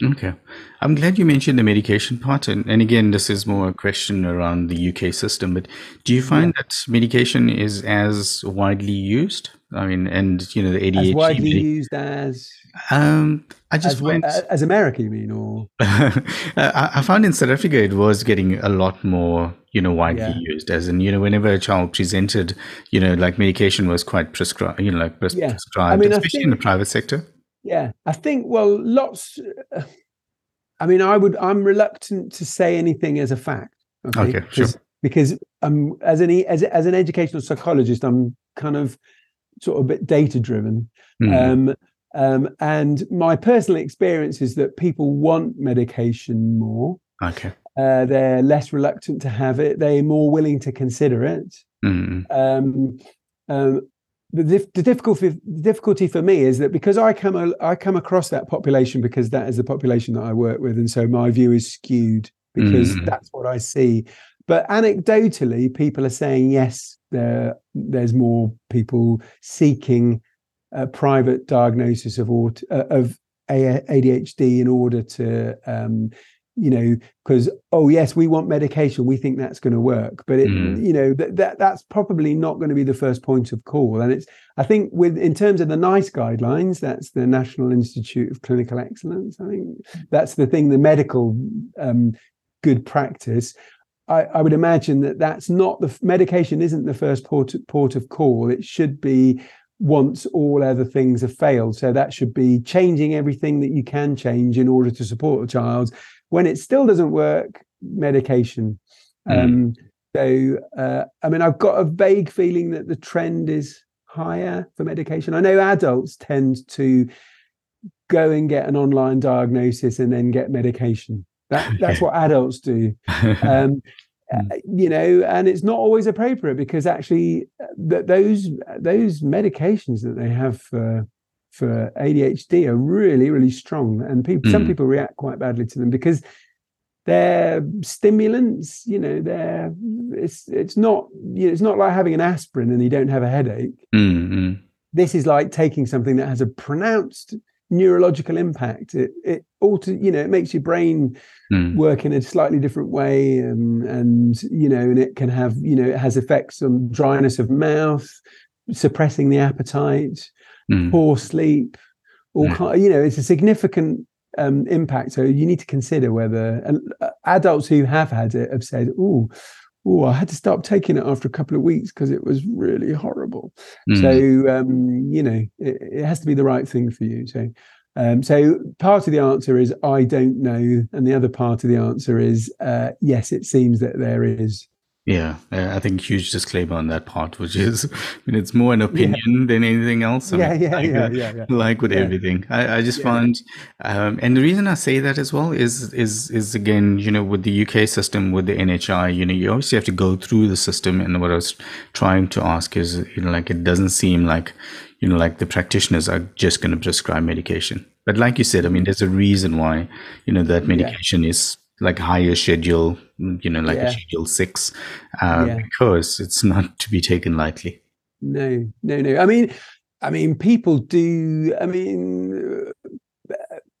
Okay. 0.00 0.32
I'm 0.80 0.94
glad 0.94 1.18
you 1.18 1.24
mentioned 1.24 1.58
the 1.58 1.64
medication 1.64 2.16
part. 2.16 2.46
And, 2.46 2.64
and 2.70 2.80
again, 2.80 3.10
this 3.10 3.28
is 3.28 3.48
more 3.48 3.68
a 3.68 3.74
question 3.74 4.24
around 4.24 4.68
the 4.68 4.90
UK 4.90 5.12
system, 5.12 5.54
but 5.54 5.66
do 6.04 6.14
you 6.14 6.22
find 6.22 6.54
yeah. 6.56 6.62
that 6.62 6.76
medication 6.86 7.50
is 7.50 7.82
as 7.82 8.44
widely 8.44 8.92
used? 8.92 9.50
I 9.72 9.86
mean, 9.86 10.06
and, 10.06 10.54
you 10.54 10.62
know, 10.62 10.72
the 10.72 10.80
ADHD. 10.80 11.10
As 11.10 11.14
widely 11.14 11.50
used 11.50 11.94
as 11.94 12.50
um, 12.90 13.44
I 13.70 13.78
just 13.78 13.96
as, 13.96 14.02
went 14.02 14.24
as 14.24 14.62
America, 14.62 15.02
you 15.02 15.10
mean, 15.10 15.30
or 15.30 15.68
I, 15.80 17.02
found 17.04 17.24
in 17.24 17.32
South 17.32 17.50
Africa 17.50 17.82
it 17.82 17.92
was 17.92 18.24
getting 18.24 18.58
a 18.58 18.68
lot 18.68 19.02
more, 19.04 19.54
you 19.72 19.80
know, 19.80 19.92
widely 19.92 20.22
yeah. 20.22 20.38
used. 20.40 20.70
As 20.70 20.88
in, 20.88 21.00
you 21.00 21.12
know, 21.12 21.20
whenever 21.20 21.48
a 21.48 21.58
child 21.58 21.92
presented, 21.92 22.56
you 22.90 23.00
know, 23.00 23.14
like 23.14 23.38
medication 23.38 23.88
was 23.88 24.02
quite 24.02 24.32
prescribed, 24.32 24.80
you 24.80 24.90
know, 24.90 24.98
like 24.98 25.18
pres- 25.20 25.34
yeah. 25.34 25.50
prescribed, 25.50 25.92
I 25.92 25.96
mean, 25.96 26.12
especially 26.12 26.38
think, 26.38 26.44
in 26.44 26.50
the 26.50 26.56
private 26.56 26.86
sector. 26.86 27.26
Yeah, 27.62 27.92
I 28.06 28.12
think. 28.12 28.46
Well, 28.46 28.82
lots. 28.82 29.38
Uh, 29.74 29.82
I 30.80 30.86
mean, 30.86 31.02
I 31.02 31.16
would. 31.16 31.36
I'm 31.36 31.62
reluctant 31.62 32.32
to 32.34 32.44
say 32.44 32.76
anything 32.76 33.18
as 33.18 33.30
a 33.30 33.36
fact. 33.36 33.74
Okay, 34.06 34.38
okay 34.38 34.46
sure. 34.50 34.66
Because 35.02 35.38
um, 35.62 35.96
as 36.02 36.20
an 36.20 36.30
as 36.46 36.62
as 36.62 36.86
an 36.86 36.94
educational 36.94 37.42
psychologist, 37.42 38.02
I'm 38.02 38.36
kind 38.56 38.76
of 38.76 38.98
sort 39.60 39.78
of 39.78 39.84
a 39.84 39.88
bit 39.88 40.06
data 40.06 40.40
driven. 40.40 40.88
Mm. 41.22 41.52
Um, 41.52 41.76
um, 42.14 42.48
and 42.58 43.04
my 43.10 43.36
personal 43.36 43.80
experience 43.80 44.40
is 44.40 44.56
that 44.56 44.76
people 44.76 45.14
want 45.14 45.58
medication 45.58 46.58
more. 46.58 46.98
Okay. 47.22 47.52
Uh, 47.78 48.04
they're 48.04 48.42
less 48.42 48.72
reluctant 48.72 49.22
to 49.22 49.28
have 49.28 49.60
it. 49.60 49.78
They're 49.78 50.02
more 50.02 50.30
willing 50.30 50.58
to 50.60 50.72
consider 50.72 51.24
it. 51.24 51.54
Mm. 51.84 52.26
Um, 52.30 52.98
um, 53.48 53.88
the, 54.32 54.68
the, 54.74 54.82
difficulty 54.82 55.28
the 55.28 55.60
difficulty 55.60 56.06
for 56.06 56.22
me 56.22 56.42
is 56.42 56.58
that 56.58 56.70
because 56.70 56.96
I 56.96 57.12
come 57.12 57.54
I 57.60 57.74
come 57.74 57.96
across 57.96 58.28
that 58.28 58.48
population 58.48 59.00
because 59.00 59.30
that 59.30 59.48
is 59.48 59.56
the 59.56 59.64
population 59.64 60.14
that 60.14 60.22
I 60.22 60.32
work 60.32 60.60
with, 60.60 60.78
and 60.78 60.90
so 60.90 61.08
my 61.08 61.30
view 61.30 61.52
is 61.52 61.72
skewed 61.72 62.30
because 62.54 62.94
mm. 62.94 63.06
that's 63.06 63.28
what 63.32 63.46
I 63.46 63.58
see. 63.58 64.04
But 64.46 64.68
anecdotally, 64.68 65.72
people 65.74 66.06
are 66.06 66.10
saying 66.10 66.50
yes, 66.50 66.96
there 67.10 67.56
there's 67.74 68.12
more 68.12 68.52
people 68.70 69.20
seeking 69.40 70.20
a 70.72 70.86
private 70.86 71.46
diagnosis 71.46 72.18
of 72.18 72.30
aut- 72.30 72.62
uh, 72.70 72.84
of 72.90 73.18
ADHD 73.48 74.60
in 74.60 74.68
order 74.68 75.02
to 75.02 75.56
um, 75.66 76.10
you 76.56 76.70
know 76.70 76.96
because 77.24 77.48
oh 77.72 77.88
yes 77.88 78.14
we 78.14 78.26
want 78.26 78.48
medication 78.48 79.06
we 79.06 79.16
think 79.16 79.38
that's 79.38 79.60
going 79.60 79.72
to 79.72 79.80
work 79.80 80.24
but 80.26 80.38
it 80.38 80.48
mm. 80.48 80.84
you 80.84 80.92
know 80.92 81.14
that, 81.14 81.36
that 81.36 81.58
that's 81.58 81.82
probably 81.82 82.34
not 82.34 82.58
going 82.58 82.68
to 82.68 82.74
be 82.74 82.82
the 82.82 82.92
first 82.92 83.22
point 83.22 83.52
of 83.52 83.64
call 83.64 84.00
and 84.00 84.12
it's 84.12 84.26
i 84.56 84.62
think 84.62 84.90
with 84.92 85.16
in 85.16 85.32
terms 85.32 85.60
of 85.60 85.68
the 85.68 85.76
nice 85.76 86.10
guidelines 86.10 86.80
that's 86.80 87.12
the 87.12 87.26
national 87.26 87.72
institute 87.72 88.30
of 88.30 88.42
clinical 88.42 88.78
excellence 88.78 89.40
i 89.40 89.48
think 89.48 89.78
that's 90.10 90.34
the 90.34 90.46
thing 90.46 90.68
the 90.68 90.78
medical 90.78 91.36
um, 91.78 92.12
good 92.62 92.84
practice 92.84 93.54
I, 94.10 94.22
I, 94.24 94.42
would 94.42 94.52
imagine 94.52 95.00
that 95.00 95.18
that's 95.18 95.48
not 95.48 95.80
the 95.80 95.96
medication 96.02 96.60
isn't 96.60 96.84
the 96.84 96.94
first 96.94 97.24
port, 97.24 97.54
port 97.68 97.94
of 97.96 98.08
call 98.08 98.50
it 98.50 98.64
should 98.64 99.00
be 99.00 99.40
once 99.78 100.26
all 100.26 100.62
other 100.62 100.84
things 100.84 101.22
have 101.22 101.34
failed 101.34 101.76
so 101.76 101.92
that 101.92 102.12
should 102.12 102.34
be 102.34 102.60
changing 102.60 103.14
everything 103.14 103.60
that 103.60 103.70
you 103.70 103.82
can 103.82 104.14
change 104.16 104.58
in 104.58 104.68
order 104.68 104.90
to 104.90 105.04
support 105.04 105.44
a 105.44 105.46
child 105.46 105.94
when 106.28 106.46
it 106.46 106.58
still 106.58 106.86
doesn't 106.86 107.10
work, 107.10 107.64
medication. 107.82 108.78
Mm. 109.28 109.44
Um, 109.44 109.74
so, 110.14 110.58
uh, 110.76 111.04
I 111.22 111.28
mean, 111.28 111.42
I've 111.42 111.58
got 111.58 111.78
a 111.78 111.84
vague 111.84 112.30
feeling 112.30 112.70
that 112.70 112.88
the 112.88 112.96
trend 112.96 113.48
is 113.48 113.80
higher 114.06 114.68
for 114.76 114.84
medication. 114.84 115.34
I 115.34 115.40
know 115.40 115.60
adults 115.60 116.16
tend 116.16 116.66
to 116.68 117.08
go 118.08 118.30
and 118.30 118.48
get 118.48 118.68
an 118.68 118.76
online 118.76 119.20
diagnosis 119.20 119.98
and 119.98 120.12
then 120.12 120.30
get 120.30 120.50
medication. 120.50 121.24
That, 121.50 121.74
that's 121.80 122.00
what 122.00 122.14
adults 122.14 122.60
do. 122.60 122.94
Um, 123.42 123.82
uh, 124.32 124.42
hmm. 124.42 124.78
you 124.78 124.88
know, 124.88 125.22
and 125.22 125.48
it's 125.48 125.62
not 125.62 125.76
always 125.76 126.06
appropriate 126.06 126.56
because 126.56 126.86
actually, 126.86 127.48
uh, 127.62 127.66
th- 127.88 128.06
those 128.06 128.48
those 128.78 129.20
medications 129.20 130.02
that 130.02 130.16
they 130.16 130.30
have 130.30 130.60
for 130.60 131.06
for 131.50 131.92
ADHD 132.00 132.66
are 132.66 132.76
really, 132.76 133.30
really 133.30 133.50
strong, 133.50 134.02
and 134.02 134.24
people, 134.24 134.48
mm. 134.48 134.52
some 134.52 134.62
hmm. 134.62 134.68
people 134.68 134.86
react 134.86 135.16
quite 135.16 135.38
badly 135.38 135.66
to 135.66 135.78
them 135.78 135.90
because 135.90 136.22
they're 137.06 137.64
stimulants. 137.82 138.86
You 138.86 139.00
know, 139.00 139.20
they're 139.20 139.74
it's 140.12 140.48
it's 140.48 140.76
not 140.76 141.08
you 141.34 141.46
know, 141.46 141.52
it's 141.52 141.60
not 141.60 141.78
like 141.78 141.92
having 141.92 142.14
an 142.14 142.20
aspirin 142.20 142.70
and 142.70 142.82
you 142.82 142.88
don't 142.88 143.08
have 143.08 143.22
a 143.22 143.28
headache. 143.28 143.86
Mm-hmm. 143.94 144.62
This 144.92 145.14
is 145.14 145.26
like 145.26 145.50
taking 145.50 145.86
something 145.86 146.16
that 146.16 146.28
has 146.28 146.40
a 146.40 146.46
pronounced 146.46 147.34
neurological 147.70 148.36
impact. 148.36 148.94
It 148.94 149.10
it 149.24 149.44
alter, 149.60 149.92
you 149.92 150.12
know, 150.12 150.20
it 150.20 150.30
makes 150.30 150.54
your 150.54 150.62
brain 150.62 151.16
mm. 151.52 151.74
work 151.76 152.04
in 152.04 152.12
a 152.12 152.22
slightly 152.22 152.58
different 152.58 152.90
way, 152.90 153.38
and, 153.38 153.82
and 153.84 154.42
you 154.44 154.68
know, 154.68 154.80
and 154.80 154.98
it 154.98 155.16
can 155.16 155.28
have 155.28 155.56
you 155.56 155.76
know, 155.76 155.88
it 155.88 155.96
has 155.96 156.16
effects 156.16 156.62
on 156.62 156.90
dryness 156.90 157.38
of 157.38 157.50
mouth, 157.50 158.08
suppressing 158.72 159.28
the 159.28 159.38
appetite 159.38 160.30
mm. 160.70 160.90
poor 160.90 161.16
sleep, 161.16 161.76
all 162.34 162.48
mm. 162.48 162.56
kind, 162.56 162.82
you 162.82 162.88
know, 162.88 163.02
it's 163.02 163.18
a 163.18 163.22
significant 163.22 164.06
um, 164.38 164.66
impact. 164.68 165.12
So 165.12 165.22
you 165.22 165.46
need 165.46 165.58
to 165.60 165.66
consider 165.66 166.12
whether 166.12 166.62
uh, 167.00 167.10
adults 167.26 167.66
who 167.66 167.84
have 167.84 168.10
had 168.10 168.34
it 168.34 168.50
have 168.52 168.64
said, 168.64 168.90
"Oh, 168.98 169.28
oh, 169.84 170.04
I 170.04 170.12
had 170.12 170.28
to 170.28 170.36
stop 170.36 170.62
taking 170.62 170.96
it 170.96 171.04
after 171.04 171.28
a 171.28 171.32
couple 171.32 171.56
of 171.56 171.62
weeks 171.62 171.90
because 171.92 172.10
it 172.10 172.24
was 172.24 172.44
really 172.46 172.92
horrible." 172.92 173.52
Mm. 173.88 174.00
So 174.00 174.56
um, 174.56 175.10
you 175.10 175.22
know, 175.22 175.44
it, 175.58 175.78
it, 175.80 176.04
has 176.04 176.20
to 176.20 176.26
be 176.26 176.34
the 176.34 176.44
right 176.44 176.68
thing 176.68 176.90
for 176.90 177.04
you. 177.04 177.26
So. 177.26 177.48
Um, 177.96 178.22
so 178.22 178.58
part 178.78 179.06
of 179.06 179.12
the 179.12 179.18
answer 179.18 179.58
is 179.58 179.74
I 179.82 180.04
don't 180.04 180.40
know, 180.40 180.86
and 180.92 181.06
the 181.06 181.14
other 181.14 181.28
part 181.28 181.64
of 181.64 181.70
the 181.70 181.76
answer 181.76 182.18
is 182.18 182.52
uh, 182.60 182.90
yes, 183.00 183.32
it 183.32 183.44
seems 183.44 183.80
that 183.80 183.98
there 183.98 184.22
is 184.22 184.68
yeah, 185.06 185.36
I 185.50 185.80
think 185.80 186.02
huge 186.02 186.30
disclaimer 186.30 186.76
on 186.76 186.88
that 186.88 187.06
part, 187.06 187.38
which 187.38 187.56
is, 187.56 187.84
I 187.92 188.20
mean, 188.26 188.36
it's 188.36 188.52
more 188.52 188.74
an 188.74 188.82
opinion 188.82 189.20
yeah. 189.26 189.46
than 189.46 189.64
anything 189.64 190.02
else. 190.02 190.32
I 190.32 190.36
yeah, 190.36 190.52
mean, 190.52 190.62
yeah, 190.62 190.70
like, 190.76 190.90
yeah, 190.90 191.08
yeah, 191.10 191.32
yeah, 191.32 191.46
Like 191.48 191.82
with 191.82 191.92
yeah. 191.92 192.00
everything, 192.00 192.44
I, 192.50 192.76
I 192.76 192.82
just 192.82 193.02
found, 193.02 193.40
um, 193.82 194.20
and 194.22 194.36
the 194.36 194.42
reason 194.42 194.68
I 194.68 194.74
say 194.74 195.00
that 195.00 195.16
as 195.16 195.32
well 195.32 195.52
is, 195.52 195.92
is, 195.94 196.30
is 196.30 196.54
again, 196.54 196.98
you 196.98 197.10
know, 197.10 197.24
with 197.24 197.42
the 197.42 197.66
UK 197.66 197.88
system, 197.88 198.30
with 198.30 198.46
the 198.46 198.54
NHI, 198.54 199.12
you 199.14 199.24
know, 199.24 199.34
you 199.34 199.50
obviously 199.50 199.76
have 199.76 199.86
to 199.86 199.92
go 199.92 200.16
through 200.16 200.48
the 200.48 200.56
system. 200.56 201.00
And 201.00 201.20
what 201.20 201.32
I 201.32 201.34
was 201.34 201.56
trying 201.94 202.28
to 202.28 202.44
ask 202.44 202.76
is, 202.76 202.98
you 203.16 203.22
know, 203.22 203.30
like 203.30 203.50
it 203.50 203.64
doesn't 203.64 203.90
seem 203.90 204.26
like, 204.26 204.52
you 205.00 205.08
know, 205.08 205.16
like 205.16 205.38
the 205.38 205.46
practitioners 205.46 206.08
are 206.08 206.20
just 206.36 206.60
going 206.60 206.70
to 206.70 206.76
prescribe 206.76 207.22
medication. 207.22 207.84
But 208.06 208.16
like 208.16 208.38
you 208.38 208.44
said, 208.44 208.66
I 208.66 208.68
mean, 208.68 208.84
there's 208.84 209.02
a 209.02 209.08
reason 209.08 209.58
why, 209.58 209.88
you 210.26 210.32
know, 210.32 210.42
that 210.44 210.66
medication 210.66 211.24
is 211.24 211.56
like 211.80 211.98
higher 211.98 212.34
schedule, 212.34 212.98
you 213.18 213.50
know, 213.50 213.60
like 213.60 213.78
yeah. 213.78 213.88
a 213.88 213.92
schedule 213.92 214.26
six, 214.26 214.72
uh, 215.22 215.46
yeah. 215.48 215.56
because 215.56 216.20
it's 216.20 216.44
not 216.44 216.78
to 216.78 216.90
be 216.90 217.00
taken 217.00 217.36
lightly. 217.36 217.80
No, 218.20 218.70
no, 218.82 219.00
no. 219.00 219.16
I 219.16 219.24
mean, 219.24 219.52
I 220.02 220.10
mean, 220.10 220.34
people 220.34 220.78
do. 220.78 221.54
I 221.58 221.66
mean, 221.66 222.70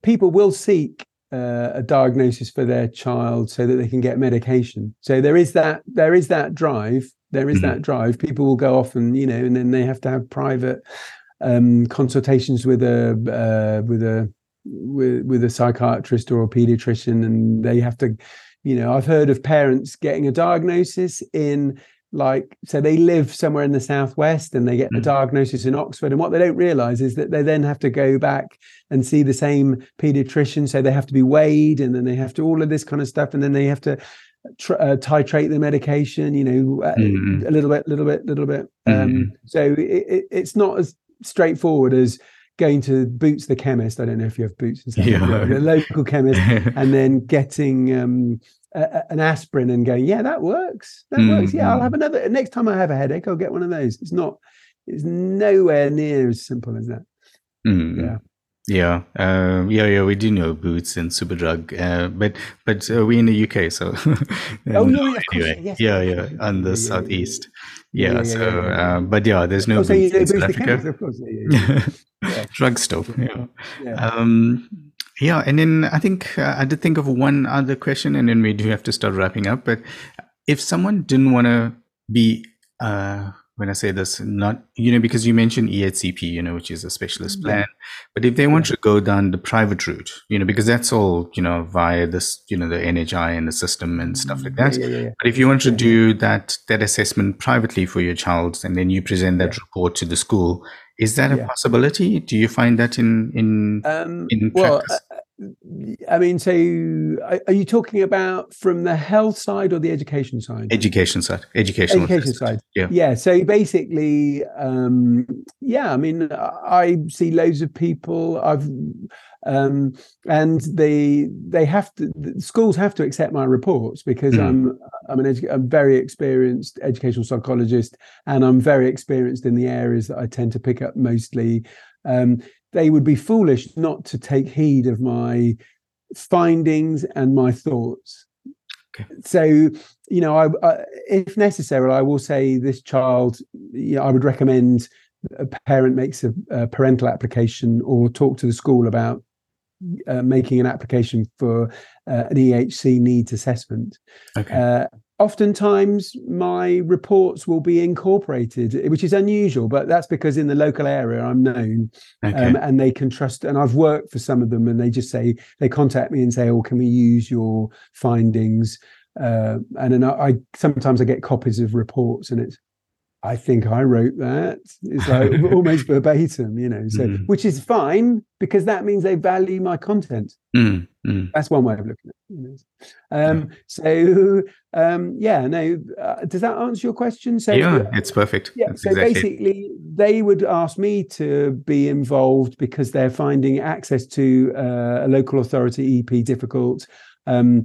people 0.02 0.30
will 0.30 0.52
seek 0.52 1.04
uh, 1.32 1.72
a 1.74 1.82
diagnosis 1.82 2.50
for 2.50 2.64
their 2.64 2.88
child 2.88 3.50
so 3.50 3.66
that 3.66 3.76
they 3.76 3.88
can 3.88 4.00
get 4.00 4.18
medication. 4.18 4.94
So 5.00 5.20
there 5.20 5.36
is 5.36 5.52
that. 5.52 5.82
There 5.86 6.14
is 6.14 6.28
that 6.28 6.54
drive. 6.54 7.10
There 7.32 7.48
is 7.48 7.58
mm-hmm. 7.58 7.68
that 7.68 7.82
drive. 7.82 8.18
People 8.18 8.46
will 8.46 8.56
go 8.56 8.78
off 8.78 8.94
and 8.96 9.16
you 9.16 9.26
know, 9.26 9.36
and 9.36 9.56
then 9.56 9.70
they 9.70 9.82
have 9.82 10.00
to 10.02 10.10
have 10.10 10.28
private 10.30 10.82
um, 11.40 11.86
consultations 11.86 12.66
with 12.66 12.82
a 12.82 13.10
uh, 13.10 13.86
with 13.86 14.02
a 14.02 14.32
with 14.64 15.24
with 15.24 15.44
a 15.44 15.50
psychiatrist 15.50 16.30
or 16.30 16.42
a 16.42 16.48
pediatrician 16.48 17.24
and 17.24 17.64
they 17.64 17.80
have 17.80 17.96
to 17.96 18.14
you 18.62 18.74
know 18.74 18.92
i've 18.92 19.06
heard 19.06 19.30
of 19.30 19.42
parents 19.42 19.96
getting 19.96 20.28
a 20.28 20.32
diagnosis 20.32 21.22
in 21.32 21.80
like 22.12 22.56
so 22.66 22.80
they 22.80 22.96
live 22.96 23.32
somewhere 23.32 23.64
in 23.64 23.72
the 23.72 23.80
southwest 23.80 24.54
and 24.54 24.68
they 24.68 24.76
get 24.76 24.92
mm. 24.92 24.98
a 24.98 25.00
diagnosis 25.00 25.64
in 25.64 25.74
oxford 25.74 26.12
and 26.12 26.20
what 26.20 26.30
they 26.30 26.38
don't 26.38 26.56
realize 26.56 27.00
is 27.00 27.14
that 27.14 27.30
they 27.30 27.42
then 27.42 27.62
have 27.62 27.78
to 27.78 27.88
go 27.88 28.18
back 28.18 28.46
and 28.90 29.06
see 29.06 29.22
the 29.22 29.32
same 29.32 29.82
pediatrician 29.98 30.68
so 30.68 30.82
they 30.82 30.92
have 30.92 31.06
to 31.06 31.14
be 31.14 31.22
weighed 31.22 31.80
and 31.80 31.94
then 31.94 32.04
they 32.04 32.16
have 32.16 32.34
to 32.34 32.44
all 32.44 32.60
of 32.60 32.68
this 32.68 32.84
kind 32.84 33.00
of 33.00 33.08
stuff 33.08 33.32
and 33.32 33.42
then 33.42 33.52
they 33.52 33.64
have 33.64 33.80
to 33.80 33.96
tr- 34.58 34.74
uh, 34.74 34.96
titrate 34.96 35.50
the 35.50 35.58
medication 35.58 36.34
you 36.34 36.44
know 36.44 36.82
mm. 36.98 37.46
a 37.46 37.50
little 37.50 37.70
bit 37.70 37.86
little 37.86 38.04
bit 38.04 38.24
little 38.26 38.46
bit 38.46 38.66
mm. 38.88 39.02
um, 39.02 39.32
so 39.46 39.72
it, 39.72 39.78
it, 39.78 40.24
it's 40.30 40.56
not 40.56 40.78
as 40.78 40.94
straightforward 41.22 41.92
as 41.92 42.18
going 42.60 42.82
to 42.82 43.06
Boots 43.06 43.46
the 43.46 43.56
chemist. 43.56 43.98
I 43.98 44.04
don't 44.04 44.18
know 44.18 44.26
if 44.26 44.38
you 44.38 44.44
have 44.44 44.56
Boots 44.58 44.84
and 44.84 44.92
stuff. 44.92 45.06
Yeah. 45.06 45.18
The 45.46 45.58
local 45.58 46.04
chemist, 46.04 46.38
and 46.76 46.94
then 46.94 47.24
getting 47.24 47.98
um, 47.98 48.40
a, 48.74 49.10
an 49.10 49.18
aspirin 49.18 49.70
and 49.70 49.84
going, 49.84 50.04
yeah, 50.04 50.22
that 50.22 50.42
works. 50.42 51.06
That 51.10 51.20
mm-hmm. 51.20 51.40
works. 51.40 51.54
Yeah, 51.54 51.72
I'll 51.72 51.80
have 51.80 51.94
another. 51.94 52.28
Next 52.28 52.50
time 52.50 52.68
I 52.68 52.76
have 52.76 52.90
a 52.90 52.96
headache, 52.96 53.26
I'll 53.26 53.34
get 53.34 53.50
one 53.50 53.64
of 53.64 53.70
those. 53.70 54.00
It's 54.00 54.12
not. 54.12 54.36
It's 54.86 55.04
nowhere 55.04 55.90
near 55.90 56.28
as 56.28 56.44
simple 56.46 56.76
as 56.76 56.86
that. 56.86 57.02
Mm-hmm. 57.66 58.00
Yeah. 58.00 58.18
Yeah, 58.68 59.02
uh, 59.18 59.66
yeah, 59.68 59.86
yeah. 59.86 60.02
We 60.04 60.14
do 60.14 60.30
know 60.30 60.54
Boots 60.54 60.96
and 60.96 61.10
Superdrug, 61.10 61.78
uh, 61.80 62.08
but 62.08 62.36
but 62.66 62.88
uh, 62.90 63.04
we 63.06 63.18
in 63.18 63.26
the 63.26 63.44
UK, 63.44 63.72
so 63.72 63.94
oh 64.74 64.84
no, 64.84 65.16
anyway, 65.32 65.60
yes, 65.62 65.80
yeah, 65.80 66.00
yeah, 66.02 66.28
on 66.38 66.62
the 66.62 66.70
yeah, 66.70 66.74
southeast, 66.76 67.48
yeah. 67.92 68.12
yeah 68.12 68.22
so, 68.22 68.60
uh, 68.60 69.00
but 69.00 69.26
yeah, 69.26 69.46
there's 69.46 69.66
no 69.66 69.78
oh, 69.78 69.82
so 69.82 69.94
Boots 69.94 70.14
in 70.14 70.26
South 70.26 70.42
Africa. 70.50 70.88
of 70.88 70.98
course. 70.98 71.20
Yeah, 71.24 71.80
yeah. 72.22 72.44
drug 72.52 72.78
stuff. 72.78 73.10
Yeah. 73.18 73.46
Yeah. 73.82 73.94
Um, 73.94 74.68
yeah. 75.20 75.42
And 75.46 75.58
then 75.58 75.84
I 75.84 75.98
think 75.98 76.38
uh, 76.38 76.54
I 76.56 76.64
did 76.64 76.80
think 76.80 76.98
of 76.98 77.06
one 77.06 77.46
other 77.46 77.76
question, 77.76 78.14
and 78.14 78.28
then 78.28 78.42
we 78.42 78.52
do 78.52 78.68
have 78.68 78.82
to 78.84 78.92
start 78.92 79.14
wrapping 79.14 79.46
up. 79.46 79.64
But 79.64 79.80
if 80.46 80.60
someone 80.60 81.02
didn't 81.02 81.32
want 81.32 81.46
to 81.46 81.72
be, 82.10 82.44
uh, 82.80 83.32
when 83.60 83.68
I 83.68 83.74
say 83.74 83.90
this, 83.90 84.18
not, 84.20 84.64
you 84.74 84.90
know, 84.90 84.98
because 84.98 85.26
you 85.26 85.34
mentioned 85.34 85.68
EHCP, 85.68 86.22
you 86.22 86.40
know, 86.40 86.54
which 86.54 86.70
is 86.70 86.82
a 86.82 86.88
specialist 86.88 87.42
plan, 87.42 87.66
but 88.14 88.24
if 88.24 88.36
they 88.36 88.46
want 88.46 88.64
to 88.66 88.76
go 88.80 89.00
down 89.00 89.32
the 89.32 89.36
private 89.36 89.86
route, 89.86 90.10
you 90.30 90.38
know, 90.38 90.46
because 90.46 90.64
that's 90.64 90.94
all, 90.94 91.30
you 91.34 91.42
know, 91.42 91.64
via 91.64 92.06
this, 92.06 92.42
you 92.48 92.56
know, 92.56 92.70
the 92.70 92.76
NHI 92.76 93.36
and 93.36 93.46
the 93.46 93.52
system 93.52 94.00
and 94.00 94.16
stuff 94.16 94.42
like 94.42 94.54
that. 94.54 95.14
But 95.20 95.28
if 95.28 95.36
you 95.36 95.46
want 95.46 95.60
to 95.60 95.70
do 95.70 96.14
that, 96.14 96.56
that 96.68 96.82
assessment 96.82 97.38
privately 97.38 97.84
for 97.84 98.00
your 98.00 98.14
child, 98.14 98.64
and 98.64 98.76
then 98.76 98.88
you 98.88 99.02
present 99.02 99.38
that 99.40 99.58
report 99.58 99.94
to 99.96 100.06
the 100.06 100.16
school, 100.16 100.66
is 100.98 101.16
that 101.16 101.30
a 101.30 101.36
yeah. 101.36 101.46
possibility? 101.46 102.18
Do 102.18 102.38
you 102.38 102.48
find 102.48 102.78
that 102.78 102.98
in 102.98 103.30
in 103.34 103.82
um, 103.84 104.26
in 104.30 104.52
well, 104.54 104.82
uh, 104.88 105.16
I 106.08 106.18
mean, 106.18 106.38
so 106.38 106.52
are 106.52 107.52
you 107.52 107.64
talking 107.64 108.02
about 108.02 108.52
from 108.54 108.84
the 108.84 108.96
health 108.96 109.38
side 109.38 109.72
or 109.72 109.78
the 109.78 109.90
education 109.90 110.40
side? 110.40 110.68
Education 110.70 111.22
side. 111.22 111.46
Education. 111.54 112.02
Education 112.02 112.34
side. 112.34 112.60
Yeah. 112.74 112.88
Yeah. 112.90 113.14
So 113.14 113.44
basically, 113.44 114.44
um, 114.58 115.26
yeah. 115.60 115.92
I 115.92 115.96
mean, 115.96 116.28
I 116.32 116.98
see 117.08 117.30
loads 117.30 117.62
of 117.62 117.72
people. 117.72 118.40
I've 118.40 118.68
um, 119.46 119.94
and 120.26 120.60
they 120.60 121.28
they 121.48 121.64
have 121.64 121.94
to 121.94 122.12
the 122.14 122.40
schools 122.40 122.76
have 122.76 122.94
to 122.96 123.02
accept 123.02 123.32
my 123.32 123.44
reports 123.44 124.02
because 124.02 124.34
mm. 124.34 124.46
I'm 124.46 124.78
I'm 125.08 125.18
an 125.20 125.26
edu- 125.26 125.50
I'm 125.50 125.68
very 125.68 125.96
experienced 125.96 126.78
educational 126.82 127.24
psychologist 127.24 127.96
and 128.26 128.44
I'm 128.44 128.60
very 128.60 128.88
experienced 128.88 129.46
in 129.46 129.54
the 129.54 129.66
areas 129.66 130.08
that 130.08 130.18
I 130.18 130.26
tend 130.26 130.52
to 130.52 130.60
pick 130.60 130.82
up 130.82 130.96
mostly. 130.96 131.64
Um, 132.04 132.42
they 132.72 132.90
would 132.90 133.04
be 133.04 133.16
foolish 133.16 133.76
not 133.76 134.04
to 134.06 134.18
take 134.18 134.48
heed 134.48 134.86
of 134.86 135.00
my 135.00 135.56
findings 136.16 137.04
and 137.14 137.34
my 137.34 137.52
thoughts. 137.52 138.26
Okay. 138.94 139.08
So, 139.24 139.42
you 139.44 140.20
know, 140.20 140.36
I, 140.36 140.48
I, 140.66 140.84
if 141.08 141.36
necessary, 141.36 141.92
I 141.92 142.02
will 142.02 142.18
say 142.18 142.58
this 142.58 142.82
child. 142.82 143.38
You 143.72 143.96
know, 143.96 144.02
I 144.02 144.10
would 144.10 144.24
recommend 144.24 144.88
a 145.38 145.46
parent 145.66 145.96
makes 145.96 146.24
a, 146.24 146.32
a 146.50 146.66
parental 146.66 147.08
application 147.08 147.80
or 147.84 148.08
talk 148.08 148.38
to 148.38 148.46
the 148.46 148.52
school 148.52 148.86
about 148.86 149.22
uh, 150.06 150.22
making 150.22 150.60
an 150.60 150.66
application 150.66 151.24
for 151.38 151.70
uh, 152.08 152.24
an 152.30 152.36
EHC 152.36 153.00
needs 153.00 153.32
assessment. 153.32 153.98
Okay. 154.36 154.54
Uh, 154.54 154.86
oftentimes, 155.20 156.16
my 156.26 156.78
reports 156.78 157.46
will 157.46 157.60
be 157.60 157.80
incorporated, 157.80 158.90
which 158.90 159.04
is 159.04 159.12
unusual, 159.12 159.68
but 159.68 159.86
that's 159.86 160.06
because 160.06 160.38
in 160.38 160.46
the 160.48 160.54
local 160.54 160.86
area 160.86 161.22
I'm 161.22 161.42
known, 161.42 161.90
okay. 162.24 162.46
um, 162.46 162.56
and 162.56 162.80
they 162.80 162.90
can 162.90 163.10
trust. 163.10 163.44
And 163.44 163.58
I've 163.58 163.74
worked 163.74 164.10
for 164.10 164.18
some 164.18 164.42
of 164.42 164.50
them, 164.50 164.66
and 164.66 164.80
they 164.80 164.90
just 164.90 165.10
say 165.10 165.36
they 165.60 165.68
contact 165.68 166.10
me 166.10 166.22
and 166.22 166.32
say, 166.32 166.48
"Oh, 166.48 166.62
can 166.62 166.78
we 166.78 166.86
use 166.86 167.30
your 167.30 167.68
findings?" 167.92 168.78
Uh, 169.20 169.58
and 169.78 169.92
then 169.92 170.02
I, 170.02 170.10
I 170.10 170.34
sometimes 170.56 171.00
I 171.00 171.04
get 171.04 171.22
copies 171.22 171.60
of 171.60 171.74
reports, 171.74 172.30
and 172.30 172.40
it's 172.40 172.56
I 173.22 173.36
think 173.36 173.66
I 173.66 173.82
wrote 173.82 174.16
that. 174.18 174.60
It's 174.82 175.08
like 175.08 175.32
almost 175.52 175.86
verbatim, 175.86 176.58
you 176.58 176.68
know. 176.70 176.84
So, 176.88 177.06
mm. 177.06 177.26
which 177.26 177.44
is 177.44 177.60
fine 177.60 178.24
because 178.38 178.64
that 178.64 178.84
means 178.84 179.02
they 179.02 179.14
value 179.14 179.60
my 179.60 179.76
content. 179.76 180.32
Mm. 180.56 180.88
Mm. 181.06 181.30
That's 181.34 181.50
one 181.50 181.64
way 181.64 181.74
of 181.74 181.80
looking 181.80 181.96
at 182.06 182.08
it. 182.08 182.14
You 182.28 182.42
know? 182.42 182.56
um, 183.10 183.48
yeah. 183.50 183.56
So, 183.66 184.42
um, 184.72 185.16
yeah, 185.18 185.46
no. 185.46 185.78
Uh, 186.00 186.24
does 186.24 186.40
that 186.40 186.56
answer 186.56 186.86
your 186.86 186.94
question? 186.94 187.38
So, 187.40 187.52
yeah, 187.52 187.76
uh, 187.76 187.90
it's 187.92 188.10
perfect. 188.10 188.52
Yeah. 188.56 188.68
That's 188.68 188.84
so 188.84 188.90
exactly. 188.90 189.14
basically, 189.14 189.70
they 189.94 190.22
would 190.22 190.42
ask 190.42 190.78
me 190.78 191.04
to 191.04 191.52
be 191.66 191.88
involved 191.90 192.56
because 192.56 192.90
they're 192.90 193.10
finding 193.10 193.58
access 193.58 194.06
to 194.06 194.52
uh, 194.56 195.04
a 195.04 195.08
local 195.08 195.40
authority 195.40 195.98
EP 195.98 196.24
difficult. 196.24 196.86
Um, 197.26 197.64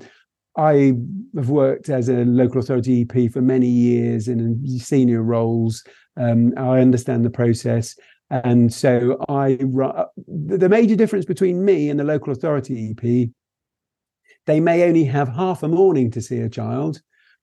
I 0.57 0.93
have 1.35 1.49
worked 1.49 1.89
as 1.89 2.09
a 2.09 2.23
local 2.25 2.59
authority 2.59 3.01
EP 3.09 3.31
for 3.31 3.41
many 3.41 3.67
years 3.67 4.27
in 4.27 4.65
senior 4.79 5.21
roles. 5.21 5.83
Um, 6.17 6.53
I 6.57 6.79
understand 6.79 7.25
the 7.25 7.29
process. 7.29 7.95
And 8.29 8.73
so 8.73 9.23
I, 9.29 9.57
the 10.27 10.69
major 10.69 10.95
difference 10.95 11.25
between 11.25 11.63
me 11.63 11.89
and 11.89 11.99
the 11.99 12.03
local 12.03 12.31
authority 12.31 12.91
EP, 12.91 13.29
they 14.45 14.59
may 14.59 14.83
only 14.83 15.03
have 15.05 15.27
half 15.27 15.63
a 15.63 15.67
morning 15.67 16.09
to 16.11 16.21
see 16.21 16.39
a 16.39 16.49
child, 16.49 17.01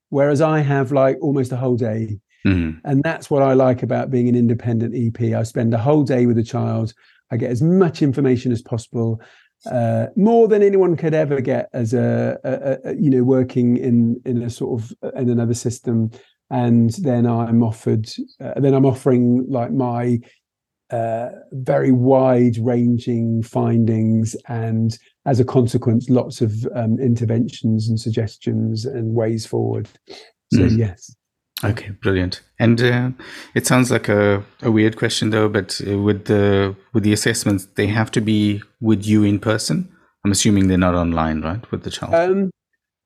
whereas 0.09 0.41
I 0.41 0.61
have 0.61 0.91
like 0.91 1.19
almost 1.21 1.53
a 1.53 1.57
whole 1.57 1.77
day. 1.77 2.19
Mm. 2.47 2.81
And 2.85 3.03
that's 3.03 3.31
what 3.31 3.43
I 3.43 3.53
like 3.53 3.83
about 3.83 4.11
being 4.11 4.29
an 4.29 4.35
independent 4.35 4.95
EP. 4.97 5.35
I 5.35 5.43
spend 5.45 5.73
a 5.75 5.79
whole 5.79 6.03
day 6.03 6.27
with 6.27 6.39
a 6.39 6.43
child. 6.43 6.93
I 7.31 7.37
get 7.37 7.51
as 7.51 7.63
much 7.63 8.03
information 8.03 8.53
as 8.53 8.63
possible 8.63 9.21
uh, 9.67 10.07
more 10.17 10.49
than 10.49 10.63
anyone 10.63 10.97
could 10.97 11.15
ever 11.15 11.41
get 11.41 11.69
as 11.73 11.95
a, 11.95 12.39
a, 12.45 12.91
a, 12.91 12.95
you 12.95 13.11
know 13.11 13.23
working 13.23 13.77
in 13.77 14.21
in 14.25 14.43
a 14.43 14.51
sort 14.51 14.81
of 14.81 14.93
in 15.17 15.29
another 15.29 15.55
system. 15.55 16.11
And 16.51 16.91
then 17.01 17.27
i'm 17.27 17.63
offered 17.63 18.11
uh, 18.39 18.61
then 18.61 18.75
i'm 18.75 18.85
offering 18.85 19.47
like 19.49 19.73
my 19.73 20.19
uh, 20.91 21.31
very 21.53 21.93
wide 21.93 22.59
ranging 22.59 23.43
findings 23.43 24.37
and 24.49 24.99
as 25.25 25.41
a 25.41 25.47
consequence 25.47 26.11
lots 26.11 26.43
of 26.43 26.53
um, 26.75 26.99
interventions 27.01 27.89
and 27.89 27.99
suggestions 27.99 28.85
and 28.85 29.15
ways 29.15 29.47
forward. 29.47 29.89
So 30.53 30.59
mm. 30.59 30.77
yes 30.77 31.17
Okay, 31.65 31.91
brilliant. 31.91 32.43
And 32.59 32.81
uh, 32.83 33.11
it 33.55 33.67
sounds 33.67 33.91
like 33.91 34.09
a, 34.09 34.45
a 34.63 34.71
weird 34.71 34.97
question 34.97 35.31
though, 35.31 35.49
but 35.49 35.81
uh, 35.87 35.99
with 35.99 36.25
the 36.25 36.75
with 36.93 37.05
the 37.05 37.13
assessments, 37.13 37.67
they 37.77 37.87
have 37.87 38.11
to 38.13 38.21
be 38.21 38.63
with 38.81 39.07
you 39.07 39.23
in 39.23 39.39
person. 39.39 39.89
I'm 40.25 40.33
assuming 40.33 40.69
they're 40.69 40.79
not 40.79 40.95
online, 40.95 41.41
right, 41.41 41.71
with 41.71 41.83
the 41.83 41.91
child. 41.91 42.15
Um, 42.15 42.51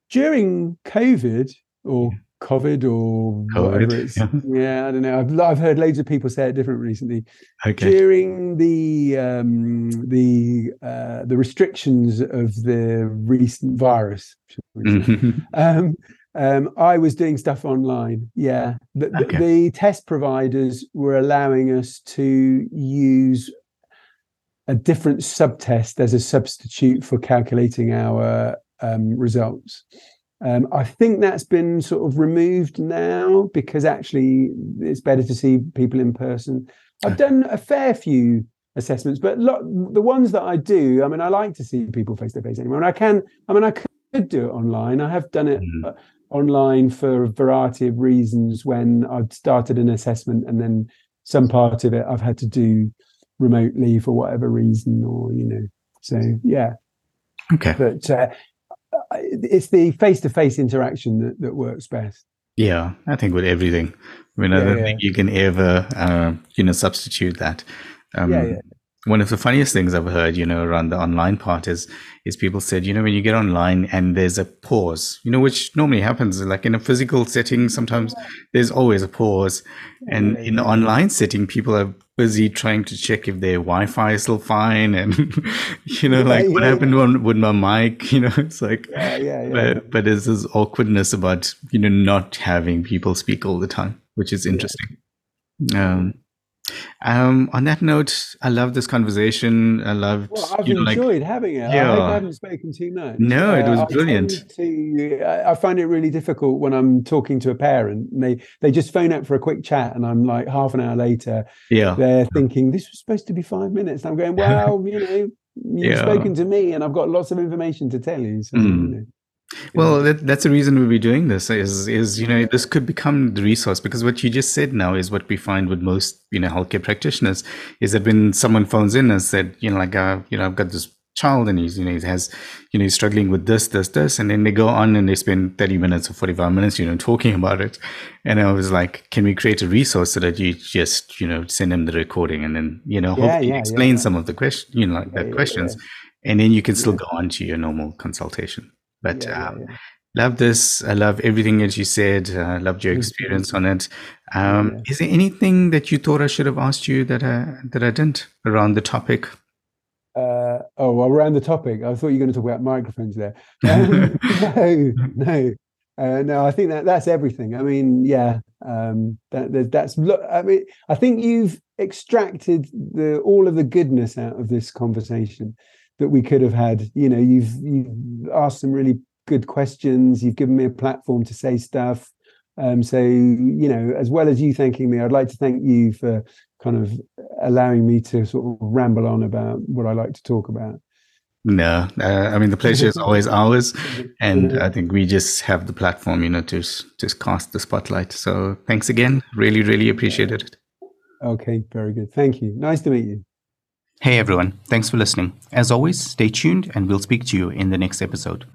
during 0.09 0.77
COVID 0.85 1.51
or 1.83 2.11
COVID 2.41 2.83
or 2.83 3.45
COVID, 3.55 3.71
whatever 3.71 3.95
it's, 3.95 4.17
yeah. 4.17 4.27
yeah. 4.47 4.87
I 4.87 4.91
don't 4.91 5.01
know. 5.01 5.19
I've 5.19 5.39
I've 5.39 5.57
heard 5.57 5.79
loads 5.79 5.99
of 5.99 6.05
people 6.05 6.29
say 6.29 6.49
it 6.49 6.53
different 6.53 6.79
recently. 6.79 7.25
Okay. 7.65 7.89
During 7.89 8.57
the 8.57 9.17
um, 9.17 9.91
the 10.07 10.71
uh, 10.81 11.25
the 11.25 11.37
restrictions 11.37 12.21
of 12.21 12.55
the 12.63 13.07
recent 13.07 13.79
virus, 13.79 14.35
mm-hmm. 14.77 15.39
um, 15.53 15.95
um, 16.37 16.69
I 16.77 16.99
was 16.99 17.15
doing 17.15 17.35
stuff 17.37 17.65
online. 17.65 18.29
Yeah, 18.35 18.75
the, 18.93 19.07
okay. 19.23 19.37
the, 19.37 19.71
test 19.71 20.05
providers 20.05 20.85
were 20.93 21.17
allowing 21.17 21.71
us 21.71 21.99
to 22.01 22.67
use 22.71 23.51
a 24.67 24.75
different 24.75 25.23
subtest 25.23 25.99
as 25.99 26.13
a 26.13 26.19
substitute 26.19 27.03
for 27.03 27.17
calculating 27.17 27.91
our 27.91 28.55
um, 28.81 29.17
results. 29.17 29.83
Um, 30.45 30.67
I 30.71 30.83
think 30.83 31.21
that's 31.21 31.43
been 31.43 31.81
sort 31.81 32.05
of 32.05 32.19
removed 32.19 32.77
now 32.77 33.49
because 33.53 33.83
actually 33.83 34.51
it's 34.79 35.01
better 35.01 35.23
to 35.23 35.33
see 35.33 35.59
people 35.73 35.99
in 35.99 36.13
person. 36.13 36.67
I've 37.03 37.17
done 37.17 37.45
a 37.49 37.57
fair 37.57 37.95
few 37.95 38.45
assessments, 38.75 39.19
but 39.19 39.39
the 39.39 40.01
ones 40.01 40.31
that 40.33 40.43
I 40.43 40.57
do, 40.57 41.03
I 41.03 41.07
mean, 41.07 41.21
I 41.21 41.29
like 41.29 41.55
to 41.55 41.63
see 41.63 41.85
people 41.85 42.15
face 42.15 42.33
to 42.33 42.43
face 42.43 42.59
anymore. 42.59 42.77
And 42.77 42.85
I 42.85 42.91
can, 42.91 43.23
I 43.49 43.53
mean, 43.53 43.63
I 43.63 43.71
could 43.71 44.29
do 44.29 44.47
it 44.47 44.51
online. 44.51 45.01
I 45.01 45.09
have 45.09 45.31
done 45.31 45.47
it. 45.47 45.61
Mm 45.61 45.95
online 46.29 46.89
for 46.89 47.23
a 47.23 47.29
variety 47.29 47.87
of 47.87 47.97
reasons 47.97 48.65
when 48.65 49.05
I've 49.09 49.31
started 49.31 49.77
an 49.77 49.89
assessment 49.89 50.45
and 50.47 50.61
then 50.61 50.87
some 51.23 51.47
part 51.47 51.83
of 51.83 51.93
it 51.93 52.05
I've 52.09 52.21
had 52.21 52.37
to 52.39 52.47
do 52.47 52.91
remotely 53.39 53.99
for 53.99 54.11
whatever 54.11 54.49
reason 54.49 55.03
or 55.05 55.33
you 55.33 55.45
know. 55.45 55.67
So 56.01 56.19
yeah. 56.43 56.73
Okay. 57.53 57.75
But 57.77 58.09
uh, 58.09 58.27
it's 59.11 59.67
the 59.67 59.91
face-to-face 59.91 60.59
interaction 60.59 61.19
that, 61.19 61.39
that 61.39 61.55
works 61.55 61.87
best. 61.87 62.25
Yeah 62.55 62.93
i 63.07 63.15
think 63.15 63.33
with 63.33 63.45
everything. 63.45 63.93
I 64.37 64.41
mean 64.41 64.53
i 64.53 64.63
don't 64.63 64.77
yeah. 64.77 64.83
think 64.83 65.01
you 65.01 65.13
can 65.13 65.29
ever 65.29 65.87
uh, 65.95 66.33
you 66.55 66.63
know 66.63 66.71
substitute 66.71 67.37
that. 67.39 67.63
Um, 68.17 68.31
yeah, 68.31 68.45
yeah 68.45 68.76
one 69.07 69.21
of 69.21 69.29
the 69.29 69.37
funniest 69.37 69.73
things 69.73 69.93
I've 69.93 70.05
heard, 70.05 70.35
you 70.35 70.45
know, 70.45 70.63
around 70.63 70.89
the 70.89 70.97
online 70.97 71.37
part 71.37 71.67
is 71.67 71.87
is 72.25 72.35
people 72.35 72.59
said, 72.59 72.85
you 72.85 72.93
know, 72.93 73.03
when 73.03 73.13
you 73.13 73.21
get 73.21 73.33
online 73.33 73.85
and 73.85 74.15
there's 74.15 74.37
a 74.37 74.45
pause, 74.45 75.19
you 75.23 75.31
know, 75.31 75.39
which 75.39 75.75
normally 75.75 76.01
happens 76.01 76.41
like 76.41 76.65
in 76.65 76.75
a 76.75 76.79
physical 76.79 77.25
setting, 77.25 77.69
sometimes 77.69 78.13
there's 78.53 78.69
always 78.69 79.01
a 79.01 79.07
pause. 79.07 79.63
And 80.09 80.37
in 80.37 80.57
the 80.57 80.63
online 80.63 81.09
setting, 81.09 81.47
people 81.47 81.75
are 81.75 81.93
busy 82.17 82.49
trying 82.49 82.83
to 82.83 82.97
check 82.97 83.27
if 83.27 83.39
their 83.39 83.57
Wi-Fi 83.57 84.13
is 84.13 84.23
still 84.23 84.39
fine, 84.39 84.93
and 84.93 85.15
you 85.85 86.09
know, 86.09 86.23
like 86.23 86.43
yeah, 86.43 86.49
what 86.49 86.63
happened 86.63 87.23
with 87.23 87.37
my 87.37 87.51
mic, 87.51 88.11
you 88.11 88.21
know, 88.21 88.33
it's 88.37 88.61
like, 88.61 88.87
yeah, 88.89 89.17
yeah, 89.17 89.49
but 89.49 89.89
but 89.89 90.05
there's 90.05 90.25
this 90.25 90.45
awkwardness 90.53 91.13
about 91.13 91.53
you 91.71 91.79
know 91.79 91.89
not 91.89 92.35
having 92.35 92.83
people 92.83 93.15
speak 93.15 93.45
all 93.45 93.59
the 93.59 93.67
time, 93.67 94.01
which 94.15 94.33
is 94.33 94.45
interesting. 94.45 94.97
Um, 95.73 96.13
um, 97.01 97.49
on 97.53 97.63
that 97.65 97.81
note, 97.81 98.35
I 98.41 98.49
love 98.49 98.73
this 98.73 98.87
conversation. 98.87 99.81
I 99.83 99.93
loved. 99.93 100.29
Well, 100.31 100.55
I've 100.57 100.67
enjoyed 100.67 101.21
like, 101.21 101.21
having 101.23 101.55
it. 101.55 101.71
Yeah. 101.71 101.93
I, 101.93 102.09
I 102.09 102.13
haven't 102.15 102.33
spoken 102.33 102.71
too 102.73 102.91
much. 102.93 103.15
No, 103.19 103.55
it 103.55 103.67
was 103.67 103.79
uh, 103.79 103.85
brilliant. 103.85 104.49
To, 104.55 105.43
I 105.47 105.55
find 105.55 105.79
it 105.79 105.85
really 105.85 106.09
difficult 106.09 106.59
when 106.59 106.73
I'm 106.73 107.03
talking 107.03 107.39
to 107.41 107.51
a 107.51 107.55
parent. 107.55 108.11
And 108.11 108.23
they 108.23 108.41
they 108.61 108.71
just 108.71 108.91
phone 108.91 109.13
up 109.13 109.25
for 109.25 109.35
a 109.35 109.39
quick 109.39 109.63
chat, 109.63 109.95
and 109.95 110.05
I'm 110.05 110.23
like 110.23 110.47
half 110.47 110.73
an 110.73 110.81
hour 110.81 110.95
later. 110.95 111.45
Yeah, 111.69 111.95
they're 111.95 112.25
thinking 112.25 112.71
this 112.71 112.89
was 112.89 112.99
supposed 112.99 113.27
to 113.27 113.33
be 113.33 113.41
five 113.41 113.71
minutes. 113.71 114.03
And 114.03 114.11
I'm 114.11 114.17
going, 114.17 114.35
well, 114.35 114.83
you 114.85 114.99
know, 114.99 115.31
you've 115.55 115.91
yeah. 115.91 116.01
spoken 116.01 116.33
to 116.35 116.45
me, 116.45 116.73
and 116.73 116.83
I've 116.83 116.93
got 116.93 117.09
lots 117.09 117.31
of 117.31 117.39
information 117.39 117.89
to 117.91 117.99
tell 117.99 118.21
you. 118.21 118.43
So, 118.43 118.57
mm. 118.57 118.63
you 118.63 118.71
know. 118.71 119.05
Well, 119.73 120.01
that, 120.03 120.27
that's 120.27 120.43
the 120.43 120.49
reason 120.49 120.77
we'll 120.77 120.89
be 120.89 120.99
doing 120.99 121.29
this. 121.29 121.49
Is 121.49 121.87
is 121.87 122.19
you 122.19 122.27
know 122.27 122.45
this 122.45 122.65
could 122.65 122.85
become 122.85 123.33
the 123.33 123.41
resource 123.41 123.79
because 123.79 124.03
what 124.03 124.21
you 124.23 124.29
just 124.29 124.53
said 124.53 124.73
now 124.73 124.93
is 124.93 125.09
what 125.09 125.27
we 125.29 125.37
find 125.37 125.69
with 125.69 125.81
most 125.81 126.21
you 126.31 126.39
know 126.39 126.49
healthcare 126.49 126.83
practitioners 126.83 127.43
is 127.79 127.93
that 127.93 128.05
when 128.05 128.33
someone 128.33 128.65
phones 128.65 128.93
in 128.93 129.09
and 129.09 129.21
said 129.21 129.55
you 129.59 129.69
know 129.69 129.77
like 129.77 129.95
uh, 129.95 130.19
you 130.29 130.37
know 130.37 130.45
I've 130.45 130.55
got 130.55 130.71
this 130.71 130.89
child 131.15 131.49
and 131.49 131.57
he's 131.57 131.79
you 131.79 131.85
know 131.85 131.91
he 131.91 132.05
has 132.05 132.29
you 132.71 132.77
know 132.77 132.83
he's 132.83 132.93
struggling 132.93 133.29
with 133.29 133.47
this 133.47 133.69
this 133.69 133.87
this 133.87 134.19
and 134.19 134.29
then 134.29 134.43
they 134.43 134.51
go 134.51 134.67
on 134.67 134.95
and 134.95 135.09
they 135.09 135.15
spend 135.15 135.57
30 135.57 135.79
minutes 135.79 136.11
or 136.11 136.13
45 136.13 136.51
minutes 136.51 136.77
you 136.77 136.85
know 136.85 136.95
talking 136.95 137.33
about 137.33 137.59
it 137.59 137.79
and 138.23 138.39
i 138.39 138.51
was 138.51 138.71
like 138.71 139.09
can 139.09 139.23
we 139.23 139.33
create 139.33 139.63
a 139.63 139.67
resource 139.67 140.11
so 140.11 140.19
that 140.19 140.37
you 140.37 140.53
just 140.53 141.19
you 141.19 141.27
know 141.27 141.43
send 141.47 141.71
them 141.71 141.87
the 141.87 141.91
recording 141.91 142.43
and 142.43 142.55
then 142.55 142.79
you 142.85 143.01
know 143.01 143.17
yeah, 143.17 143.23
hopefully 143.23 143.47
yeah, 143.47 143.57
explain 143.57 143.95
yeah. 143.95 144.01
some 144.01 144.15
of 144.15 144.27
the 144.27 144.33
question 144.33 144.79
you 144.79 144.85
know 144.85 144.93
like 144.93 145.11
the 145.13 145.31
questions 145.31 145.75
and 146.27 146.39
then 146.39 146.51
you 146.51 146.61
can 146.61 146.75
still 146.75 146.93
go 146.93 147.05
on 147.11 147.29
to 147.29 147.45
your 147.45 147.57
normal 147.57 147.93
consultation. 147.93 148.71
But 149.01 149.25
yeah, 149.25 149.49
um, 149.49 149.65
love 150.15 150.37
this. 150.37 150.83
I 150.83 150.93
love 150.93 151.19
everything 151.21 151.59
that 151.59 151.77
you 151.77 151.85
said. 151.85 152.29
I 152.31 152.55
uh, 152.55 152.59
loved 152.59 152.83
your 152.83 152.93
experience 152.93 153.53
on 153.53 153.65
it. 153.65 153.87
Um, 154.33 154.81
Is 154.87 154.99
there 154.99 155.09
anything 155.09 155.69
that 155.69 155.91
you 155.91 155.97
thought 155.97 156.21
I 156.21 156.27
should 156.27 156.45
have 156.45 156.57
asked 156.57 156.87
you 156.87 157.05
that 157.05 157.23
I 157.23 157.57
that 157.71 157.83
I 157.83 157.91
didn't 157.91 158.27
around 158.45 158.73
the 158.73 158.81
topic? 158.81 159.27
Uh, 160.15 160.63
oh, 160.77 160.91
well, 160.93 161.09
around 161.09 161.33
the 161.33 161.41
topic, 161.41 161.83
I 161.83 161.93
thought 161.93 162.07
you 162.07 162.15
were 162.15 162.25
going 162.25 162.33
to 162.33 162.33
talk 162.33 162.45
about 162.45 162.63
microphones 162.63 163.15
there. 163.15 163.35
Um, 163.63 164.17
no, 164.41 164.93
no, 165.15 165.53
uh, 165.99 166.23
no. 166.23 166.45
I 166.45 166.51
think 166.51 166.71
that 166.71 166.85
that's 166.85 167.07
everything. 167.07 167.55
I 167.55 167.61
mean, 167.61 168.03
yeah, 168.03 168.39
um, 168.65 169.19
that, 169.31 169.71
that's. 169.71 169.97
Look, 169.97 170.21
I 170.29 170.41
mean, 170.41 170.65
I 170.89 170.95
think 170.95 171.23
you've 171.23 171.61
extracted 171.79 172.65
the 172.73 173.19
all 173.19 173.47
of 173.47 173.53
the 173.55 173.63
goodness 173.63 174.17
out 174.17 174.39
of 174.39 174.49
this 174.49 174.71
conversation 174.71 175.55
that 175.99 176.09
we 176.09 176.21
could 176.21 176.41
have 176.41 176.53
had. 176.53 176.89
You 176.93 177.09
know, 177.09 177.19
you've 177.19 177.51
you've 177.61 178.29
asked 178.33 178.61
some 178.61 178.71
really 178.71 178.99
good 179.27 179.47
questions. 179.47 180.23
You've 180.23 180.35
given 180.35 180.55
me 180.55 180.65
a 180.65 180.69
platform 180.69 181.23
to 181.25 181.33
say 181.33 181.57
stuff. 181.57 182.09
Um, 182.57 182.81
so 182.81 182.99
you 182.99 183.69
know, 183.69 183.93
as 183.95 184.09
well 184.09 184.27
as 184.27 184.41
you 184.41 184.53
thanking 184.53 184.89
me, 184.89 184.99
I'd 184.99 185.11
like 185.11 185.29
to 185.29 185.37
thank 185.37 185.63
you 185.63 185.93
for 185.93 186.23
kind 186.61 186.77
of 186.77 186.91
allowing 187.41 187.85
me 187.85 188.01
to 188.01 188.25
sort 188.25 188.45
of 188.45 188.57
ramble 188.61 189.07
on 189.07 189.23
about 189.23 189.59
what 189.67 189.85
I 189.85 189.93
like 189.93 190.13
to 190.13 190.23
talk 190.23 190.49
about. 190.49 190.81
No, 191.45 191.87
uh, 192.01 192.03
I 192.03 192.39
mean 192.39 192.49
the 192.49 192.57
pleasure 192.57 192.87
is 192.87 192.97
always 192.97 193.27
ours, 193.27 193.73
and 194.21 194.59
I 194.59 194.69
think 194.69 194.91
we 194.91 195.05
just 195.05 195.41
have 195.41 195.67
the 195.67 195.73
platform, 195.73 196.23
you 196.23 196.29
know, 196.29 196.41
to 196.41 196.57
just 196.59 197.19
cast 197.19 197.53
the 197.53 197.59
spotlight. 197.59 198.11
So 198.11 198.57
thanks 198.67 198.89
again. 198.89 199.21
Really, 199.35 199.61
really 199.61 199.87
appreciated 199.87 200.41
it. 200.41 200.57
Okay, 201.23 201.63
very 201.71 201.93
good. 201.93 202.11
Thank 202.11 202.41
you. 202.41 202.53
Nice 202.57 202.81
to 202.81 202.89
meet 202.89 203.05
you. 203.05 203.23
Hey 203.99 204.19
everyone, 204.19 204.53
thanks 204.65 204.91
for 204.91 204.97
listening. 204.97 205.33
As 205.51 205.71
always, 205.71 205.99
stay 205.99 206.29
tuned, 206.29 206.71
and 206.75 206.87
we'll 206.87 206.99
speak 206.99 207.25
to 207.25 207.37
you 207.37 207.49
in 207.49 207.71
the 207.71 207.79
next 207.79 207.99
episode. 207.99 208.45